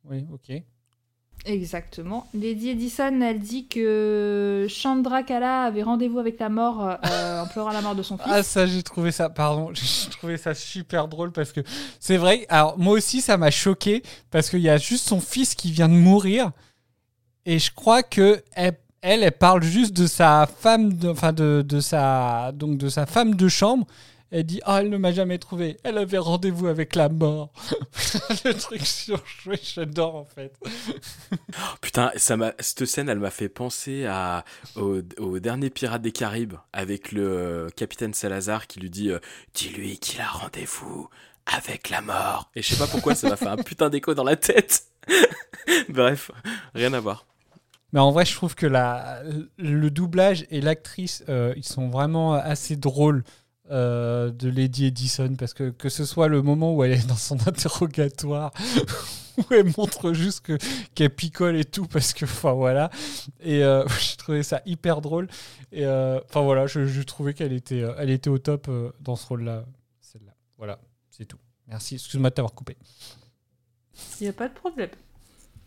Oui, 0.05 0.27
ok. 0.33 0.63
Exactement. 1.47 2.27
Lady 2.35 2.69
Edison, 2.69 3.21
elle 3.23 3.39
dit 3.39 3.67
que 3.67 4.67
Chandra 4.69 5.23
Kala 5.23 5.63
avait 5.63 5.83
rendez-vous 5.83 6.19
avec 6.19 6.39
la 6.39 6.51
mort 6.51 6.83
euh, 6.83 7.41
en 7.41 7.47
pleurant 7.47 7.73
la 7.73 7.81
mort 7.81 7.95
de 7.95 8.03
son 8.03 8.19
fils. 8.19 8.27
Ah 8.31 8.43
ça 8.43 8.67
j'ai 8.67 8.83
trouvé 8.83 9.11
ça 9.11 9.31
pardon 9.31 9.71
j'ai 9.73 10.11
trouvé 10.11 10.37
ça 10.37 10.55
super 10.55 11.09
drôle 11.09 11.33
parce 11.33 11.53
que 11.53 11.63
c'est 11.99 12.19
vrai 12.19 12.45
alors 12.51 12.79
moi 12.79 12.93
aussi 12.93 13.23
ça 13.23 13.39
m'a 13.39 13.51
choqué 13.51 14.03
parce 14.31 14.51
qu'il 14.51 14.61
y 14.61 14.69
a 14.69 14.77
juste 14.77 15.09
son 15.09 15.21
fils 15.21 15.55
qui 15.55 15.73
vient 15.73 15.89
de 15.89 15.95
mourir 15.95 16.51
et 17.47 17.59
je 17.59 17.73
crois 17.73 18.03
que 18.03 18.43
elle 18.53 18.77
elle, 19.03 19.23
elle 19.23 19.33
parle 19.33 19.63
juste 19.63 19.95
de 19.95 20.07
sa 20.07 20.47
femme 20.47 20.93
de, 20.95 21.09
enfin 21.09 21.33
de, 21.33 21.65
de 21.67 21.81
sa 21.81 22.53
donc 22.53 22.79
de 22.79 22.89
sa 22.89 23.07
femme 23.07 23.35
de 23.35 23.49
chambre 23.49 23.87
elle 24.31 24.45
dit 24.45 24.61
ah 24.65 24.81
elle 24.81 24.91
ne 24.91 24.97
m'a 24.97 25.13
jamais 25.13 25.39
trouvé 25.39 25.77
elle 25.83 25.99
avait 25.99 26.19
rendez-vous 26.19 26.67
avec 26.67 26.95
la 26.95 27.09
mort 27.09 27.53
le 28.45 28.53
truc 28.53 28.87
surjoué 28.87 29.59
j'adore 29.63 30.17
en 30.17 30.25
fait 30.25 30.53
Putain, 31.81 32.13
ça 32.17 32.37
cette 32.61 32.85
scène, 32.85 33.09
elle 33.09 33.19
m'a 33.19 33.31
fait 33.31 33.49
penser 33.49 34.07
à, 34.07 34.45
au, 34.77 35.01
au 35.19 35.39
dernier 35.39 35.71
Pirate 35.71 36.03
des 36.03 36.13
Caraïbes 36.13 36.55
avec 36.73 37.13
le 37.13 37.27
euh, 37.27 37.69
capitaine 37.71 38.15
Salazar 38.15 38.67
qui 38.67 38.81
lui 38.81 38.91
dit 38.91 39.11
euh, 39.11 39.19
Dis-lui 39.55 39.99
qu'il 39.99 40.21
a 40.21 40.29
rendez-vous 40.29 41.09
avec 41.47 41.91
la 41.91 42.01
mort. 42.01 42.51
Et 42.55 42.63
je 42.63 42.75
sais 42.75 42.79
pas 42.79 42.87
pourquoi 42.87 43.15
ça 43.15 43.29
m'a 43.29 43.37
fait 43.37 43.47
un 43.47 43.57
putain 43.57 43.91
d'écho 43.91 44.15
dans 44.15 44.25
la 44.25 44.37
tête. 44.37 44.85
Bref, 45.89 46.31
rien 46.75 46.93
à 46.93 47.01
voir. 47.01 47.27
Mais 47.93 48.01
en 48.01 48.13
vrai, 48.13 48.25
je 48.25 48.35
trouve 48.35 48.55
que 48.55 48.67
la, 48.67 49.23
le 49.59 49.91
doublage 49.91 50.47
et 50.51 50.61
l'actrice, 50.61 51.25
euh, 51.29 51.53
ils 51.57 51.65
sont 51.65 51.89
vraiment 51.89 52.35
assez 52.35 52.77
drôles 52.77 53.25
euh, 53.71 54.33
de 54.33 54.49
Lady 54.49 54.87
Edison 54.87 55.37
parce 55.39 55.55
que 55.55 55.71
que 55.71 55.89
ce 55.89 56.05
soit 56.05 56.27
le 56.27 56.43
moment 56.43 56.75
où 56.75 56.83
elle 56.83 56.91
est 56.91 57.07
dans 57.07 57.15
son 57.15 57.37
interrogatoire 57.47 58.53
où 59.39 59.45
elle 59.53 59.73
montre 59.77 60.13
juste 60.13 60.41
que 60.41 60.59
qu'elle 60.97 61.15
picole 61.15 61.55
et 61.55 61.65
tout 61.65 61.87
parce 61.87 62.13
que 62.13 62.25
enfin 62.25 62.53
voilà. 62.53 62.91
Et 63.39 63.63
euh, 63.63 63.87
j'ai 64.01 64.17
trouvé 64.17 64.43
ça 64.43 64.61
hyper 64.67 65.01
drôle. 65.01 65.29
Et 65.71 65.87
euh, 65.87 66.19
enfin 66.25 66.41
voilà 66.41 66.67
je, 66.67 67.03
trouvais 67.03 67.33
qu'elle 67.33 67.53
était 67.53 67.85
elle 67.99 68.11
était 68.11 68.29
au 68.29 68.39
top 68.39 68.69
dans 68.99 69.15
ce 69.15 69.29
rôle-là 69.29 69.65
celle-là. 70.01 70.35
Voilà 70.59 70.81
c'est 71.09 71.27
tout. 71.27 71.39
Merci. 71.69 71.95
Excuse-moi 71.95 72.31
de 72.31 72.35
t'avoir 72.35 72.55
coupé. 72.55 72.77
Il 74.21 74.25
n'y 74.25 74.31
a 74.31 74.33
pas 74.33 74.49
de 74.49 74.55
problème. 74.55 74.91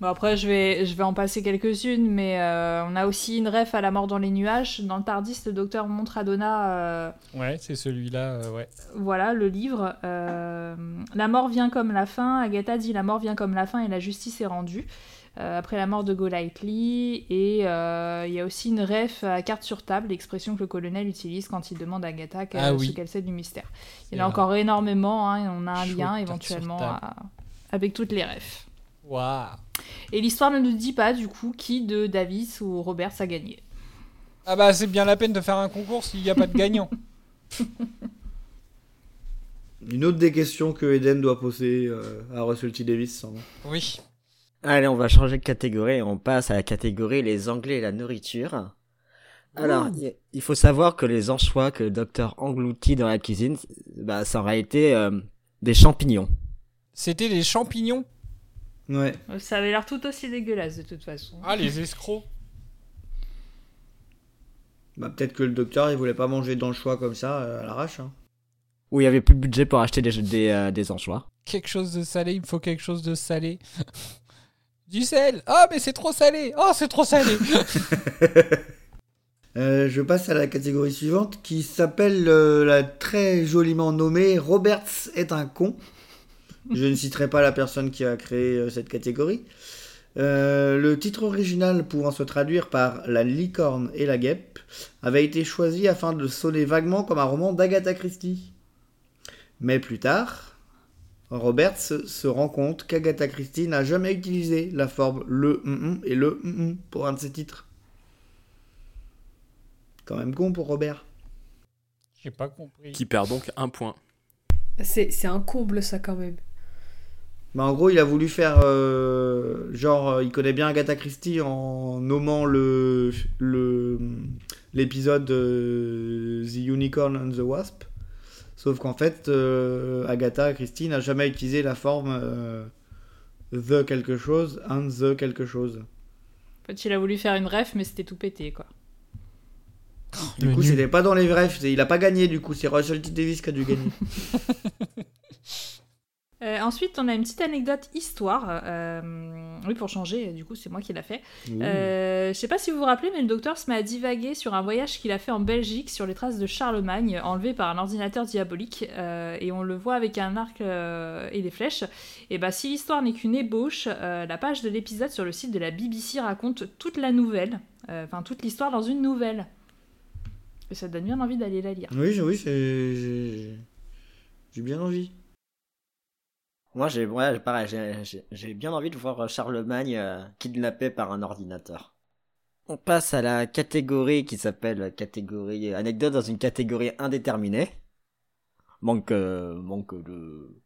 Bon, 0.04 0.10
après, 0.10 0.36
je 0.36 0.50
vais, 0.50 0.86
je 0.86 0.96
vais 0.96 1.04
en 1.04 1.14
passer 1.14 1.42
quelques-unes, 1.42 2.10
mais 2.12 2.38
euh, 2.42 2.84
on 2.86 2.94
a 2.98 3.06
aussi 3.08 3.38
une 3.38 3.48
ref 3.48 3.74
à 3.74 3.80
la 3.80 3.90
mort 3.90 4.06
dans 4.08 4.18
les 4.18 4.32
nuages. 4.32 4.82
Dans 4.82 4.98
le 4.98 5.04
Tardis, 5.04 5.40
le 5.46 5.54
docteur 5.54 5.88
montre 5.88 6.18
à 6.18 6.26
Donna, 6.26 6.72
euh, 6.72 7.12
ouais 7.36 7.56
c'est 7.58 7.76
celui-là 7.76 8.34
euh, 8.34 8.52
ouais 8.52 8.68
voilà, 8.96 9.32
le 9.34 9.48
livre. 9.48 9.96
la 10.04 11.28
mort 11.30 11.48
vient 11.48 11.70
comme 11.70 11.94
la 11.94 12.06
fin. 12.06 12.42
Agatha 12.42 12.78
dit 12.78 12.92
la 12.92 13.02
mort 13.02 13.20
vient 13.20 13.34
comme 13.34 13.54
la 13.56 13.66
fin 13.66 13.80
et 13.80 13.88
la 13.88 14.02
justice 14.02 14.42
est 14.42 14.46
rendue. 14.46 14.86
après 15.38 15.78
la 15.78 15.88
mort 15.88 16.04
de 16.04 16.14
Golightly. 16.14 17.26
Et 17.30 17.60
il 17.60 18.34
y 18.34 18.40
a 18.42 18.46
aussi 18.46 18.72
une 18.72 18.82
ref 18.82 19.24
à 19.24 19.42
carte 19.42 19.64
sur 19.64 19.84
table, 19.84 20.10
l'expression 20.10 20.56
que 20.56 20.60
le 20.60 20.68
colonel 20.68 21.08
utilise 21.08 21.48
quand 21.48 21.72
il 21.72 21.78
demande 21.78 22.04
à 22.04 22.10
Agatha 22.10 22.46
que- 22.46 22.58
Ah 22.60 22.74
oui. 22.74 22.88
ce 22.88 22.92
qu'elle 22.92 23.08
sait 23.08 23.22
du 23.22 23.32
mystère. 23.32 23.72
Il 24.12 24.18
y 24.18 24.22
en 24.22 24.26
a 24.26 24.28
encore 24.28 24.54
énormément, 24.54 25.32
hein, 25.32 25.46
et 25.46 25.48
on 25.48 25.66
a 25.66 25.72
un 25.72 25.86
lien 25.86 26.18
éventuellement 26.18 26.82
à- 26.82 27.14
avec 27.72 27.94
toutes 27.94 28.12
les 28.12 28.26
refs. 28.26 28.68
Waouh 29.04 29.56
Et 30.12 30.22
l'histoire 30.22 30.52
ne 30.52 30.60
nous 30.60 30.74
dit 30.74 30.94
pas 30.94 31.14
du 31.14 31.28
coup 31.28 31.54
qui 31.58 31.86
de 31.86 32.08
Davis 32.08 32.62
ou 32.62 32.82
Roberts 32.82 33.20
a 33.20 33.28
gagné. 33.28 33.60
ah 34.46 34.56
bah 34.56 34.74
c'est 34.74 34.88
bien 34.88 35.06
la 35.06 35.16
peine 35.18 35.34
de 35.34 35.42
faire 35.42 35.58
un 35.58 35.70
concours 35.70 36.04
s'il 36.04 36.22
n'y 36.22 36.30
a 36.30 36.36
pas 36.36 36.48
de 36.48 36.58
gagnant 36.58 36.90
Une 39.92 40.06
autre 40.06 40.18
des 40.18 40.32
questions 40.32 40.72
que 40.72 40.94
Eden 40.94 41.20
doit 41.22 41.40
poser 41.40 41.88
euh, 41.88 42.22
à 42.34 42.44
Russell 42.44 42.72
T. 42.72 42.84
Davis, 42.86 43.20
sans 43.20 43.34
oui 43.66 43.98
Allez, 44.66 44.88
on 44.88 44.96
va 44.96 45.10
changer 45.10 45.38
de 45.38 45.44
catégorie 45.44 45.96
et 45.98 46.02
on 46.02 46.18
passe 46.18 46.50
à 46.50 46.54
la 46.54 46.64
catégorie 46.64 47.22
les 47.22 47.50
Anglais 47.50 47.80
et 47.80 47.82
la 47.82 47.92
nourriture. 47.92 48.74
Alors, 49.58 49.90
il- 49.98 50.16
il 50.32 50.42
faut 50.42 50.56
savoir 50.56 50.96
que 50.96 51.06
les 51.06 51.30
anchois 51.30 51.70
que 51.72 51.84
le 51.84 51.92
docteur 51.92 52.34
engloutit 52.38 52.96
dans 52.96 53.08
la 53.08 53.20
cuisine, 53.20 53.58
bah, 53.98 54.24
c'est 54.24 54.38
en 54.38 54.44
réalité 54.44 54.96
euh, 54.96 55.12
des 55.62 55.74
champignons. 55.74 56.30
C'était 56.94 57.28
des 57.28 57.44
champignons? 57.44 58.06
Ouais. 58.94 59.14
Ça 59.40 59.58
avait 59.58 59.72
l'air 59.72 59.86
tout 59.86 60.06
aussi 60.06 60.30
dégueulasse 60.30 60.78
de 60.78 60.84
toute 60.84 61.04
façon. 61.04 61.40
Ah, 61.44 61.56
les 61.56 61.80
escrocs 61.80 62.24
Bah, 64.98 65.10
peut-être 65.10 65.34
que 65.34 65.44
le 65.44 65.52
docteur, 65.52 65.90
il 65.92 65.98
voulait 65.98 66.14
pas 66.14 66.28
manger 66.28 66.56
dans 66.56 66.68
le 66.68 66.74
choix 66.74 66.98
comme 66.98 67.16
ça, 67.16 67.42
euh, 67.42 67.62
à 67.62 67.66
l'arrache. 67.66 68.00
Hein. 68.00 68.12
Où 68.92 69.02
il 69.02 69.06
y 69.06 69.08
avait 69.08 69.22
plus 69.22 69.36
de 69.36 69.40
budget 69.40 69.66
pour 69.66 69.80
acheter 69.80 70.02
des, 70.02 70.22
des, 70.22 70.50
euh, 70.50 70.72
des 70.72 70.92
anchois. 70.92 71.28
Quelque 71.46 71.68
chose 71.68 71.94
de 71.94 72.04
salé, 72.04 72.34
il 72.34 72.42
me 72.42 72.46
faut 72.46 72.60
quelque 72.60 72.82
chose 72.82 73.02
de 73.02 73.16
salé. 73.16 73.60
du 74.88 75.02
sel 75.02 75.42
Oh, 75.48 75.66
mais 75.72 75.80
c'est 75.80 75.94
trop 75.94 76.12
salé 76.12 76.54
Oh, 76.58 76.72
c'est 76.74 76.88
trop 76.88 77.04
salé 77.04 77.38
Euh, 79.56 79.88
je 79.88 80.02
passe 80.02 80.30
à 80.30 80.34
la 80.34 80.48
catégorie 80.48 80.92
suivante 80.92 81.40
qui 81.44 81.62
s'appelle 81.62 82.28
euh, 82.28 82.66
la 82.66 82.82
très 82.82 83.46
joliment 83.46 83.92
nommée 83.92 84.40
Roberts 84.40 85.10
est 85.14 85.32
un 85.32 85.46
con. 85.46 85.76
Je 86.72 86.86
ne 86.86 86.96
citerai 86.96 87.30
pas 87.30 87.42
la 87.42 87.52
personne 87.52 87.92
qui 87.92 88.06
a 88.06 88.16
créé 88.16 88.58
euh, 88.58 88.70
cette 88.70 88.90
catégorie. 88.90 89.44
Euh, 90.16 90.78
le 90.78 90.98
titre 91.00 91.24
original 91.24 91.88
pouvant 91.88 92.12
se 92.12 92.24
traduire 92.24 92.70
par 92.70 93.08
La 93.08 93.24
licorne 93.24 93.90
et 93.96 94.06
la 94.06 94.18
guêpe 94.18 94.60
avait 95.02 95.26
été 95.26 95.44
choisi 95.44 95.88
afin 95.88 96.14
de 96.14 96.28
sonner 96.28 96.66
vaguement 96.66 97.04
comme 97.04 97.18
un 97.18 97.24
roman 97.24 97.52
d'Agatha 97.52 97.94
Christie. 97.94 98.54
Mais 99.60 99.80
plus 99.80 100.00
tard, 100.00 100.58
Roberts 101.32 102.06
se 102.06 102.28
rend 102.28 102.48
compte 102.48 102.86
qu'Agatha 102.86 103.28
Christie 103.28 103.68
n'a 103.68 103.84
jamais 103.84 104.14
utilisé 104.14 104.70
la 104.72 104.88
forme 104.88 105.24
le 105.28 105.62
mm, 105.64 105.72
mm 105.72 106.02
et 106.06 106.16
le 106.16 106.40
mm, 106.44 106.50
mm 106.50 106.78
pour 106.92 107.08
un 107.08 107.14
de 107.14 107.20
ses 107.20 107.32
titres. 107.32 107.68
Quand 110.06 110.18
même 110.18 110.36
con 110.36 110.52
pour 110.52 110.68
Robert. 110.68 111.06
J'ai 112.22 112.32
pas 112.32 112.50
compris. 112.50 112.92
Qui 112.92 113.06
perd 113.06 113.30
donc 113.30 113.52
un 113.56 113.70
point. 113.70 113.96
C'est 114.82 115.12
c'est 115.12 115.28
un 115.28 115.40
comble, 115.40 115.82
ça, 115.82 116.00
quand 116.00 116.16
même. 116.16 116.38
Bah, 117.56 117.64
en 117.66 117.74
gros, 117.74 117.90
il 117.90 118.00
a 118.00 118.04
voulu 118.04 118.28
faire 118.28 118.62
euh, 118.64 119.72
genre, 119.74 120.10
euh, 120.10 120.24
il 120.24 120.32
connaît 120.32 120.54
bien 120.54 120.68
Agatha 120.68 120.96
Christie 120.96 121.40
en 121.40 122.00
nommant 122.00 122.46
le 122.46 123.12
le 123.38 124.00
l'épisode 124.74 125.30
euh, 125.30 126.44
The 126.46 126.56
Unicorn 126.56 127.16
and 127.16 127.32
the 127.32 127.42
Wasp. 127.42 127.84
Sauf 128.56 128.80
qu'en 128.80 128.94
fait, 128.94 129.28
euh, 129.28 130.08
Agatha 130.08 130.54
Christie 130.54 130.88
n'a 130.88 131.00
jamais 131.00 131.28
utilisé 131.28 131.62
la 131.62 131.76
forme 131.76 132.20
euh, 132.24 132.66
the 133.52 133.86
quelque 133.86 134.18
chose 134.18 134.62
and 134.68 134.88
the 134.88 135.16
quelque 135.16 135.46
chose. 135.46 135.84
En 136.64 136.66
fait, 136.68 136.86
il 136.86 136.94
a 136.94 136.98
voulu 136.98 137.18
faire 137.18 137.36
une 137.36 137.46
ref, 137.46 137.74
mais 137.76 137.84
c'était 137.84 138.04
tout 138.04 138.16
pété 138.16 138.52
quoi. 138.52 138.66
Du 140.40 140.52
coup, 140.54 140.62
c'était 140.62 140.88
pas 140.88 141.02
dans 141.02 141.16
les 141.16 141.32
refs, 141.32 141.62
il 141.64 141.80
a 141.82 141.86
pas 141.86 141.98
gagné. 141.98 142.28
Du 142.28 142.40
coup, 142.40 142.54
c'est 142.54 142.68
Russell 142.68 143.02
T 143.02 143.12
Davis 143.12 143.42
qui 143.42 143.50
a 143.50 143.52
dû 143.52 143.66
gagner. 143.66 143.90
Euh, 146.44 146.60
ensuite, 146.62 147.00
on 147.00 147.08
a 147.08 147.14
une 147.14 147.24
petite 147.24 147.42
anecdote 147.42 147.90
histoire. 147.94 148.62
euh, 148.66 149.02
oui, 149.66 149.76
pour 149.76 149.88
changer, 149.88 150.34
du 150.34 150.44
coup, 150.44 150.56
c'est 150.56 150.70
moi 150.70 150.82
qui 150.82 150.92
l'a 150.92 151.04
fait. 151.04 151.22
Ouh. 151.50 151.62
Euh, 151.62 152.34
je 152.34 152.38
sais 152.38 152.50
pas 152.50 152.58
si 152.58 152.70
vous 152.70 152.80
vous 152.80 152.84
rappelez, 152.84 153.12
mais 153.14 153.22
le 153.22 153.28
docteur 153.28 153.58
se 153.58 153.70
met 153.70 153.78
à 153.78 153.82
divaguer 153.82 154.34
sur 154.34 154.54
un 154.54 154.62
voyage 154.62 155.00
qu'il 155.00 155.12
a 155.12 155.20
fait 155.20 155.32
en 155.32 155.40
Belgique 155.40 155.90
sur 155.90 156.06
les 156.06 156.14
traces 156.14 156.40
de 156.40 156.46
Charlemagne, 156.46 157.22
enlevé 157.24 157.54
par 157.54 157.70
un 157.70 157.80
ordinateur 157.80 158.26
diabolique. 158.26 158.90
euh, 158.98 159.38
et 159.40 159.54
on 159.54 159.64
le 159.64 159.76
voit 159.76 159.96
avec 159.96 160.18
un 160.18 160.36
arc 160.36 160.60
euh, 160.60 161.30
et 161.32 161.42
des 161.42 161.52
flèches. 161.52 161.86
Et 162.30 162.38
bah, 162.38 162.52
si 162.52 162.70
l'histoire 162.70 163.02
n'est 163.02 163.14
qu'une 163.14 163.36
ébauche, 163.36 163.88
euh, 163.88 164.26
la 164.26 164.38
page 164.38 164.62
de 164.62 164.70
l'épisode 164.70 165.12
sur 165.12 165.24
le 165.24 165.32
site 165.32 165.52
de 165.52 165.60
la 165.60 165.72
BBC 165.72 166.20
raconte 166.20 166.78
toute 166.78 166.98
la 166.98 167.14
nouvelle, 167.14 167.62
euh, 167.90 168.04
enfin 168.04 168.22
toute 168.22 168.44
l'histoire 168.44 168.70
dans 168.70 168.82
une 168.82 169.02
nouvelle. 169.02 169.48
Et 170.72 170.76
ça 170.76 170.90
donne 170.90 171.06
bien 171.06 171.22
envie 171.22 171.38
d'aller 171.38 171.62
la 171.62 171.74
lire. 171.74 171.90
Oui, 171.96 172.20
oui, 172.20 172.36
j'ai 172.46 173.56
bien 174.62 174.82
envie. 174.82 175.12
Moi, 176.76 176.88
j'ai 176.88 177.06
ouais, 177.08 177.40
pareil, 177.40 177.68
j'ai- 178.32 178.54
bien 178.54 178.72
envie 178.74 178.90
de 178.92 178.98
voir 178.98 179.28
Charlemagne 179.30 179.96
euh, 179.96 180.24
kidnappé 180.40 180.90
par 180.92 181.12
un 181.12 181.22
ordinateur. 181.24 181.96
On 182.68 182.76
passe 182.76 183.14
à 183.14 183.22
la 183.22 183.48
catégorie 183.48 184.26
qui 184.26 184.38
s'appelle 184.38 184.94
catégorie 184.96 185.74
anecdote 185.74 186.12
dans 186.12 186.20
une 186.22 186.38
catégorie 186.38 186.92
indéterminée. 187.00 187.70
Manque 188.82 189.12
euh, 189.12 189.56
manque 189.56 189.96
de 190.04 190.62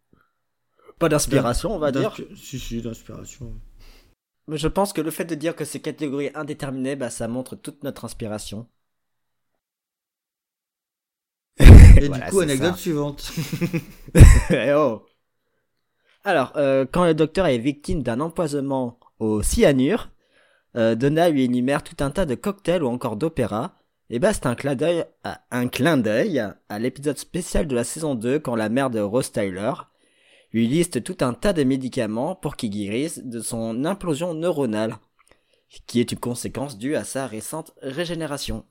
Pas 0.99 1.09
d'inspiration, 1.09 1.71
on 1.73 1.79
va 1.79 1.91
dire. 1.91 2.15
Si, 2.35 2.59
si, 2.59 2.81
d'inspiration. 2.81 3.59
Mais 4.47 4.57
je 4.57 4.67
pense 4.67 4.91
que 4.91 4.99
le 4.99 5.09
fait 5.09 5.23
de 5.23 5.35
dire 5.35 5.55
que 5.55 5.63
c'est 5.63 5.79
catégorie 5.79 6.31
indéterminée, 6.35 6.97
bah, 6.97 7.09
ça 7.09 7.29
montre 7.29 7.55
toute 7.55 7.83
notre 7.83 8.03
inspiration. 8.03 8.67
Et 12.01 12.07
Voilà, 12.07 12.09
du 12.09 12.23
coup, 12.23 12.39
anecdote 12.39 12.75
ça. 12.75 12.77
suivante. 12.77 13.31
Eh 14.49 14.73
oh. 14.73 15.05
Alors, 16.27 16.51
euh, 16.57 16.85
quand 16.85 17.05
le 17.05 17.13
docteur 17.13 17.45
est 17.45 17.57
victime 17.57 18.03
d'un 18.03 18.19
empoisonnement 18.19 18.99
au 19.19 19.41
cyanure, 19.41 20.09
euh, 20.75 20.93
Donna 20.93 21.29
lui 21.29 21.45
énumère 21.45 21.83
tout 21.83 21.95
un 22.03 22.11
tas 22.11 22.25
de 22.25 22.35
cocktails 22.35 22.83
ou 22.83 22.87
encore 22.87 23.15
d'opéras. 23.15 23.75
Et 24.09 24.19
bah, 24.19 24.33
c'est 24.33 24.45
un 24.45 24.55
clin 24.55 24.75
d'œil 24.75 25.05
à, 25.23 25.39
un 25.51 25.69
clin 25.69 25.95
d'œil 25.95 26.43
à 26.67 26.79
l'épisode 26.79 27.17
spécial 27.17 27.65
de 27.65 27.73
la 27.73 27.85
saison 27.85 28.13
2 28.13 28.39
quand 28.39 28.57
la 28.57 28.67
mère 28.67 28.89
de 28.89 28.99
Rose 28.99 29.31
Tyler 29.31 29.71
lui 30.51 30.67
liste 30.67 31.01
tout 31.01 31.15
un 31.21 31.31
tas 31.31 31.53
de 31.53 31.63
médicaments 31.63 32.35
pour 32.35 32.57
qu'il 32.57 32.71
guérisse 32.71 33.23
de 33.23 33.39
son 33.39 33.85
implosion 33.85 34.33
neuronale, 34.33 34.97
qui 35.85 36.01
est 36.01 36.11
une 36.11 36.19
conséquence 36.19 36.77
due 36.77 36.97
à 36.97 37.05
sa 37.05 37.25
récente 37.25 37.71
régénération. 37.81 38.65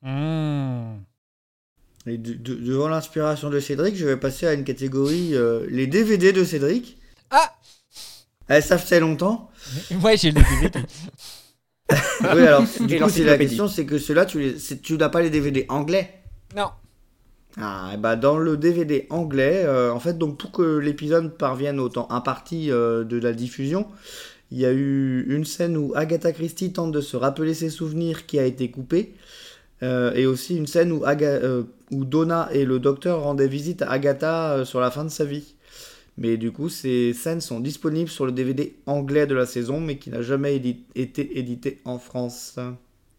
Hmm. 0.00 1.00
Et 2.06 2.18
de- 2.18 2.34
de- 2.34 2.54
devant 2.56 2.88
l'inspiration 2.88 3.48
de 3.50 3.60
Cédric, 3.60 3.96
je 3.96 4.06
vais 4.06 4.16
passer 4.16 4.46
à 4.46 4.54
une 4.54 4.64
catégorie 4.64 5.34
euh, 5.34 5.66
les 5.70 5.86
DVD 5.86 6.32
de 6.32 6.44
Cédric. 6.44 6.98
Ah 7.30 7.52
Eh, 8.50 8.60
Ça 8.60 8.78
fait 8.78 9.00
longtemps. 9.00 9.50
Ouais, 10.02 10.16
j'ai 10.16 10.32
le 10.32 10.40
DVD. 10.40 10.80
oui, 12.22 12.46
alors, 12.46 12.64
du 12.80 12.98
coup, 12.98 13.08
c'est 13.08 13.24
la 13.24 13.38
question, 13.38 13.68
c'est 13.68 13.86
que 13.86 13.98
ceux-là, 13.98 14.26
tu, 14.26 14.40
les, 14.40 14.96
n'as 14.96 15.08
pas 15.08 15.20
les 15.22 15.30
DVD 15.30 15.66
anglais? 15.68 16.22
Non. 16.56 16.70
Ah, 17.58 17.90
et 17.92 17.98
bah 17.98 18.16
dans 18.16 18.38
le 18.38 18.56
DVD 18.56 19.06
anglais, 19.10 19.62
euh, 19.66 19.92
en 19.92 20.00
fait, 20.00 20.16
donc 20.16 20.38
pour 20.38 20.52
que 20.52 20.78
l'épisode 20.78 21.36
parvienne 21.36 21.78
au 21.80 21.90
temps 21.90 22.10
imparti 22.10 22.70
euh, 22.70 23.04
de 23.04 23.18
la 23.18 23.34
diffusion, 23.34 23.86
il 24.50 24.58
y 24.58 24.64
a 24.64 24.72
eu 24.72 25.26
une 25.28 25.44
scène 25.44 25.76
où 25.76 25.92
Agatha 25.94 26.32
Christie 26.32 26.72
tente 26.72 26.92
de 26.92 27.02
se 27.02 27.14
rappeler 27.16 27.52
ses 27.52 27.68
souvenirs 27.68 28.24
qui 28.26 28.38
a 28.38 28.44
été 28.46 28.70
coupée, 28.70 29.14
euh, 29.82 30.12
et 30.14 30.26
aussi 30.26 30.56
une 30.56 30.66
scène 30.66 30.92
où, 30.92 31.04
Aga- 31.04 31.26
euh, 31.42 31.64
où 31.90 32.04
Donna 32.04 32.48
et 32.52 32.64
le 32.64 32.78
docteur 32.78 33.22
rendaient 33.22 33.48
visite 33.48 33.82
à 33.82 33.90
Agatha 33.90 34.52
euh, 34.52 34.64
sur 34.64 34.80
la 34.80 34.90
fin 34.90 35.04
de 35.04 35.08
sa 35.10 35.24
vie. 35.24 35.54
Mais 36.18 36.36
du 36.36 36.52
coup, 36.52 36.68
ces 36.68 37.14
scènes 37.14 37.40
sont 37.40 37.58
disponibles 37.60 38.10
sur 38.10 38.26
le 38.26 38.32
DVD 38.32 38.76
anglais 38.86 39.26
de 39.26 39.34
la 39.34 39.46
saison, 39.46 39.80
mais 39.80 39.96
qui 39.96 40.10
n'a 40.10 40.20
jamais 40.22 40.56
édi- 40.58 40.84
été 40.94 41.38
édité 41.38 41.80
en 41.86 41.98
France. 41.98 42.58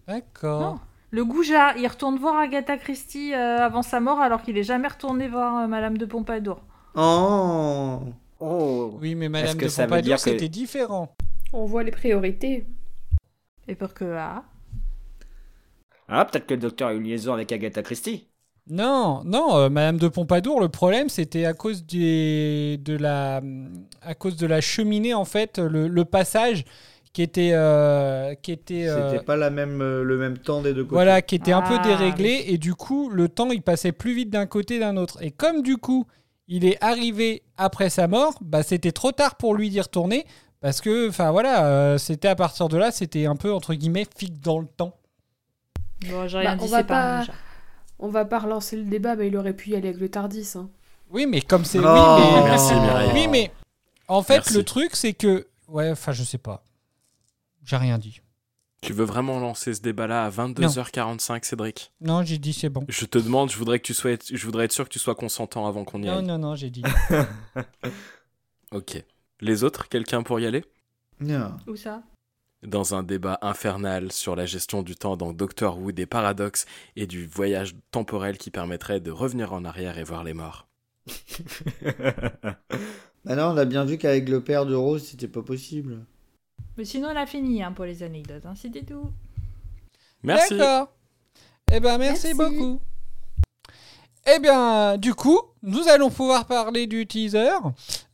D'accord. 0.08 0.80
Le 1.12 1.26
goujat, 1.26 1.76
il 1.78 1.88
retourne 1.88 2.18
voir 2.18 2.38
Agatha 2.40 2.78
Christie 2.78 3.34
euh, 3.34 3.58
avant 3.60 3.82
sa 3.84 4.00
mort 4.00 4.20
alors 4.20 4.42
qu'il 4.42 4.58
est 4.58 4.64
jamais 4.64 4.88
retourné 4.88 5.28
voir 5.28 5.64
euh, 5.64 5.68
Madame 5.68 5.98
de 5.98 6.06
Pompadour. 6.06 6.62
Oh 6.96 8.00
Oh 8.40 8.98
Oui, 9.02 9.16
mais 9.16 9.30
Madame 9.30 9.58
de 9.58 9.68
ça 9.68 9.84
veut 9.84 9.90
Pompadour, 9.90 10.06
dire 10.06 10.16
que- 10.18 10.22
c'était 10.22 10.50
différent. 10.50 11.14
On 11.52 11.66
voit 11.66 11.84
les 11.84 11.92
priorités. 11.92 12.66
Et 13.68 13.76
pour 13.76 13.94
que 13.94 14.06
ah, 14.06 14.44
Ah, 16.08 16.24
peut-être 16.26 16.46
que 16.48 16.54
le 16.54 16.60
docteur 16.62 16.88
a 16.90 16.94
eu 16.94 16.98
une 16.98 17.04
liaison 17.04 17.34
avec 17.34 17.52
Agatha 17.52 17.84
Christie. 17.84 18.30
Non, 18.70 19.24
non, 19.26 19.58
euh, 19.58 19.70
Madame 19.70 19.98
de 19.98 20.08
Pompadour, 20.08 20.62
le 20.62 20.70
problème 20.70 21.10
c'était 21.10 21.44
à 21.44 21.54
cause 21.54 21.86
des, 21.86 22.78
de 22.82 22.96
la, 22.96 23.42
à 24.02 24.16
cause 24.16 24.38
de 24.38 24.48
la 24.48 24.62
cheminée 24.62 25.14
en 25.14 25.26
fait, 25.26 25.60
le, 25.60 25.90
le 25.90 26.06
passage 26.06 26.64
qui 27.12 27.22
était, 27.22 27.52
euh, 27.54 28.36
qui 28.36 28.54
était, 28.54 28.88
euh, 28.88 29.12
C'était 29.12 29.24
pas 29.26 29.36
la 29.36 29.50
même, 29.50 29.82
euh, 29.82 30.04
le 30.04 30.18
même 30.18 30.38
temps 30.38 30.62
des 30.62 30.74
deux 30.74 30.86
côtés. 30.86 30.96
voilà, 30.96 31.22
qui 31.22 31.36
était 31.36 31.52
un 31.52 31.62
peu 31.62 31.78
Ah, 31.78 31.84
déréglé 31.84 32.46
et 32.48 32.58
du 32.58 32.74
coup 32.76 33.10
le 33.10 33.28
temps 33.30 33.52
il 33.52 33.62
passait 33.62 33.92
plus 33.92 34.14
vite 34.14 34.30
d'un 34.30 34.46
côté 34.46 34.80
d'un 34.80 34.96
autre. 34.98 35.22
Et 35.22 35.32
comme 35.32 35.62
du 35.62 35.78
coup 35.78 36.06
il 36.48 36.66
est 36.66 36.82
arrivé 36.84 37.44
après 37.58 37.90
sa 37.90 38.08
mort, 38.08 38.36
bah 38.42 38.64
c'était 38.64 38.92
trop 38.94 39.12
tard 39.12 39.36
pour 39.36 39.56
lui 39.56 39.70
d'y 39.70 39.82
retourner 39.82 40.26
parce 40.62 40.80
que, 40.80 41.10
enfin 41.10 41.32
voilà, 41.32 41.66
euh, 41.68 41.98
c'était 41.98 42.30
à 42.30 42.36
partir 42.36 42.70
de 42.70 42.78
là, 42.78 42.92
c'était 42.92 43.26
un 43.26 43.36
peu 43.36 43.52
entre 43.54 43.74
guillemets 43.74 44.06
fixe 44.18 44.40
dans 44.40 44.60
le 44.60 44.68
temps. 44.68 44.96
Bon, 46.10 46.28
j'ai 46.28 46.38
rien 46.40 46.56
Bah, 46.56 46.62
on 46.62 46.66
dit, 46.66 46.72
va 46.72 46.78
c'est 46.80 46.84
pas 46.86 47.00
un 47.00 47.18
pas- 47.18 47.20
goujat. 47.26 47.34
On 48.00 48.08
va 48.10 48.26
pas 48.26 48.40
relancer 48.40 48.76
le 48.76 48.84
débat, 48.84 49.16
mais 49.16 49.28
il 49.28 49.38
aurait 49.38 49.54
pu 49.54 49.70
y 49.72 49.76
aller 49.76 49.90
avec 49.90 50.02
le 50.02 50.10
Tardis. 50.10 50.52
Hein. 50.56 50.70
Oui, 51.10 51.26
mais 51.26 51.42
comme 51.42 51.64
c'est. 51.66 51.80
Oh, 51.80 51.84
oui, 51.84 52.24
mais... 52.36 52.44
merci, 52.44 52.74
Mireille. 52.74 53.12
Oui, 53.14 53.28
mais 53.28 53.52
en 54.08 54.22
fait, 54.24 54.36
Merci. 54.36 54.54
le 54.56 54.64
truc, 54.64 54.96
c'est 54.96 55.14
que. 55.14 55.48
Ouais, 55.68 55.90
enfin, 55.92 56.12
je 56.12 56.24
sais 56.24 56.38
pas. 56.38 56.66
J'ai 57.64 57.78
rien 57.78 57.98
dit. 57.98 58.20
Tu 58.82 58.92
veux 58.92 59.06
vraiment 59.06 59.40
lancer 59.40 59.74
ce 59.74 59.80
débat-là 59.82 60.26
à 60.26 60.30
22h45, 60.30 61.46
Cédric? 61.46 61.94
Non, 62.02 62.22
j'ai 62.24 62.38
dit 62.38 62.52
c'est 62.52 62.68
bon. 62.68 62.84
Je 62.90 63.06
te 63.06 63.18
demande, 63.18 63.50
je 63.50 63.58
voudrais 63.58 63.80
que 63.80 63.86
tu 63.86 63.94
sois, 63.94 64.12
je 64.30 64.46
voudrais 64.46 64.66
être 64.66 64.74
sûr 64.74 64.84
que 64.84 64.90
tu 64.90 65.00
sois 65.00 65.16
consentant 65.16 65.66
avant 65.68 65.86
qu'on 65.86 66.04
y 66.04 66.08
Non, 66.08 66.18
aille. 66.18 66.24
non, 66.26 66.38
non, 66.38 66.56
j'ai 66.56 66.70
dit. 66.70 66.84
Ok. 68.72 69.04
Les 69.40 69.64
autres, 69.64 69.88
quelqu'un 69.88 70.24
pour 70.24 70.40
y 70.40 70.46
aller? 70.46 70.66
Non. 71.20 71.52
Où 71.68 71.76
ça? 71.76 72.02
Dans 72.66 72.96
un 72.96 73.04
débat 73.04 73.40
infernal 73.42 74.12
sur 74.12 74.36
la 74.36 74.46
gestion 74.46 74.84
du 74.84 74.96
temps 74.96 75.18
dans 75.18 75.34
Doctor 75.34 75.78
Who, 75.80 75.92
des 75.92 76.06
paradoxes 76.06 76.66
et 76.96 77.08
du 77.08 77.26
voyage 77.28 77.76
temporel 77.92 78.38
qui 78.38 78.52
permettrait 78.52 79.00
de 79.00 79.12
revenir 79.12 79.54
en 79.54 79.66
arrière 79.66 79.98
et 79.98 80.04
voir 80.04 80.24
les 80.24 80.34
morts. 80.34 80.68
Bah 83.26 83.38
non, 83.38 83.52
on 83.54 83.58
a 83.58 83.64
bien 83.64 83.86
vu 83.86 83.98
qu'avec 83.98 84.28
le 84.28 84.44
père 84.44 84.66
de 84.66 84.76
Rose, 84.76 85.04
c'était 85.06 85.30
pas 85.30 85.42
possible. 85.42 86.06
Mais 86.78 86.84
sinon, 86.84 87.08
on 87.08 87.16
a 87.16 87.26
fini 87.26 87.64
hein, 87.64 87.72
pour 87.72 87.86
les 87.86 88.04
anecdotes. 88.04 88.46
Hein, 88.46 88.54
C'était 88.56 88.84
tout. 88.84 89.12
Merci. 90.24 90.58
D'accord. 90.58 90.90
Eh 91.72 91.80
ben, 91.80 91.98
merci, 91.98 92.34
Merci. 92.36 92.38
beaucoup. 92.38 92.82
Eh 94.26 94.40
bien, 94.40 94.98
du 94.98 95.14
coup, 95.14 95.38
nous 95.64 95.88
allons 95.90 96.10
pouvoir 96.10 96.46
parler 96.46 96.88
du 96.88 97.06
teaser. 97.06 97.50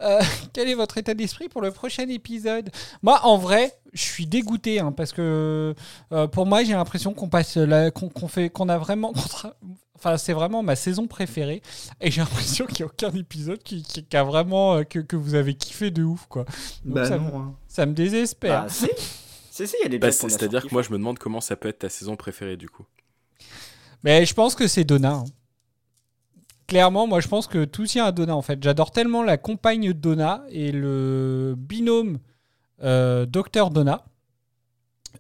Euh, 0.02 0.20
quel 0.54 0.68
est 0.68 0.74
votre 0.74 0.98
état 0.98 1.14
d'esprit 1.14 1.50
pour 1.50 1.62
le 1.62 1.72
prochain 1.72 2.08
épisode? 2.10 2.72
Moi, 3.04 3.20
en 3.24 3.38
vrai, 3.38 3.74
je 3.94 4.02
suis 4.02 4.26
dégoûté 4.26 4.80
hein, 4.80 4.92
parce 4.92 5.12
que 5.14 5.76
euh, 6.12 6.28
pour 6.28 6.48
moi, 6.48 6.64
j'ai 6.64 6.74
l'impression 6.74 7.14
qu'on 7.14 7.30
passe, 7.30 7.60
qu'on 7.94 8.28
fait, 8.28 8.50
qu'on 8.50 8.70
a 8.70 8.80
vraiment, 8.80 9.14
enfin, 9.96 10.18
c'est 10.18 10.34
vraiment 10.34 10.64
ma 10.64 10.76
saison 10.76 11.06
préférée 11.06 11.62
et 12.02 12.10
j'ai 12.10 12.22
l'impression 12.22 12.66
qu'il 12.66 12.84
n'y 12.86 12.90
a 12.90 12.94
aucun 12.94 13.16
épisode 13.16 13.62
qui, 13.62 13.84
qui- 13.84 14.04
qui 14.04 14.18
a 14.18 14.24
vraiment 14.24 14.78
euh, 14.78 14.84
que, 14.84 14.98
que 14.98 15.16
vous 15.16 15.36
avez 15.36 15.54
kiffé 15.54 15.92
de 15.92 16.04
ouf, 16.04 16.26
quoi. 16.28 16.46
Donc, 16.86 16.96
bah 16.96 17.06
ça, 17.06 17.18
non. 17.20 17.26
me- 17.26 17.36
hein. 17.36 17.56
ça 17.68 17.86
me 17.86 17.94
désespère. 17.94 18.64
Bah, 18.64 18.70
si. 18.70 18.88
si, 19.52 19.68
si, 19.68 19.76
il 19.80 19.84
y 19.84 19.86
a 19.86 19.90
des 19.90 20.00
Bah, 20.00 20.12
C'est-à-dire 20.12 20.66
que 20.68 20.74
moi, 20.74 20.82
je 20.82 20.90
me 20.90 20.98
demande 20.98 21.20
comment 21.20 21.42
ça 21.42 21.56
peut 21.56 21.68
être 21.70 21.80
ta 21.80 21.90
saison 21.90 22.16
préférée 22.16 22.58
du 22.58 22.68
coup. 22.68 22.86
Mais 24.04 24.26
je 24.26 24.34
pense 24.34 24.56
que 24.56 24.68
c'est 24.68 24.84
Donna. 24.86 25.12
hein. 25.12 25.26
Clairement, 26.70 27.08
moi 27.08 27.20
je 27.20 27.28
pense 27.28 27.48
que 27.48 27.66
tout 27.66 27.86
tient 27.86 28.06
à 28.06 28.12
Donna 28.12 28.36
en 28.36 28.42
fait. 28.44 28.62
J'adore 28.64 28.92
tellement 28.92 29.24
la 29.24 29.38
compagne 29.38 29.88
de 29.88 29.92
Donna 29.94 30.44
et 30.50 30.72
le 30.72 31.56
binôme 31.58 32.20
euh, 32.84 33.26
Docteur 33.26 33.72
Donna. 33.72 34.06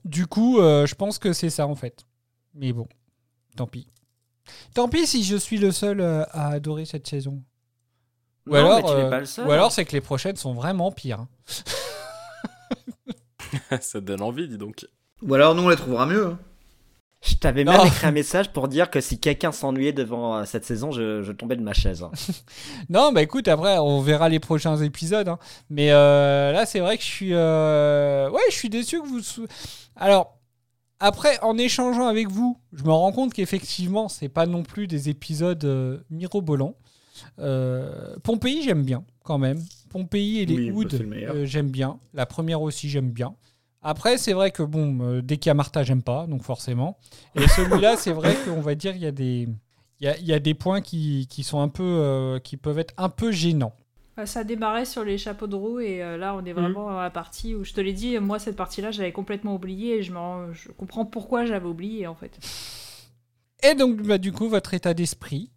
Du 0.05 0.27
coup, 0.27 0.59
euh, 0.59 0.85
je 0.85 0.93
pense 0.93 1.17
que 1.17 1.33
c'est 1.33 1.49
ça 1.49 1.65
en 1.67 1.73
fait. 1.75 2.05
Mais 2.53 2.71
bon, 2.71 2.87
tant 3.57 3.65
pis. 3.65 3.87
Tant 4.75 4.89
pis 4.89 5.07
si 5.07 5.23
je 5.23 5.35
suis 5.35 5.57
le 5.57 5.71
seul 5.71 6.01
euh, 6.01 6.23
à 6.31 6.49
adorer 6.49 6.85
cette 6.85 7.07
saison. 7.07 7.43
Ou 8.45 8.51
Non, 8.51 8.57
alors, 8.57 8.75
mais 8.77 8.83
tu 8.83 8.89
n'es 8.95 9.03
euh, 9.05 9.09
pas 9.09 9.19
le 9.19 9.25
seul. 9.25 9.47
ou 9.47 9.51
alors 9.51 9.71
c'est 9.71 9.85
que 9.85 9.91
les 9.93 10.01
prochaines 10.01 10.35
sont 10.35 10.53
vraiment 10.53 10.91
pires. 10.91 11.21
hein. 11.21 11.29
ça 13.81 13.99
te 13.99 14.05
donne 14.05 14.21
envie, 14.21 14.47
dis 14.47 14.57
donc. 14.59 14.85
Ou 15.23 15.33
alors 15.33 15.55
nous 15.55 15.63
on 15.63 15.69
les 15.69 15.75
trouvera 15.75 16.05
mieux. 16.05 16.27
hein. 16.27 16.39
Je 17.21 17.35
t'avais 17.35 17.65
même 17.65 17.85
écrit 17.85 18.07
un 18.07 18.11
message 18.11 18.51
pour 18.53 18.69
dire 18.69 18.89
que 18.89 19.01
si 19.01 19.19
quelqu'un 19.19 19.51
s'ennuyait 19.51 19.91
devant 19.91 20.37
euh, 20.37 20.45
cette 20.45 20.63
saison, 20.63 20.91
je, 20.91 21.21
je 21.21 21.31
tombais 21.33 21.57
de 21.57 21.61
ma 21.61 21.73
chaise. 21.73 22.01
hein. 22.01 22.11
Non, 22.89 23.11
bah 23.11 23.21
écoute, 23.21 23.47
après, 23.49 23.77
on 23.77 23.99
verra 24.01 24.29
les 24.29 24.39
prochains 24.39 24.77
épisodes. 24.77 25.27
hein. 25.27 25.37
Mais 25.69 25.91
euh, 25.91 26.53
là, 26.53 26.65
c'est 26.65 26.79
vrai 26.79 26.97
que 26.97 27.03
je 27.03 27.07
suis. 27.09 27.33
euh, 27.33 28.29
Ouais, 28.29 28.39
je 28.49 28.55
suis 28.55 28.69
déçu 28.69 29.01
que 29.01 29.07
vous. 29.07 29.19
Alors, 29.97 30.37
après, 31.01 31.37
en 31.41 31.57
échangeant 31.57 32.07
avec 32.07 32.29
vous, 32.29 32.57
je 32.71 32.83
me 32.83 32.91
rends 32.91 33.11
compte 33.11 33.33
qu'effectivement, 33.33 34.07
c'est 34.07 34.29
pas 34.29 34.45
non 34.45 34.63
plus 34.63 34.87
des 34.87 35.09
épisodes 35.09 35.63
euh, 35.65 35.99
mirobolants. 36.09 36.75
Euh, 37.39 38.15
Pompéi, 38.23 38.63
j'aime 38.63 38.83
bien, 38.83 39.03
quand 39.25 39.37
même. 39.37 39.61
Pompéi 39.89 40.39
et 40.39 40.45
les 40.45 40.55
Oui, 40.55 40.67
bah, 40.67 40.73
Hoods, 40.77 40.87
euh, 41.35 41.45
j'aime 41.45 41.69
bien. 41.69 41.99
La 42.13 42.25
première 42.25 42.61
aussi, 42.61 42.87
j'aime 42.89 43.11
bien. 43.11 43.35
Après, 43.81 44.17
c'est 44.17 44.33
vrai 44.33 44.51
que 44.51 44.63
bon, 44.63 44.99
euh, 45.01 45.21
dès 45.21 45.37
qu'il 45.37 45.49
y 45.49 45.51
a 45.51 45.53
Martha, 45.53 45.83
j'aime 45.83 46.03
pas, 46.03 46.27
donc 46.27 46.43
forcément. 46.43 46.97
Et 47.35 47.47
celui-là, 47.47 47.95
c'est 47.97 48.11
vrai 48.11 48.35
qu'on 48.45 48.61
va 48.61 48.75
dire, 48.75 48.95
il 48.95 49.01
y 49.01 49.07
a 49.07 49.11
des. 49.11 49.47
Il 50.01 50.05
y 50.05 50.07
a, 50.07 50.17
il 50.17 50.25
y 50.25 50.31
a 50.33 50.39
des 50.39 50.53
points 50.53 50.79
qui, 50.79 51.27
qui 51.29 51.43
sont 51.43 51.59
un 51.59 51.67
peu 51.67 51.83
euh, 51.83 52.39
qui 52.39 52.55
peuvent 52.55 52.79
être 52.79 52.93
un 52.97 53.09
peu 53.09 53.31
gênants. 53.31 53.73
Bah, 54.15 54.25
ça 54.25 54.45
démarrait 54.45 54.85
sur 54.85 55.03
les 55.03 55.17
chapeaux 55.17 55.47
de 55.47 55.55
roue 55.55 55.79
et 55.79 56.01
euh, 56.01 56.17
là 56.17 56.35
on 56.35 56.43
est 56.45 56.51
vraiment 56.51 56.89
dans 56.89 56.99
la 56.99 57.09
partie 57.09 57.55
où 57.55 57.63
je 57.63 57.73
te 57.73 57.79
l'ai 57.79 57.93
dit, 57.93 58.17
moi 58.19 58.37
cette 58.37 58.57
partie-là 58.57 58.91
j'avais 58.91 59.13
complètement 59.13 59.55
oublié 59.55 59.97
et 59.97 60.03
je, 60.03 60.11
je 60.53 60.71
comprends 60.73 61.05
pourquoi 61.05 61.45
j'avais 61.45 61.67
oublié 61.67 62.05
en 62.05 62.15
fait. 62.15 62.37
Et 63.63 63.75
donc 63.75 64.01
bah, 64.01 64.17
du 64.17 64.33
coup 64.33 64.49
votre 64.49 64.73
état 64.73 64.93
d'esprit, 64.93 65.51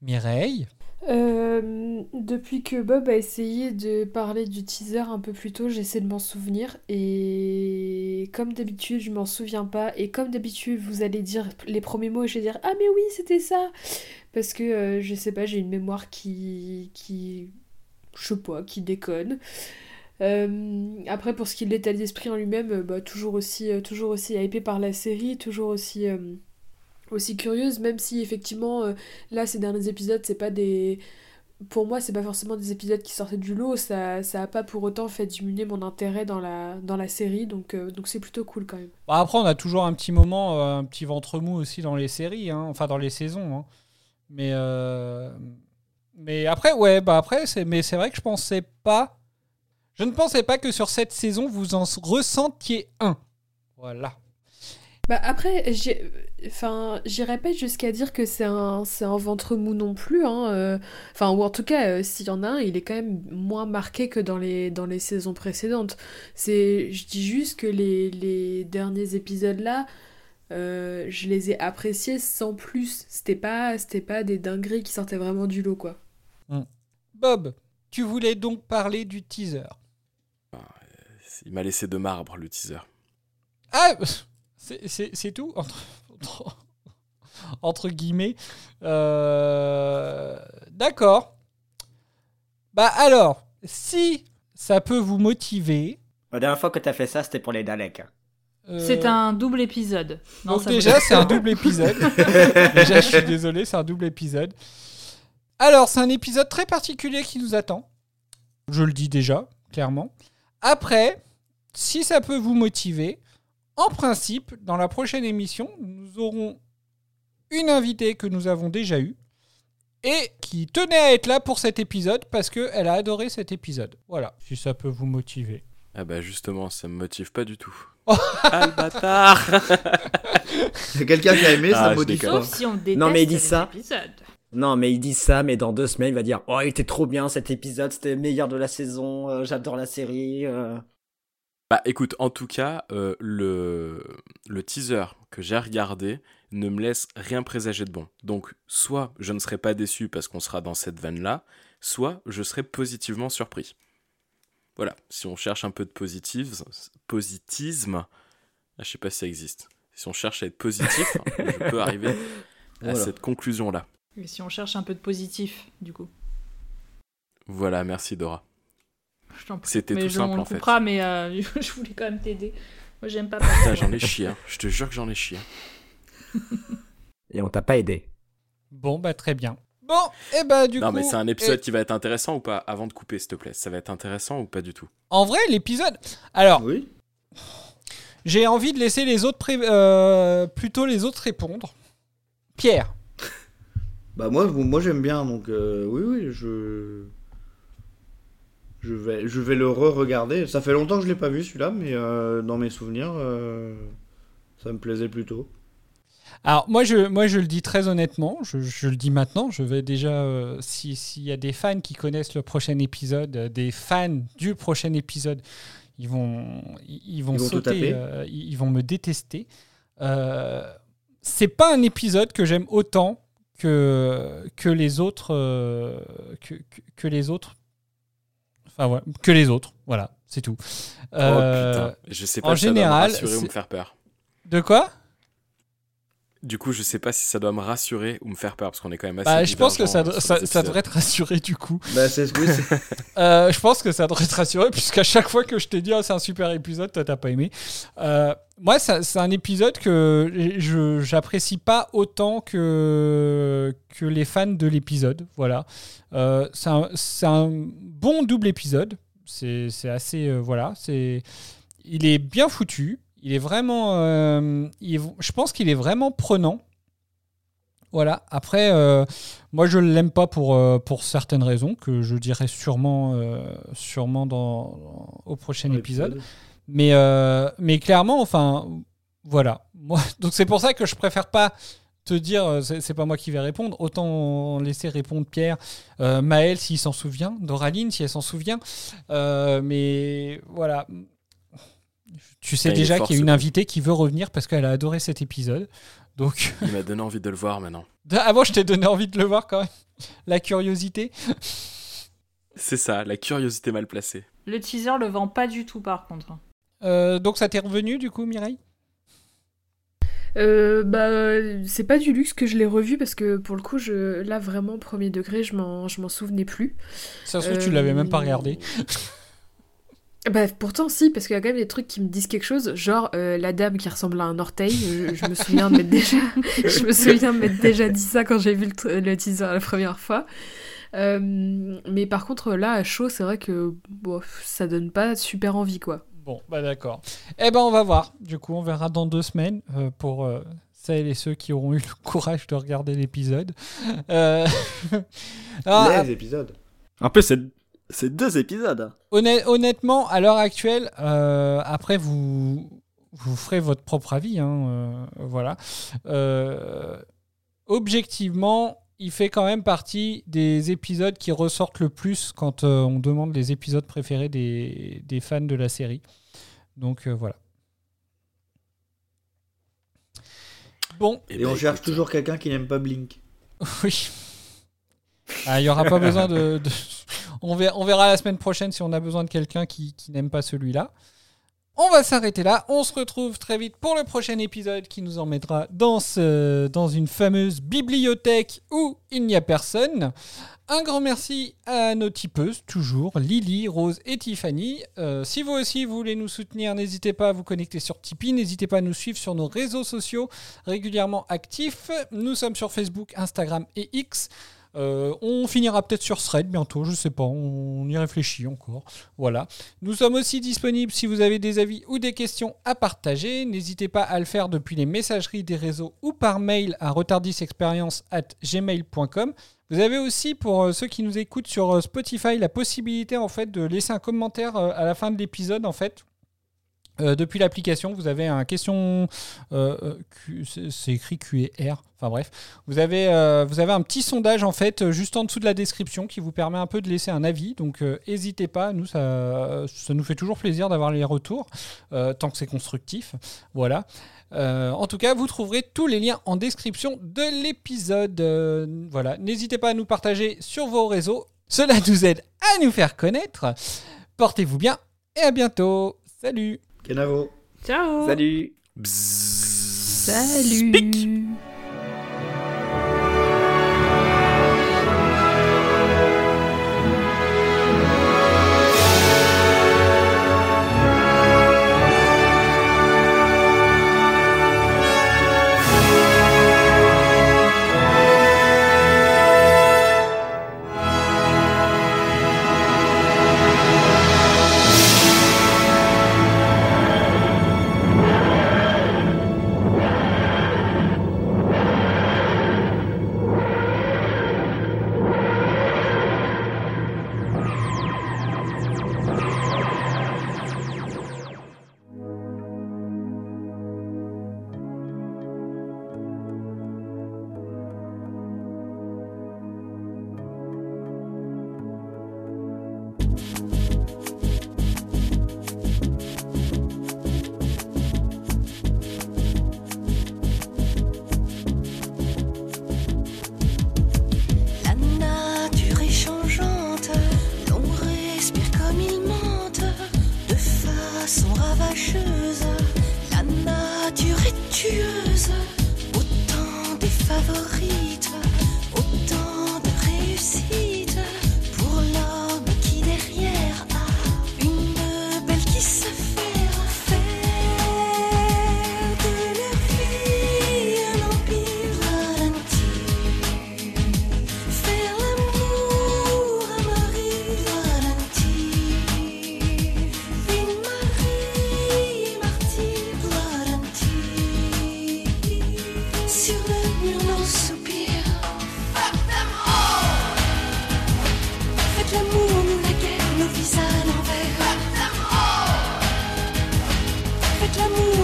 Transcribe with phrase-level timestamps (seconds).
[0.00, 0.66] Mireille?
[1.08, 6.00] Euh, depuis que Bob a essayé de parler du teaser un peu plus tôt, j'essaie
[6.00, 11.20] de m'en souvenir et comme d'habitude je m'en souviens pas et comme d'habitude vous allez
[11.20, 13.70] dire les premiers mots et je vais dire ah mais oui c'était ça
[14.32, 17.50] parce que euh, je sais pas j'ai une mémoire qui qui
[18.16, 19.38] je sais pas, qui déconne.
[20.20, 24.10] Euh, après, pour ce qui est de l'état d'esprit en lui-même, bah, toujours aussi, toujours
[24.10, 26.06] aussi hypé par la série, toujours aussi,
[27.14, 28.94] aussi curieuse, même si effectivement, euh,
[29.30, 30.98] là, ces derniers épisodes, c'est pas des.
[31.70, 34.64] Pour moi, c'est pas forcément des épisodes qui sortaient du lot, ça, ça a pas
[34.64, 38.20] pour autant fait diminuer mon intérêt dans la, dans la série, donc euh, donc c'est
[38.20, 38.90] plutôt cool quand même.
[39.06, 41.96] Bah, après, on a toujours un petit moment, euh, un petit ventre mou aussi dans
[41.96, 43.56] les séries, hein, enfin dans les saisons.
[43.56, 43.64] hein.
[44.30, 44.52] Mais,
[46.16, 49.18] mais après, ouais, bah après, c'est vrai que je pensais pas.
[49.94, 53.16] Je ne pensais pas que sur cette saison, vous en ressentiez un.
[53.76, 54.16] Voilà.
[55.08, 55.70] Bah après,
[56.46, 60.50] enfin, j'irais pas jusqu'à dire que c'est un, c'est un ventre mou non plus, hein,
[60.50, 60.78] euh,
[61.12, 63.22] Enfin, ou en tout cas, euh, s'il y en a un, il est quand même
[63.30, 65.98] moins marqué que dans les, dans les saisons précédentes.
[66.34, 69.86] C'est, je dis juste que les, les derniers épisodes là,
[70.52, 73.04] euh, je les ai appréciés sans plus.
[73.08, 75.98] C'était pas, c'était pas des dingueries qui sortaient vraiment du lot, quoi.
[77.14, 77.54] Bob,
[77.90, 79.68] tu voulais donc parler du teaser.
[81.46, 82.80] Il m'a laissé de marbre, le teaser.
[83.72, 83.96] Ah,
[84.64, 85.76] c'est, tout entre,
[86.14, 86.56] entre,
[87.62, 88.36] entre guillemets.
[88.82, 90.38] Euh,
[90.70, 91.36] D'accord.
[92.72, 94.24] Bah alors, si
[94.54, 96.00] ça peut vous motiver.
[96.32, 98.00] La dernière fois que t'as fait ça, c'était pour les Daleks.
[98.00, 98.08] hein.
[98.70, 100.20] euh, C'est un double épisode.
[100.44, 101.96] Non, Donc ça déjà, c'est un double épisode.
[102.74, 104.52] déjà, je suis désolé, c'est un double épisode.
[105.60, 107.88] Alors, c'est un épisode très particulier qui nous attend.
[108.70, 110.12] Je le dis déjà, clairement.
[110.60, 111.22] Après,
[111.74, 113.20] si ça peut vous motiver,
[113.76, 116.58] en principe, dans la prochaine émission, nous aurons
[117.50, 119.16] une invitée que nous avons déjà eue
[120.02, 123.96] et qui tenait à être là pour cet épisode parce qu'elle a adoré cet épisode.
[124.08, 125.64] Voilà, si ça peut vous motiver.
[125.94, 127.74] Ah bah justement, ça me motive pas du tout.
[128.06, 128.14] Oh.
[128.42, 129.48] ah le bâtard
[130.74, 132.42] C'est quelqu'un qui a aimé, ça Ah, me motive pas.
[132.42, 133.70] Si Non, mais il dit ça.
[133.72, 133.98] épisodes.
[134.52, 136.84] Non, mais il dit ça, mais dans deux semaines, il va dire Oh, il était
[136.84, 140.44] trop bien cet épisode, c'était le meilleur de la saison, euh, j'adore la série.
[140.46, 140.76] euh.
[141.74, 144.06] Bah écoute, en tout cas, euh, le,
[144.46, 146.20] le teaser que j'ai regardé
[146.52, 148.06] ne me laisse rien présager de bon.
[148.22, 151.44] Donc, soit je ne serai pas déçu parce qu'on sera dans cette veine-là,
[151.80, 153.74] soit je serai positivement surpris.
[154.76, 156.64] Voilà, si on cherche un peu de positisme,
[157.08, 158.06] positisme,
[158.78, 159.68] ah, je sais pas si ça existe.
[159.94, 162.14] Si on cherche à être positif, je peux arriver à
[162.82, 163.04] Voilà.
[163.04, 163.88] cette conclusion-là.
[164.16, 166.08] Et si on cherche un peu de positif, du coup?
[167.48, 168.44] Voilà, merci Dora.
[169.64, 170.54] C'était tout je- simple on en fait.
[170.54, 172.52] coupera, mais euh, je voulais quand même t'aider.
[173.02, 173.38] Moi, j'aime pas.
[173.38, 174.36] Putain, j'en ai chié, hein.
[174.46, 175.38] je te jure que j'en ai chié.
[177.32, 178.08] Et on t'a pas aidé.
[178.70, 179.56] Bon, bah très bien.
[179.86, 179.94] Bon,
[180.40, 180.96] et bah du non, coup.
[180.96, 183.28] mais c'est un épisode et- qui va être intéressant ou pas Avant de couper, s'il
[183.28, 183.52] te plaît?
[183.52, 184.88] Ça va être intéressant ou pas du tout?
[185.10, 185.96] En vrai, l'épisode.
[186.32, 186.62] Alors.
[186.62, 186.88] Oui.
[188.24, 191.74] J'ai envie de laisser les autres pré- euh, plutôt les autres répondre.
[192.56, 192.94] Pierre.
[194.16, 197.04] Bah moi, moi j'aime bien, donc euh, oui, oui, je...
[198.84, 200.46] Je vais, je vais le re-regarder.
[200.46, 203.74] Ça fait longtemps que je l'ai pas vu celui-là, mais euh, dans mes souvenirs, euh,
[204.62, 205.48] ça me plaisait plutôt.
[206.42, 209.62] Alors moi je, moi je le dis très honnêtement, je, je le dis maintenant, je
[209.62, 213.70] vais déjà, euh, si- s'il y a des fans qui connaissent le prochain épisode, des
[213.70, 215.40] fans du prochain épisode,
[215.98, 217.94] ils vont, ils, vont Ils vont te sauter,
[218.26, 219.46] ils, vont me détester.
[221.22, 223.20] C'est pas un épisode que j'aime autant
[223.58, 225.28] que, que les autres,
[226.40, 226.54] que,
[226.96, 227.54] que les autres,
[228.76, 230.56] enfin ouais, que les autres, voilà, c'est tout.
[231.14, 233.48] Euh, oh putain, je sais pas en si ça doit général, me rassurer ou me
[233.48, 233.96] faire peur.
[234.46, 234.90] De quoi?
[236.44, 238.80] Du coup, je sais pas si ça doit me rassurer ou me faire peur parce
[238.80, 239.30] qu'on est quand même assez.
[239.30, 240.02] Bah, je pense que ça,
[240.62, 241.80] devrait te rassurer du coup.
[241.94, 242.46] Bah, c'est oui,
[243.18, 245.92] Euh, je pense que ça devrait te rassurer, puisqu'à chaque fois que je t'ai dit
[245.92, 247.50] Ah, c'est un super épisode, toi t'as pas aimé.
[247.98, 254.66] Euh, moi, c'est un épisode que je j'apprécie pas autant que, que les fans de
[254.66, 255.26] l'épisode.
[255.36, 255.66] Voilà.
[256.12, 256.88] Euh, c'est un,
[257.22, 257.50] un
[257.80, 258.96] bon double épisode.
[259.26, 260.28] C'est assez.
[260.28, 260.72] euh, voilà.
[260.76, 261.22] c'est
[261.84, 263.00] Il est bien foutu.
[263.24, 263.94] Il est vraiment.
[263.96, 266.60] euh, il est- je pense qu'il est vraiment prenant.
[267.90, 268.22] Voilà.
[268.30, 269.04] Après, euh,
[269.52, 273.16] moi, je l'aime pas pour, euh, pour certaines raisons que je dirai sûrement,
[273.72, 276.20] sûrement dans, au prochain épisode.
[276.68, 276.92] Mais,
[277.58, 278.68] mais clairement, enfin,
[279.24, 279.62] voilà.
[279.74, 281.52] Moi, donc c'est pour ça que je préfère pas
[282.04, 283.80] te dire, c'est c'est pas moi qui vais répondre.
[283.80, 285.56] Autant laisser répondre Pierre,
[286.00, 288.58] euh, Maël s'il s'en souvient, Doraline si elle s'en souvient.
[289.10, 290.86] Euh, mais voilà.
[292.40, 294.70] Tu sais est déjà qu'il y a une invitée qui veut revenir parce qu'elle a
[294.70, 295.68] adoré cet épisode.
[296.16, 297.84] Donc, Il m'a donné envie de le voir maintenant.
[298.10, 299.68] avant, je t'ai donné envie de le voir quand même.
[300.26, 301.10] La curiosité.
[302.56, 304.24] C'est ça, la curiosité mal placée.
[304.46, 306.38] Le teaser le vend pas du tout, par contre.
[306.82, 308.58] Euh, donc, ça t'est revenu du coup, Mireille?
[310.36, 311.08] Euh, bah,
[311.66, 314.38] c'est pas du luxe que je l'ai revu parce que pour le coup, je, là
[314.38, 316.76] vraiment, premier degré, je m'en, je m'en souvenais plus.
[317.24, 318.58] Ça se trouve, tu l'avais même pas regardé.
[320.30, 322.44] Bah, pourtant, si, parce qu'il y a quand même des trucs qui me disent quelque
[322.44, 324.70] chose, genre euh, la dame qui ressemble à un orteil.
[324.70, 326.16] Je, je me souviens de m'être déjà,
[326.64, 329.60] je me souviens de m'être déjà dit ça quand j'ai vu le, le teaser la
[329.60, 330.26] première fois.
[330.94, 335.56] Euh, mais par contre, là, à chaud, c'est vrai que bon, ça donne pas super
[335.56, 336.06] envie, quoi.
[336.24, 337.02] Bon, bah d'accord.
[337.38, 338.14] Eh ben, on va voir.
[338.20, 340.42] Du coup, on verra dans deux semaines euh, pour euh,
[340.72, 343.52] celles et ceux qui auront eu le courage de regarder l'épisode.
[344.08, 344.46] Euh,
[345.66, 346.52] ah, Les épisodes.
[347.00, 347.40] En plus, c'est
[347.90, 348.92] c'est deux épisodes.
[349.10, 352.70] Honnêt- honnêtement, à l'heure actuelle, euh, après vous
[353.12, 355.56] vous ferez votre propre avis, hein, euh, voilà.
[356.06, 357.00] Euh,
[357.66, 362.98] objectivement, il fait quand même partie des épisodes qui ressortent le plus quand euh, on
[362.98, 366.00] demande les épisodes préférés des, des fans de la série.
[366.76, 367.36] Donc euh, voilà.
[370.98, 371.20] Bon.
[371.28, 373.20] Et on cherche toujours quelqu'un qui n'aime pas Blink.
[373.84, 374.08] Oui.
[375.46, 376.58] Ah, Il n'y aura pas besoin de.
[376.58, 376.70] de-
[377.46, 380.92] On, verra, la semaine prochaine si on a besoin de quelqu'un qui, n'aime pas celui-là.
[381.76, 382.64] On va s'arrêter là.
[382.68, 387.60] On se retrouve très vite pour le prochain épisode qui nous emmènera dans une fameuse
[387.60, 390.12] bibliothèque où il n'y a personne.
[390.68, 394.82] Un grand merci à nos tipeuses, toujours, Lily, Rose et Tiffany.
[394.96, 398.32] Euh, si vous aussi vous voulez nous soutenir, n'hésitez pas à vous connecter sur Tipeee.
[398.32, 400.30] N'hésitez pas à nous suivre sur nos réseaux sociaux
[400.64, 401.90] régulièrement actifs.
[402.10, 404.30] Nous sommes sur Facebook, Instagram et X.
[404.76, 408.84] Euh, on finira peut-être sur Thread bientôt, je sais pas, on y réfléchit encore.
[409.16, 409.46] Voilà.
[409.82, 413.44] Nous sommes aussi disponibles si vous avez des avis ou des questions à partager.
[413.44, 419.32] N'hésitez pas à le faire depuis les messageries des réseaux ou par mail à retardisexperience@gmail.com.
[419.70, 423.28] Vous avez aussi pour euh, ceux qui nous écoutent sur euh, Spotify la possibilité en
[423.28, 426.04] fait de laisser un commentaire à la fin de l'épisode en fait.
[427.00, 429.08] Euh, depuis l'application, vous avez un question,
[429.52, 429.76] euh,
[430.28, 432.30] euh, c'est écrit QR, enfin bref,
[432.66, 436.30] vous avez, un petit sondage en fait juste en dessous de la description qui vous
[436.30, 440.14] permet un peu de laisser un avis, donc n'hésitez pas, nous ça, ça nous fait
[440.14, 441.46] toujours plaisir d'avoir les retours,
[441.90, 443.14] tant que c'est constructif,
[443.54, 443.86] voilà.
[444.32, 448.20] En tout cas, vous trouverez tous les liens en description de l'épisode,
[448.90, 449.16] voilà.
[449.18, 453.54] N'hésitez pas à nous partager sur vos réseaux, cela nous aide à nous faire connaître.
[454.16, 454.78] Portez-vous bien
[455.16, 457.30] et à bientôt, salut Kenavo.
[457.64, 458.06] Ciao.
[458.06, 458.52] Salut.
[458.84, 460.74] Salut.
[460.74, 461.43] La
[577.54, 578.03] Tell me